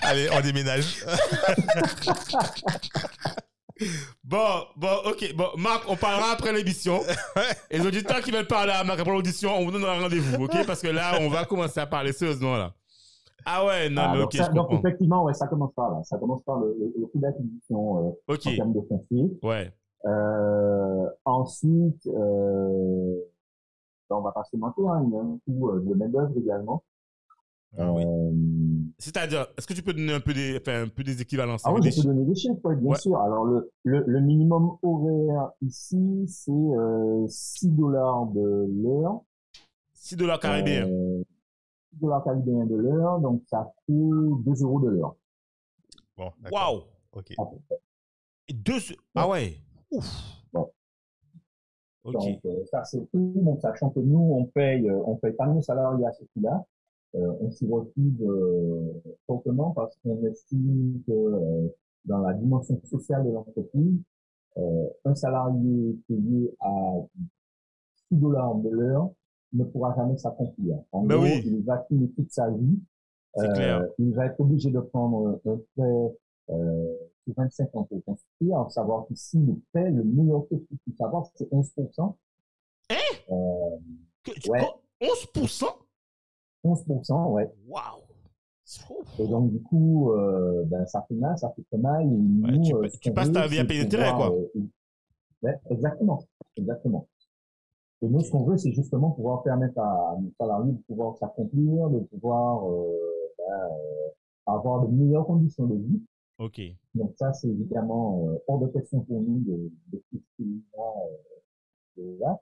Allez, 0.00 0.28
on 0.32 0.40
déménage. 0.40 1.04
Bon, 4.28 4.60
bon, 4.76 4.88
ok. 5.06 5.34
Bon, 5.34 5.46
Marc, 5.56 5.84
on 5.88 5.96
parlera 5.96 6.32
après 6.32 6.52
l'émission. 6.52 7.00
Et 7.70 7.78
les 7.78 7.86
auditeurs 7.86 8.20
qui 8.20 8.30
veulent 8.30 8.46
parler 8.46 8.72
à 8.72 8.84
Marc 8.84 9.00
après 9.00 9.12
l'audition, 9.12 9.50
on 9.56 9.64
vous 9.64 9.70
donnera 9.70 9.98
rendez-vous, 9.98 10.44
ok? 10.44 10.66
Parce 10.66 10.82
que 10.82 10.88
là, 10.88 11.16
on 11.20 11.30
va 11.30 11.46
commencer 11.46 11.80
à 11.80 11.86
parler 11.86 12.12
sérieusement, 12.12 12.56
là. 12.58 12.74
Ah 13.46 13.64
ouais, 13.64 13.88
non, 13.88 14.02
Ah, 14.04 14.12
mais 14.14 14.22
ok, 14.24 14.34
ça- 14.34 14.44
je 14.44 14.54
donc, 14.54 14.66
comprends. 14.68 14.78
effectivement, 14.86 15.24
ouais, 15.24 15.32
ça 15.32 15.46
commence 15.46 15.72
par 15.72 15.90
là. 15.92 16.02
Ça 16.04 16.18
commence 16.18 16.42
par 16.42 16.58
le, 16.58 16.76
le, 16.78 16.92
le 17.00 17.06
coût 17.06 17.18
d'acquisition 17.18 18.08
euh, 18.08 18.10
Ok, 18.34 18.46
en 18.46 18.56
termes 18.56 18.72
de 18.74 18.80
foncier. 18.86 19.38
ouais. 19.42 19.72
Euh, 20.06 21.06
ensuite, 21.24 22.06
euh, 22.06 23.16
on 24.10 24.20
va 24.20 24.32
pas 24.32 24.44
se 24.44 24.56
mentir, 24.56 24.86
hein, 24.90 25.02
il 25.06 25.12
y 25.14 25.16
a 25.16 25.20
un 25.20 25.38
coût 25.46 25.70
euh, 25.70 25.80
de 25.80 25.94
main 25.94 26.08
d'œuvre 26.08 26.32
également. 26.36 26.82
Ah 27.76 27.92
oui. 27.92 28.02
Euh, 28.04 28.32
C'est-à-dire, 28.98 29.46
est-ce 29.56 29.66
que 29.66 29.74
tu 29.74 29.82
peux 29.82 29.92
donner 29.92 30.14
un 30.14 30.20
peu 30.20 30.32
des, 30.32 30.56
enfin, 30.60 30.84
un 30.84 30.88
peu 30.88 31.04
des 31.04 31.20
équivalences? 31.20 31.62
ah 31.64 31.72
oui, 31.72 31.80
je 31.90 32.00
peux 32.00 32.08
donner 32.08 32.24
des 32.24 32.34
chiffres, 32.34 32.58
ouais, 32.64 32.76
bien 32.76 32.90
Ouais. 32.90 32.98
sûr. 32.98 33.18
Alors, 33.20 33.44
le, 33.44 33.70
le, 33.84 34.04
le 34.06 34.20
minimum 34.20 34.76
horaire 34.82 35.50
ici, 35.60 36.24
c'est 36.28 36.50
euh, 36.50 37.26
6 37.28 37.68
dollars 37.68 38.26
de 38.26 38.66
l'heure. 38.82 39.20
6 39.92 40.16
dollars 40.16 40.40
caribéens. 40.40 40.88
Euh, 40.88 41.22
6 41.92 42.00
dollars 42.00 42.24
caribéens 42.24 42.64
de 42.66 42.76
l'heure, 42.76 43.20
donc 43.20 43.42
ça 43.46 43.70
fait 43.86 43.92
2 43.92 44.62
euros 44.62 44.80
de 44.80 44.88
l'heure. 44.88 45.14
Bon. 46.16 46.32
Waouh! 46.50 46.82
Ok. 47.12 47.32
Et 48.48 48.54
Deux... 48.54 48.78
Ah 49.14 49.28
ouais. 49.28 49.60
Ouf. 49.90 50.06
Bon. 50.52 50.70
Donc, 52.04 52.40
euh, 52.46 52.64
ça, 52.70 52.82
c'est 52.84 53.04
tout. 53.10 53.32
Donc, 53.36 53.60
sachant 53.60 53.90
que 53.90 54.00
nous, 54.00 54.18
on 54.18 54.46
paye, 54.46 54.88
euh, 54.88 55.02
on 55.04 55.16
paye 55.16 55.32
pas 55.34 55.46
nos 55.46 55.60
salariés 55.60 56.06
à 56.06 56.12
ce 56.12 56.24
prix-là. 56.24 56.64
Euh, 57.14 57.32
on 57.40 57.50
s'y 57.50 57.66
euh, 57.66 58.92
fortement 59.26 59.70
parce 59.72 59.96
qu'on 60.02 60.22
estime 60.26 61.00
que 61.06 61.12
euh, 61.12 61.68
dans 62.04 62.18
la 62.18 62.34
dimension 62.34 62.78
sociale 62.84 63.24
de 63.24 63.30
l'entreprise, 63.30 63.98
euh, 64.58 64.86
un 65.04 65.14
salarié 65.14 65.96
payé 66.06 66.54
à 66.60 66.92
6 68.10 68.16
dollars 68.16 68.54
de 68.56 68.68
l'heure 68.68 69.10
ne 69.54 69.64
pourra 69.64 69.94
jamais 69.96 70.18
s'accomplir. 70.18 70.78
En 70.92 71.04
Ben 71.04 71.16
gros, 71.16 71.24
oui. 71.24 71.42
il 71.46 71.64
va 71.64 71.82
finir 71.88 72.08
toute 72.14 72.30
sa 72.30 72.50
vie. 72.50 72.78
Euh. 73.38 73.86
Il 73.98 74.14
va 74.14 74.26
être 74.26 74.40
obligé 74.40 74.70
de 74.70 74.80
prendre 74.80 75.40
un 75.46 75.56
prêt 75.76 76.16
euh, 76.50 76.94
sur 77.24 77.34
25 77.36 77.74
ans 77.76 77.84
pour 77.84 78.04
construire, 78.04 78.56
en 78.58 78.68
savoir 78.68 79.06
qu'ici, 79.06 79.38
le 79.38 79.54
prêt, 79.72 79.90
le 79.90 80.02
meilleur 80.04 80.46
taux 80.48 80.58
qu'il 80.68 80.78
puisse 80.78 81.00
avoir, 81.00 81.26
c'est 81.34 81.48
11%. 81.50 82.14
Hein? 82.90 82.96
Euh, 83.30 83.34
Que- 84.24 84.50
ouais. 84.50 84.60
oh, 84.62 84.80
11%? 85.00 85.64
11%, 86.64 87.32
ouais. 87.32 87.50
Waouh. 87.68 88.02
Et 89.18 89.26
donc, 89.26 89.50
du 89.50 89.62
coup, 89.62 90.12
euh, 90.12 90.62
ben, 90.66 90.84
ça 90.86 91.04
fait 91.08 91.14
mal, 91.14 91.38
ça 91.38 91.50
fait 91.56 91.62
très 91.70 91.78
mal. 91.78 92.02
Et 92.02 92.06
nous, 92.06 92.62
tu 92.62 92.74
euh, 92.74 92.88
tu 93.00 93.12
passes 93.12 93.32
ta 93.32 93.46
vie 93.46 93.58
à 93.58 93.64
payer 93.64 93.88
pouvoir, 93.88 94.14
quoi. 94.16 94.30
euh, 94.32 94.60
ouais, 95.42 95.58
exactement, 95.70 96.18
exactement. 96.56 97.08
Et 98.02 98.08
nous, 98.08 98.20
ce 98.20 98.30
qu'on 98.30 98.44
veut, 98.44 98.58
c'est 98.58 98.72
justement 98.72 99.10
pouvoir 99.10 99.42
permettre 99.42 99.78
à 99.80 100.16
nos 100.20 100.30
salariés 100.38 100.72
de 100.72 100.82
pouvoir 100.86 101.16
s'accomplir, 101.16 101.88
de 101.88 102.00
pouvoir 102.00 102.68
euh, 102.70 102.94
ben, 103.38 103.54
euh, 103.54 104.52
avoir 104.54 104.86
de 104.86 104.92
meilleures 104.92 105.26
conditions 105.26 105.66
de 105.66 105.74
vie. 105.76 106.02
Ok. 106.38 106.60
Donc 106.94 107.12
ça, 107.16 107.32
c'est 107.32 107.48
évidemment 107.48 108.28
euh, 108.28 108.38
hors 108.46 108.58
de 108.60 108.68
question 108.68 109.00
pour 109.00 109.22
nous 109.22 109.40
de, 109.40 109.72
de 109.92 110.02
euh, 110.40 110.82
de 111.96 112.18
là. 112.20 112.38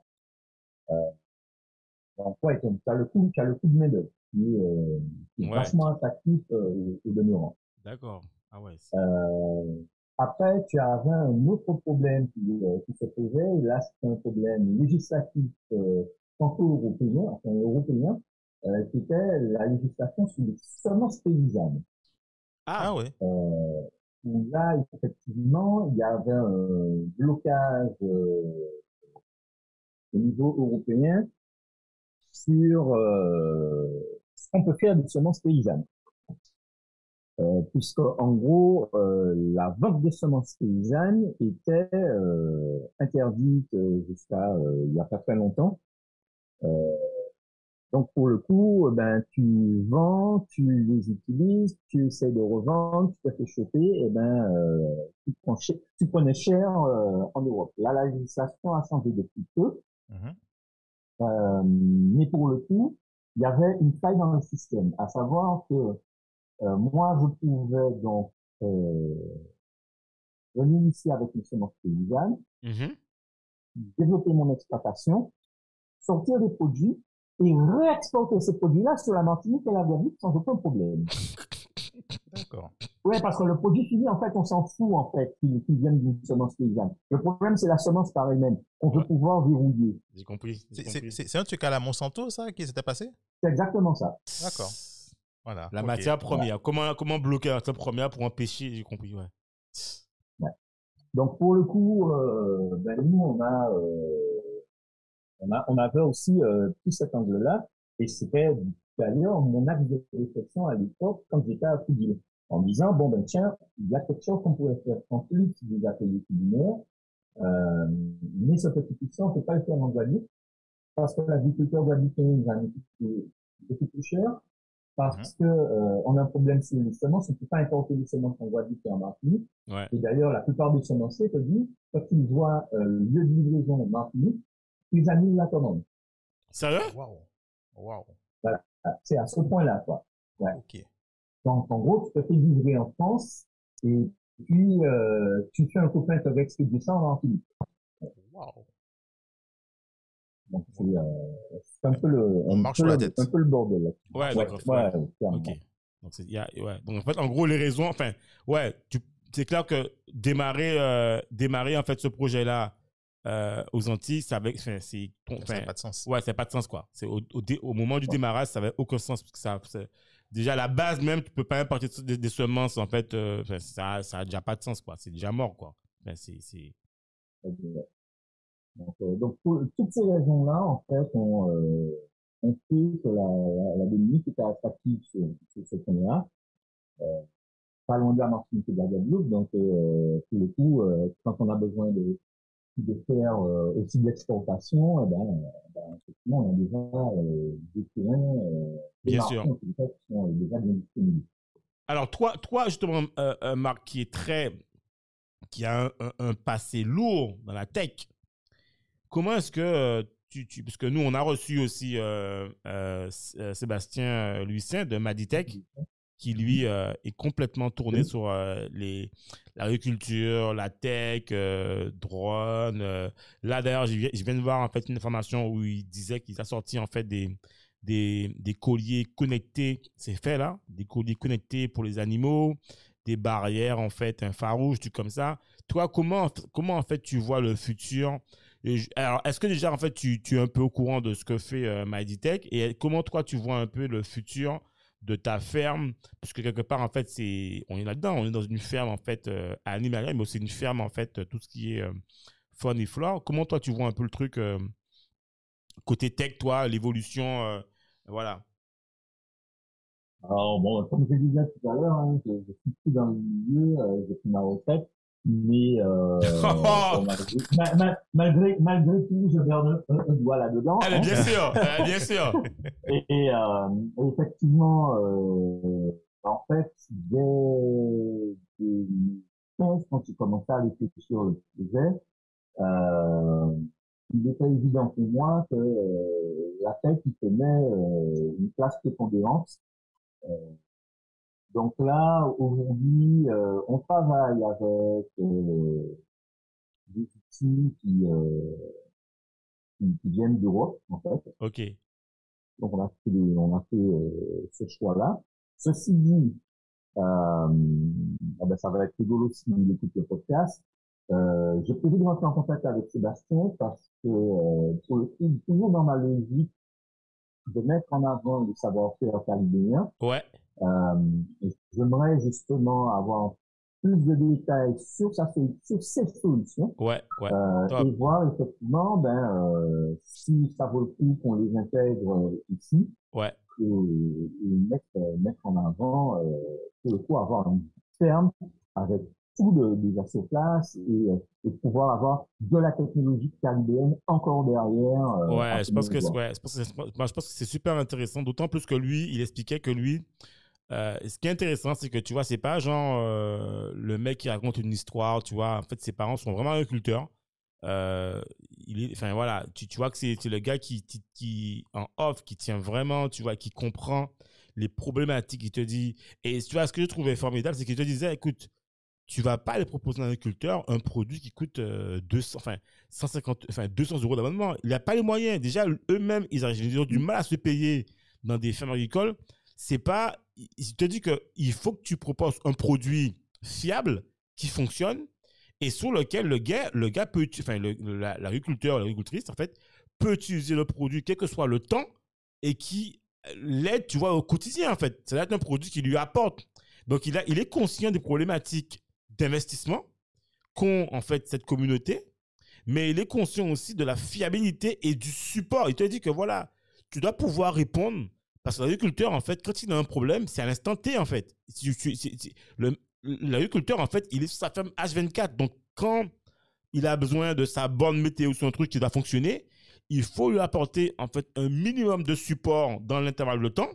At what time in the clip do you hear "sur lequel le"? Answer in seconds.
385.71-386.37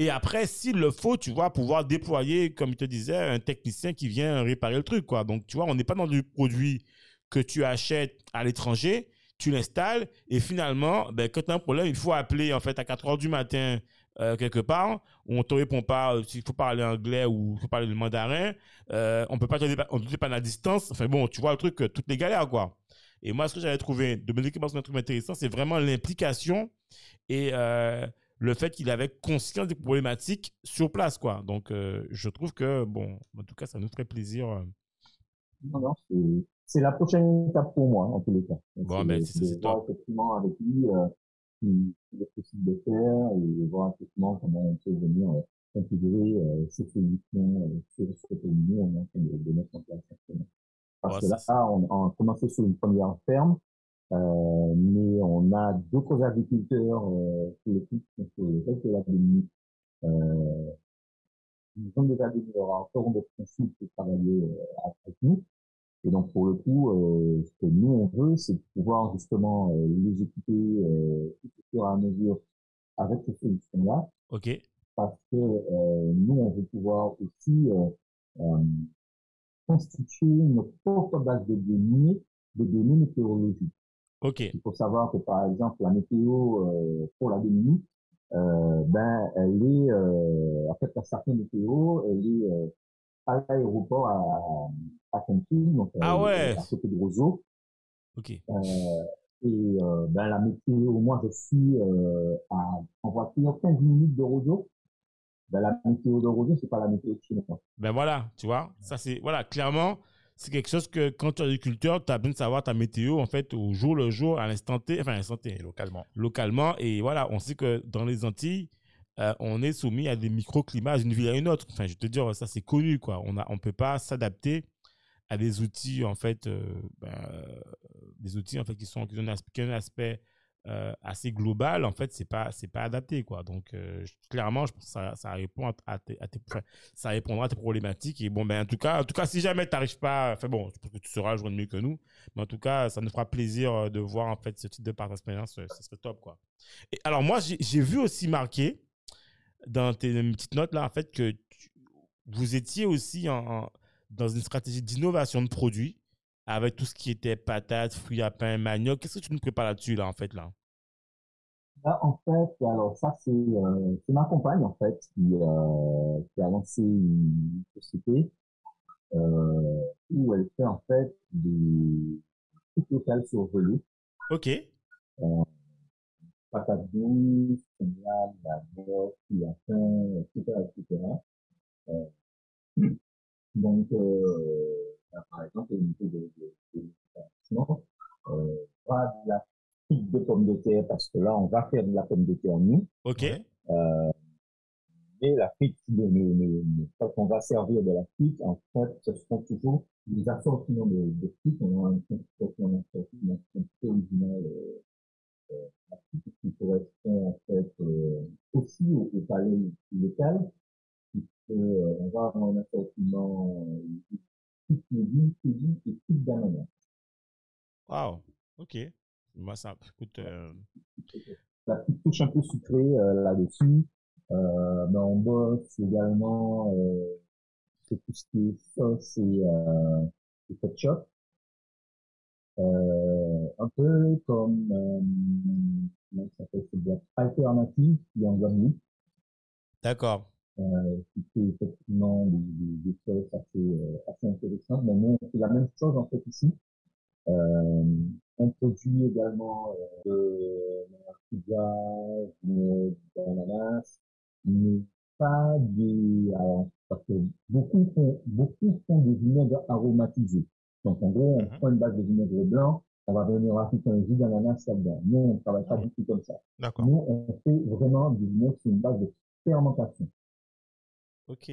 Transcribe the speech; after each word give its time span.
Et 0.00 0.10
après, 0.10 0.46
s'il 0.46 0.76
le 0.76 0.90
faut, 0.90 1.16
tu 1.16 1.30
vois, 1.30 1.52
pouvoir 1.52 1.84
déployer, 1.84 2.54
comme 2.54 2.70
il 2.70 2.76
te 2.76 2.84
disait, 2.84 3.16
un 3.16 3.38
technicien 3.38 3.92
qui 3.92 4.08
vient 4.08 4.42
réparer 4.42 4.74
le 4.74 4.82
truc, 4.82 5.06
quoi. 5.06 5.24
Donc, 5.24 5.46
tu 5.46 5.56
vois, 5.56 5.66
on 5.66 5.74
n'est 5.74 5.84
pas 5.84 5.94
dans 5.94 6.06
du 6.06 6.22
produit 6.22 6.84
que 7.28 7.38
tu 7.38 7.64
achètes 7.64 8.18
à 8.32 8.42
l'étranger 8.42 9.08
tu 9.40 9.50
l'installes 9.50 10.06
et 10.28 10.38
finalement, 10.38 11.10
ben, 11.12 11.28
quand 11.28 11.42
tu 11.42 11.50
as 11.50 11.54
un 11.54 11.58
problème, 11.58 11.86
il 11.86 11.96
faut 11.96 12.12
appeler 12.12 12.52
en 12.52 12.60
fait 12.60 12.78
à 12.78 12.84
4 12.84 13.06
heures 13.08 13.18
du 13.18 13.28
matin 13.28 13.80
euh, 14.20 14.36
quelque 14.36 14.60
part, 14.60 15.00
où 15.26 15.38
on 15.38 15.42
te 15.42 15.54
répond 15.54 15.82
pas 15.82 16.14
euh, 16.14 16.22
s'il 16.22 16.42
faut 16.42 16.52
parler 16.52 16.84
anglais 16.84 17.24
ou 17.24 17.54
il 17.56 17.60
faut 17.60 17.68
parler 17.68 17.86
le 17.86 17.94
mandarin, 17.94 18.52
euh, 18.92 19.24
on 19.30 19.38
peut 19.38 19.46
pas 19.46 19.58
te 19.58 19.64
on 19.90 20.00
pas 20.00 20.26
à 20.26 20.40
distance. 20.40 20.90
Enfin 20.92 21.06
bon, 21.06 21.26
tu 21.26 21.40
vois 21.40 21.52
le 21.52 21.56
truc, 21.56 21.76
toutes 21.76 22.08
les 22.08 22.18
galères 22.18 22.48
quoi. 22.48 22.76
Et 23.22 23.32
moi, 23.32 23.48
ce 23.48 23.54
que 23.54 23.60
j'avais 23.60 23.78
trouvé, 23.78 24.16
Dominique 24.16 24.56
un 24.62 24.82
truc 24.82 24.96
intéressant, 24.96 25.34
c'est 25.34 25.48
vraiment 25.50 25.78
l'implication 25.78 26.70
et 27.28 27.52
le 28.40 28.54
fait 28.54 28.70
qu'il 28.70 28.90
avait 28.90 29.08
conscience 29.08 29.68
des 29.68 29.76
problématiques 29.76 30.52
sur 30.64 30.90
place 30.90 31.18
quoi. 31.18 31.42
Donc, 31.46 31.70
je 31.70 32.28
trouve 32.28 32.52
que 32.52 32.84
bon, 32.84 33.18
en 33.38 33.42
tout 33.44 33.54
cas, 33.54 33.66
ça 33.66 33.78
nous 33.78 33.88
ferait 33.88 34.04
plaisir. 34.04 34.64
Non, 35.62 35.80
non, 35.80 35.94
c'est 36.66 36.80
la 36.80 36.92
prochaine 36.92 37.48
étape 37.50 37.74
pour 37.74 37.88
moi, 37.88 38.06
en 38.06 38.20
tous 38.20 38.32
les 38.32 38.42
cas. 38.44 38.58
Bon, 38.76 39.04
ben, 39.04 39.24
c'est 39.24 39.60
toi. 39.60 39.84
Effectivement, 39.84 40.36
avec 40.36 40.52
lui, 40.60 40.88
euh, 40.88 41.06
qui, 41.60 41.94
est 42.20 42.34
possible 42.34 42.64
de 42.64 42.82
faire 42.84 43.30
et 43.36 43.66
voir 43.66 43.92
effectivement 43.94 44.36
comment 44.36 44.70
on 44.70 44.74
peut 44.76 44.92
venir 44.92 45.30
euh, 45.30 45.40
configurer 45.74 46.36
euh, 46.36 46.66
ces 46.70 46.86
solutions 46.86 47.62
euh, 47.62 47.80
sur 47.94 48.06
ce 48.16 48.34
que 48.34 48.46
nous, 48.46 48.80
on 48.80 48.94
est 48.94 49.00
en 49.00 49.06
train 49.06 49.20
de, 49.20 49.36
de 49.36 49.52
mettre 49.52 49.74
en 49.74 49.80
place. 49.80 50.00
Parce 51.02 51.20
que 51.20 51.26
là, 51.28 51.70
on, 51.70 51.86
on, 51.90 52.06
a 52.08 52.14
commencé 52.16 52.48
sur 52.48 52.64
une 52.64 52.76
première 52.76 53.14
ferme, 53.26 53.58
euh, 54.12 54.74
mais 54.76 55.22
on 55.22 55.52
a 55.52 55.72
d'autres 55.92 56.22
agriculteurs 56.22 57.08
euh, 57.08 57.50
sur 57.62 57.74
le 57.74 57.86
site, 57.90 58.04
sur 58.16 58.44
le 58.44 58.64
reste 58.66 58.84
de 58.86 58.92
la 58.92 59.02
commune. 59.02 59.46
Euh, 60.04 60.70
ils 61.76 61.92
ont 61.96 62.02
déjà 62.02 62.30
leur 62.54 62.68
rapport 62.68 63.10
de 63.10 63.20
principe 63.36 63.72
de 63.80 63.88
travailler 63.96 64.42
euh, 64.42 64.90
avec 65.06 65.16
nous. 65.22 65.42
Et 66.04 66.10
donc, 66.10 66.32
pour 66.32 66.46
le 66.46 66.54
coup, 66.54 66.90
euh, 66.90 67.42
ce 67.44 67.52
que 67.60 67.70
nous, 67.70 67.88
on 67.88 68.06
veut, 68.06 68.36
c'est 68.36 68.54
de 68.54 68.62
pouvoir 68.74 69.12
justement 69.12 69.70
euh, 69.72 69.86
les 70.02 70.22
équiper 70.22 70.52
euh, 70.52 71.28
au 71.44 71.48
fur 71.70 71.84
et 71.84 71.88
à 71.88 71.96
mesure 71.96 72.38
avec 72.96 73.20
ces 73.26 73.34
solutions-là. 73.34 74.08
OK. 74.30 74.48
Parce 74.96 75.16
que 75.30 75.36
euh, 75.36 76.12
nous, 76.14 76.34
on 76.34 76.50
veut 76.50 76.64
pouvoir 76.64 77.14
aussi 77.20 77.70
euh, 78.38 78.58
constituer 79.66 80.26
notre 80.26 80.72
propre 80.84 81.18
base 81.20 81.46
de 81.46 81.54
données, 81.54 82.20
de 82.56 82.64
données 82.64 82.96
météorologiques. 82.96 83.72
OK. 84.22 84.40
Il 84.40 84.60
faut 84.62 84.74
savoir 84.74 85.10
que, 85.10 85.18
par 85.18 85.46
exemple, 85.46 85.76
la 85.80 85.90
météo 85.90 87.08
pour 87.18 87.30
la 87.30 87.38
Dominique, 87.38 87.84
ben, 88.32 89.30
elle 89.36 89.62
est, 89.62 89.92
en 89.92 90.74
fait, 90.74 90.90
la 90.94 91.02
certaine 91.04 91.38
météo, 91.38 92.02
elle 92.10 92.26
est 92.26 92.72
à 93.26 93.44
l'aéroport 93.48 94.08
à, 94.08 95.18
à 95.18 95.24
donc 95.50 95.90
ah 96.00 96.14
euh, 96.14 96.24
ouais. 96.24 96.56
à 96.56 96.62
côté 96.68 96.88
de 96.88 96.98
Roseau. 96.98 97.42
Ok. 98.16 98.30
Euh, 98.30 98.62
et 99.42 99.48
euh, 99.82 100.06
ben 100.08 100.28
la 100.28 100.38
météo, 100.38 100.92
moi 100.92 101.20
je 101.24 101.30
suis 101.30 101.76
euh, 101.76 102.36
à, 102.50 102.80
en 103.02 103.10
voiture 103.10 103.58
15 103.62 103.80
minutes 103.80 104.16
de 104.16 104.22
Roseau. 104.22 104.68
Ben 105.48 105.60
la 105.60 105.80
météo 105.84 106.20
de 106.20 106.28
Roseau, 106.28 106.56
c'est 106.60 106.68
pas 106.68 106.80
la 106.80 106.88
météo 106.88 107.14
de 107.14 107.20
chez 107.22 107.34
moi. 107.48 107.58
Ben 107.78 107.92
voilà, 107.92 108.26
tu 108.36 108.46
vois, 108.46 108.70
ça 108.80 108.96
c'est 108.96 109.18
voilà 109.20 109.44
clairement. 109.44 109.98
C'est 110.42 110.50
quelque 110.50 110.70
chose 110.70 110.88
que 110.88 111.10
quand 111.10 111.32
tu 111.32 111.42
es 111.42 111.44
agriculteur, 111.44 112.02
tu 112.02 112.10
as 112.10 112.16
besoin 112.16 112.32
de 112.32 112.36
savoir 112.38 112.62
ta 112.62 112.72
météo 112.72 113.18
en 113.20 113.26
fait 113.26 113.52
au 113.52 113.74
jour 113.74 113.94
le 113.94 114.08
jour, 114.08 114.40
à 114.40 114.46
l'instant 114.46 114.78
T, 114.78 114.98
enfin 114.98 115.12
à 115.12 115.16
l'instant 115.16 115.36
T, 115.36 115.58
localement. 115.58 116.06
Localement 116.14 116.74
et 116.78 117.02
voilà, 117.02 117.30
on 117.30 117.38
sait 117.38 117.54
que 117.54 117.82
dans 117.84 118.06
les 118.06 118.24
Antilles, 118.24 118.70
euh, 119.18 119.34
on 119.38 119.60
est 119.60 119.74
soumis 119.74 120.08
à 120.08 120.16
des 120.16 120.30
microclimats 120.30 120.96
d'une 120.96 121.12
ville 121.12 121.28
à 121.28 121.36
une 121.36 121.46
autre. 121.46 121.66
Enfin, 121.70 121.86
je 121.86 121.92
te 121.92 122.06
dire, 122.06 122.34
ça 122.34 122.46
c'est 122.46 122.62
connu, 122.62 122.98
quoi. 122.98 123.20
On 123.26 123.36
a, 123.36 123.44
on 123.50 123.58
peut 123.58 123.72
pas 123.72 123.98
s'adapter 123.98 124.64
à 125.28 125.36
des 125.36 125.60
outils 125.60 126.06
en 126.06 126.14
fait, 126.14 126.46
euh, 126.46 126.62
ben, 127.02 127.44
des 128.18 128.38
outils 128.38 128.58
en 128.58 128.64
fait 128.64 128.74
qui 128.76 128.86
sont 128.86 129.06
qui 129.06 129.18
ont 129.18 129.28
un 129.28 129.70
aspect, 129.72 130.22
euh, 130.66 130.92
assez 131.02 131.32
global. 131.32 131.84
En 131.84 131.92
fait, 131.92 132.12
c'est 132.12 132.24
pas 132.24 132.50
pas 132.72 132.82
adapté, 132.82 133.24
quoi. 133.24 133.42
Donc 133.42 133.74
clairement, 134.28 134.66
je 134.66 134.72
pense 134.72 134.84
que 134.84 135.16
ça, 135.16 135.32
répond 135.32 135.72
à, 135.86 135.98
tes, 135.98 136.18
ça 136.94 137.10
répondra 137.10 137.46
à 137.46 137.48
tes 137.48 137.56
problématiques. 137.56 138.20
Et 138.20 138.28
bon, 138.28 138.44
ben 138.44 138.62
en 138.62 138.66
tout 138.66 138.76
cas, 138.76 139.00
en 139.00 139.04
tout 139.04 139.14
cas, 139.14 139.26
si 139.26 139.40
jamais 139.40 139.66
tu 139.66 139.74
n'arrives 139.74 139.98
pas, 139.98 140.32
enfin 140.34 140.48
bon, 140.48 140.68
que 140.92 140.98
tu 140.98 141.10
sauras 141.10 141.36
jouer 141.36 141.50
mieux 141.50 141.66
que 141.66 141.76
nous. 141.76 141.98
Mais 142.34 142.42
en 142.42 142.46
tout 142.46 142.58
cas, 142.58 142.88
ça 142.90 143.00
nous 143.00 143.10
fera 143.10 143.28
plaisir 143.28 143.90
de 143.90 144.00
voir 144.00 144.28
en 144.28 144.36
fait 144.36 144.58
ce 144.58 144.68
type 144.68 144.84
de 144.84 144.92
partage 144.92 145.18
d'expérience. 145.18 145.54
Ce 145.54 145.82
serait 145.82 145.96
top, 145.96 146.20
quoi. 146.20 146.38
Et 146.92 146.98
alors 147.04 147.22
moi, 147.22 147.38
j'ai 147.40 147.80
vu 147.80 147.98
aussi 147.98 148.28
marqué 148.28 148.80
dans 149.66 149.94
tes 149.94 150.12
petites 150.32 150.54
notes 150.54 150.74
là, 150.74 150.84
en 150.84 150.90
fait, 150.90 151.10
que 151.10 151.34
vous 152.26 152.54
étiez 152.54 152.86
aussi 152.86 153.28
en, 153.28 153.70
dans 154.10 154.28
une 154.28 154.42
stratégie 154.42 154.82
d'innovation 154.82 155.42
de 155.42 155.48
produits 155.48 155.99
avec 156.50 156.76
tout 156.76 156.84
ce 156.84 156.94
qui 156.94 157.10
était 157.10 157.36
patates, 157.36 157.94
fruits 157.94 158.22
à 158.22 158.30
pain, 158.30 158.58
manioc. 158.58 158.98
Qu'est-ce 158.98 159.18
que 159.20 159.24
tu 159.24 159.32
nous 159.32 159.38
prépares 159.38 159.66
là-dessus, 159.66 159.94
là, 159.94 160.06
en 160.06 160.12
fait, 160.12 160.34
là? 160.34 160.52
Là, 161.84 161.98
en 162.02 162.20
fait, 162.24 162.64
alors 162.64 162.96
ça, 162.96 163.14
c'est 163.20 163.30
euh, 163.30 163.96
ma 164.08 164.24
compagne, 164.24 164.62
en 164.62 164.74
fait, 164.74 164.98
qui, 165.14 165.32
euh, 165.32 166.20
qui 166.34 166.42
a 166.42 166.50
lancé 166.50 166.82
une 166.82 167.62
société 167.74 168.30
euh, 169.14 169.80
où 170.10 170.34
elle 170.34 170.48
fait, 170.56 170.64
en 170.64 170.82
fait, 170.86 171.14
des 171.32 172.20
trucs 172.72 172.90
locales 172.90 173.24
surgelés. 173.26 173.80
OK. 174.30 174.48
Euh, 174.48 175.44
patate 176.50 176.90
douce, 176.92 177.60
céréales, 177.78 178.34
la 178.44 178.62
filatin, 179.28 180.22
etc., 180.34 180.52
etc. 180.76 181.00
Donc, 183.54 183.86
euh, 183.92 184.79
par 185.30 185.44
exemple, 185.44 185.74
au 185.74 185.78
niveau 185.78 186.04
de, 186.04 186.30
de, 186.74 186.86
euh, 188.30 188.54
pas 188.86 189.12
de 189.24 189.28
la 189.28 189.44
figue 189.88 190.10
de 190.10 190.18
pommes 190.20 190.46
de 190.46 190.54
terre 190.62 190.86
parce 190.88 191.08
que 191.08 191.18
là, 191.18 191.36
on 191.36 191.46
va 191.46 191.68
faire 191.70 191.84
de 191.84 191.92
la 191.92 192.02
pomme 192.02 192.24
de 192.24 192.34
terre 192.34 192.58
nue. 192.58 192.86
Ok. 193.04 193.24
Euh, 193.24 194.10
mais 195.22 195.34
la 195.34 195.50
frite, 195.50 195.76
le, 195.88 196.06
le, 196.08 196.32
le, 196.32 196.64
quand 196.98 197.12
on 197.16 197.26
va 197.26 197.40
servir 197.40 197.82
de 197.82 197.90
la 197.90 198.04
frite, 198.14 198.40
en 198.42 198.58
fait, 198.72 198.98
ce 199.02 199.12
sont 199.28 199.42
toujours 199.42 199.84
des 200.06 200.26
assortiments 200.28 200.86
de, 200.86 201.10
de 201.20 201.34
frites. 201.40 201.60
On 201.60 201.84
a 201.84 201.88
un 201.90 202.00
assortiment 202.40 202.82
un 203.58 203.62
peu 203.80 203.88
original, 203.88 204.42
euh, 204.44 204.82
euh, 205.52 205.66
la 205.90 205.98
frite 206.08 206.34
qui 206.40 206.52
correspond 206.52 207.28
en 207.28 207.38
fait 207.46 207.72
euh, 207.80 208.22
aussi 208.54 208.86
au, 208.92 209.10
au 209.12 209.20
palais 209.28 209.58
local, 209.92 210.50
puisque 211.12 211.50
euh, 211.50 211.96
on 212.00 212.08
va 212.08 212.26
avoir 212.28 212.44
un 212.48 212.56
assortiment 212.56 213.66
et. 214.70 216.66
Wow, 217.88 218.22
ok. 218.58 218.76
Moi, 219.36 219.56
ça, 219.56 219.74
écoute, 219.94 220.18
euh, 220.18 220.52
La 221.66 221.76
petite 221.76 222.02
touche 222.02 222.20
un 222.20 222.28
peu 222.28 222.42
sucrée 222.42 222.98
euh, 222.98 223.22
là-dessus. 223.22 223.84
Euh, 224.30 224.86
mais 224.88 224.98
on 224.98 225.16
bosse 225.16 225.78
également 225.80 226.72
euh, 226.76 227.20
c'est 227.82 227.96
tout 227.96 228.12
ce 228.12 228.24
qui 228.30 228.48
est 228.48 228.56
sauce 228.76 229.18
et, 229.18 229.42
euh, 229.44 230.06
et 230.50 230.54
ketchup. 230.56 231.04
Euh, 232.58 233.48
un 233.58 233.68
peu 233.70 234.20
comme 234.26 234.70
euh, 234.70 235.00
comment 236.10 236.28
ça 236.36 236.44
s'appelle 236.44 236.66
cette 236.70 236.80
boîte 236.80 237.02
alternative 237.16 237.96
qui 238.12 238.22
est 238.22 238.26
en 238.26 238.34
Guadeloupe, 238.34 238.76
d'accord. 239.82 240.30
Euh, 240.60 240.96
qui 241.14 241.22
fait 241.34 241.40
effectivement 241.48 242.26
des, 242.26 242.38
des, 242.38 242.92
des 242.92 242.96
sauces 243.06 243.32
assez, 243.34 243.44
euh, 243.58 243.96
assez 244.08 244.28
intéressantes. 244.28 244.82
Mais 244.84 244.94
nous, 244.94 245.16
on 245.20 245.28
fait 245.30 245.38
la 245.38 245.48
même 245.48 245.68
chose 245.78 245.96
en 245.96 246.06
fait 246.06 246.22
ici. 246.26 246.52
Euh, 247.28 247.84
on 248.38 248.48
produit 248.50 249.04
également 249.06 249.72
euh, 250.06 250.84
de 250.86 250.86
l'artisanat, 251.06 252.26
de 252.44 252.94
l'ananas, 253.16 254.00
mais 254.44 254.80
pas 255.18 255.56
des, 255.60 256.32
alors, 256.34 256.68
parce 256.88 257.02
que 257.04 257.12
beaucoup 257.50 257.86
font, 257.94 258.20
beaucoup 258.26 258.80
font 258.86 258.98
des 259.00 259.14
vinaigres 259.14 259.62
aromatisés. 259.68 260.44
Donc, 260.84 261.02
en 261.02 261.10
gros, 261.10 261.36
on 261.38 261.42
Mhm. 261.42 261.48
prend 261.58 261.68
une 261.68 261.76
base 261.78 261.94
de 261.96 262.02
vinaigre 262.02 262.44
blanc, 262.46 262.82
on 263.06 263.12
va 263.12 263.24
venir 263.24 263.54
rajouter 263.54 263.90
un 263.90 264.02
jus 264.02 264.14
d'ananas 264.14 264.64
là-dedans. 264.66 265.00
Nous, 265.04 265.18
on 265.18 265.34
ne 265.34 265.38
travaille 265.40 265.64
pas 265.66 265.74
Ah 265.78 265.84
du 265.84 265.90
tout 265.90 266.04
comme 266.04 266.22
ça. 266.22 266.40
Nous, 266.78 267.04
on 267.06 267.26
fait 267.44 267.58
vraiment 267.66 268.10
du 268.10 268.24
vinaigre 268.26 268.56
sur 268.60 268.70
une 268.70 268.78
base 268.78 268.98
de 268.98 269.12
fermentation. 269.44 270.08
Ok. 271.30 271.50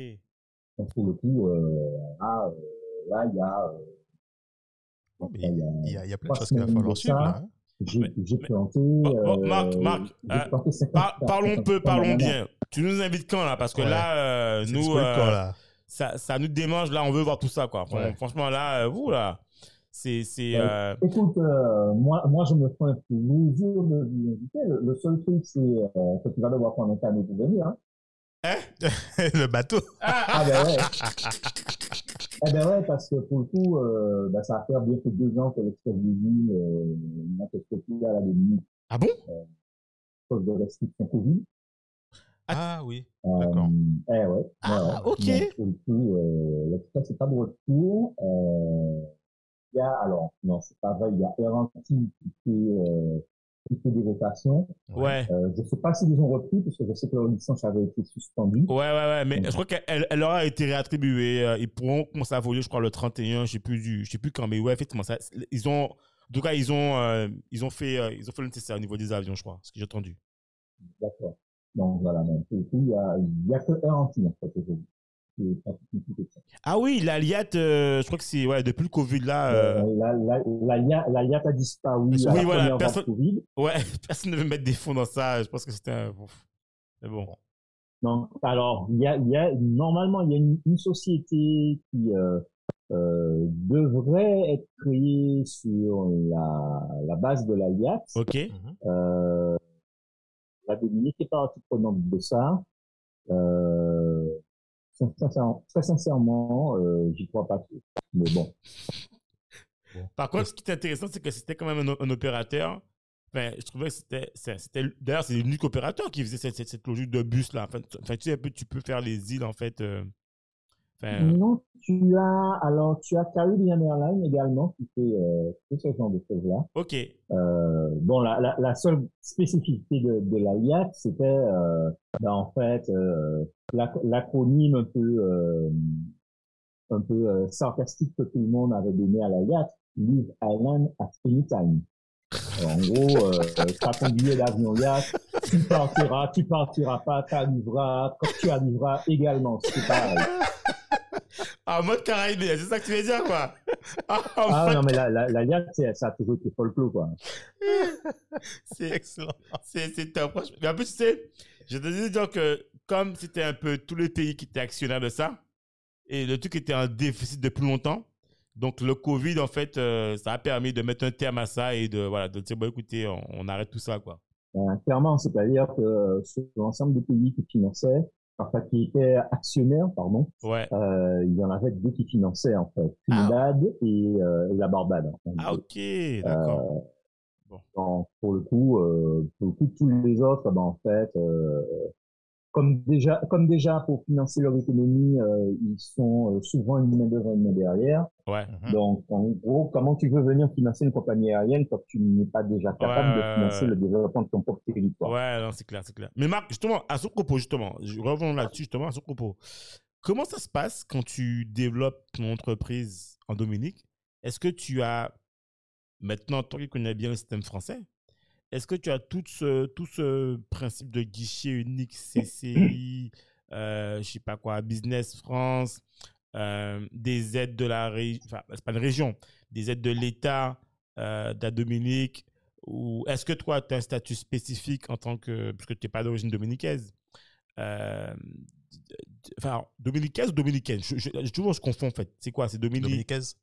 Donc, 0.80 0.94
pour 0.94 1.06
le 1.08 1.14
coup, 1.14 1.48
euh, 1.48 1.98
là, 2.20 2.48
euh, 2.48 3.10
là, 3.10 3.26
il 3.32 3.36
y 3.38 3.42
a, 3.42 3.66
euh, 3.66 5.28
il 5.34 5.42
y 5.42 5.46
a- 5.46 5.50
y, 5.50 5.98
a, 5.98 6.06
il 6.06 6.12
y 6.12 6.14
a 6.14 6.18
plein 6.18 6.32
de 6.34 6.36
choses 6.38 6.48
qu'il 6.50 6.60
va 6.60 6.68
falloir 6.68 6.98
suivre 6.98 7.18
ça. 7.18 7.24
là. 7.24 7.36
hein. 7.40 7.48
j'ai 7.86 8.00
Mais- 8.00 8.12
euh, 8.18 9.38
Marc, 9.48 9.76
Marc, 9.78 10.02
j'ai 10.24 10.36
euh, 10.36 10.46
planté 10.50 10.72
50 10.72 10.94
Par- 10.94 11.20
parlons 11.28 11.50
50 11.50 11.66
peu, 11.66 11.80
parlons 11.80 12.16
bien. 12.16 12.48
Tu 12.72 12.82
nous 12.82 13.02
invites 13.02 13.30
quand 13.30 13.46
là 13.46 13.56
Parce 13.56 13.74
que 13.74 13.82
Ouais. 13.82 13.90
là, 13.90 14.18
euh, 14.18 14.66
nous, 14.66 14.78
disponible 14.80 15.00
euh, 15.06 15.16
quand, 15.16 15.26
là 15.32 15.54
ça, 15.86 16.18
ça 16.18 16.38
nous 16.38 16.48
démange. 16.50 16.92
Là, 16.92 17.04
on 17.04 17.12
veut 17.12 17.22
voir 17.22 17.40
tout 17.40 17.48
ça, 17.48 17.68
quoi. 17.68 17.86
Ouais. 17.94 18.14
Franchement, 18.16 18.50
là, 18.50 18.84
euh, 18.84 18.88
vous 18.88 19.10
là, 19.10 19.40
c'est, 19.90 20.24
euh, 20.56 20.96
Écoute, 21.02 21.38
euh, 21.38 21.94
moi, 21.94 22.24
moi, 22.28 22.44
je 22.50 22.56
me 22.56 22.68
fais 22.70 22.84
un 22.86 22.96
plaisir 23.08 23.84
de 23.84 24.04
vous 24.04 24.32
inviter. 24.32 24.60
Le, 24.68 24.82
le 24.84 24.96
seul 24.96 25.22
truc, 25.24 25.46
c'est 25.46 25.60
euh, 25.60 26.18
que 26.24 26.30
tu 26.30 26.42
vas 26.42 26.50
devoir 26.50 26.74
prendre 26.74 26.94
un 26.94 26.98
cadeau 26.98 27.24
pour 27.24 27.36
venir. 27.38 27.66
Hein. 27.68 27.78
le 29.34 29.48
bateau. 29.48 29.78
Ah 30.02 30.44
ben 30.48 30.66
ouais. 30.66 30.78
eh 32.48 32.52
ben 32.52 32.68
ouais, 32.68 32.84
parce 32.86 33.10
que 33.10 33.16
pour 33.16 33.40
le 33.40 33.46
coup, 33.46 33.78
euh, 33.78 34.30
ben, 34.30 34.44
ça 34.44 34.60
va 34.60 34.66
faire 34.66 34.82
bientôt 34.82 35.10
deux 35.10 35.38
ans 35.40 35.52
que 35.52 35.62
l'Express 35.62 35.96
de 35.96 36.10
vie 36.12 36.48
euh, 36.52 36.96
n'a 37.38 37.48
testé 37.48 37.78
plus 37.78 38.06
à 38.06 38.14
la 38.14 38.22
Dominique 38.22 38.64
Ah 38.90 38.98
bon? 38.98 39.08
À 39.28 39.32
cause 40.30 40.46
de 40.46 40.52
restrictions 40.52 41.06
Covid. 41.08 41.44
Ah 42.50 42.82
oui. 42.86 43.06
Euh, 43.26 43.40
D'accord. 43.40 43.68
Eh 44.10 44.12
ouais. 44.12 44.26
ouais, 44.26 44.52
Ah, 44.62 45.02
ouais. 45.04 45.12
ok. 45.12 45.26
Donc, 45.26 45.56
pour 45.56 45.66
le 45.66 45.74
coup, 45.86 46.16
euh, 46.18 46.70
l'Express 46.72 47.10
n'est 47.10 47.16
pas 47.18 47.28
de 47.28 47.36
retour. 47.36 48.14
Euh, 48.22 49.02
il 49.74 49.78
y 49.78 49.82
a, 49.82 49.92
alors, 50.04 50.32
non, 50.44 50.62
c'est 50.62 50.78
pas 50.80 50.94
vrai, 50.94 51.10
il 51.14 51.20
y 51.20 51.26
a 51.26 51.34
Erranti 51.40 51.74
qui 51.84 52.30
fait, 52.46 52.50
euh, 52.52 53.20
qui 53.20 53.26
fait 53.28 53.37
des 53.70 54.04
rotations. 54.04 54.68
Ouais. 54.90 55.26
Euh, 55.32 55.50
je 55.58 55.64
sais 55.64 55.78
pas 55.78 55.94
s'ils 55.94 56.10
les 56.10 56.20
ont 56.20 56.28
repris, 56.30 56.62
parce 56.62 56.78
que 56.78 56.84
je 56.88 56.94
sais 56.94 57.08
que 57.10 57.16
leur 57.16 57.28
licence 57.28 57.64
avait 57.64 57.84
été 57.84 58.04
suspendue. 58.04 58.66
Ouais, 58.68 58.76
ouais, 58.76 58.92
ouais, 58.92 59.26
mais 59.26 59.42
je 59.44 59.52
crois 59.52 59.66
qu'elle 59.66 60.06
elle 60.10 60.24
aura 60.24 60.46
été 60.46 60.66
réattribuée. 60.66 61.46
euh, 61.46 61.58
Ils 61.58 61.70
pourront 61.70 62.06
commencer 62.06 62.36
à 62.36 62.40
voler, 62.40 62.62
je 62.62 62.70
crois, 62.70 62.82
le 62.82 62.90
31, 62.90 63.46
je 63.46 63.54
sais 63.54 63.60
plus 63.60 63.80
du, 63.80 64.06
je 64.06 64.12
sais 64.12 64.18
plus 64.18 64.32
quand, 64.32 64.48
mais 64.48 64.60
ouais, 64.60 64.74
effectivement, 64.74 65.04
ça, 65.04 65.18
ils 65.52 65.68
ont, 65.70 65.86
en 65.86 66.34
tout 66.34 66.42
cas, 66.42 66.54
ils 66.54 66.72
ont, 66.72 66.98
euh, 66.98 67.28
ils 67.52 67.64
ont 67.66 67.70
fait, 67.70 67.98
euh, 67.98 68.12
ils 68.14 68.30
ont 68.30 68.34
fait 68.34 68.42
le 68.42 68.48
nécessaire 68.50 68.76
au 68.76 68.80
niveau 68.80 68.98
des 68.98 69.12
avions, 69.14 69.36
je 69.36 69.44
crois, 69.44 69.60
ce 69.62 69.72
que 69.72 69.80
j'ai 69.80 69.86
entendu. 69.86 70.18
D'accord. 71.02 71.36
Donc 71.76 72.02
voilà, 72.02 72.24
il 72.52 72.88
y 72.88 72.94
a, 72.94 73.18
il 73.20 73.48
y 73.50 73.54
a 73.54 73.60
que 73.60 73.72
Erranti, 73.86 74.26
en 74.26 74.34
fait, 74.40 74.52
aujourd'hui. 74.56 74.86
Ah 76.64 76.78
oui, 76.80 77.00
l'Aliat, 77.04 77.46
euh, 77.56 78.02
je 78.02 78.06
crois 78.08 78.18
que 78.18 78.24
c'est, 78.24 78.46
ouais, 78.46 78.64
depuis 78.64 78.84
le 78.84 78.90
Covid 78.90 79.20
là, 79.20 79.54
euh, 79.54 79.82
Euh, 79.84 79.96
la, 79.98 80.14
la, 80.14 80.44
la, 80.46 80.78
la, 80.78 81.06
la 81.10 81.24
IAT 81.24 81.42
a 81.48 81.52
disparu 81.54 82.10
Oui, 82.10 82.28
à 82.28 82.44
voilà, 82.44 82.78
personne- 82.78 83.04
Covid. 83.06 83.44
ouais, 83.58 83.74
personne 84.08 84.32
ne 84.32 84.38
veut 84.38 84.44
mettre 84.48 84.64
des 84.64 84.74
fonds 84.74 84.94
dans 84.94 85.06
ça. 85.06 85.42
Je 85.44 85.50
pense 85.50 85.66
que 85.66 85.72
c'était 85.72 85.92
un, 85.92 86.12
bon. 86.12 87.28
Donc, 88.02 88.30
alors, 88.44 88.88
il 88.92 89.00
y 89.00 89.08
a, 89.08 89.18
y 89.18 89.36
a, 89.38 89.52
normalement, 89.56 90.22
il 90.22 90.32
y 90.32 90.36
a 90.36 90.38
une, 90.38 90.60
une 90.66 90.78
société 90.78 91.80
qui 91.92 92.12
euh, 92.16 92.40
devrait 92.90 94.54
être 94.54 94.68
créée 94.80 95.44
sur 95.46 96.10
la, 96.30 96.88
la 97.08 97.16
base 97.16 97.46
de 97.46 97.54
la 97.54 97.70
IAT. 97.70 98.02
Ok. 98.16 98.38
La 100.68 100.76
Dominique 100.76 101.16
est 101.20 101.30
partie 101.30 101.62
prenante 101.70 101.98
de 102.10 102.20
ça. 102.20 102.62
Euh, 103.30 103.97
très 105.70 105.82
sincèrement, 105.84 106.78
euh, 106.78 107.12
j'y 107.16 107.28
crois 107.28 107.48
pas 107.48 107.60
trop. 107.60 107.82
Mais 108.14 108.30
bon, 108.34 108.54
Par 110.16 110.30
contre, 110.30 110.48
ce 110.48 110.54
qui 110.54 110.70
est 110.70 110.74
intéressant, 110.74 111.08
c'est 111.12 111.20
que 111.22 111.32
c'était 111.32 111.56
quand 111.56 111.66
même 111.66 111.96
un, 112.00 112.10
opérateur. 112.10 112.82
Enfin, 113.34 113.52
je 113.58 113.64
trouvais 113.64 113.90
que 113.90 113.94
c'était, 113.94 114.32
d'ailleurs, 115.02 115.24
c'est 115.24 115.34
l'unique 115.34 115.64
opérateur 115.64 116.10
qui 116.12 116.22
faisait 116.24 116.38
cette, 116.38 116.68
cette, 116.68 116.88
logique 116.88 117.12
de 117.12 117.22
bus 117.24 117.54
là. 117.54 117.68
Enfin, 117.68 117.82
tu, 118.18 118.30
sais, 118.30 118.40
tu 118.56 118.66
peux 118.66 118.82
faire 118.82 119.02
les 119.02 119.34
îles 119.34 119.44
en 119.44 119.54
fait. 119.54 119.82
euh, 119.82 120.04
enfin, 121.02 121.24
non, 121.24 121.62
tu 121.82 122.16
as 122.18 122.60
alors 122.64 123.00
tu 123.02 123.16
as 123.18 123.26
Caribbean 123.34 123.82
Airlines 123.82 124.26
également 124.26 124.76
qui 124.78 124.88
fait, 124.96 125.16
euh, 125.16 125.52
fait 125.70 125.78
ce 125.78 125.98
genre 125.98 126.10
de 126.10 126.20
choses 126.28 126.44
là. 126.46 126.66
ok. 126.76 126.96
Euh, 127.32 127.90
bon, 128.02 128.20
la, 128.22 128.40
la, 128.42 128.56
la 128.60 128.76
seule 128.76 129.08
spécificité 129.22 130.00
de, 130.02 130.20
de 130.22 130.38
c'était 130.94 131.24
euh, 131.24 131.90
ben, 132.22 132.32
en 132.32 132.52
fait 132.52 132.90
euh, 132.90 133.46
l'ac- 133.74 133.98
l'acronyme 134.04 134.76
un 134.76 134.84
peu 134.84 135.00
euh, 135.00 135.70
un 136.90 137.02
peu 137.02 137.30
euh, 137.30 137.48
sarcastique 137.50 138.14
que 138.18 138.24
tout 138.24 138.40
le 138.40 138.48
monde 138.48 138.74
avait 138.74 138.92
donné 138.94 139.22
à 139.24 139.30
la 139.30 139.42
IAT, 139.42 139.68
Leave 139.98 140.32
Island 140.44 140.92
at 141.00 141.10
any 141.26 141.46
time. 141.46 141.82
Alors, 142.60 142.72
en 142.72 142.78
gros, 142.80 143.28
euh, 143.28 143.42
t'as 143.80 143.92
ton 143.94 144.10
billet 144.14 144.36
d'avion 144.36 144.74
IAT, 144.76 145.04
tu 145.44 145.60
partiras, 145.60 146.28
tu 146.34 146.44
partiras 146.44 147.00
pas, 147.00 147.24
t'arriveras, 147.24 148.16
quand 148.20 148.30
tu 148.40 148.50
arriveras 148.50 149.04
également, 149.08 149.60
c'est 149.62 149.86
pareil. 149.88 150.18
En 151.68 151.84
mode 151.84 152.02
caribéen, 152.04 152.56
c'est 152.58 152.66
ça 152.66 152.80
que 152.80 152.86
tu 152.86 152.92
veux 152.92 153.04
dire 153.04 153.24
quoi 153.26 153.54
Ah, 154.08 154.22
en 154.38 154.54
Ah 154.54 154.74
non, 154.74 154.82
mais 154.84 154.94
la, 154.94 155.10
la, 155.10 155.28
la 155.28 155.94
ça 155.94 156.08
a 156.08 156.12
toujours 156.12 156.36
été 156.36 156.50
folklore, 156.56 156.92
quoi. 156.94 157.10
c'est 158.72 158.92
Excellent. 158.92 159.34
C'est 159.64 159.94
c'est 159.94 160.14
top. 160.14 160.40
Mais 160.62 160.70
en 160.70 160.76
plus, 160.76 160.86
tu 160.86 161.04
sais, 161.04 161.30
je 161.70 161.78
te 161.78 162.10
dire 162.10 162.30
que 162.30 162.66
comme 162.86 163.16
c'était 163.16 163.44
un 163.44 163.54
peu 163.54 163.78
tous 163.78 163.96
les 163.96 164.08
pays 164.08 164.38
qui 164.38 164.46
étaient 164.46 164.62
actionnaires 164.62 165.02
de 165.02 165.10
ça, 165.10 165.44
et 166.08 166.26
le 166.26 166.38
truc 166.38 166.56
était 166.56 166.74
en 166.74 166.88
déficit 166.88 167.42
depuis 167.42 167.66
longtemps, 167.66 168.08
donc 168.56 168.80
le 168.80 168.96
Covid, 168.96 169.38
en 169.40 169.48
fait, 169.48 169.78
euh, 169.78 170.16
ça 170.16 170.32
a 170.32 170.38
permis 170.38 170.72
de 170.72 170.82
mettre 170.82 171.06
un 171.06 171.12
terme 171.12 171.38
à 171.38 171.46
ça 171.46 171.76
et 171.76 171.90
de, 171.90 172.00
voilà, 172.00 172.30
de 172.30 172.40
dire, 172.40 172.56
bon, 172.56 172.70
écoutez, 172.70 173.06
on, 173.08 173.22
on 173.30 173.48
arrête 173.50 173.70
tout 173.70 173.80
ça, 173.80 174.00
quoi. 174.00 174.22
Euh, 174.56 174.76
clairement, 174.86 175.18
c'est-à-dire 175.18 175.68
que 175.76 176.22
sur 176.24 176.44
l'ensemble 176.56 176.94
des 176.94 177.02
pays 177.02 177.34
qui 177.34 177.46
finançaient, 177.52 178.10
enfin 178.40 178.62
qui 178.62 178.84
étaient 178.84 179.16
actionnaires, 179.32 179.90
pardon, 179.96 180.28
Ouais. 180.44 180.68
euh, 180.72 181.24
il 181.26 181.36
y 181.36 181.44
en 181.44 181.50
avait 181.52 181.72
deux 181.72 181.92
qui 181.92 182.06
finançaient 182.06 182.56
en 182.56 182.72
fait, 182.76 182.94
Trinidad 183.08 183.64
et, 183.82 184.16
euh, 184.22 184.52
et 184.52 184.56
la 184.56 184.68
Barbade. 184.68 185.12
en 185.26 185.32
Ah, 185.38 185.54
ok, 185.54 185.78
d'accord. 186.24 186.60
Euh, 186.60 186.80
Bon. 187.76 188.06
pour 188.20 188.34
le 188.34 188.42
coup, 188.42 188.78
euh, 188.80 189.26
pour 189.40 189.48
le 189.48 189.54
coup, 189.54 189.72
tous 189.78 189.88
les 190.04 190.22
autres, 190.22 190.52
ben, 190.52 190.62
en 190.62 190.80
fait, 190.84 191.10
euh, 191.16 191.62
comme 192.52 192.82
déjà, 192.84 193.22
comme 193.30 193.48
déjà 193.48 193.82
pour 193.86 194.04
financer 194.06 194.42
leur 194.42 194.56
économie, 194.58 195.20
euh, 195.20 195.54
ils 195.62 195.78
sont 195.80 196.36
euh, 196.38 196.42
souvent 196.42 196.78
une 196.80 196.98
main 196.98 197.06
devant 197.06 197.34
une 197.34 197.44
main 197.44 197.52
derrière. 197.52 198.06
Ouais. 198.28 198.46
Mhm. 198.64 198.72
Donc, 198.72 199.04
en 199.10 199.24
gros, 199.30 199.66
comment 199.66 199.96
tu 199.96 200.10
veux 200.10 200.22
venir 200.24 200.50
financer 200.56 200.86
une 200.86 200.92
compagnie 200.92 201.32
aérienne 201.34 201.68
quand 201.70 201.82
tu 201.88 202.00
n'es 202.00 202.26
pas 202.26 202.44
déjà 202.44 202.74
capable 202.74 203.10
Ouais, 203.10 203.16
de 203.18 203.34
financer 203.36 203.62
ouais. 203.66 203.70
le 203.70 203.76
développement 203.76 204.22
de 204.24 204.30
ton 204.30 204.42
propre 204.42 204.62
territoire? 204.66 205.12
Ouais, 205.12 205.42
non, 205.46 205.52
c'est 205.52 205.66
clair, 205.66 205.82
c'est 205.86 205.94
clair. 205.96 206.10
Mais 206.16 206.28
Marc, 206.28 206.46
justement, 206.50 206.84
à 206.90 206.98
ce 206.98 207.08
propos, 207.08 207.38
justement, 207.38 207.76
je 207.82 208.00
reviens 208.00 208.34
là-dessus, 208.34 208.64
justement, 208.64 208.88
à 208.88 208.92
ce 208.92 209.00
propos. 209.02 209.36
Comment 210.02 210.26
ça 210.26 210.40
se 210.40 210.50
passe 210.50 210.84
quand 210.84 211.04
tu 211.04 211.46
développes 211.46 212.06
ton 212.14 212.32
entreprise 212.32 213.20
en 213.28 213.36
Dominique? 213.36 213.86
Est-ce 214.24 214.40
que 214.40 214.48
tu 214.48 214.82
as, 214.82 215.14
maintenant, 216.00 216.42
toi 216.44 216.60
qui 216.60 216.70
connais 216.70 216.96
bien 216.96 217.10
le 217.10 217.16
système 217.16 217.44
français, 217.44 217.80
est-ce 218.52 218.68
que 218.68 218.76
tu 218.76 218.92
as 218.92 219.00
tout 219.00 219.24
ce, 219.28 219.66
tout 219.66 219.86
ce 219.86 220.38
principe 220.50 220.92
de 220.92 221.04
guichet 221.04 221.50
unique 221.50 221.94
CCI, 221.94 223.12
euh, 223.52 224.02
je 224.02 224.10
sais 224.10 224.20
pas 224.20 224.38
quoi, 224.38 224.62
Business 224.62 225.18
France, 225.18 225.80
euh, 226.36 226.86
des 226.92 227.38
aides 227.38 227.56
de 227.56 227.66
la 227.66 227.90
région, 227.90 228.22
enfin, 228.26 228.42
c'est 228.50 228.64
pas 228.64 228.72
une 228.72 228.78
région, 228.78 229.16
des 229.52 229.72
aides 229.72 229.82
de 229.82 229.92
l'État, 229.92 230.60
euh, 231.00 231.34
de 231.34 231.44
la 231.44 231.52
Dominique, 231.52 232.26
ou 232.66 233.04
est-ce 233.08 233.26
que 233.26 233.34
toi, 233.34 233.62
tu 233.62 233.74
as 233.74 233.78
un 233.78 233.82
statut 233.82 234.16
spécifique 234.16 234.90
en 234.90 234.98
tant 234.98 235.18
que, 235.18 235.52
puisque 235.52 235.80
tu 235.80 235.88
n'es 235.88 235.90
pas 235.90 236.04
d'origine 236.04 236.30
dominicaise, 236.30 236.94
euh, 237.60 238.14
enfin, 239.40 239.66
dominicaise 239.80 240.30
ou 240.30 240.34
dominicaine? 240.34 240.82
Je, 240.84 240.98
je, 240.98 241.10
je, 241.14 241.30
toujours 241.32 241.54
je 241.54 241.62
confonds 241.62 241.88
en 241.88 241.92
fait. 241.92 242.14
C'est 242.20 242.32
quoi? 242.32 242.50
C'est 242.50 242.58
dominicaise? 242.58 243.38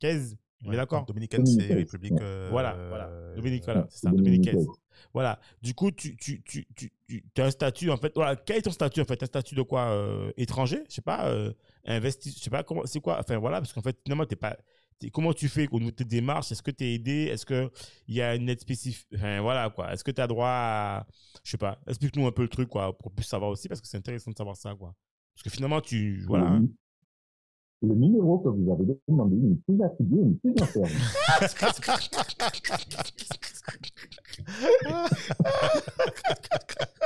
Est 0.72 0.76
d'accord 0.76 1.04
Dominicaine, 1.06 1.44
c'est 1.46 1.66
République. 1.74 2.12
euh, 2.20 2.48
Voilà, 2.50 2.76
voilà. 2.88 3.10
Dominique, 3.36 3.62
euh, 3.62 3.72
voilà, 3.72 3.86
c'est 3.90 3.98
ça, 4.00 4.10
dominicaise. 4.10 4.66
Voilà. 5.12 5.38
Du 5.62 5.74
coup, 5.74 5.90
tu, 5.90 6.16
tu, 6.16 6.42
tu, 6.42 6.66
tu, 6.74 6.90
tu 7.08 7.42
as 7.42 7.46
un 7.46 7.50
statut, 7.50 7.90
en 7.90 7.96
fait. 7.96 8.12
Voilà. 8.14 8.36
Quel 8.36 8.56
est 8.58 8.62
ton 8.62 8.70
statut, 8.70 9.00
en 9.00 9.04
fait? 9.04 9.22
Un 9.22 9.26
statut 9.26 9.54
de 9.54 9.62
quoi 9.62 9.90
euh, 9.90 10.32
Étranger? 10.36 10.82
Je 10.88 10.94
sais 10.94 11.02
pas. 11.02 11.28
Euh, 11.28 11.52
investi 11.84 12.30
Je 12.36 12.42
sais 12.42 12.50
pas 12.50 12.62
comment. 12.62 12.82
C'est 12.86 13.00
quoi? 13.00 13.18
Enfin, 13.20 13.38
voilà. 13.38 13.60
Parce 13.60 13.72
qu'en 13.72 13.82
fait, 13.82 13.96
finalement, 14.04 14.24
t'es 14.24 14.36
pas. 14.36 14.56
t'es- 14.98 15.10
comment 15.10 15.32
tu 15.32 15.48
fais 15.48 15.68
au 15.70 15.78
niveau 15.78 15.90
de 15.90 15.96
tes 15.96 16.04
démarches? 16.04 16.50
Est-ce 16.52 16.62
que 16.62 16.70
tu 16.70 16.84
es 16.84 16.94
aidé? 16.94 17.24
Est-ce 17.24 17.44
qu'il 17.46 17.68
y 18.08 18.20
a 18.22 18.34
une 18.34 18.48
aide 18.48 18.60
spécifique 18.60 19.06
Enfin, 19.14 19.40
voilà, 19.40 19.68
quoi. 19.70 19.92
Est-ce 19.92 20.02
que 20.04 20.10
tu 20.10 20.20
as 20.20 20.26
droit 20.26 20.48
à. 20.48 21.06
Je 21.44 21.50
sais 21.50 21.58
pas. 21.58 21.78
Explique-nous 21.86 22.26
un 22.26 22.32
peu 22.32 22.42
le 22.42 22.48
truc, 22.48 22.68
quoi, 22.68 22.96
pour 22.96 23.12
plus 23.12 23.24
savoir 23.24 23.50
aussi, 23.50 23.68
parce 23.68 23.80
que 23.80 23.86
c'est 23.86 23.98
intéressant 23.98 24.30
de 24.30 24.36
savoir 24.36 24.56
ça, 24.56 24.74
quoi. 24.74 24.94
Parce 25.34 25.42
que 25.44 25.50
finalement, 25.50 25.80
tu. 25.80 26.24
Voilà. 26.26 26.46
hein. 26.46 26.66
Le, 27.86 27.94
numéro 27.94 28.38
que 28.38 28.48
vous 28.48 28.70
avez 28.72 28.84
demandé 29.08 29.36
n'est 29.36 29.56
plus 29.66 29.82
affilié, 29.84 30.22
n'est 30.22 30.34
plus 30.34 30.54
interne. 30.62 30.90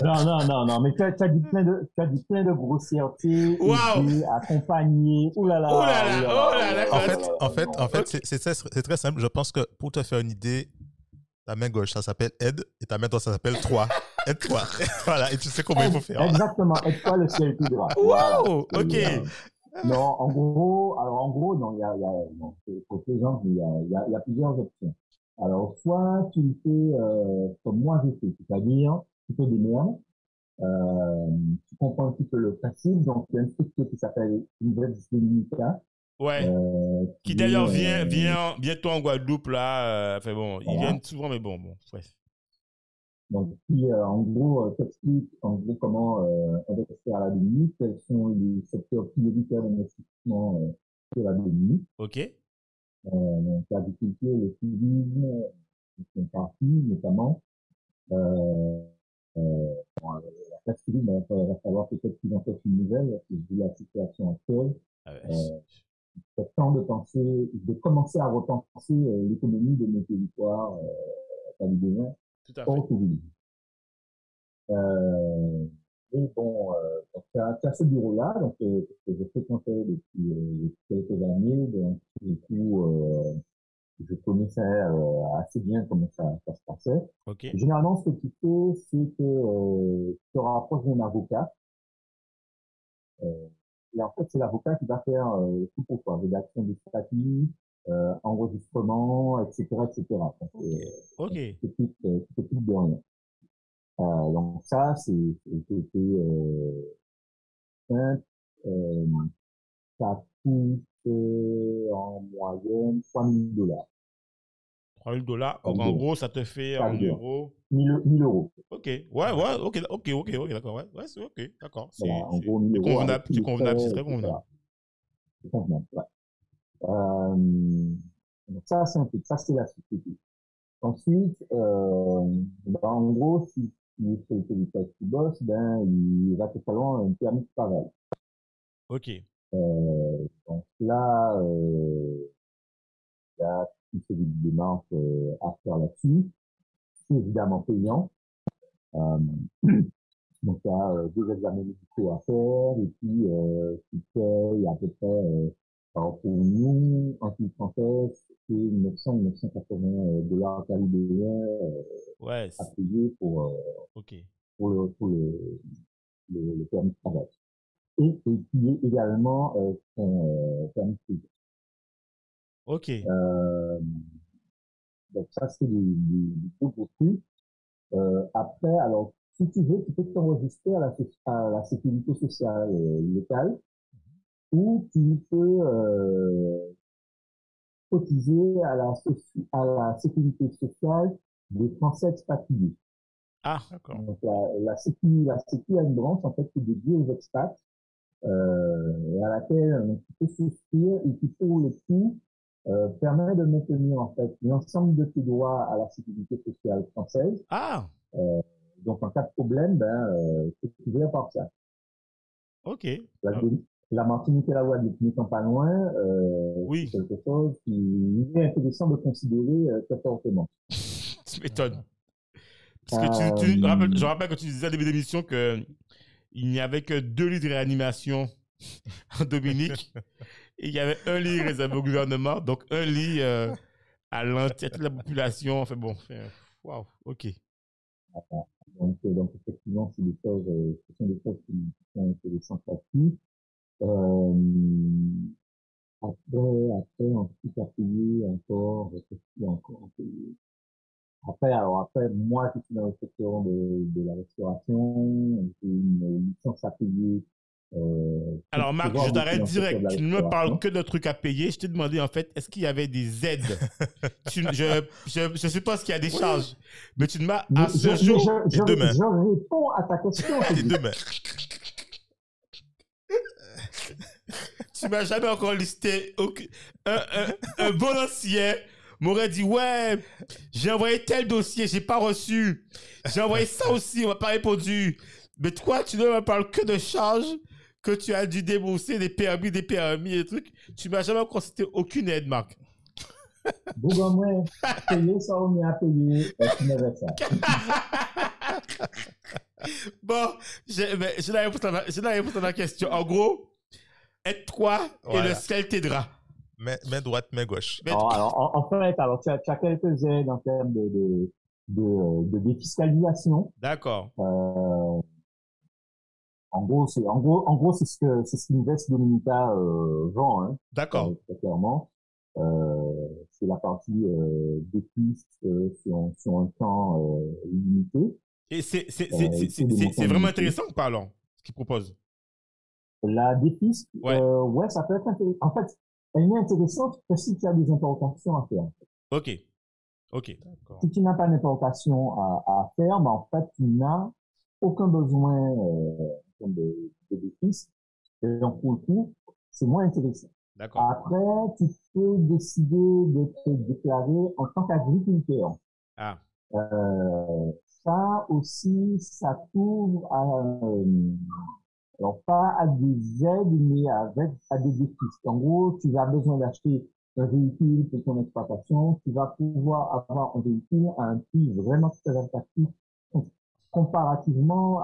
Non, 0.02 0.24
non, 0.24 0.44
non, 0.46 0.64
non, 0.64 0.80
mais 0.80 0.92
tu 0.94 1.02
as, 1.02 1.10
dit 1.28 1.40
plein 1.40 1.64
de, 1.64 1.90
tu 1.94 2.00
as 2.00 2.06
dit 2.06 2.22
plein 2.28 2.44
de 2.44 2.52
grossièretés, 2.52 3.56
Waouh. 3.60 4.22
accompagner, 4.40 5.32
oh 5.34 5.46
là 5.46 5.58
là, 5.58 5.68
Oh 5.70 5.80
là 5.80 6.20
là, 6.20 6.28
oh 6.30 6.54
là 6.56 6.74
là, 6.74 6.94
En 6.94 7.00
fait, 7.00 7.18
en 7.40 7.50
fait, 7.50 7.68
en 7.78 7.88
fait, 7.88 8.06
c'est- 8.24 8.38
très, 8.38 8.54
c'est 8.54 8.82
très 8.82 8.96
simple. 8.96 9.20
Je 9.20 9.26
pense 9.26 9.50
que 9.50 9.66
pour 9.78 9.90
te 9.90 10.02
faire 10.02 10.20
une 10.20 10.30
idée, 10.30 10.68
ta 11.44 11.56
main 11.56 11.68
gauche, 11.68 11.92
ça 11.92 12.02
s'appelle 12.02 12.30
aide, 12.40 12.64
et 12.80 12.86
ta 12.86 12.98
main 12.98 13.08
droite, 13.08 13.22
ça 13.22 13.32
s'appelle 13.32 13.58
3. 13.58 13.88
Aide-toi. 14.26 14.60
voilà, 15.04 15.32
et 15.32 15.38
tu 15.38 15.48
sais 15.48 15.62
comment 15.62 15.82
il 15.82 15.92
faut 15.92 16.00
faire. 16.00 16.22
Exactement, 16.22 16.76
aide-toi 16.84 17.16
le 17.16 17.28
ciel 17.28 17.56
tout 17.56 17.64
droit. 17.64 17.88
Voilà. 17.96 18.42
Wow 18.42 18.68
Ok. 18.74 18.96
Non, 19.84 20.16
en 20.18 20.28
gros, 20.28 20.98
alors 20.98 21.22
en 21.24 21.30
gros, 21.30 21.56
non, 21.56 21.72
il 21.74 21.78
y 21.80 21.82
a, 21.82 21.96
y 21.96 22.04
a, 22.04 22.12
non, 22.38 22.54
gens, 23.20 23.42
il 23.44 23.54
y 23.54 23.60
a, 23.62 23.66
y 23.90 23.96
a, 23.96 24.08
y 24.10 24.14
a 24.14 24.20
plusieurs 24.20 24.58
options. 24.58 24.94
Alors, 25.40 25.74
soit 25.78 26.28
tu 26.32 26.42
le 26.42 26.54
fais 26.64 26.98
euh, 26.98 27.48
comme 27.64 27.80
moi 27.80 28.02
j'ai 28.04 28.12
fait, 28.20 28.34
c'est-à-dire 28.38 29.00
tu 29.26 29.34
te 29.36 29.42
démerdes, 29.42 29.96
euh, 30.60 31.26
tu 31.68 31.76
comprends 31.76 32.08
un 32.08 32.12
petit 32.12 32.24
peu 32.24 32.38
le 32.38 32.56
principe, 32.56 33.02
donc 33.02 33.26
il 33.30 33.36
y 33.36 33.38
a 33.38 33.42
une 33.42 33.48
structure 33.50 33.88
qui 33.88 33.96
s'appelle 33.96 34.42
Invest 34.64 35.08
Dominica. 35.12 35.80
Ouais. 36.18 36.48
Euh, 36.48 37.04
Qui 37.22 37.36
d'ailleurs 37.36 37.68
euh, 37.68 37.72
vient, 37.72 38.04
vient 38.04 38.54
bientôt 38.58 38.90
en 38.90 39.00
Guadeloupe, 39.00 39.46
là. 39.46 39.86
euh, 39.86 40.18
Enfin 40.18 40.34
bon, 40.34 40.58
ils 40.60 40.64
Voilà. 40.64 40.80
viennent 40.80 41.02
souvent, 41.04 41.28
mais 41.28 41.38
bon, 41.38 41.56
bon, 41.58 41.76
bref. 41.92 42.12
Donc, 43.30 43.54
qui, 43.66 43.84
euh, 43.84 44.06
en 44.06 44.22
gros, 44.22 44.66
euh, 44.66 44.70
t'explique 44.70 45.28
en 45.42 45.54
gros 45.56 45.74
comment 45.74 46.24
euh, 46.24 46.58
investir 46.68 47.16
à 47.16 47.20
la 47.20 47.30
Dominique, 47.30 47.74
quels 47.78 47.98
sont 48.00 48.28
les 48.28 48.62
secteurs 48.66 49.08
prioritaires 49.10 49.62
d'investissement 49.62 50.60
euh, 50.62 50.72
sur 51.12 51.24
la 51.24 51.34
Dominique. 51.34 51.82
Ok. 51.98 52.18
Euh, 52.18 52.30
donc, 53.10 53.64
l'agriculture, 53.70 54.36
le 54.38 54.54
tourisme, 54.54 55.42
sont 56.14 56.24
partie, 56.32 56.64
notamment. 56.64 57.42
Euh, 58.12 58.80
euh, 59.36 59.74
bon, 60.00 60.12
la 60.12 60.74
ben, 60.86 61.24
il 61.30 61.46
va 61.46 61.54
falloir 61.56 61.88
peut-être 61.88 62.18
qu'ils 62.20 62.34
en 62.34 62.40
fassent 62.40 62.64
une 62.64 62.78
nouvelle, 62.78 63.20
vu 63.30 63.56
la 63.56 63.74
situation 63.74 64.32
actuelle, 64.32 64.74
Ah 65.04 65.12
ouais. 65.12 65.34
euh, 65.34 65.58
c'est 66.36 66.54
temps 66.56 66.72
de 66.72 66.80
penser, 66.80 67.50
de 67.52 67.74
commencer 67.74 68.18
à 68.18 68.28
repenser 68.28 68.94
l'économie 69.28 69.76
de 69.76 69.86
nos 69.86 70.00
territoires 70.00 70.74
euh, 70.74 71.64
Tout 72.48 72.60
à 72.60 72.64
fait. 72.64 72.70
Euh, 74.70 75.66
et 76.12 76.26
bon, 76.34 76.72
euh, 76.74 77.00
donc, 77.14 77.24
tu 77.32 77.40
as, 77.68 77.74
ce 77.74 77.84
bureau-là, 77.84 78.34
donc, 78.40 78.56
euh, 78.62 78.80
que 79.06 79.12
je 79.14 79.24
fréquentais 79.30 79.72
depuis, 79.84 80.32
euh, 80.32 80.54
depuis 80.62 80.76
quelques 80.88 81.22
années, 81.22 81.66
donc, 81.68 81.98
du 82.22 82.36
coup, 82.40 82.84
euh, 82.84 83.34
je 84.08 84.14
connaissais 84.14 84.60
euh, 84.60 85.24
assez 85.38 85.60
bien 85.60 85.84
comment 85.84 86.08
ça, 86.12 86.24
ça 86.46 86.54
se 86.54 86.60
passait. 86.66 87.02
Ok. 87.26 87.46
Généralement, 87.54 87.96
ce 87.96 88.10
que 88.10 88.16
tu 88.16 88.30
fais, 88.40 88.80
c'est 88.90 89.16
que 89.18 89.22
euh, 89.22 90.12
tu 90.12 90.32
te 90.34 90.38
rapproches 90.38 90.84
d'un 90.84 91.00
avocat. 91.04 91.52
Euh, 93.22 93.48
et 93.96 94.02
en 94.02 94.10
fait, 94.12 94.26
c'est 94.30 94.38
l'avocat 94.38 94.76
qui 94.76 94.86
va 94.86 95.02
faire 95.04 95.26
euh, 95.34 95.66
tout 95.74 95.82
pour 95.84 96.02
toi, 96.04 96.18
rédaction 96.18 96.62
des 96.62 96.76
statuts, 96.88 97.48
euh, 97.88 98.14
enregistrement, 98.22 99.40
etc., 99.46 99.66
etc. 99.88 100.04
Euh, 100.10 100.58
Ok. 101.18 101.32
tu 101.32 101.56
t'occupes 101.62 101.96
euh, 102.04 102.20
de 102.36 102.72
rien. 102.72 103.00
Euh, 104.00 104.32
donc 104.32 104.62
ça, 104.64 104.94
c'est 104.96 105.12
c'est- 105.44 105.84
c'est, 105.92 105.98
euh. 105.98 106.94
Euh, 108.66 109.06
ça 109.98 110.22
coûte 110.44 110.80
en 111.92 112.20
moyenne 112.32 113.00
3 113.10 113.24
000 113.24 113.44
dollars. 113.54 113.86
3000 115.00 115.24
dollars. 115.24 115.60
En 115.64 115.72
gros, 115.72 116.14
ça 116.14 116.28
te 116.28 116.44
fait 116.44 116.76
en 116.76 116.92
euros. 116.92 117.54
1000, 117.70 118.02
1000 118.04 118.22
euros. 118.22 118.50
Ok. 118.70 118.86
Ouais, 118.86 119.32
ouais, 119.32 119.54
ok, 119.60 119.80
ok, 119.88 120.08
ok, 120.12 120.34
ok, 120.34 120.48
d'accord. 120.50 120.74
Ouais, 120.74 120.84
ouais, 120.94 121.06
c'est 121.06 121.20
ok, 121.24 121.40
d'accord. 121.62 121.88
C'est 121.92 122.06
Voilà, 122.06 122.26
en 122.26 122.32
c'est- 122.32 122.46
gros, 122.46 122.58
1000 122.58 122.72
c'est 122.72 122.78
euros. 122.78 122.88
convenable, 122.98 123.24
c'est 123.32 123.42
convenable, 123.42 123.80
c'est 123.80 123.92
très 123.92 124.04
convenable. 124.04 124.42
C'est 125.42 125.50
convenable, 125.50 125.86
ouais. 125.92 126.02
Euh, 126.84 127.36
donc 128.48 128.62
ça, 128.64 128.86
c'est 128.86 128.98
un 128.98 129.04
truc. 129.06 129.24
Ça, 129.26 129.36
c'est 129.36 129.54
la 129.54 129.66
société. 129.66 130.16
Ensuite, 130.80 131.44
euh, 131.52 132.20
ben, 132.66 132.80
en 132.82 133.10
gros, 133.10 133.46
si 133.46 133.70
tu 133.96 134.12
es 134.12 134.22
sur 134.26 134.36
le 134.36 134.66
tu 134.98 135.04
bosses, 135.04 135.42
ben, 135.42 135.84
il 135.84 136.36
va 136.36 136.48
te 136.48 136.58
falloir 136.60 137.00
un 137.00 137.12
permis 137.12 137.40
de 137.40 137.48
travail. 137.56 137.86
Ok. 138.88 139.10
Euh, 139.54 140.26
donc 140.46 140.64
là, 140.80 141.40
euh, 141.40 142.28
il 143.38 143.42
y 143.42 143.44
a 143.44 143.66
toute 143.90 144.02
une 144.10 144.16
série 144.16 144.26
de 144.26 144.50
démarches 144.50 144.84
euh, 144.92 145.36
à 145.40 145.54
faire 145.64 145.78
là-dessus. 145.78 146.30
C'est 146.92 147.14
évidemment 147.14 147.60
payant. 147.60 148.10
Euh, 148.94 149.18
donc 150.42 150.60
il 150.64 150.68
y 150.68 150.70
a 150.70 150.90
euh, 150.90 151.08
deux 151.08 151.30
examens 151.30 151.62
médicaux 151.62 152.12
à 152.12 152.18
faire 152.20 152.82
et 152.82 152.86
puis 152.98 153.26
euh, 153.26 153.76
tu 153.90 154.00
payes 154.14 154.66
à 154.66 154.74
peu 154.74 154.88
près, 154.88 155.06
euh, 155.06 155.50
alors 155.98 156.18
pour 156.20 156.36
nous, 156.36 157.16
en 157.20 157.34
Suisse 157.34 157.52
française, 157.54 158.24
c'est 158.48 158.54
900 158.54 159.12
ou 159.14 159.22
980 159.24 160.20
dollars 160.30 160.64
calédoniens 160.66 161.28
euh, 161.28 161.82
Ouais, 162.20 162.50
à 162.58 162.64
payer 162.76 163.14
pour, 163.18 163.42
euh, 163.42 163.50
ok. 163.94 164.14
pour 164.56 164.70
le, 164.70 164.88
pour 164.98 165.08
le, 165.08 165.60
le, 166.32 166.54
le 166.56 166.64
permis 166.66 166.90
de 166.90 166.94
travail. 167.02 167.26
Et, 167.98 168.06
et 168.06 168.36
puis 168.52 168.78
également 168.84 169.54
euh, 169.56 169.72
son 169.96 170.24
euh, 170.24 170.66
permis 170.74 170.92
de 170.92 170.98
séjour. 171.14 171.30
Ok. 172.66 172.88
Euh, 172.90 173.80
donc 175.14 175.26
ça, 175.32 175.48
c'est 175.48 175.66
les 175.66 175.80
deux 176.60 176.68
gros 176.68 176.88
trucs. 177.00 177.20
Euh, 177.94 178.24
après, 178.34 178.76
alors, 178.78 179.12
si 179.34 179.48
tu 179.50 179.62
veux, 179.62 179.82
tu 179.86 179.92
peux 179.92 180.04
t'enregistrer 180.12 180.74
à 180.76 180.80
la, 180.80 180.96
à 181.26 181.50
la 181.50 181.64
sécurité 181.64 182.14
sociale 182.14 182.70
euh, 182.72 183.00
locale 183.14 183.58
ou 184.52 184.86
tu 184.92 185.20
peux 185.30 185.58
euh, 185.62 186.68
cotiser 187.90 188.62
à 188.64 188.76
la, 188.76 188.92
à 189.52 189.64
la 189.64 189.98
sécurité 189.98 190.50
sociale 190.52 191.16
des 191.50 191.68
Français 191.76 192.08
expatriés. 192.10 192.74
Ah, 193.42 193.60
d'accord. 193.70 193.98
Donc 194.00 194.18
la, 194.22 194.48
la 194.60 194.76
sécu, 194.76 195.24
la 195.24 195.38
sécu 195.48 195.78
a 195.78 195.82
une 195.82 195.94
branche 195.94 196.20
en 196.24 196.32
fait 196.32 196.44
qui 196.52 196.58
est 196.58 196.62
dédiée 196.62 196.96
aux 196.96 197.10
expats 197.12 197.56
euh, 198.24 199.22
à 199.24 199.28
laquelle 199.28 199.72
euh, 199.72 199.94
tu 200.06 200.12
peux 200.18 200.26
souscrire 200.26 201.00
et 201.06 201.14
qui 201.18 201.28
pour 201.38 201.60
le 201.60 201.70
coup 201.86 202.18
euh, 202.66 202.88
permet 203.00 203.34
de 203.36 203.44
maintenir 203.44 203.98
en 204.00 204.12
fait 204.14 204.36
l'ensemble 204.42 204.96
de 204.96 205.04
tes 205.06 205.22
droits 205.22 205.62
à 205.72 205.78
la 205.78 205.88
sécurité 205.90 206.36
sociale 206.44 206.84
française. 206.92 207.42
Ah, 207.48 207.86
Donc 208.84 209.02
en 209.02 209.10
cas 209.10 209.22
de 209.22 209.30
problème, 209.36 209.76
ben 209.78 209.86
euh, 210.12 210.50
c'est 210.60 210.70
couvert 210.84 211.10
par 211.10 211.30
ça. 211.32 211.48
ok. 212.64 212.84
La, 213.22 213.30
Ah. 213.34 213.40
La 213.90 214.04
Martinique 214.04 214.48
et 214.48 214.52
la 214.52 214.62
Guadeloupe 214.64 215.00
n'étant 215.00 215.24
pas 215.24 215.40
loin, 215.40 215.68
euh, 215.70 216.54
Oui. 216.66 216.88
c'est 216.92 216.98
quelque 216.98 217.22
chose 217.24 217.56
qui 217.64 218.26
est 218.34 218.44
intéressant 218.44 218.88
de 218.88 218.96
considérer 218.96 219.70
euh, 219.70 219.80
très 219.88 220.00
fortement. 220.02 220.46
Tu 221.30 221.40
m'étonnes. 221.42 221.82
Parce 222.90 223.02
que 223.06 223.40
tu, 223.44 223.52
tu- 223.58 223.62
Euh, 223.64 223.66
rappelle- 223.66 223.96
je 223.96 224.04
rappelle 224.04 224.28
que 224.30 224.34
tu 224.34 224.46
disais 224.46 224.66
au 224.68 224.70
début 224.70 224.84
de 224.86 224.90
l'émission 224.90 225.22
que 225.22 225.58
il 226.32 226.50
n'y 226.50 226.60
avait 226.60 226.80
que 226.82 226.98
deux 227.00 227.26
lits 227.28 227.40
de 227.40 227.48
réanimation 227.48 228.28
en 229.20 229.24
Dominique. 229.24 229.92
et 230.58 230.68
il 230.68 230.72
y 230.74 230.78
avait 230.78 230.96
un 231.06 231.18
lit 231.20 231.40
réservé 231.42 231.76
au 231.76 231.82
gouvernement, 231.82 232.40
donc 232.40 232.64
un 232.70 232.84
lit 232.86 233.20
euh, 233.20 233.54
à 234.10 234.24
l'entièreté 234.24 234.78
de 234.78 234.84
la 234.84 234.90
population. 234.90 235.60
Enfin 235.60 235.76
bon, 235.76 235.94
waouh, 236.64 236.86
ok. 237.04 237.26
Donc, 238.80 238.96
donc 239.04 239.30
effectivement, 239.34 239.92
c'est 239.94 240.02
des 240.02 240.16
choses, 240.24 240.44
ce 240.46 240.94
sont 240.98 241.06
des 241.06 241.20
choses 241.24 241.36
qui, 241.46 241.52
sont 241.94 242.10
intéressantes 242.10 242.62
là-dessus. 242.66 243.16
Euh, 243.82 244.34
après, 246.02 246.70
après, 246.78 247.14
ensuite 247.14 247.58
à 247.58 247.64
payer 247.76 248.24
encore, 248.26 248.92
qu'est-ce 249.08 249.44
encore 249.46 249.82
à 249.84 249.88
payer 249.96 250.34
Après, 251.28 251.52
alors 251.52 251.80
après, 251.80 252.08
moi, 252.10 252.52
je 252.54 252.60
suis 252.60 252.74
dans 252.74 252.86
le 252.86 252.94
secteur 253.00 253.42
de, 253.42 254.00
de 254.00 254.06
la 254.06 254.14
restauration, 254.14 255.48
j'ai 255.62 255.68
une 255.68 256.28
licence 256.28 256.64
à 256.64 256.70
payer 256.72 257.22
euh, 257.76 258.40
Alors, 258.52 258.72
Marc, 258.72 258.96
je 259.06 259.10
t'arrête 259.10 259.42
direct. 259.42 259.84
Tu 259.90 260.02
ne 260.02 260.16
me 260.16 260.28
parles 260.28 260.58
que 260.58 260.68
de 260.68 260.80
trucs 260.82 261.06
à 261.06 261.14
payer. 261.14 261.50
Je 261.50 261.58
t'ai 261.58 261.68
demandé, 261.68 262.00
en 262.00 262.08
fait, 262.08 262.30
est-ce 262.34 262.48
qu'il 262.48 262.62
y 262.62 262.66
avait 262.66 262.88
des 262.88 263.26
aides 263.26 263.58
tu, 264.30 264.42
Je 264.52 264.80
ne 264.80 265.36
je, 265.36 265.48
suppose 265.48 265.82
qu'il 265.82 265.92
y 265.92 265.96
a 265.96 266.00
des 266.00 266.10
charges. 266.10 266.56
Mais 266.96 267.06
tu 267.06 267.20
ne 267.20 267.26
m'as, 267.26 267.44
à 267.54 267.68
ce 267.68 267.94
jour, 267.96 268.18
je, 268.18 268.56
je, 268.56 268.62
demain. 268.62 268.92
Je 268.92 269.38
réponds 269.38 269.70
à 269.70 269.82
ta 269.82 269.98
question. 269.98 270.40
et 270.58 270.62
demain. 270.62 270.90
Tu 274.78 274.88
m'as 274.88 275.04
jamais 275.04 275.28
encore 275.28 275.54
listé. 275.54 276.14
Un, 276.86 276.96
un, 276.96 277.34
un 277.58 277.70
bon 277.72 277.96
ancien 277.96 278.54
m'aurait 279.00 279.28
dit 279.28 279.42
ouais 279.42 279.98
j'ai 280.52 280.72
envoyé 280.72 281.04
tel 281.04 281.28
dossier 281.28 281.68
j'ai 281.68 281.80
pas 281.80 281.98
reçu 281.98 282.66
j'ai 283.06 283.20
envoyé 283.20 283.46
ça 283.46 283.70
aussi 283.70 284.04
on 284.04 284.08
m'a 284.08 284.16
pas 284.16 284.28
répondu 284.28 284.98
mais 285.38 285.52
toi 285.52 285.84
tu 285.84 285.96
ne 285.96 286.04
me 286.06 286.20
parles 286.20 286.50
que 286.50 286.64
de 286.64 286.78
charges 286.78 287.38
que 287.82 287.92
tu 287.92 288.12
as 288.14 288.26
dû 288.26 288.42
débourser 288.42 288.98
des 288.98 289.08
permis, 289.08 289.50
des 289.50 289.62
permis 289.62 290.14
et 290.14 290.24
trucs, 290.24 290.52
tu 290.76 290.88
m'as 290.88 291.02
jamais 291.02 291.24
constaté 291.26 291.64
aucune 291.72 292.08
aide, 292.08 292.26
Marc. 292.26 292.56
Bon, 293.76 293.88
ben, 293.88 294.10
moi, 294.10 294.44
payer 294.88 295.20
ça, 295.20 295.38
on 295.38 295.62
a 295.66 295.72
payé, 295.74 296.34
ça. 296.38 297.06
bon, 300.02 300.28
j'ai 300.66 300.86
la, 301.32 301.46
à 301.46 301.70
ma, 301.70 301.84
la 302.02 302.10
réponse 302.10 302.36
à 302.36 302.40
ma 302.40 302.52
question. 302.52 302.92
En 302.92 303.04
gros, 303.04 303.48
aide-toi 304.24 304.80
et 305.10 305.22
le 305.22 305.34
ciel 305.34 305.68
t'aidera. 305.68 306.06
Main, 306.58 307.00
droite, 307.00 307.28
main 307.32 307.44
gauche. 307.46 307.80
alors, 307.86 308.50
en, 308.54 308.68
fait, 308.68 308.98
alors, 308.98 309.20
tu, 309.20 309.30
as, 309.30 309.38
tu 309.38 309.50
as 309.50 309.56
quelques 309.56 310.04
aides 310.04 310.28
en 310.28 310.38
termes 310.38 310.72
de, 310.72 310.88
de, 310.88 311.32
de, 311.68 312.30
de 312.30 312.38
défiscalisation. 312.38 313.52
D'accord. 313.58 314.10
Euh, 314.18 315.00
en 316.50 316.62
gros, 316.64 316.86
c'est 316.86 317.06
en 317.06 317.20
gros, 317.20 317.46
en 317.46 317.54
gros, 317.54 317.72
c'est 317.72 317.84
ce 317.84 317.98
que 317.98 318.24
c'est 318.24 318.36
ce 318.36 318.48
qu'Invest 318.52 318.90
Dominica 318.90 319.52
euh, 319.52 320.10
vend, 320.14 320.42
hein, 320.42 320.56
D'accord. 320.72 321.12
Euh, 321.30 321.34
clairement. 321.36 321.90
Euh, 322.36 323.08
c'est 323.32 323.46
la 323.46 323.56
partie 323.56 324.04
euh, 324.04 324.60
des 324.72 324.84
euh, 325.44 325.70
sur, 325.82 326.10
sur, 326.18 326.38
un 326.38 326.46
temps 326.58 327.00
euh, 327.00 327.34
limité. 327.52 328.16
Et 328.50 328.62
c'est 328.62 328.86
c'est 328.88 329.08
c'est 329.10 329.92
c'est 329.92 330.06
vraiment 330.06 330.28
intéressant 330.28 330.62
ou 330.68 330.72
pas 330.72 330.84
alors 330.86 331.08
ce 331.36 331.42
qu'ils 331.42 331.54
proposent 331.54 331.94
La 333.02 333.34
dépistes, 333.36 333.88
ouais. 334.02 334.20
ouais, 334.20 334.68
ça 334.70 334.82
peut 334.82 334.96
être 334.96 335.06
intéressant. 335.06 335.38
En 335.40 335.50
fait, 335.50 335.78
elle 336.14 336.30
est 336.32 336.38
intéressante 336.38 337.00
que 337.08 337.16
si 337.16 337.36
tu 337.36 337.46
as 337.46 337.52
des 337.52 337.70
importations 337.70 338.36
à 338.36 338.46
faire. 338.48 338.66
Ok. 339.10 339.30
Ok. 340.12 340.36
Si 340.80 340.90
tu 340.90 341.00
n'as 341.00 341.14
pas 341.14 341.28
d'importation 341.28 342.18
à, 342.18 342.42
à 342.46 342.72
faire, 342.76 342.98
ben 343.00 343.10
en 343.10 343.28
fait, 343.30 343.44
tu 343.54 343.64
n'as 343.64 344.10
aucun 344.60 344.88
besoin 344.88 345.52
euh, 345.52 346.08
de, 346.46 346.90
de. 347.10 347.34
Et 348.22 348.38
donc, 348.38 348.60
pour 348.60 348.72
le 348.72 348.78
coup, 348.78 349.12
c'est 349.50 349.66
moins 349.66 349.84
intéressant. 349.84 350.28
Après, 350.58 351.54
tu 351.56 351.66
peux 351.94 352.16
décider 352.18 352.76
de 352.76 353.32
te 353.44 353.50
déclarer 353.50 354.34
en 354.36 354.46
tant 354.54 354.64
qu'agriculteur. 354.64 355.52
Ah. 355.96 356.18
Euh, 356.54 357.52
ça 357.84 358.26
aussi, 358.28 358.98
ça 358.98 359.38
couvre 359.52 360.12
à, 360.12 360.24
euh, 360.64 360.84
alors 361.98 362.20
pas 362.26 362.56
à 362.58 362.66
des 362.66 363.24
aides, 363.24 363.52
mais 363.52 363.88
avec 363.90 364.30
à 364.50 364.58
des 364.58 364.70
défis. 364.70 364.96
En 365.24 365.36
gros, 365.36 365.78
tu 365.80 365.96
as 365.98 366.06
besoin 366.06 366.38
d'acheter 366.38 366.88
un 367.16 367.26
véhicule 367.26 367.88
pour 367.90 368.04
ton 368.04 368.22
exploitation, 368.22 369.00
tu 369.04 369.10
vas 369.10 369.34
pouvoir 369.36 370.06
avoir 370.08 370.36
un 370.36 370.40
véhicule 370.40 370.88
à 370.98 371.04
un 371.04 371.18
prix 371.18 371.52
vraiment 371.54 371.90
très 371.90 372.16
attractif 372.16 372.68
comparativement 373.70 374.80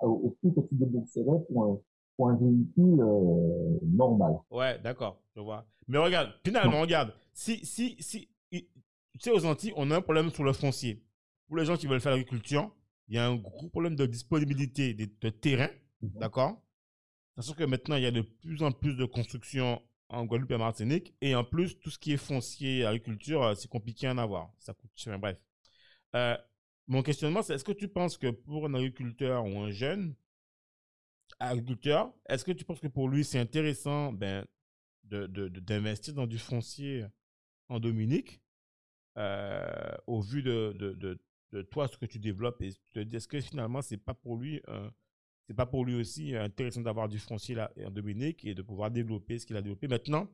au 0.00 0.30
prix 0.40 0.54
que 0.54 0.60
tu 0.60 0.74
débourserais 0.74 1.44
pour 1.48 1.64
un, 1.64 1.78
pour 2.16 2.30
un 2.30 2.36
véhicule 2.36 3.00
euh, 3.00 3.78
normal. 3.82 4.38
Ouais, 4.50 4.78
d'accord, 4.80 5.20
je 5.34 5.40
vois. 5.40 5.66
Mais 5.86 5.98
regarde, 5.98 6.30
finalement, 6.44 6.80
regarde, 6.80 7.12
si, 7.32 7.64
si, 7.64 7.96
si, 8.00 8.28
tu 8.50 8.60
sais, 9.20 9.30
aux 9.30 9.44
Antilles, 9.46 9.72
on 9.76 9.90
a 9.90 9.96
un 9.96 10.00
problème 10.00 10.30
sur 10.30 10.44
le 10.44 10.52
foncier. 10.52 11.02
Pour 11.46 11.56
les 11.56 11.64
gens 11.64 11.76
qui 11.76 11.86
veulent 11.86 12.00
faire 12.00 12.12
l'agriculture, 12.12 12.70
il 13.08 13.16
y 13.16 13.18
a 13.18 13.26
un 13.26 13.36
gros 13.36 13.68
problème 13.68 13.96
de 13.96 14.06
disponibilité 14.06 14.94
de, 14.94 15.28
terrain. 15.30 15.68
D'accord? 16.02 16.62
Sachant 17.36 17.54
que 17.54 17.64
maintenant, 17.64 17.96
il 17.96 18.02
y 18.02 18.06
a 18.06 18.10
de 18.10 18.22
plus 18.22 18.62
en 18.62 18.72
plus 18.72 18.96
de 18.96 19.04
construction 19.04 19.80
en 20.08 20.24
Guadeloupe 20.24 20.52
et 20.52 20.58
Martinique. 20.58 21.14
Et 21.20 21.34
en 21.34 21.44
plus, 21.44 21.78
tout 21.78 21.90
ce 21.90 21.98
qui 21.98 22.12
est 22.12 22.16
foncier, 22.16 22.84
agriculture, 22.84 23.42
euh, 23.42 23.54
c'est 23.54 23.68
compliqué 23.68 24.06
à 24.06 24.12
en 24.12 24.18
avoir. 24.18 24.52
Ça 24.58 24.74
coûte 24.74 24.90
cher, 24.94 25.18
bref. 25.18 25.38
Euh, 26.16 26.36
mon 26.86 27.02
questionnement, 27.02 27.42
c'est 27.42 27.54
est-ce 27.54 27.64
que 27.64 27.72
tu 27.72 27.88
penses 27.88 28.16
que 28.16 28.30
pour 28.30 28.66
un 28.66 28.74
agriculteur 28.74 29.44
ou 29.44 29.58
un 29.60 29.70
jeune 29.70 30.14
agriculteur, 31.38 32.12
est-ce 32.28 32.44
que 32.44 32.52
tu 32.52 32.64
penses 32.64 32.80
que 32.80 32.88
pour 32.88 33.08
lui, 33.08 33.24
c'est 33.24 33.38
intéressant 33.38 34.12
ben, 34.12 34.44
d'investir 35.04 36.14
de, 36.14 36.18
dans 36.18 36.26
du 36.26 36.38
foncier 36.38 37.06
en 37.68 37.78
Dominique 37.78 38.40
euh, 39.18 39.96
au 40.06 40.20
vu 40.20 40.42
de, 40.42 40.72
de, 41.52 41.62
toi, 41.62 41.88
ce 41.88 41.96
que 41.96 42.06
tu 42.06 42.18
développes 42.18 42.62
est-ce 42.62 43.28
que 43.28 43.40
finalement, 43.40 43.82
c'est 43.82 43.96
pas 43.96 44.14
pour 44.14 44.36
lui 44.36 44.60
c'est 45.48 45.54
pas 45.54 45.66
pour 45.66 45.86
lui 45.86 45.94
aussi 45.94 46.36
intéressant 46.36 46.82
d'avoir 46.82 47.08
du 47.08 47.18
foncier 47.18 47.54
là 47.54 47.72
en 47.82 47.90
Dominique 47.90 48.44
et 48.44 48.54
de 48.54 48.60
pouvoir 48.60 48.90
développer 48.90 49.38
ce 49.38 49.46
qu'il 49.46 49.56
a 49.56 49.62
développé. 49.62 49.88
Maintenant, 49.88 50.28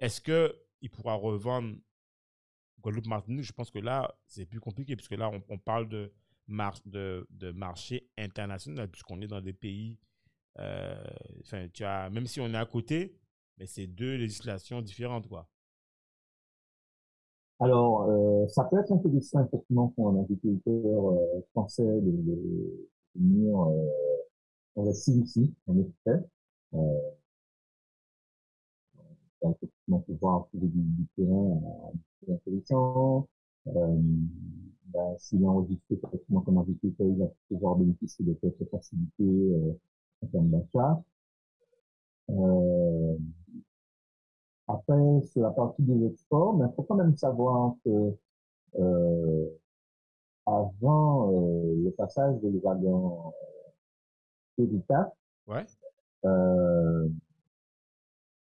est-ce 0.00 0.20
qu'il 0.20 0.90
pourra 0.90 1.14
revendre 1.14 1.76
Guadeloupe, 2.80 3.06
Martinique, 3.06 3.44
je 3.44 3.52
pense 3.52 3.70
que 3.70 3.78
là, 3.78 4.16
c'est 4.26 4.44
plus 4.44 4.60
compliqué, 4.60 4.96
puisque 4.96 5.12
là, 5.12 5.30
on, 5.48 5.58
parle 5.58 5.88
de, 5.88 6.12
marché 7.52 8.10
international, 8.18 8.88
puisqu'on 8.90 9.20
est 9.20 9.26
dans 9.28 9.40
des 9.40 9.52
pays, 9.52 9.98
euh, 10.58 10.94
enfin, 11.42 11.68
tu 11.72 11.84
as, 11.84 12.10
même 12.10 12.26
si 12.26 12.40
on 12.40 12.48
est 12.48 12.56
à 12.56 12.66
côté, 12.66 13.16
mais 13.58 13.66
c'est 13.66 13.86
deux 13.86 14.16
législations 14.16 14.82
différentes, 14.82 15.28
quoi. 15.28 15.48
Alors, 17.58 18.02
euh, 18.02 18.46
ça 18.48 18.64
peut 18.64 18.78
être 18.78 18.92
intéressant, 18.92 19.44
effectivement, 19.46 19.88
pour 19.96 20.10
un 20.10 20.20
agriculteur 20.20 21.12
euh, 21.12 21.40
français 21.52 21.82
de, 21.82 22.88
euh, 23.16 23.76
investir 24.76 25.16
ici, 25.16 25.54
en 25.66 25.78
effet. 25.78 26.24
Euh, 26.74 27.10
effectivement 29.42 30.00
pouvoir 30.00 30.46
trouver 30.48 30.68
du, 30.68 30.80
du 30.80 31.06
terrain 31.16 31.60
intéressant. 32.28 33.28
Euh, 33.68 33.96
ben, 34.92 35.16
s'il 35.18 35.42
est 35.42 35.46
enregistré 35.46 35.96
correctement 35.98 36.40
comme 36.40 36.58
agriculteur, 36.58 37.06
il 37.08 37.18
va 37.18 37.26
pouvoir 37.48 37.76
bénéficier 37.76 38.24
de 38.24 38.34
quelques 38.34 38.68
facilités 38.70 39.12
euh, 39.20 39.72
en 40.22 40.26
termes 40.28 40.50
d'achat. 40.50 41.02
Euh, 42.30 43.16
après, 44.68 45.22
sur 45.26 45.42
la 45.42 45.50
partie 45.50 45.82
des 45.82 46.06
exports, 46.06 46.58
il 46.60 46.74
faut 46.74 46.82
quand 46.82 46.96
même 46.96 47.16
savoir 47.16 47.74
que 47.84 48.14
euh, 48.78 49.46
avant 50.46 51.32
euh, 51.32 51.84
le 51.84 51.90
passage 51.92 52.40
de 52.40 52.48
l'ouragan 52.48 53.32
euh, 54.58 55.04
ouais. 55.46 55.66
euh, 56.24 57.08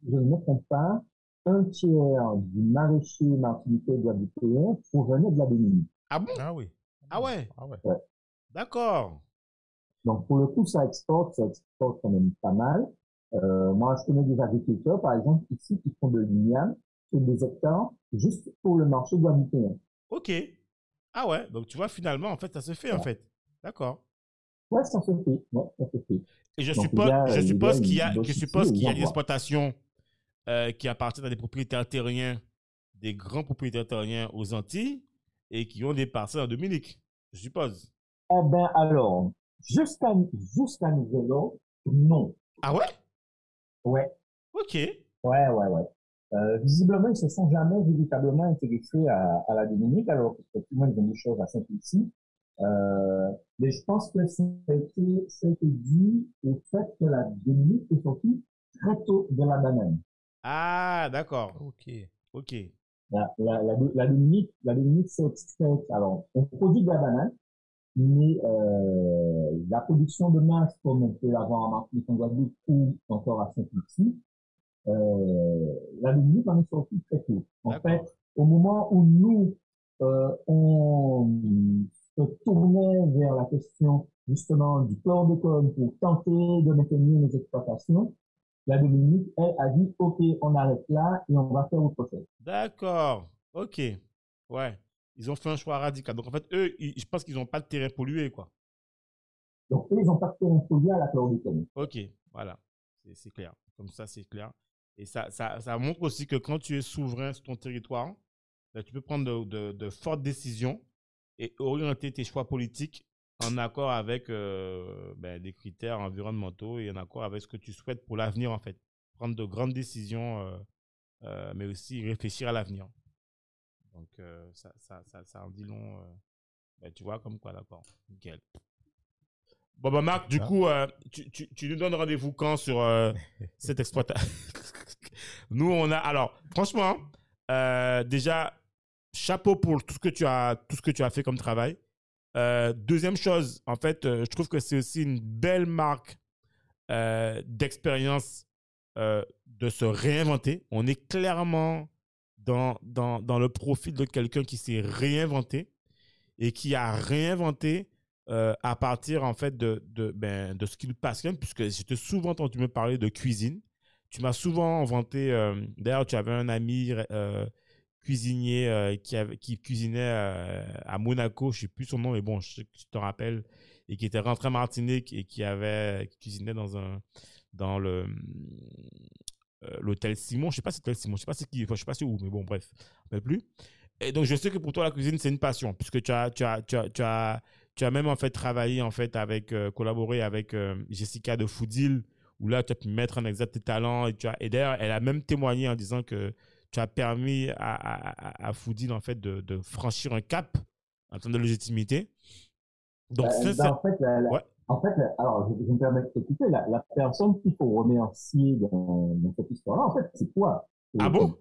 je 0.08 0.16
ne 0.16 0.22
me 0.22 0.42
trompe 0.42 0.66
pas, 0.68 1.02
un 1.46 1.64
tiers 1.66 2.36
du 2.36 2.62
maraîcher 2.62 3.26
martiniquais 3.26 3.98
guadeloupéen 3.98 4.78
provenait 4.92 5.32
de 5.32 5.38
la 5.38 5.46
Bénin. 5.46 5.84
Ah 6.10 6.20
bon? 6.20 6.32
Ah 6.40 6.54
oui. 6.54 6.70
Ah 7.10 7.22
ouais? 7.22 7.50
Ah 7.58 7.66
ouais. 7.66 7.78
ouais. 7.84 7.98
D'accord. 8.52 9.22
Donc 10.06 10.26
pour 10.28 10.38
le 10.38 10.48
coup, 10.48 10.66
ça 10.66 10.86
exporte, 10.86 11.36
ça 11.36 11.46
exporte 11.46 12.00
quand 12.02 12.10
même 12.10 12.32
pas 12.42 12.52
mal. 12.52 12.88
Euh, 13.34 13.74
moi, 13.74 13.96
je 13.96 14.06
connais 14.06 14.24
des 14.24 14.42
agriculteurs, 14.42 15.00
par 15.02 15.14
exemple, 15.14 15.46
ici, 15.52 15.80
qui 15.82 15.94
font 16.00 16.10
de 16.10 16.20
l'igname 16.20 16.76
sur 17.10 17.22
des 17.22 17.44
hectares 17.46 17.92
juste 18.14 18.52
pour 18.62 18.78
le 18.78 18.86
marché 18.86 19.18
guadeloupéen. 19.18 19.78
Ok. 20.10 20.32
Ah 21.14 21.28
ouais, 21.28 21.50
donc 21.50 21.68
tu 21.68 21.78
vois, 21.78 21.88
finalement, 21.88 22.30
en 22.30 22.38
fait, 22.38 22.54
ça 22.54 22.62
se 22.62 22.74
fait, 22.74 22.92
en 22.92 23.02
fait. 23.02 23.26
D'accord. 23.64 24.04
Ouais, 24.72 24.84
ça 24.84 25.02
se 25.02 25.12
fait. 25.12 25.44
Ouais, 25.52 25.66
ça 25.78 25.86
se 25.92 25.98
fait. 26.08 26.22
Et 26.58 26.64
je 26.64 26.74
suppose, 26.74 27.12
je 27.28 27.42
suppose 27.42 27.82
qu'il 27.82 27.96
y 27.96 28.02
a, 28.02 28.14
je 28.22 28.34
suppose 28.34 28.72
qu'il 28.72 28.84
y 28.84 28.88
a 28.88 28.94
des 28.94 29.02
exploitations 29.02 29.74
euh, 30.50 30.72
qui 30.72 30.88
appartiennent 30.88 31.28
à 31.28 31.30
des 31.30 31.36
propriétaires 31.36 31.88
terriens, 31.88 32.42
des 32.96 33.14
grands 33.14 33.44
propriétaires 33.44 33.88
terriens 33.88 34.30
aux 34.34 34.54
Antilles 34.54 35.04
et 35.50 35.68
qui 35.68 35.84
ont 35.84 35.94
des 35.94 36.06
parcelles 36.06 36.42
en 36.42 36.48
Dominique, 36.48 37.00
je 37.34 37.40
suppose. 37.40 37.92
Eh 38.32 38.50
ben 38.50 38.70
alors, 38.76 39.32
jusqu'à 39.64 40.14
jusqu'à 40.56 40.90
nouvel 40.92 41.28
non. 41.86 42.36
Ah 42.62 42.74
ouais? 42.74 42.86
Ouais. 43.84 44.12
Ok. 44.54 44.76
Ouais, 44.76 45.48
ouais, 45.50 45.68
ouais. 45.68 45.88
Euh, 46.34 46.58
visiblement, 46.60 47.10
ils 47.10 47.18
se 47.18 47.28
sont 47.28 47.50
jamais 47.52 47.82
véritablement 47.84 48.46
intéressés 48.46 49.06
à, 49.08 49.44
à 49.50 49.54
la 49.54 49.66
Dominique, 49.66 50.08
alors 50.10 50.38
qu'effectivement, 50.38 50.86
ils 50.86 50.98
ont 51.00 51.08
des 51.08 51.16
choses 51.18 51.42
à 51.42 51.46
ici. 51.76 52.10
Euh, 52.62 53.32
mais 53.60 53.72
je 53.72 53.84
pense 53.86 54.12
que 54.12 54.26
ça 54.28 54.44
a 54.70 54.74
été, 54.74 55.26
ça 55.30 55.48
a 55.48 55.52
été 55.52 55.66
dû 55.66 56.28
au 56.46 56.60
fait 56.70 56.86
que 57.00 57.06
la 57.06 57.24
Dominique 57.46 57.92
est 57.92 58.02
sortie 58.02 58.44
très 58.80 58.96
tôt 59.06 59.28
de 59.32 59.44
la 59.44 59.58
banane. 59.58 60.00
Ah, 60.44 61.10
d'accord. 61.12 61.54
Ok. 61.60 61.92
Ok. 62.34 62.56
La, 63.12 63.34
la, 63.38 63.62
la, 63.64 63.74
la 63.96 64.08
Dominique, 64.08 64.52
la 64.64 64.74
Dominique 64.76 65.10
s'est 65.10 65.26
extraite. 65.26 65.82
Alors, 65.90 66.26
on 66.34 66.44
produit 66.44 66.82
de 66.84 66.88
la 66.88 66.98
banane, 66.98 67.32
mais 67.96 68.40
euh, 68.44 69.58
la 69.70 69.82
production 69.82 70.30
de 70.30 70.40
masse, 70.40 70.74
comme 70.84 71.04
on 71.04 71.10
peut 71.10 71.30
l'avoir 71.30 71.62
en 71.62 71.70
Martinique, 71.72 72.10
en 72.10 72.16
Guadeloupe 72.16 72.54
ou 72.68 72.96
encore 73.10 73.42
à 73.42 73.52
Saint-Lucie, 73.54 74.16
euh, 74.88 75.74
la 76.02 76.14
Dominique 76.14 76.48
en 76.48 76.60
est 76.62 76.70
sortie 76.70 77.02
très 77.10 77.20
tôt. 77.24 77.44
En 77.64 77.72
fait, 77.72 78.02
au 78.36 78.46
moment 78.46 78.88
où 78.94 79.04
nous, 79.06 79.56
euh, 80.02 80.30
on 80.48 81.30
se 82.18 82.24
tournait 82.46 83.06
vers 83.18 83.36
la 83.36 83.46
question 83.46 84.08
justement 84.28 84.82
du 84.82 85.00
chlordécone 85.02 85.74
pour 85.74 85.94
tenter 86.00 86.32
de 86.32 86.74
maintenir 86.74 87.20
nos 87.20 87.30
exploitations, 87.30 88.14
la 88.68 88.78
Dominique, 88.78 89.28
elle, 89.38 89.56
a 89.58 89.70
dit, 89.70 89.94
OK, 89.98 90.18
on 90.42 90.56
arrête 90.56 90.86
là 90.90 91.24
et 91.28 91.36
on 91.36 91.52
va 91.52 91.68
faire 91.70 91.82
autre 91.82 92.08
chose. 92.10 92.26
D'accord. 92.40 93.28
OK. 93.54 93.82
Ouais. 94.50 94.80
Ils 95.16 95.30
ont 95.30 95.36
fait 95.36 95.50
un 95.50 95.56
choix 95.56 95.80
radical. 95.80 96.16
Donc, 96.16 96.28
en 96.28 96.32
fait, 96.32 96.46
eux, 96.54 96.76
je 96.80 97.06
pense 97.06 97.24
qu'ils 97.24 97.36
n'ont 97.36 97.46
pas 97.46 97.60
de 97.60 97.66
terrain 97.66 97.90
pollué, 97.90 98.30
quoi. 98.30 98.50
Donc, 99.70 99.88
eux, 99.92 99.98
ils 100.00 100.06
n'ont 100.06 100.18
pas 100.18 100.30
de 100.30 100.46
terrain 100.46 100.60
pollué 100.70 100.92
à 100.92 101.00
la 101.00 101.08
chlordécone. 101.08 101.66
OK. 101.76 101.98
Voilà. 102.32 102.58
C'est 103.14 103.32
clair. 103.32 103.54
Comme 103.76 103.90
ça, 103.90 104.06
c'est 104.06 104.24
clair. 104.26 104.52
Et 104.98 105.06
ça, 105.06 105.30
ça, 105.32 105.60
ça, 105.60 105.78
montre 105.78 106.04
aussi 106.04 106.28
que 106.28 106.36
quand 106.36 106.60
tu 106.60 106.78
es 106.78 106.82
souverain 106.82 107.34
sur 107.34 107.44
ton 107.44 107.56
territoire, 107.56 108.14
ben, 108.74 108.84
tu 108.84 108.94
peux 108.94 109.02
prendre 109.02 109.46
de, 109.46 109.72
de, 109.72 109.90
fortes 109.90 110.22
décisions 110.22 110.80
et 111.40 111.54
orienter 111.60 112.12
tes 112.12 112.24
choix 112.24 112.48
politiques 112.48 113.06
en 113.44 113.58
accord 113.58 113.92
avec 113.92 114.30
euh, 114.30 115.14
ben, 115.18 115.42
des 115.42 115.54
critères 115.54 116.00
environnementaux 116.00 116.80
et 116.80 116.90
en 116.92 116.96
accord 116.96 117.24
avec 117.24 117.42
ce 117.42 117.48
que 117.48 117.58
tu 117.58 117.74
souhaites 117.74 118.06
pour 118.06 118.18
l'avenir, 118.18 118.52
en 118.52 118.60
fait. 118.60 118.78
Prendre 119.16 119.36
de 119.36 119.44
grandes 119.44 119.74
décisions, 119.74 120.42
euh, 120.42 120.58
euh, 121.24 121.54
mais 121.56 121.66
aussi 121.66 122.04
réfléchir 122.04 122.50
à 122.50 122.52
l'avenir. 122.52 122.88
Donc, 123.94 124.10
ça, 124.54 124.72
ça, 124.78 125.02
ça, 125.06 125.24
ça, 125.26 125.46
en 125.46 125.50
dit 125.50 125.66
long. 125.66 126.02
Ben, 126.80 126.92
tu 126.94 127.04
vois, 127.04 127.20
comme 127.20 127.38
quoi, 127.40 127.52
d'accord. 127.52 127.84
Nickel. 128.10 128.40
Bon, 129.78 129.92
bah, 129.92 130.02
Marc, 130.02 130.30
du 130.30 130.40
coup, 130.40 130.66
tu, 131.12 131.30
tu, 131.30 131.50
tu, 131.54 131.68
nous 131.68 131.76
donnes 131.76 131.96
rendez-vous 131.96 132.32
quand 132.32 132.56
sur 132.56 132.82
cette 133.58 133.80
exploitation 133.80 134.28
Nous, 135.50 135.70
on 135.70 135.92
a. 135.92 135.98
Alors, 135.98 136.34
franchement, 136.52 136.98
déjà, 138.06 138.54
chapeau 139.14 139.56
pour 139.56 139.84
tout 139.84 139.94
ce 139.94 140.00
que 140.00 140.10
tu 140.10 140.26
as, 140.26 140.56
tout 140.68 140.76
ce 140.76 140.82
que 140.82 140.92
tu 140.92 141.04
as 141.04 141.10
fait 141.10 141.24
comme 141.24 141.38
travail. 141.38 141.78
Euh, 142.38 142.74
deuxième 142.74 143.18
chose, 143.18 143.62
en 143.66 143.76
fait, 143.76 144.06
euh, 144.06 144.22
je 144.22 144.30
trouve 144.30 144.48
que 144.48 144.60
c'est 144.60 144.78
aussi 144.78 145.04
une 145.04 145.20
belle 145.20 145.66
marque 145.66 146.18
euh, 146.90 147.42
d'expérience 147.46 148.46
de 148.98 149.70
se 149.70 149.86
réinventer. 149.86 150.66
On 150.70 150.86
est 150.86 151.08
clairement 151.08 151.90
dans, 152.38 152.78
dans, 152.82 153.22
dans 153.22 153.40
le 153.40 153.48
profil 153.48 153.94
de 153.94 154.04
quelqu'un 154.04 154.44
qui 154.44 154.58
s'est 154.58 154.82
réinventé 154.82 155.72
et 156.40 156.52
qui 156.52 156.76
a 156.76 156.92
réinventé 156.92 157.88
à 158.28 158.76
partir 158.76 159.24
en 159.24 159.34
fait 159.34 159.56
de, 159.56 159.82
de, 159.88 160.12
ben, 160.12 160.56
de 160.56 160.66
ce 160.66 160.76
qu'il 160.76 160.94
passionne, 160.94 161.38
puisque 161.38 161.70
j'ai 161.70 161.96
souvent 161.96 162.32
entendu 162.32 162.58
me 162.58 162.68
parler 162.68 162.98
de 162.98 163.08
cuisine. 163.08 163.62
Tu 164.10 164.22
m'as 164.22 164.34
souvent 164.34 164.82
inventé, 164.82 165.32
d'ailleurs 165.78 166.06
tu 166.06 166.18
avais 166.18 166.34
un 166.34 166.50
ami 166.50 166.92
cuisinier 168.02 168.68
euh, 168.68 168.96
qui, 168.96 169.60
cuisinait 169.60 170.00
euh, 170.00 170.66
à 170.86 170.98
Monaco, 170.98 171.52
je 171.52 171.62
sais 171.62 171.68
plus 171.68 171.86
son 171.86 172.00
nom, 172.00 172.14
mais 172.14 172.22
bon, 172.22 172.40
je, 172.40 172.62
te 172.92 172.98
rappelle, 172.98 173.44
et 173.88 173.96
qui 173.96 174.06
était 174.06 174.20
rentré 174.20 174.48
à 174.48 174.52
Martinique 174.52 175.14
et 175.14 175.24
qui 175.24 175.44
avait 175.44 176.10
cuisinait 176.20 176.54
dans 176.54 176.78
un 176.78 177.02
dans 177.54 177.80
le 177.80 178.06
euh, 179.64 179.78
l'hôtel 179.82 180.16
Simon, 180.16 180.50
je 180.50 180.58
sais 180.58 180.62
pas 180.62 180.72
si 180.72 180.82
c'est 180.84 180.94
Simon, 180.94 181.16
je 181.16 181.22
sais 181.22 181.26
pas 181.26 181.34
c'est 181.34 181.50
qui, 181.50 181.66
je 181.70 181.76
sais 181.76 181.86
pas 181.86 181.94
où, 182.04 182.18
mais 182.22 182.30
bon, 182.30 182.44
bref, 182.44 182.68
je 183.12 183.16
ne 183.16 183.22
plus. 183.22 183.42
Et 184.00 184.12
donc 184.12 184.26
je 184.26 184.36
sais 184.36 184.50
que 184.50 184.58
pour 184.58 184.74
toi 184.74 184.84
la 184.86 184.92
cuisine 184.92 185.20
c'est 185.20 185.30
une 185.30 185.38
passion 185.38 185.76
puisque 185.76 186.02
tu 186.02 186.12
as 186.12 186.32
tu 186.32 186.44
as 186.44 186.64
tu 186.64 186.76
as 186.76 187.42
tu 187.76 187.84
as 187.84 187.92
même 187.92 188.08
en 188.08 188.16
fait 188.16 188.32
travaillé 188.32 188.82
en 188.82 188.90
fait 188.90 189.16
avec 189.16 189.54
collaboré 189.76 190.24
avec 190.24 190.56
Jessica 190.90 191.38
de 191.38 191.46
Foodil 191.46 192.02
où 192.40 192.48
là 192.48 192.64
tu 192.64 192.72
as 192.72 192.76
pu 192.76 192.88
mettre 192.88 193.20
en 193.20 193.26
exact 193.26 193.52
tes 193.52 193.60
talents 193.60 194.08
et 194.08 194.50
d'ailleurs 194.50 194.78
elle 194.80 194.90
a 194.90 195.00
même 195.00 195.22
témoigné 195.22 195.70
en 195.70 195.76
disant 195.76 196.02
que 196.02 196.34
tu 196.72 196.80
as 196.80 196.88
permis 196.88 197.50
à, 197.58 197.76
à, 197.76 198.48
à 198.48 198.54
Foodil, 198.54 198.92
en 198.92 199.00
fait, 199.00 199.20
de, 199.20 199.42
de, 199.42 199.60
franchir 199.60 200.14
un 200.14 200.22
cap 200.22 200.58
en 201.12 201.20
termes 201.20 201.34
de 201.34 201.40
légitimité. 201.40 202.10
Donc, 203.10 203.28
euh, 203.28 203.54
ben, 203.58 203.72
en, 203.72 203.82
fait, 203.82 203.98
en 204.68 204.82
fait, 204.82 204.94
alors, 205.18 205.50
je, 205.50 205.72
me 205.72 205.78
permets 205.78 206.02
de 206.02 206.08
t'écouter, 206.08 206.46
la, 206.50 206.66
la, 206.70 206.86
personne 206.96 207.40
qu'il 207.42 207.54
faut 207.56 207.70
remercier 207.70 208.56
dans, 208.56 209.16
dans 209.16 209.34
cette 209.36 209.52
histoire-là, 209.52 209.86
en 209.86 209.94
fait, 209.94 210.10
c'est 210.14 210.34
toi. 210.34 210.68
Ah 210.98 211.10
bon? 211.10 211.36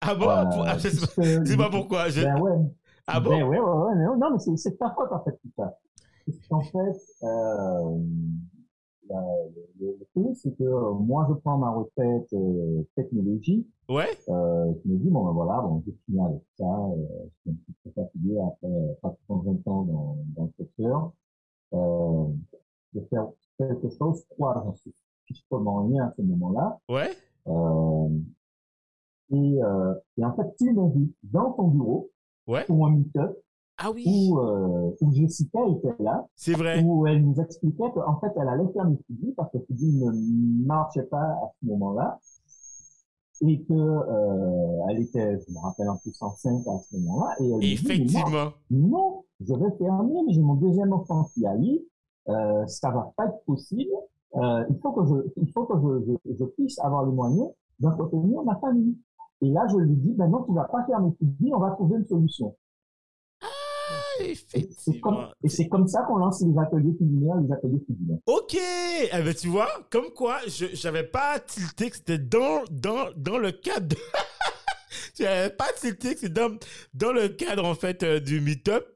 Ah 0.00 0.14
bon? 0.14 0.28
Euh, 0.28 0.64
ah, 0.66 0.78
C'est 0.78 1.56
pas 1.56 1.68
pourquoi. 1.70 2.08
Je... 2.08 2.22
Ben 2.22 2.40
ouais. 2.40 2.56
Ah 3.06 3.20
bon? 3.20 3.30
Ben 3.30 3.42
ouais, 3.42 3.58
ouais, 3.58 3.68
ouais, 3.68 4.16
non, 4.16 4.30
mais 4.32 4.56
c'est 4.56 4.78
ta 4.78 4.90
faute, 4.94 5.12
en 5.12 5.22
fait, 5.24 5.32
tout 5.42 5.50
ça. 5.56 5.78
En 6.50 6.60
fait, 6.60 7.24
euh, 7.24 7.98
le, 9.80 9.98
le, 10.16 10.34
c'est 10.34 10.56
que 10.56 10.64
euh, 10.64 10.92
moi, 10.92 11.26
je 11.28 11.34
prends 11.34 11.58
ma 11.58 11.70
retraite 11.70 12.32
euh, 12.32 12.82
technologie. 12.96 13.66
Ouais. 13.88 14.06
Euh, 14.28 14.72
je 14.84 14.90
me 14.90 14.98
dis, 14.98 15.08
bon, 15.08 15.24
ben 15.24 15.32
voilà, 15.32 15.60
bon, 15.62 15.82
j'ai 15.86 15.92
fini 16.06 16.20
avec 16.20 16.42
ça. 16.56 16.64
Euh, 16.64 16.96
je 17.24 17.40
suis 17.40 17.50
un 17.50 17.54
petit 17.54 17.74
peu 17.84 17.90
fatigué 17.90 18.38
après 18.40 18.96
pratiquement 19.02 19.38
20 19.38 19.68
ans 19.68 19.82
dans, 19.82 20.16
dans 20.36 20.44
le 20.44 20.52
secteur. 20.56 21.12
Euh, 21.72 22.26
de 22.94 23.00
faire 23.08 23.28
quelque 23.58 23.88
chose, 23.90 24.24
quoi, 24.36 24.60
j'en 24.64 24.74
suis 24.74 24.92
justement 25.26 25.86
rien 25.86 26.06
à 26.06 26.14
ce 26.16 26.22
moment-là. 26.22 26.78
Ouais. 26.88 27.10
Euh, 27.46 28.08
et, 29.30 29.62
euh, 29.62 29.94
et 30.18 30.24
en 30.24 30.34
fait, 30.34 30.54
tu 30.58 30.72
m'invites 30.72 31.16
dans 31.22 31.52
ton 31.52 31.68
bureau 31.68 32.10
ouais. 32.48 32.64
pour 32.64 32.86
un 32.86 32.90
meet-up 32.90 33.38
ah 33.82 33.90
oui. 33.92 34.04
Où, 34.06 34.38
euh, 34.38 34.90
où 35.00 35.12
Jessica 35.12 35.58
était 35.68 36.02
là. 36.02 36.26
C'est 36.36 36.52
vrai. 36.52 36.82
Où 36.84 37.06
elle 37.06 37.24
nous 37.24 37.40
expliquait 37.40 37.90
qu'en 37.94 38.20
fait, 38.20 38.30
elle 38.36 38.48
allait 38.48 38.70
faire 38.74 38.84
une 38.84 38.98
Fuji 39.06 39.32
parce 39.34 39.50
que 39.52 39.58
Fuji 39.60 39.94
ne 39.94 40.66
marchait 40.66 41.04
pas 41.04 41.22
à 41.22 41.50
ce 41.58 41.66
moment-là. 41.66 42.18
Et 43.40 43.62
que, 43.62 43.72
euh, 43.72 44.86
elle 44.90 45.00
était, 45.00 45.40
je 45.40 45.54
me 45.54 45.58
rappelle, 45.60 45.88
en 45.88 45.96
plus 45.96 46.14
enceinte 46.20 46.68
à 46.68 46.78
ce 46.78 46.96
moment-là. 46.98 47.34
Et 47.40 47.50
elle 47.50 47.64
Effectivement. 47.64 48.52
Dit, 48.70 48.76
non, 48.76 49.24
je 49.40 49.54
vais 49.54 49.70
fermer, 49.78 50.20
mais 50.26 50.34
j'ai 50.34 50.42
mon 50.42 50.56
deuxième 50.56 50.92
enfant 50.92 51.24
qui 51.32 51.46
arrive. 51.46 51.80
Euh, 52.28 52.66
ça 52.66 52.90
va 52.90 53.14
pas 53.16 53.28
être 53.28 53.42
possible. 53.46 53.90
Euh, 54.36 54.64
il 54.68 54.78
faut 54.82 54.92
que 54.92 55.06
je, 55.06 55.14
il 55.40 55.50
faut 55.52 55.64
que 55.64 55.74
je, 55.80 56.12
je, 56.12 56.34
je 56.38 56.44
puisse 56.44 56.78
avoir 56.80 57.06
les 57.06 57.12
moyens 57.12 57.48
d'entretenir 57.78 58.42
ma 58.42 58.56
famille. 58.56 58.98
Et 59.40 59.48
là, 59.48 59.66
je 59.70 59.78
lui 59.78 59.96
dis, 59.96 60.12
ben 60.12 60.28
non, 60.28 60.44
tu 60.44 60.52
vas 60.52 60.64
pas 60.64 60.84
faire 60.84 61.00
mes 61.00 61.12
Fuji, 61.12 61.50
on 61.54 61.60
va 61.60 61.70
trouver 61.70 61.96
une 61.96 62.06
solution. 62.06 62.54
Et 64.20 65.48
c'est 65.48 65.68
comme 65.68 65.86
ça 65.86 66.02
qu'on 66.02 66.16
lance 66.16 66.42
les 66.42 66.58
ateliers 66.58 66.96
culinaires, 66.96 67.36
les 67.36 67.52
ateliers 67.52 67.82
culinaires. 67.84 68.18
Ok, 68.26 68.54
eh 68.54 69.22
ben, 69.22 69.34
tu 69.34 69.48
vois, 69.48 69.68
comme 69.90 70.10
quoi, 70.10 70.38
je 70.46 70.66
n'avais 70.84 71.04
pas 71.04 71.38
tilté 71.40 71.90
que 71.90 71.96
c'était 71.96 72.18
dans, 72.18 72.62
dans, 72.70 73.08
dans 73.16 73.38
le 73.38 73.52
cadre. 73.52 73.96
Je 75.16 75.24
n'avais 75.24 75.50
pas 75.50 75.72
tilté 75.78 76.14
que 76.14 76.20
c'était 76.20 76.40
dans, 76.40 76.56
dans 76.94 77.12
le 77.12 77.28
cadre, 77.28 77.64
en 77.64 77.74
fait, 77.74 78.02
euh, 78.02 78.20
du 78.20 78.40
meet-up 78.40 78.86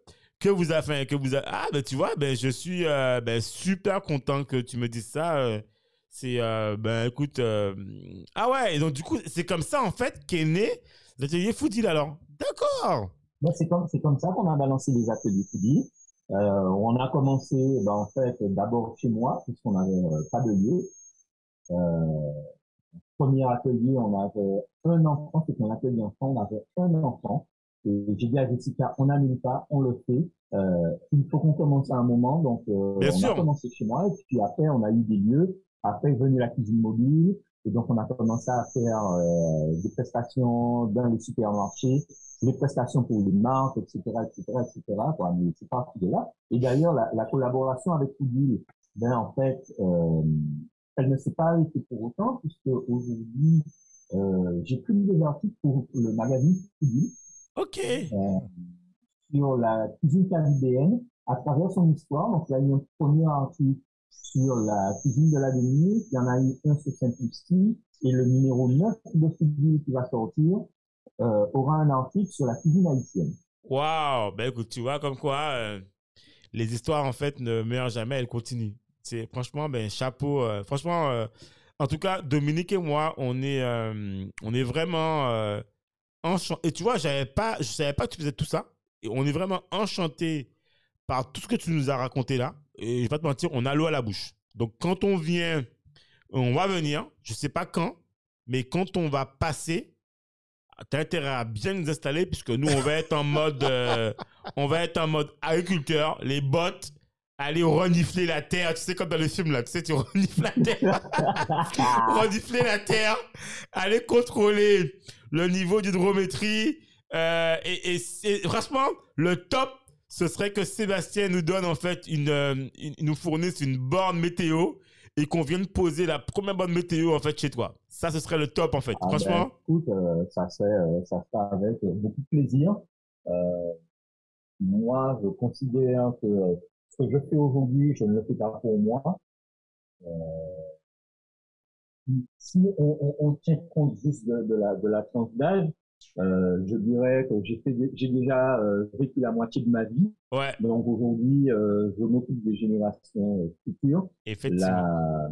que 0.40 0.48
vous 0.48 0.72
avez 0.72 1.06
que 1.06 1.14
vous 1.14 1.34
avez, 1.34 1.46
ah 1.46 1.68
ben 1.72 1.82
tu 1.82 1.94
vois 1.94 2.14
ben 2.16 2.36
je 2.36 2.48
suis 2.48 2.84
euh, 2.84 3.20
ben, 3.22 3.40
super 3.40 4.02
content 4.02 4.44
que 4.44 4.60
tu 4.60 4.76
me 4.76 4.88
dises 4.88 5.06
ça 5.06 5.36
euh, 5.38 5.62
c'est 6.10 6.36
ben 6.78 7.06
écoute 7.06 7.40
ah 8.34 8.50
ouais 8.50 8.76
et 8.76 8.78
donc 8.78 8.92
du 8.92 9.02
coup 9.02 9.18
c'est 9.26 9.46
comme 9.46 9.62
ça 9.62 9.82
en 9.82 9.90
fait 9.90 10.20
qu'est 10.26 10.44
né 10.44 10.68
l'atelier 11.18 11.52
Foodil 11.54 11.86
alors 11.86 12.18
d'accord 12.28 13.10
c'est 13.54 13.68
comme, 13.68 13.86
c'est 13.88 14.00
comme 14.00 14.18
ça 14.18 14.32
qu'on 14.32 14.48
a 14.48 14.56
balancé 14.56 14.92
les 14.92 15.10
ateliers 15.10 15.44
Foodie. 15.50 15.90
Euh, 16.30 16.68
on 16.68 16.96
a 16.96 17.08
commencé, 17.10 17.80
ben, 17.84 17.92
en 17.92 18.06
fait, 18.06 18.36
d'abord 18.40 18.96
chez 18.96 19.08
moi, 19.08 19.42
puisqu'on 19.44 19.72
n'avait 19.72 19.92
euh, 19.92 20.22
pas 20.32 20.40
de 20.40 20.52
lieu. 20.52 20.82
Euh, 21.70 22.32
premier 23.18 23.44
atelier, 23.44 23.96
on 23.96 24.18
avait 24.18 24.64
un 24.84 25.04
enfant, 25.06 25.44
c'était 25.46 25.62
un 25.62 25.70
atelier 25.70 26.02
enfant, 26.02 26.34
on 26.34 26.40
avait 26.40 26.64
un 26.76 26.94
enfant. 27.02 27.46
Et 27.86 28.14
j'ai 28.16 28.28
dit 28.28 28.38
à 28.38 28.48
Jessica, 28.48 28.94
on 28.98 29.06
n'annule 29.06 29.38
pas, 29.40 29.66
on 29.70 29.80
le 29.80 30.02
fait. 30.06 30.26
Euh, 30.54 30.96
il 31.12 31.24
faut 31.28 31.38
qu'on 31.38 31.52
commence 31.52 31.90
à 31.90 31.96
un 31.96 32.02
moment, 32.02 32.38
donc 32.38 32.62
euh, 32.68 33.00
on 33.00 33.24
a 33.24 33.34
commencé 33.34 33.68
chez 33.70 33.84
moi, 33.84 34.06
et 34.06 34.24
puis 34.26 34.40
après 34.40 34.68
on 34.68 34.82
a 34.84 34.90
eu 34.90 35.02
des 35.02 35.16
lieux. 35.16 35.60
Après 35.82 36.10
est 36.10 36.14
venue 36.14 36.38
la 36.38 36.48
cuisine 36.48 36.80
mobile, 36.80 37.36
et 37.66 37.70
donc 37.70 37.86
on 37.90 37.98
a 37.98 38.04
commencé 38.04 38.50
à 38.50 38.64
faire 38.72 39.04
euh, 39.04 39.74
des 39.82 39.90
prestations 39.90 40.86
dans 40.86 41.06
les 41.06 41.18
supermarchés, 41.18 42.06
les 42.44 42.52
prestations 42.52 43.02
pour 43.02 43.20
les 43.20 43.32
marques, 43.32 43.78
etc., 43.78 44.00
etc., 44.00 44.42
etc., 44.62 44.82
quoi, 45.16 45.34
mais 45.38 45.52
c'est 45.58 45.68
parti 45.68 45.98
de 45.98 46.10
là. 46.10 46.32
Et 46.50 46.58
d'ailleurs, 46.58 46.92
la, 46.92 47.10
la, 47.14 47.24
collaboration 47.26 47.92
avec 47.92 48.10
Foodil, 48.16 48.62
ben, 48.96 49.12
en 49.12 49.32
fait, 49.32 49.60
euh, 49.80 50.22
elle 50.96 51.10
ne 51.10 51.16
s'est 51.16 51.32
pas 51.32 51.50
arrêtée 51.50 51.80
pour 51.88 52.02
autant, 52.02 52.36
puisque 52.36 52.66
aujourd'hui, 52.66 53.62
euh, 54.14 54.60
j'ai 54.64 54.78
publié 54.78 55.14
des 55.14 55.22
articles 55.22 55.54
pour 55.62 55.86
le 55.94 56.12
magazine 56.12 56.56
Foodil. 56.78 57.10
Ok. 57.56 57.80
Euh, 58.12 58.38
sur 59.32 59.56
la 59.56 59.88
cuisine 59.98 60.28
caribéenne 60.28 61.00
à 61.26 61.36
travers 61.36 61.70
son 61.72 61.92
histoire. 61.92 62.30
Donc, 62.30 62.46
il 62.48 62.52
y 62.52 62.54
a 62.54 62.60
eu 62.60 62.72
un 62.72 62.82
premier 62.98 63.26
article 63.26 63.80
sur 64.10 64.56
la 64.56 64.94
cuisine 65.00 65.30
de 65.30 65.38
la 65.38 65.50
demi, 65.52 66.04
il 66.10 66.14
y 66.14 66.18
en 66.18 66.26
a 66.26 66.40
eu 66.40 66.54
un 66.64 66.74
sur 66.76 66.92
Saint-Lucie, 66.92 67.78
et 68.02 68.12
le 68.12 68.26
numéro 68.26 68.68
9 68.68 68.96
de 69.14 69.28
Fidil 69.30 69.82
qui 69.84 69.92
va 69.92 70.04
sortir 70.04 70.58
euh, 71.20 71.46
aura 71.52 71.76
un 71.76 71.90
article 71.90 72.30
sur 72.30 72.46
la 72.46 72.54
cuisine 72.56 72.86
haïtienne. 72.86 73.34
Waouh! 73.64 74.32
Ben 74.32 74.50
écoute, 74.50 74.68
tu 74.68 74.80
vois, 74.80 74.98
comme 74.98 75.16
quoi, 75.16 75.38
euh, 75.52 75.80
les 76.52 76.74
histoires, 76.74 77.04
en 77.04 77.12
fait, 77.12 77.40
ne 77.40 77.62
meurent 77.62 77.88
jamais, 77.88 78.16
elles 78.16 78.28
continuent. 78.28 78.74
C'est 79.02 79.26
franchement, 79.26 79.68
ben, 79.68 79.90
chapeau. 79.90 80.42
euh, 80.42 80.64
franchement, 80.64 81.26
en 81.78 81.86
tout 81.86 81.98
cas, 81.98 82.22
Dominique 82.22 82.72
et 82.72 82.78
moi, 82.78 83.14
on 83.16 83.42
est, 83.42 83.62
on 84.42 84.54
est 84.54 84.62
vraiment 84.62 85.60
enchantés. 86.22 86.68
Et 86.68 86.72
tu 86.72 86.82
vois, 86.82 86.96
j'avais 86.96 87.26
pas, 87.26 87.56
je 87.58 87.64
savais 87.64 87.92
pas 87.92 88.06
que 88.06 88.12
tu 88.14 88.18
faisais 88.18 88.32
tout 88.32 88.44
ça. 88.44 88.66
On 89.08 89.26
est 89.26 89.32
vraiment 89.32 89.62
enchantés 89.70 90.50
par 91.06 91.30
tout 91.32 91.40
ce 91.40 91.46
que 91.48 91.56
tu 91.56 91.70
nous 91.70 91.90
as 91.90 91.96
raconté 91.96 92.36
là. 92.38 92.54
Et 92.76 92.98
je 92.98 93.02
vais 93.02 93.08
pas 93.08 93.18
te 93.18 93.24
mentir, 93.26 93.50
on 93.52 93.66
a 93.66 93.74
l'eau 93.74 93.86
à 93.86 93.90
la 93.90 94.02
bouche. 94.02 94.32
Donc, 94.54 94.74
quand 94.80 95.04
on 95.04 95.16
vient, 95.16 95.64
on 96.30 96.54
va 96.54 96.66
venir, 96.66 97.06
je 97.22 97.34
sais 97.34 97.48
pas 97.48 97.66
quand, 97.66 97.96
mais 98.46 98.64
quand 98.64 98.96
on 98.96 99.08
va 99.08 99.26
passer, 99.26 99.93
t'as 100.90 101.00
intérêt 101.00 101.28
à 101.28 101.44
bien 101.44 101.74
nous 101.74 101.88
installer 101.90 102.26
puisque 102.26 102.50
nous, 102.50 102.68
on 102.68 102.80
va 102.80 102.92
être 102.94 103.12
en 103.12 103.24
mode, 103.24 103.62
euh, 103.64 104.12
on 104.56 104.66
va 104.66 104.82
être 104.84 104.98
en 104.98 105.06
mode 105.06 105.30
agriculteur, 105.42 106.18
les 106.22 106.40
bottes, 106.40 106.90
aller 107.38 107.62
renifler 107.62 108.26
la 108.26 108.42
terre, 108.42 108.74
tu 108.74 108.80
sais, 108.80 108.94
comme 108.94 109.08
dans 109.08 109.16
les 109.16 109.28
films 109.28 109.52
là, 109.52 109.62
tu 109.62 109.72
sais, 109.72 109.82
tu 109.82 109.92
renifles 109.92 110.42
la 110.42 110.50
terre, 110.52 111.00
renifler 112.08 112.62
la 112.62 112.78
terre, 112.78 113.16
aller 113.72 114.04
contrôler 114.04 114.94
le 115.30 115.48
niveau 115.48 115.80
d'hydrométrie, 115.80 116.78
euh, 117.14 117.56
et, 117.64 117.98
franchement, 118.46 118.86
le 119.16 119.36
top, 119.36 119.70
ce 120.08 120.28
serait 120.28 120.52
que 120.52 120.64
Sébastien 120.64 121.28
nous 121.28 121.42
donne 121.42 121.64
en 121.64 121.74
fait 121.74 122.06
une, 122.06 122.28
euh, 122.28 122.54
une- 122.78 122.94
nous 123.00 123.16
fournisse 123.16 123.60
une 123.60 123.76
borne 123.78 124.18
météo 124.20 124.74
et 125.16 125.26
qu'on 125.26 125.42
vienne 125.42 125.66
poser 125.66 126.06
la 126.06 126.18
première 126.18 126.56
borne 126.56 126.72
météo 126.72 127.14
en 127.14 127.18
fait 127.20 127.38
chez 127.38 127.50
toi. 127.50 127.74
Ça, 127.88 128.10
ce 128.10 128.18
serait 128.20 128.38
le 128.38 128.48
top 128.48 128.74
en 128.74 128.80
fait. 128.80 128.96
Ah 129.00 129.08
franchement. 129.08 129.44
ben, 129.46 129.50
écoute, 129.68 129.88
euh, 129.88 130.24
ça 130.30 130.48
se 130.48 130.62
fait, 130.62 130.70
euh, 130.70 131.04
ça 131.04 131.24
fait 131.30 131.38
avec 131.54 131.82
euh, 131.84 131.92
beaucoup 131.92 132.20
de 132.20 132.26
plaisir. 132.30 132.76
Euh, 133.28 133.72
moi, 134.60 135.18
je 135.22 135.28
considère 135.28 136.12
que 136.20 136.26
euh, 136.26 136.54
ce 136.90 136.96
que 137.04 137.10
je 137.10 137.18
fais 137.28 137.36
aujourd'hui, 137.36 137.94
je 137.96 138.04
ne 138.04 138.14
le 138.14 138.22
fais 138.24 138.34
pas 138.34 138.50
pour 138.60 138.78
moi. 138.78 139.02
Euh, 140.06 140.10
si 142.38 142.58
on, 142.78 142.98
on, 143.00 143.16
on 143.18 143.32
tient 143.36 143.56
compte 143.70 143.96
juste 143.98 144.26
de, 144.26 144.42
de 144.42 144.54
la, 144.54 144.74
de 144.74 144.88
la 144.88 145.02
tranche 145.02 145.30
d'âge, 145.34 145.68
euh, 146.18 146.62
je 146.66 146.76
dirais 146.76 147.26
que 147.28 147.34
j'ai 147.42 147.58
fait, 147.64 147.76
j'ai 147.94 148.08
déjà 148.08 148.58
euh, 148.60 148.86
vécu 148.98 149.20
la 149.20 149.32
moitié 149.32 149.62
de 149.62 149.70
ma 149.70 149.84
vie. 149.84 150.12
Ouais, 150.32 150.52
Donc 150.60 150.86
aujourd'hui, 150.86 151.50
euh, 151.50 151.90
je 151.98 152.04
m'occupe 152.04 152.42
des 152.44 152.54
générations 152.56 153.40
euh, 153.44 153.48
futures. 153.64 154.08
effectivement. 154.26 154.66
La, 154.66 155.30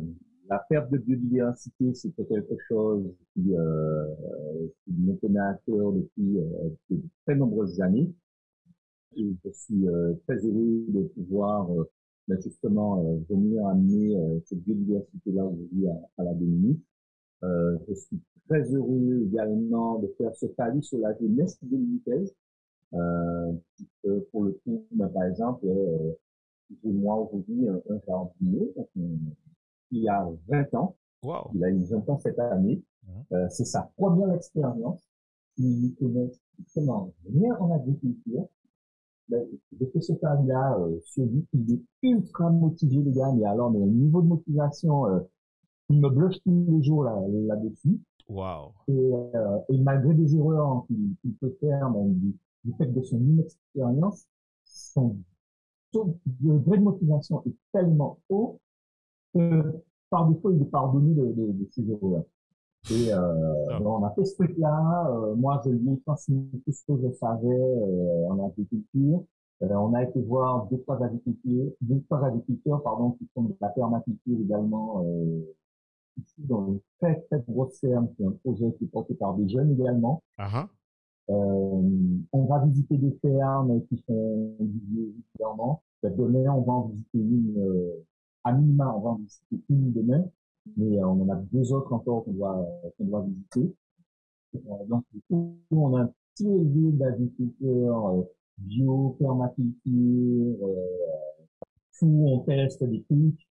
la 0.51 0.59
perte 0.69 0.91
de 0.91 0.99
biodiversité, 0.99 1.95
c'était 1.95 2.25
quelque 2.27 2.57
chose 2.69 3.05
qui, 3.35 3.55
euh, 3.55 4.07
qui 4.85 4.93
me 4.93 5.17
tenait 5.17 5.39
à 5.41 5.59
cœur 5.67 5.93
depuis 5.93 6.39
euh, 6.39 6.69
de 6.91 7.01
très 7.25 7.35
nombreuses 7.37 7.81
années. 7.81 8.13
Et 9.17 9.35
je 9.45 9.51
suis 9.51 9.89
euh, 9.89 10.15
très 10.27 10.37
heureux 10.39 10.85
de 10.89 11.03
pouvoir 11.15 11.71
euh, 11.73 11.85
ben, 12.29 12.39
justement 12.41 13.05
euh, 13.07 13.19
venir 13.29 13.67
amener 13.67 14.17
euh, 14.17 14.39
cette 14.47 14.63
biodiversité-là 14.65 15.45
aujourd'hui 15.45 15.87
à, 15.89 15.95
à 16.19 16.25
la 16.25 16.33
Béninie. 16.35 16.81
Euh, 17.45 17.79
je 17.89 17.95
suis 17.95 18.21
très 18.49 18.63
heureux 18.75 19.23
également 19.27 19.99
de 19.99 20.09
faire 20.19 20.35
ce 20.37 20.47
pari 20.47 20.83
sur 20.83 20.99
la 20.99 21.17
jeunesse 21.19 21.59
béninoise. 21.63 22.33
Euh, 22.95 23.53
puisque 23.77 24.21
pour 24.31 24.45
le 24.45 24.53
coup, 24.65 24.85
ben, 24.93 25.09
par 25.09 25.25
exemple, 25.25 25.65
euh, 25.67 26.13
j'ai 26.83 26.93
moi 26.93 27.17
aujourd'hui 27.17 27.69
un, 27.69 27.81
un 27.95 27.99
on- 28.97 29.19
il 29.91 30.03
y 30.03 30.09
a 30.09 30.27
20 30.49 30.75
ans, 30.75 30.97
il 31.55 31.65
a 31.65 31.71
eu 31.71 31.83
20 31.85 32.09
ans 32.09 32.19
cette 32.19 32.39
année. 32.39 32.83
Mhm. 33.07 33.25
Euh, 33.33 33.47
c'est 33.51 33.65
sa 33.65 33.91
première 33.97 34.33
expérience. 34.33 35.09
Il 35.59 35.83
ne 35.85 35.89
connaît 35.97 36.31
strictement 36.53 37.13
rien 37.31 37.55
en 37.59 37.71
agriculture. 37.73 38.47
Ben, 39.29 39.47
fait 39.87 40.01
ce 40.01 40.13
pari-là 40.15 40.79
euh, 40.79 40.99
sur 41.05 41.25
lui. 41.25 41.47
Il 41.55 41.75
est 41.75 41.83
ultra 42.03 42.51
motivé, 42.51 43.03
les 43.03 43.13
gars. 43.13 43.33
Mais 43.33 43.45
alors, 43.47 43.71
mais 43.71 43.79
au 43.79 43.87
niveau 43.87 44.21
de 44.23 44.27
motivation, 44.29 45.07
euh, 45.07 45.21
il 45.93 46.01
me 46.01 46.09
bluffe 46.09 46.37
tous 46.45 46.67
les 46.69 46.83
jours 46.83 47.05
là, 47.05 47.15
là-dessus. 47.51 47.99
Waouh. 48.29 48.71
Et, 48.89 48.93
euh, 49.15 49.59
et 49.69 49.79
malgré 49.79 50.15
des 50.15 50.37
erreurs 50.37 50.85
qu'il 50.87 51.15
qu'il 51.21 51.35
peut 51.35 51.55
faire, 51.61 51.91
même 51.91 52.15
du, 52.15 52.35
du 52.65 52.73
fait 52.79 52.87
de 52.87 53.03
son 53.03 53.19
inexpérience, 53.19 54.27
son 54.65 55.17
taux 55.93 56.17
de 56.41 56.53
vraie 56.67 56.79
motivation 56.81 57.43
est 57.47 57.55
tellement 57.73 58.19
haut 58.31 58.59
que 59.35 59.83
par 60.11 60.29
défaut, 60.29 60.51
il 60.53 60.63
est 60.63 60.67
pardonné 60.67 61.15
de, 61.15 61.25
de, 61.27 61.53
de 61.53 61.69
ces 61.71 61.83
erreurs. 61.91 62.25
Et 62.91 63.13
euh, 63.13 63.19
Ah. 63.71 63.81
on 63.85 64.05
a 64.05 64.11
fait 64.15 64.25
ce 64.25 64.35
truc-là. 64.35 65.09
euh, 65.11 65.35
moi, 65.37 65.61
je 65.65 65.71
lui 65.71 65.93
ai 65.93 66.01
transmis 66.07 66.49
tout 66.65 66.73
ce 66.73 66.85
que 66.87 66.95
je 67.03 67.13
savais 67.13 67.49
euh, 67.49 68.29
en 68.31 68.47
agriculture. 68.49 69.25
Euh, 69.63 69.75
on 69.75 69.95
a 69.95 70.03
été 70.03 70.21
voir 70.23 70.67
deux 70.71 70.79
trois 70.83 71.01
agriculteurs, 71.03 71.69
deux 71.81 72.01
trois 72.09 72.25
agriculteurs 72.25 72.83
pardon, 72.83 73.13
qui 73.13 73.27
font 73.35 73.43
de 73.45 73.55
la 73.61 73.69
permaculture 73.69 74.39
également 74.41 75.03
euh, 75.07 75.43
ici 76.19 76.43
dans 76.47 76.67
une 76.67 76.81
très 77.01 77.21
très 77.23 77.41
grosse 77.49 77.79
ferme, 77.81 78.09
c'est 78.17 78.25
un 78.25 78.33
projet 78.45 78.73
qui 78.79 78.85
est 78.85 78.89
porté 78.89 79.15
par 79.15 79.35
des 79.35 79.49
jeunes 79.49 79.73
également. 79.73 80.23
Ah 80.39 80.51
ah. 80.53 80.69
Euh, 81.31 81.83
on 82.33 82.45
va 82.47 82.65
visiter 82.65 82.97
des 82.99 83.17
fermes 83.23 83.81
qui 83.87 84.03
sont 84.07 84.57
du. 84.59 85.15
Ben, 86.03 86.15
Demain, 86.17 86.53
on 86.53 86.63
va 86.63 86.73
en 86.73 86.89
visiter 86.89 87.19
une, 87.19 87.55
euh, 87.59 88.05
à 88.45 88.53
minima, 88.53 88.93
on 88.97 89.01
va 89.01 89.11
en 89.11 89.17
visiter 89.17 89.57
une 89.71 89.93
demain, 89.93 90.25
mais 90.77 90.99
euh, 90.99 91.07
on 91.07 91.23
en 91.23 91.29
a 91.29 91.37
deux 91.37 91.73
autres 91.73 91.93
encore 91.93 92.25
qu'on 92.25 92.33
doit, 92.33 92.67
qu'on 92.99 93.05
doit 93.05 93.23
visiter. 93.23 93.73
Euh, 94.57 94.85
donc, 94.89 95.05
du 95.13 95.21
coup, 95.29 95.57
on 95.71 95.97
a 95.97 96.03
un 96.03 96.13
petit 96.35 96.49
réseau 96.49 96.91
d'agriculteurs 96.93 98.07
euh, 98.09 98.23
bio, 98.59 99.17
permaculture, 99.19 100.57
euh, 100.63 100.87
où 102.03 102.31
on 102.31 102.39
teste 102.41 102.83
des 102.85 103.03
trucs. 103.03 103.49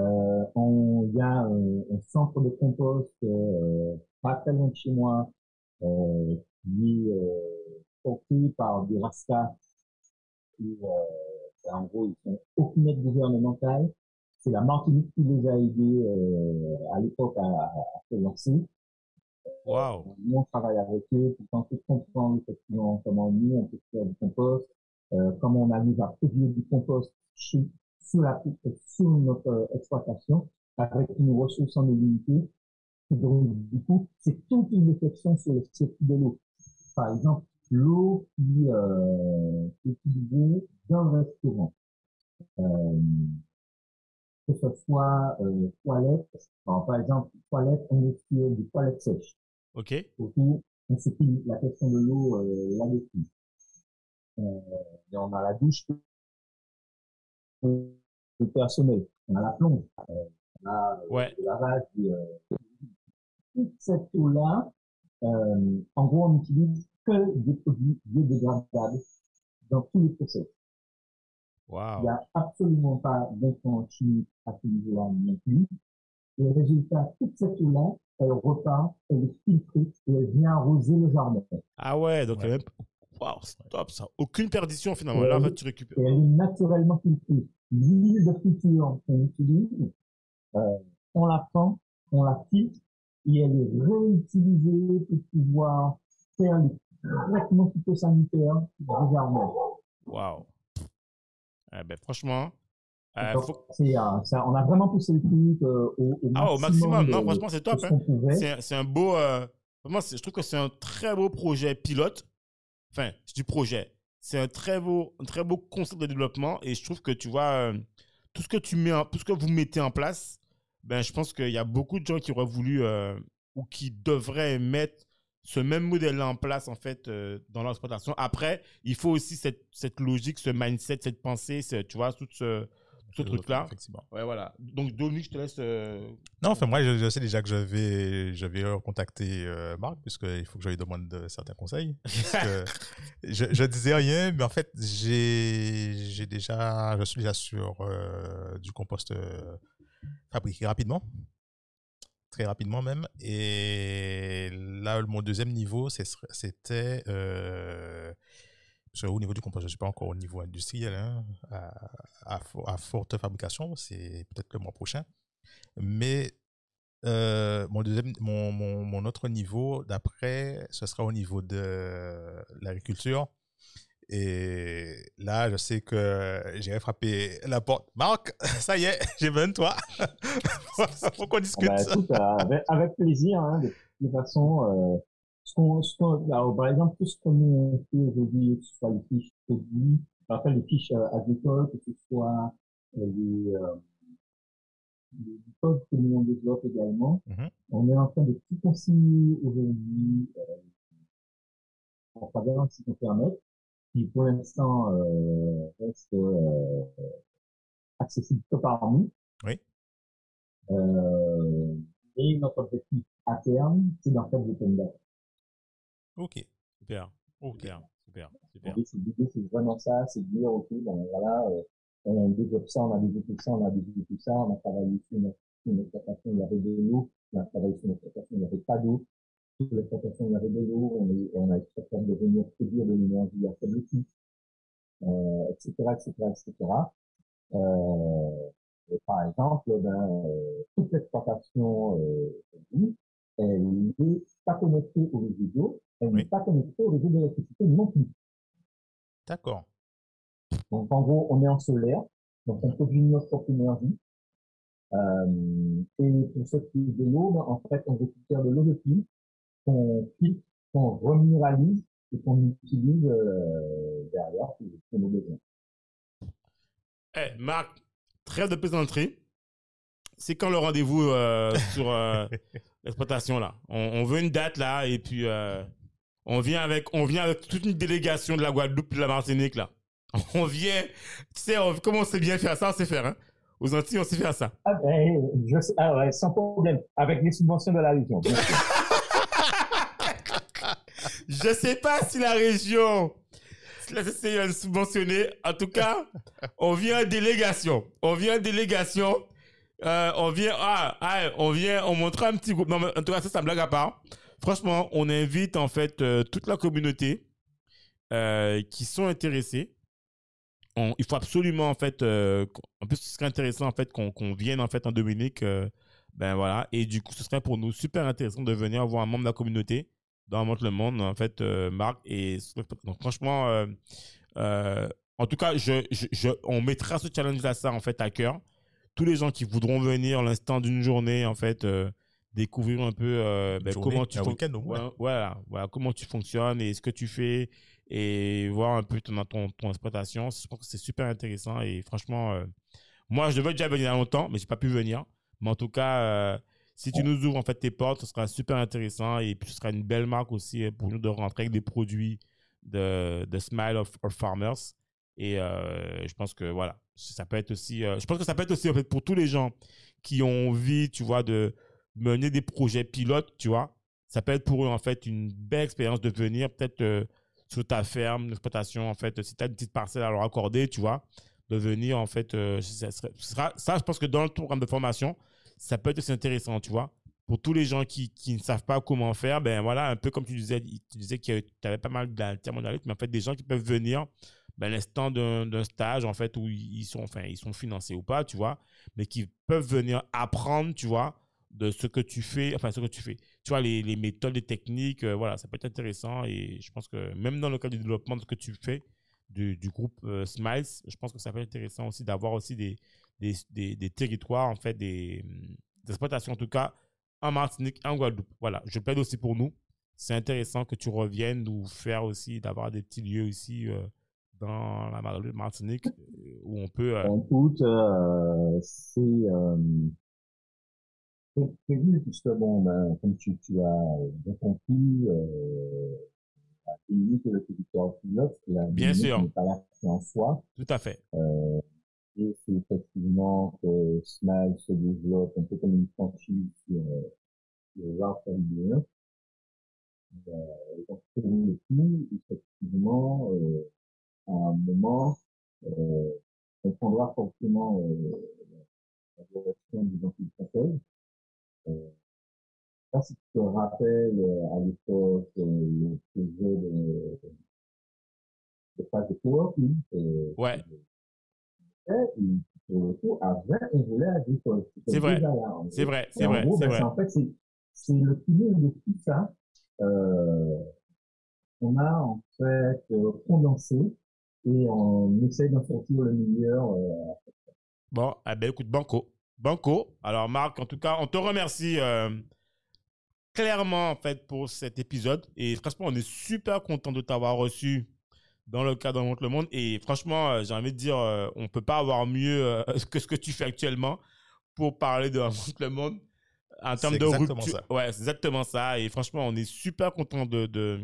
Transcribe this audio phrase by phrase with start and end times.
[0.00, 4.74] Euh, on, il y a un, un centre de compost euh, pas très loin de
[4.76, 5.28] chez moi
[5.82, 9.54] euh, qui est euh, porté par des rastas.
[10.60, 13.90] Et, euh, en gros, ils sont aucune aide gouvernementale.
[14.38, 17.72] C'est la Martinique qui les a aidés euh, à l'époque à, à,
[18.10, 18.64] se lancer.
[20.24, 24.04] Nous, on travaille avec eux pour tenter de comprendre effectivement comment nous, on peut faire
[24.06, 24.64] du compost,
[25.12, 27.62] euh, comment on arrive à produire du compost chez,
[28.00, 28.42] sur, la,
[28.86, 30.48] sur notre euh, exploitation
[30.78, 32.48] avec une ressource en eau limitée.
[33.10, 36.38] Donc, du coup, c'est toute une réflexion sur le cycle de l'eau.
[36.94, 41.72] Par exemple, l'eau qui euh, est utilisée dans le restaurant.
[42.58, 43.00] Euh,
[44.46, 46.26] que ce soit euh, toilette,
[46.66, 49.36] alors, par exemple, toilette, on est sur des toilettes sèches
[49.74, 49.94] Ok.
[50.18, 51.10] autour, on se
[51.46, 53.26] la question de l'eau euh, là-dessus.
[54.38, 54.60] Euh,
[55.12, 55.86] et on a la douche
[57.62, 61.34] le personnel, on a la plonge, on a euh, Ouais.
[61.38, 62.24] le lavage, et, euh,
[63.54, 64.70] toute cette eau-là,
[65.22, 68.98] euh, en gros, on n'utilise que des produits biodégradables
[69.70, 70.46] dans tous les process.
[71.68, 72.02] Il Waouh.
[72.02, 75.66] n'y a absolument pas d'intrants chimiques à ce niveau-là non plus.
[76.38, 80.96] Et le résultat, toute cette eau-là, elle repart, elle est filtrée et elle vient arroser
[80.96, 81.42] le jardin.
[81.76, 82.48] Ah ouais, donc Ouais.
[82.48, 82.64] il.
[83.20, 84.06] Waouh, stop ça.
[84.18, 85.22] Aucune perdition finalement.
[85.22, 85.98] Là, en fait, tu récupères.
[85.98, 87.46] Et elle est naturellement filtrée.
[87.70, 89.68] L'huile de friture qu'on utilise,
[90.56, 90.60] euh,
[91.14, 91.78] on la prend,
[92.12, 92.80] on la filtre
[93.26, 95.96] et elle est réutilisée pour pouvoir
[96.36, 96.70] faire les
[97.32, 99.50] traitements phytosanitaires jardin.
[100.06, 100.46] Waouh.
[101.72, 102.50] Eh ben, franchement,
[103.18, 104.00] euh, Donc, faut- c'est, euh,
[104.46, 107.06] on a vraiment poussé le truc euh, au, au Ah, au maximum.
[107.06, 107.80] de- Non, franchement, c'est top.
[107.84, 107.98] hein.
[108.60, 109.14] C'est un beau.
[109.16, 109.46] euh,
[109.84, 112.26] vraiment, je trouve que c'est un très beau projet pilote.
[112.92, 113.92] Enfin, je dis projet.
[114.20, 117.28] C'est un très beau, un très beau concept de développement et je trouve que tu
[117.28, 117.78] vois euh,
[118.32, 120.40] tout ce que tu mets, en- tout ce que vous mettez en place.
[120.84, 123.18] Ben, je pense qu'il y a beaucoup de gens qui auraient voulu euh,
[123.54, 125.04] ou qui devraient mettre
[125.42, 128.14] ce même modèle-là en place en fait euh, dans leur exploitation.
[128.18, 132.28] Après, il faut aussi cette, cette logique, ce mindset, cette pensée, ce- tu vois, tout
[132.32, 132.66] ce,
[133.16, 133.64] ce truc-là.
[133.66, 134.06] Effectivement.
[134.12, 134.54] Ouais, voilà.
[134.58, 135.56] Donc, Dominique, je te laisse.
[135.58, 136.00] euh,
[136.42, 139.98] Non, enfin, moi, je, je sais déjà que je vais, je vais contacter euh, Marc,
[140.02, 141.96] puisqu'il faut que je lui demande de- certains conseils.
[143.22, 148.72] Je, je disais rien, mais en fait, j'ai déjà, je suis déjà sur euh, du
[148.72, 149.12] compost
[150.32, 151.02] fabriqué rapidement.
[152.30, 153.06] Très rapidement même.
[153.20, 157.02] Et là, mon deuxième niveau, c'était.
[158.98, 161.72] Qu'au niveau du compost, je ne suis pas encore au niveau industriel, hein, à,
[162.26, 165.04] à fo- à forte fabrication, c'est peut-être le mois prochain.
[165.76, 166.32] Mais
[167.06, 173.28] euh, mon, autre niveau d'après, ce sera au niveau de l'agriculture.
[174.08, 177.88] Et là, je sais que j'irai frapper la porte.
[177.94, 179.76] Marc, ça y est, j'ai besoin de toi.
[181.16, 181.70] Faut qu'on discute.
[182.08, 182.36] bah,
[182.68, 184.96] avec plaisir, hein, de toute façon.
[184.96, 185.09] Euh,
[185.50, 188.64] ce qu'on, ce qu'on, alors, par exemple, tout ce que nous on fait aujourd'hui, que
[188.64, 189.98] ce soit les fiches produits,
[190.28, 192.52] enfin les fiches euh, agricoles, que ce soit
[192.98, 193.74] euh, les, euh,
[195.26, 197.48] les codes que nous on développe également, Mhm.
[197.72, 200.56] on est en train de tout consigner aujourd'hui euh,
[202.14, 203.38] en travers un site internet
[203.92, 206.84] qui pour l'instant euh, reste euh,
[207.98, 209.10] accessible que par nous.
[209.44, 209.58] Oui.
[210.70, 211.74] Euh,
[212.16, 214.92] et notre objectif à terme, c'est d'en faire des open data.
[216.20, 216.46] Ok.
[216.78, 217.10] Super.
[217.40, 217.80] Super.
[218.04, 218.30] Super.
[218.52, 218.74] Super.
[218.76, 221.62] L'idée, c'est vraiment ça, c'est de dire, ok, ben voilà, euh,
[222.04, 225.18] on développe ça, on a développé ça, on a développé ça, on a travaillé sur
[225.18, 228.44] notre exploitation, il y avait de l'eau, on a travaillé sur notre exploitation, il n'y
[228.44, 229.04] avait pas d'eau,
[229.60, 232.44] sur l'exploitation, il y avait de l'eau, on, est, on a été capable de venir
[232.58, 234.04] produire de l'énergie outil,
[235.04, 236.54] euh, etc., etc., etc.
[237.54, 238.50] Euh,
[238.92, 242.92] et par exemple, ben, euh, toute l'exploitation euh,
[243.38, 246.14] elle n'est pas connectée au réseau elle Oui.
[246.22, 248.06] n'est pas connectée au réseau d'électricité non plus.
[249.26, 249.64] D'accord.
[250.70, 252.02] Donc, en gros, on est en solaire,
[252.46, 253.96] donc on produit notre propre énergie.
[254.92, 258.64] Euh, et pour ce qui est de l'eau, ben, en fait, on récupère de l'eau
[258.64, 259.06] de pluie
[259.64, 265.38] qu'on filtre, qu'on reminéralise et qu'on utilise euh, derrière pour, nos besoins.
[267.16, 267.68] Eh, Marc,
[268.24, 269.16] trêve de plaisanterie.
[270.16, 271.84] C'est quand le rendez-vous euh, sur
[272.84, 273.54] l'exploitation là?
[273.68, 275.24] On, on veut une date là et puis
[276.30, 279.08] on vient avec on vient avec toute une délégation de la Guadeloupe et de la
[279.08, 279.68] Martinique là.
[280.34, 280.82] On vient,
[281.34, 283.14] tu sais, on, comment on sait bien faire ça, on sait faire hein.
[283.60, 284.50] Aux Antilles, on sait faire ça?
[284.64, 288.20] Ah, ben, je sais, ah ouais, sans problème, avec les subventions de la région.
[291.28, 293.12] Je sais pas si la région
[293.86, 295.30] si la nous subventionner.
[295.44, 296.04] En tout cas,
[296.58, 297.84] on vient en délégation.
[298.02, 299.16] On vient en délégation.
[299.84, 302.68] Euh, on vient, ah, ah, on vient, on montre un petit groupe.
[302.68, 304.02] Non, mais en tout cas, ça, ça me blague à part.
[304.42, 307.26] Franchement, on invite en fait euh, toute la communauté
[308.12, 309.74] euh, qui sont intéressés.
[310.76, 312.46] Il faut absolument en fait, euh,
[312.80, 315.44] en plus, ce serait intéressant en fait qu'on vienne en fait Dominique.
[316.14, 316.68] ben voilà.
[316.72, 319.28] Et du coup, ce serait pour nous super intéressant de venir voir un membre de
[319.28, 319.90] la communauté
[320.28, 322.00] dans le Monde, en fait, Marc.
[322.06, 322.38] Et
[322.84, 323.66] donc, franchement,
[324.36, 328.40] en tout cas, je, je, on mettra ce challenge-là, ça, en fait, à cœur.
[328.94, 331.66] Tous les gens qui voudront venir l'instant d'une journée, en fait,
[332.32, 334.92] découvrir un peu euh, ben, Journée, comment tu fon- au moins.
[334.98, 337.50] Voilà, voilà, comment tu fonctionnes et ce que tu fais
[337.88, 340.30] et voir un peu ton, ton, ton exploitation.
[340.30, 342.44] Je pense que c'est super intéressant et franchement, euh,
[343.08, 345.04] moi, je devais déjà venir il y a longtemps, mais j'ai pas pu venir.
[345.40, 346.38] Mais en tout cas, euh,
[346.76, 349.56] si tu nous ouvres en fait tes portes, ce sera super intéressant et puis ce
[349.56, 352.20] sera une belle marque aussi euh, pour nous de rentrer avec des produits
[352.62, 354.74] de, de Smile of of Farmers.
[355.16, 358.52] Et je pense que voilà, ça peut être aussi, je pense que ça peut être
[358.52, 359.50] aussi en fait pour tous les gens
[360.02, 361.54] qui ont envie, tu vois, de
[362.00, 363.76] mener des projets pilotes, tu vois.
[364.08, 367.04] Ça peut être pour eux en fait une belle expérience de venir peut-être euh,
[367.48, 370.68] sur ta ferme d'exploitation en fait, si tu as une petite parcelle à leur accorder,
[370.68, 371.04] tu vois,
[371.48, 375.16] de venir en fait, euh, ça, je pense que dans le programme de formation,
[375.56, 376.92] ça peut être intéressant, tu vois.
[377.26, 380.10] Pour tous les gens qui, qui ne savent pas comment faire, ben voilà, un peu
[380.10, 383.20] comme tu disais, tu disais que tu avais pas mal d'intermondialisme, mais en fait, des
[383.20, 384.06] gens qui peuvent venir
[384.58, 388.24] ben, l'instant d'un stage, en fait, où ils sont, enfin, ils sont financés ou pas,
[388.24, 388.58] tu vois,
[388.96, 391.18] mais qui peuvent venir apprendre, tu vois,
[391.50, 393.16] de ce que tu fais, enfin, ce que tu fais.
[393.16, 396.70] Tu vois, les, les méthodes, les techniques, euh, voilà, ça peut être intéressant et je
[396.72, 398.84] pense que même dans le cadre du développement de ce que tu fais,
[399.30, 400.64] du, du groupe euh, Smiles.
[400.86, 402.76] Je pense que ça peut être intéressant aussi d'avoir aussi des,
[403.20, 403.34] des,
[403.76, 405.24] des, territoires, en fait, des,
[405.84, 406.74] des exploitations en tout cas,
[407.20, 408.32] en Martinique, en Guadeloupe.
[408.40, 409.52] Voilà, je plaide aussi pour nous.
[409.96, 413.82] C'est intéressant que tu reviennes nous faire aussi, d'avoir des petits lieux ici euh,
[414.38, 415.86] dans la Mar- Martinique
[416.42, 416.96] où on peut.
[416.98, 417.20] En
[418.62, 419.00] c'est
[421.36, 425.94] c'est prévu puisque bon, ben, comme tu, tu as bien compris, euh,
[426.66, 429.22] la Dominique est le territoire pilote, et la Bien sûr.
[429.22, 430.42] n'est pas là en soi.
[430.56, 431.02] tout à fait.
[431.14, 431.60] Euh,
[432.16, 437.02] et c'est effectivement que Smile se développe un peu comme une franchise sur euh,
[437.76, 438.84] le genre caribéen.
[440.28, 440.32] Euh,
[440.78, 443.70] et donc, pour le coup, effectivement, euh,
[444.26, 445.16] à un moment,
[445.66, 446.10] euh,
[446.64, 448.10] on prendra forcément euh,
[449.18, 450.78] la direction des Antilles françaises.
[451.68, 451.90] Euh,
[452.92, 457.18] pas si tu te rappelles euh, à l'époque euh, le projet de,
[458.78, 459.76] de phase de coworking.
[459.94, 460.62] euh, Ouais.
[461.88, 462.22] et
[462.68, 464.64] pour le coup, avait un volet agricole.
[464.74, 465.20] C'était C'est vrai.
[465.70, 465.90] C'est gros.
[465.90, 466.82] vrai, c'est vrai, gros, ben, vrai.
[466.82, 469.32] en fait, c'est, le pilier de tout ça.
[469.80, 470.58] Euh,
[471.62, 473.76] on a en fait euh, condensé
[474.46, 476.70] et on essaie d'en sortir le meilleur.
[476.72, 477.14] Euh,
[477.92, 479.12] Bon, eh ben, écoute, Banco.
[479.40, 479.96] Banco.
[480.02, 482.10] Alors, Marc, en tout cas, on te remercie euh,
[483.34, 485.26] clairement, en fait, pour cet épisode.
[485.36, 487.88] Et franchement, on est super content de t'avoir reçu
[488.46, 489.46] dans le cadre de le Monde.
[489.52, 492.98] Et franchement, euh, j'ai envie de dire, euh, on ne peut pas avoir mieux que
[492.98, 493.98] ce que tu fais actuellement
[494.54, 495.20] pour parler de
[495.60, 495.98] le Monde.
[496.62, 497.64] En termes de exactement rupture.
[497.68, 497.74] ça.
[497.74, 498.78] Ouais, c'est exactement ça.
[498.78, 500.80] Et franchement, on est super content de, de,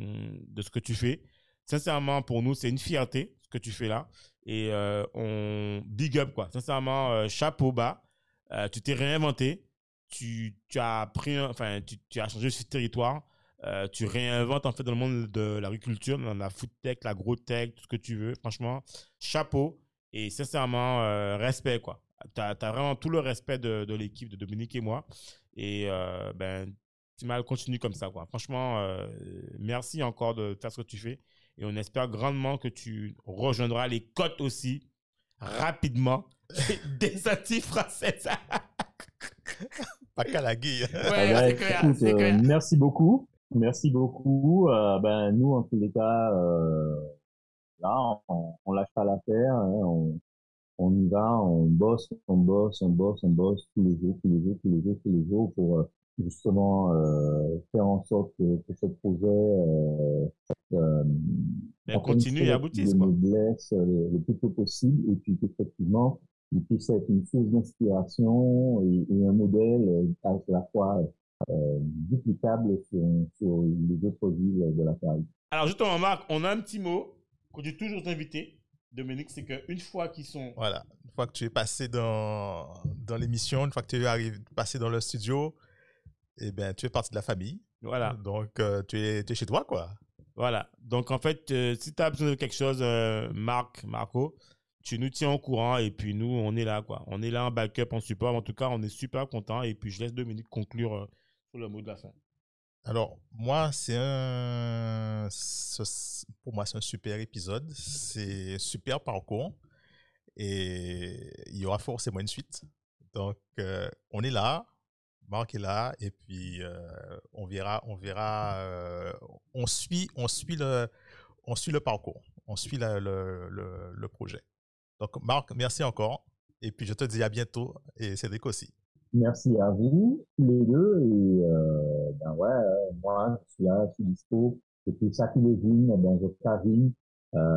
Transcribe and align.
de 0.49 0.63
ce 0.63 0.71
que 0.71 0.79
tu 0.79 0.95
fais. 0.95 1.23
Sincèrement, 1.67 2.23
pour 2.23 2.43
nous, 2.43 2.55
c'est 2.55 2.69
une 2.69 2.79
fierté, 2.79 3.37
ce 3.43 3.49
que 3.49 3.59
tu 3.59 3.73
fais 3.73 3.89
là. 3.89 4.09
Et 4.47 4.69
euh, 4.71 5.05
on 5.15 5.83
big 5.85 6.17
up, 6.19 6.33
quoi. 6.33 6.49
Sincèrement, 6.53 7.11
euh, 7.13 7.29
chapeau 7.29 7.73
bas. 7.73 8.03
Euh, 8.53 8.69
tu 8.69 8.81
t'es 8.81 8.95
réinventé. 8.95 9.63
Tu, 10.09 10.55
as 10.77 11.11
pris, 11.15 11.39
enfin, 11.41 11.81
tu, 11.81 12.21
as 12.21 12.29
changé 12.29 12.51
ce 12.51 12.63
territoire. 12.63 13.23
Euh, 13.65 13.89
tu 13.89 14.07
réinventes 14.07 14.67
en 14.67 14.73
fait 14.73 14.83
dans 14.83 14.93
le 14.93 14.99
monde 14.99 15.27
de 15.27 15.59
l'agriculture, 15.59 16.19
dans 16.19 16.35
la 16.35 16.51
food 16.51 16.71
tech, 16.83 16.99
l'agro-tech, 17.03 17.75
tout 17.75 17.83
ce 17.83 17.89
que 17.89 17.97
tu 17.97 18.17
veux. 18.17 18.35
Franchement, 18.37 18.85
chapeau. 19.19 19.81
Et 20.13 20.31
sincèrement, 20.31 21.03
euh, 21.03 21.37
respect, 21.37 21.81
quoi. 21.81 22.03
Tu 22.35 22.41
as, 22.41 22.55
vraiment 22.55 22.95
tout 22.95 23.11
le 23.11 23.19
respect 23.19 23.59
de, 23.59 23.95
l'équipe 23.95 24.29
de 24.29 24.37
Dominique 24.37 24.75
et 24.77 24.81
moi. 24.81 25.07
Et 25.57 25.89
ben, 26.37 26.73
tu 27.19 27.27
m'as 27.27 27.43
continué 27.43 27.79
comme 27.79 27.93
ça, 27.93 28.09
quoi. 28.09 28.27
Franchement, 28.27 28.97
merci 29.59 30.03
encore 30.03 30.35
de 30.35 30.57
faire 30.61 30.73
ce 30.73 30.81
que 30.81 30.87
tu 30.87 30.97
fais. 30.97 31.21
Et 31.59 31.65
on 31.65 31.77
espère 31.77 32.09
grandement 32.09 32.59
que 32.59 32.69
tu 32.69 33.17
rejoindras 33.25 33.89
les 33.89 34.01
côtes 34.01 34.41
aussi 34.41 34.89
rapidement 35.41 36.25
des 37.01 37.29
Antilles 37.29 37.61
françaises. 37.61 38.29
Pas 40.15 40.25
qu'à 40.25 40.41
la 40.41 40.57
guille. 40.57 40.83
ouais, 40.83 41.35
ah 41.35 41.49
c'est 41.49 41.55
clair, 41.57 41.85
écoute, 41.85 41.97
c'est 41.99 42.15
euh, 42.15 42.39
merci 42.43 42.77
beaucoup. 42.77 43.29
Merci 43.55 43.91
beaucoup. 43.91 44.69
Euh, 44.69 44.99
ben, 44.99 45.33
nous, 45.33 45.55
en 45.55 45.63
tous 45.63 45.79
les 45.79 45.91
cas, 45.91 46.33
euh, 46.33 46.97
là, 47.81 48.21
on, 48.29 48.55
on 48.65 48.73
lâche 48.73 48.89
pas 48.95 49.05
l'affaire. 49.05 49.55
Hein, 49.55 49.71
on, 49.85 50.19
on 50.79 50.95
y 50.95 51.09
va, 51.09 51.41
on 51.41 51.67
bosse, 51.67 52.09
on 52.29 52.37
bosse, 52.37 52.83
on 52.83 52.89
bosse, 52.89 53.21
on 53.23 53.31
bosse 53.31 53.69
tous 53.75 53.83
les 53.83 53.99
jours, 53.99 54.19
tous 54.23 54.29
les 54.29 54.43
jours, 54.43 54.57
tous 54.63 54.69
les 54.71 54.83
jours, 54.83 54.97
tous 55.03 55.13
les 55.13 55.29
jours 55.29 55.53
pour 55.55 55.79
euh, 55.81 55.91
justement 56.19 56.93
euh, 56.93 57.59
faire 57.73 57.87
en 57.87 58.05
sorte 58.05 58.33
que, 58.39 58.57
que 58.67 58.75
ce 58.75 58.87
projet 58.87 59.27
euh, 59.27 60.27
euh, 60.73 61.05
Ben, 61.87 62.01
continue 62.01 62.41
et 62.41 62.51
aboutisse, 62.53 62.93
le 62.93 62.99
quoi. 62.99 63.07
noblesse 63.07 63.73
euh, 63.73 63.85
le, 63.85 64.11
le 64.13 64.19
plus 64.21 64.37
tôt 64.37 64.49
possible 64.51 65.13
et 65.13 65.17
puis 65.17 65.37
qu'effectivement 65.39 66.19
il 66.53 66.63
puisse 66.63 66.89
être 66.91 67.09
une 67.09 67.25
source 67.27 67.47
d'inspiration 67.49 68.83
et, 68.83 69.07
et 69.13 69.27
un 69.27 69.33
modèle 69.33 69.89
euh, 69.89 70.07
à 70.25 70.37
la 70.49 70.63
fois 70.73 71.03
euh, 71.51 71.79
duplicable 71.81 72.79
sur, 72.89 73.03
sur 73.37 73.63
les 73.63 74.05
autres 74.09 74.31
villes 74.31 74.73
de 74.77 74.83
la 74.85 74.95
Caraïbe. 74.95 75.25
Alors, 75.51 75.67
justement, 75.67 75.99
Marc, 75.99 76.25
on 76.31 76.45
a 76.45 76.51
un 76.51 76.61
petit 76.61 76.79
mot 76.79 77.15
qu'on 77.53 77.63
dit 77.63 77.77
toujours 77.77 78.01
aux 78.05 78.09
invités, 78.09 78.59
Dominique, 78.93 79.31
c'est 79.31 79.45
qu'une 79.45 79.79
fois 79.79 80.09
qu'ils 80.09 80.25
sont. 80.25 80.53
Voilà. 80.57 80.83
Une 81.05 81.11
fois 81.11 81.27
que 81.27 81.33
tu 81.33 81.45
es 81.45 81.51
passé 81.51 81.89
dans, 81.89 82.67
dans 83.07 83.17
l'émission, 83.17 83.65
une 83.65 83.71
fois 83.73 83.83
que 83.83 83.89
tu 83.89 83.97
es 84.03 84.07
arrivé, 84.07 84.37
passé 84.55 84.79
dans 84.79 84.89
le 84.89 85.01
studio, 85.01 85.55
eh 86.39 86.53
ben, 86.53 86.75
tu 86.75 86.87
es 86.87 86.89
partie 86.89 87.11
de 87.11 87.17
la 87.17 87.23
famille. 87.23 87.61
Voilà. 87.83 88.15
Donc, 88.15 88.59
euh, 88.61 88.83
tu, 88.83 88.99
es, 88.99 89.25
tu 89.25 89.33
es 89.33 89.37
chez 89.37 89.47
toi, 89.47 89.65
quoi. 89.65 89.91
Voilà. 90.35 90.71
Donc, 90.81 91.11
en 91.11 91.19
fait, 91.19 91.51
euh, 91.51 91.75
si 91.79 91.95
tu 91.95 92.03
as 92.03 92.11
besoin 92.11 92.31
de 92.31 92.35
quelque 92.35 92.55
chose, 92.55 92.79
euh, 92.81 93.31
Marc, 93.33 93.85
Marco, 93.85 94.37
tu 94.83 94.99
nous 94.99 95.11
tiens 95.11 95.31
au 95.31 95.39
courant 95.39 95.79
et 95.79 95.91
puis 95.91 96.15
nous, 96.15 96.27
on 96.27 96.55
est 96.57 96.65
là, 96.65 96.83
quoi. 96.83 97.03
On 97.07 97.23
est 97.23 97.31
là 97.31 97.45
en 97.45 97.51
backup, 97.51 97.93
en 97.93 98.01
support. 98.01 98.35
En 98.35 98.43
tout 98.43 98.55
cas, 98.55 98.69
on 98.69 98.83
est 98.83 98.89
super 98.89 99.29
content. 99.29 99.63
Et 99.63 99.75
puis, 99.75 99.91
je 99.91 100.01
laisse 100.01 100.13
Dominique 100.13 100.49
conclure 100.49 101.09
sur 101.51 101.61
le 101.61 101.69
mot 101.69 101.81
de 101.81 101.87
la 101.87 101.97
fin. 101.97 102.13
Alors, 102.85 103.19
moi, 103.33 103.73
c'est 103.73 103.97
un. 103.97 105.29
pour 106.43 106.55
moi, 106.55 106.67
c'est 106.67 106.77
un 106.77 106.83
super 106.83 107.19
épisode. 107.19 107.69
C'est 107.73 108.55
un 108.55 108.59
super 108.59 109.01
parcours. 109.01 109.53
Et 110.37 111.33
il 111.47 111.57
y 111.57 111.67
aura 111.67 111.79
forcément 111.79 112.21
une 112.21 112.29
suite. 112.29 112.63
Donc, 113.15 113.39
on 114.11 114.23
est 114.23 114.31
là. 114.31 114.67
Marc 115.29 115.55
est 115.55 115.59
là. 115.59 115.95
Et 116.01 116.11
puis, 116.11 116.63
euh, 116.63 116.79
on 117.33 117.47
verra. 117.47 117.83
On 117.87 117.97
verra. 117.97 118.57
euh, 118.59 119.13
on, 119.55 119.67
suit, 119.67 120.09
on, 120.17 120.29
suit 120.29 120.57
le, 120.57 120.89
on 121.47 121.55
suit 121.55 121.73
le 121.73 121.81
parcours. 121.81 122.23
On 122.47 122.57
suit 122.57 122.79
le, 122.79 122.99
le, 123.01 123.93
le 123.95 124.09
projet. 124.09 124.43
Donc, 125.01 125.11
Marc, 125.23 125.53
merci 125.55 125.83
encore. 125.83 126.25
Et 126.63 126.71
puis, 126.73 126.87
je 126.87 126.95
te 126.95 127.05
dis 127.05 127.23
à 127.23 127.29
bientôt. 127.29 127.75
Et 127.97 128.17
Cédric 128.17 128.47
aussi. 128.47 128.73
Merci 129.13 129.57
à 129.61 129.71
vous, 129.71 130.25
les 130.37 130.65
deux, 130.67 131.01
et 131.01 131.45
euh, 131.45 132.11
ben 132.21 132.33
ouais, 132.35 132.51
moi, 133.03 133.41
je 133.47 133.53
suis 133.55 133.65
là, 133.65 133.87
je 133.89 133.95
suis 133.95 134.05
dispo, 134.05 134.59
et 134.87 134.93
puis 134.93 135.15
ça 135.15 135.29
qui 135.29 135.39
les 135.39 135.55
vigne, 135.55 135.87
ben 135.97 136.19
je 136.21 136.27
carine, 136.43 136.93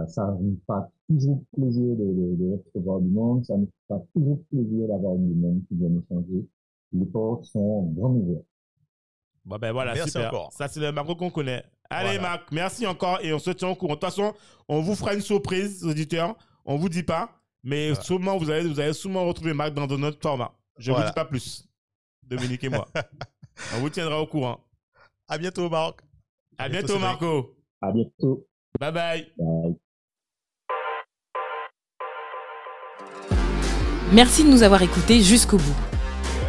ça 0.07 0.37
me 0.39 0.55
fait 0.65 0.87
toujours 1.09 1.41
plaisir 1.53 1.95
de, 1.95 2.35
de, 2.35 2.61
recevoir 2.65 3.01
du 3.01 3.09
monde, 3.09 3.43
ça 3.45 3.57
me 3.57 3.65
fait 3.87 4.01
toujours 4.13 4.39
plaisir 4.51 4.87
d'avoir 4.87 5.15
du 5.15 5.33
monde 5.33 5.61
qui 5.67 5.75
vient 5.75 5.89
échanger. 5.89 6.47
Les 6.91 7.05
portes 7.05 7.45
sont 7.45 7.91
vraiment 7.93 8.15
ouvertes. 8.15 8.45
Bon, 9.45 9.57
ben 9.57 9.71
voilà, 9.71 9.93
Merci 9.93 10.11
super. 10.11 10.27
encore. 10.27 10.53
Ça, 10.53 10.67
c'est 10.67 10.79
le 10.79 10.91
Marco 10.91 11.15
qu'on 11.15 11.29
connaît. 11.29 11.63
Allez, 11.89 12.17
Voilà. 12.17 12.21
Marc, 12.21 12.51
merci 12.51 12.85
encore 12.85 13.19
et 13.21 13.33
on 13.33 13.39
se 13.39 13.49
tient 13.51 13.69
au 13.69 13.75
courant. 13.75 13.93
De 13.95 13.99
toute 13.99 14.09
façon, 14.09 14.33
on 14.67 14.81
vous 14.81 14.95
fera 14.95 15.13
une 15.15 15.21
surprise, 15.21 15.83
auditeurs. 15.85 16.35
On 16.65 16.77
vous 16.77 16.89
dit 16.89 17.03
pas, 17.03 17.29
mais 17.63 17.89
Voilà. 17.89 18.03
sûrement, 18.03 18.37
vous 18.37 18.49
allez, 18.51 18.67
vous 18.67 18.79
allez 18.79 18.93
sûrement 18.93 19.25
retrouver 19.25 19.53
Marc 19.53 19.73
dans 19.73 19.83
un 19.91 20.03
autre 20.03 20.19
format. 20.21 20.51
Je 20.77 20.91
ne 20.91 20.95
Voilà. 20.95 21.07
vous 21.07 21.11
dis 21.11 21.15
pas 21.15 21.25
plus. 21.25 21.67
Dominique 22.23 22.63
et 22.63 22.69
moi. 22.69 22.87
on 23.75 23.79
vous 23.79 23.89
tiendra 23.89 24.21
au 24.21 24.27
courant. 24.27 24.59
À 25.27 25.37
bientôt, 25.37 25.67
Marc. 25.69 26.01
À 26.57 26.69
bientôt. 26.69 26.99
Marco. 26.99 27.55
À 27.81 27.91
bientôt. 27.91 28.45
Bye 28.79 28.91
bye. 28.91 29.33
Bye. 29.37 29.75
Merci 34.13 34.43
de 34.43 34.49
nous 34.49 34.63
avoir 34.63 34.81
écoutés 34.81 35.21
jusqu'au 35.21 35.57
bout. 35.57 35.75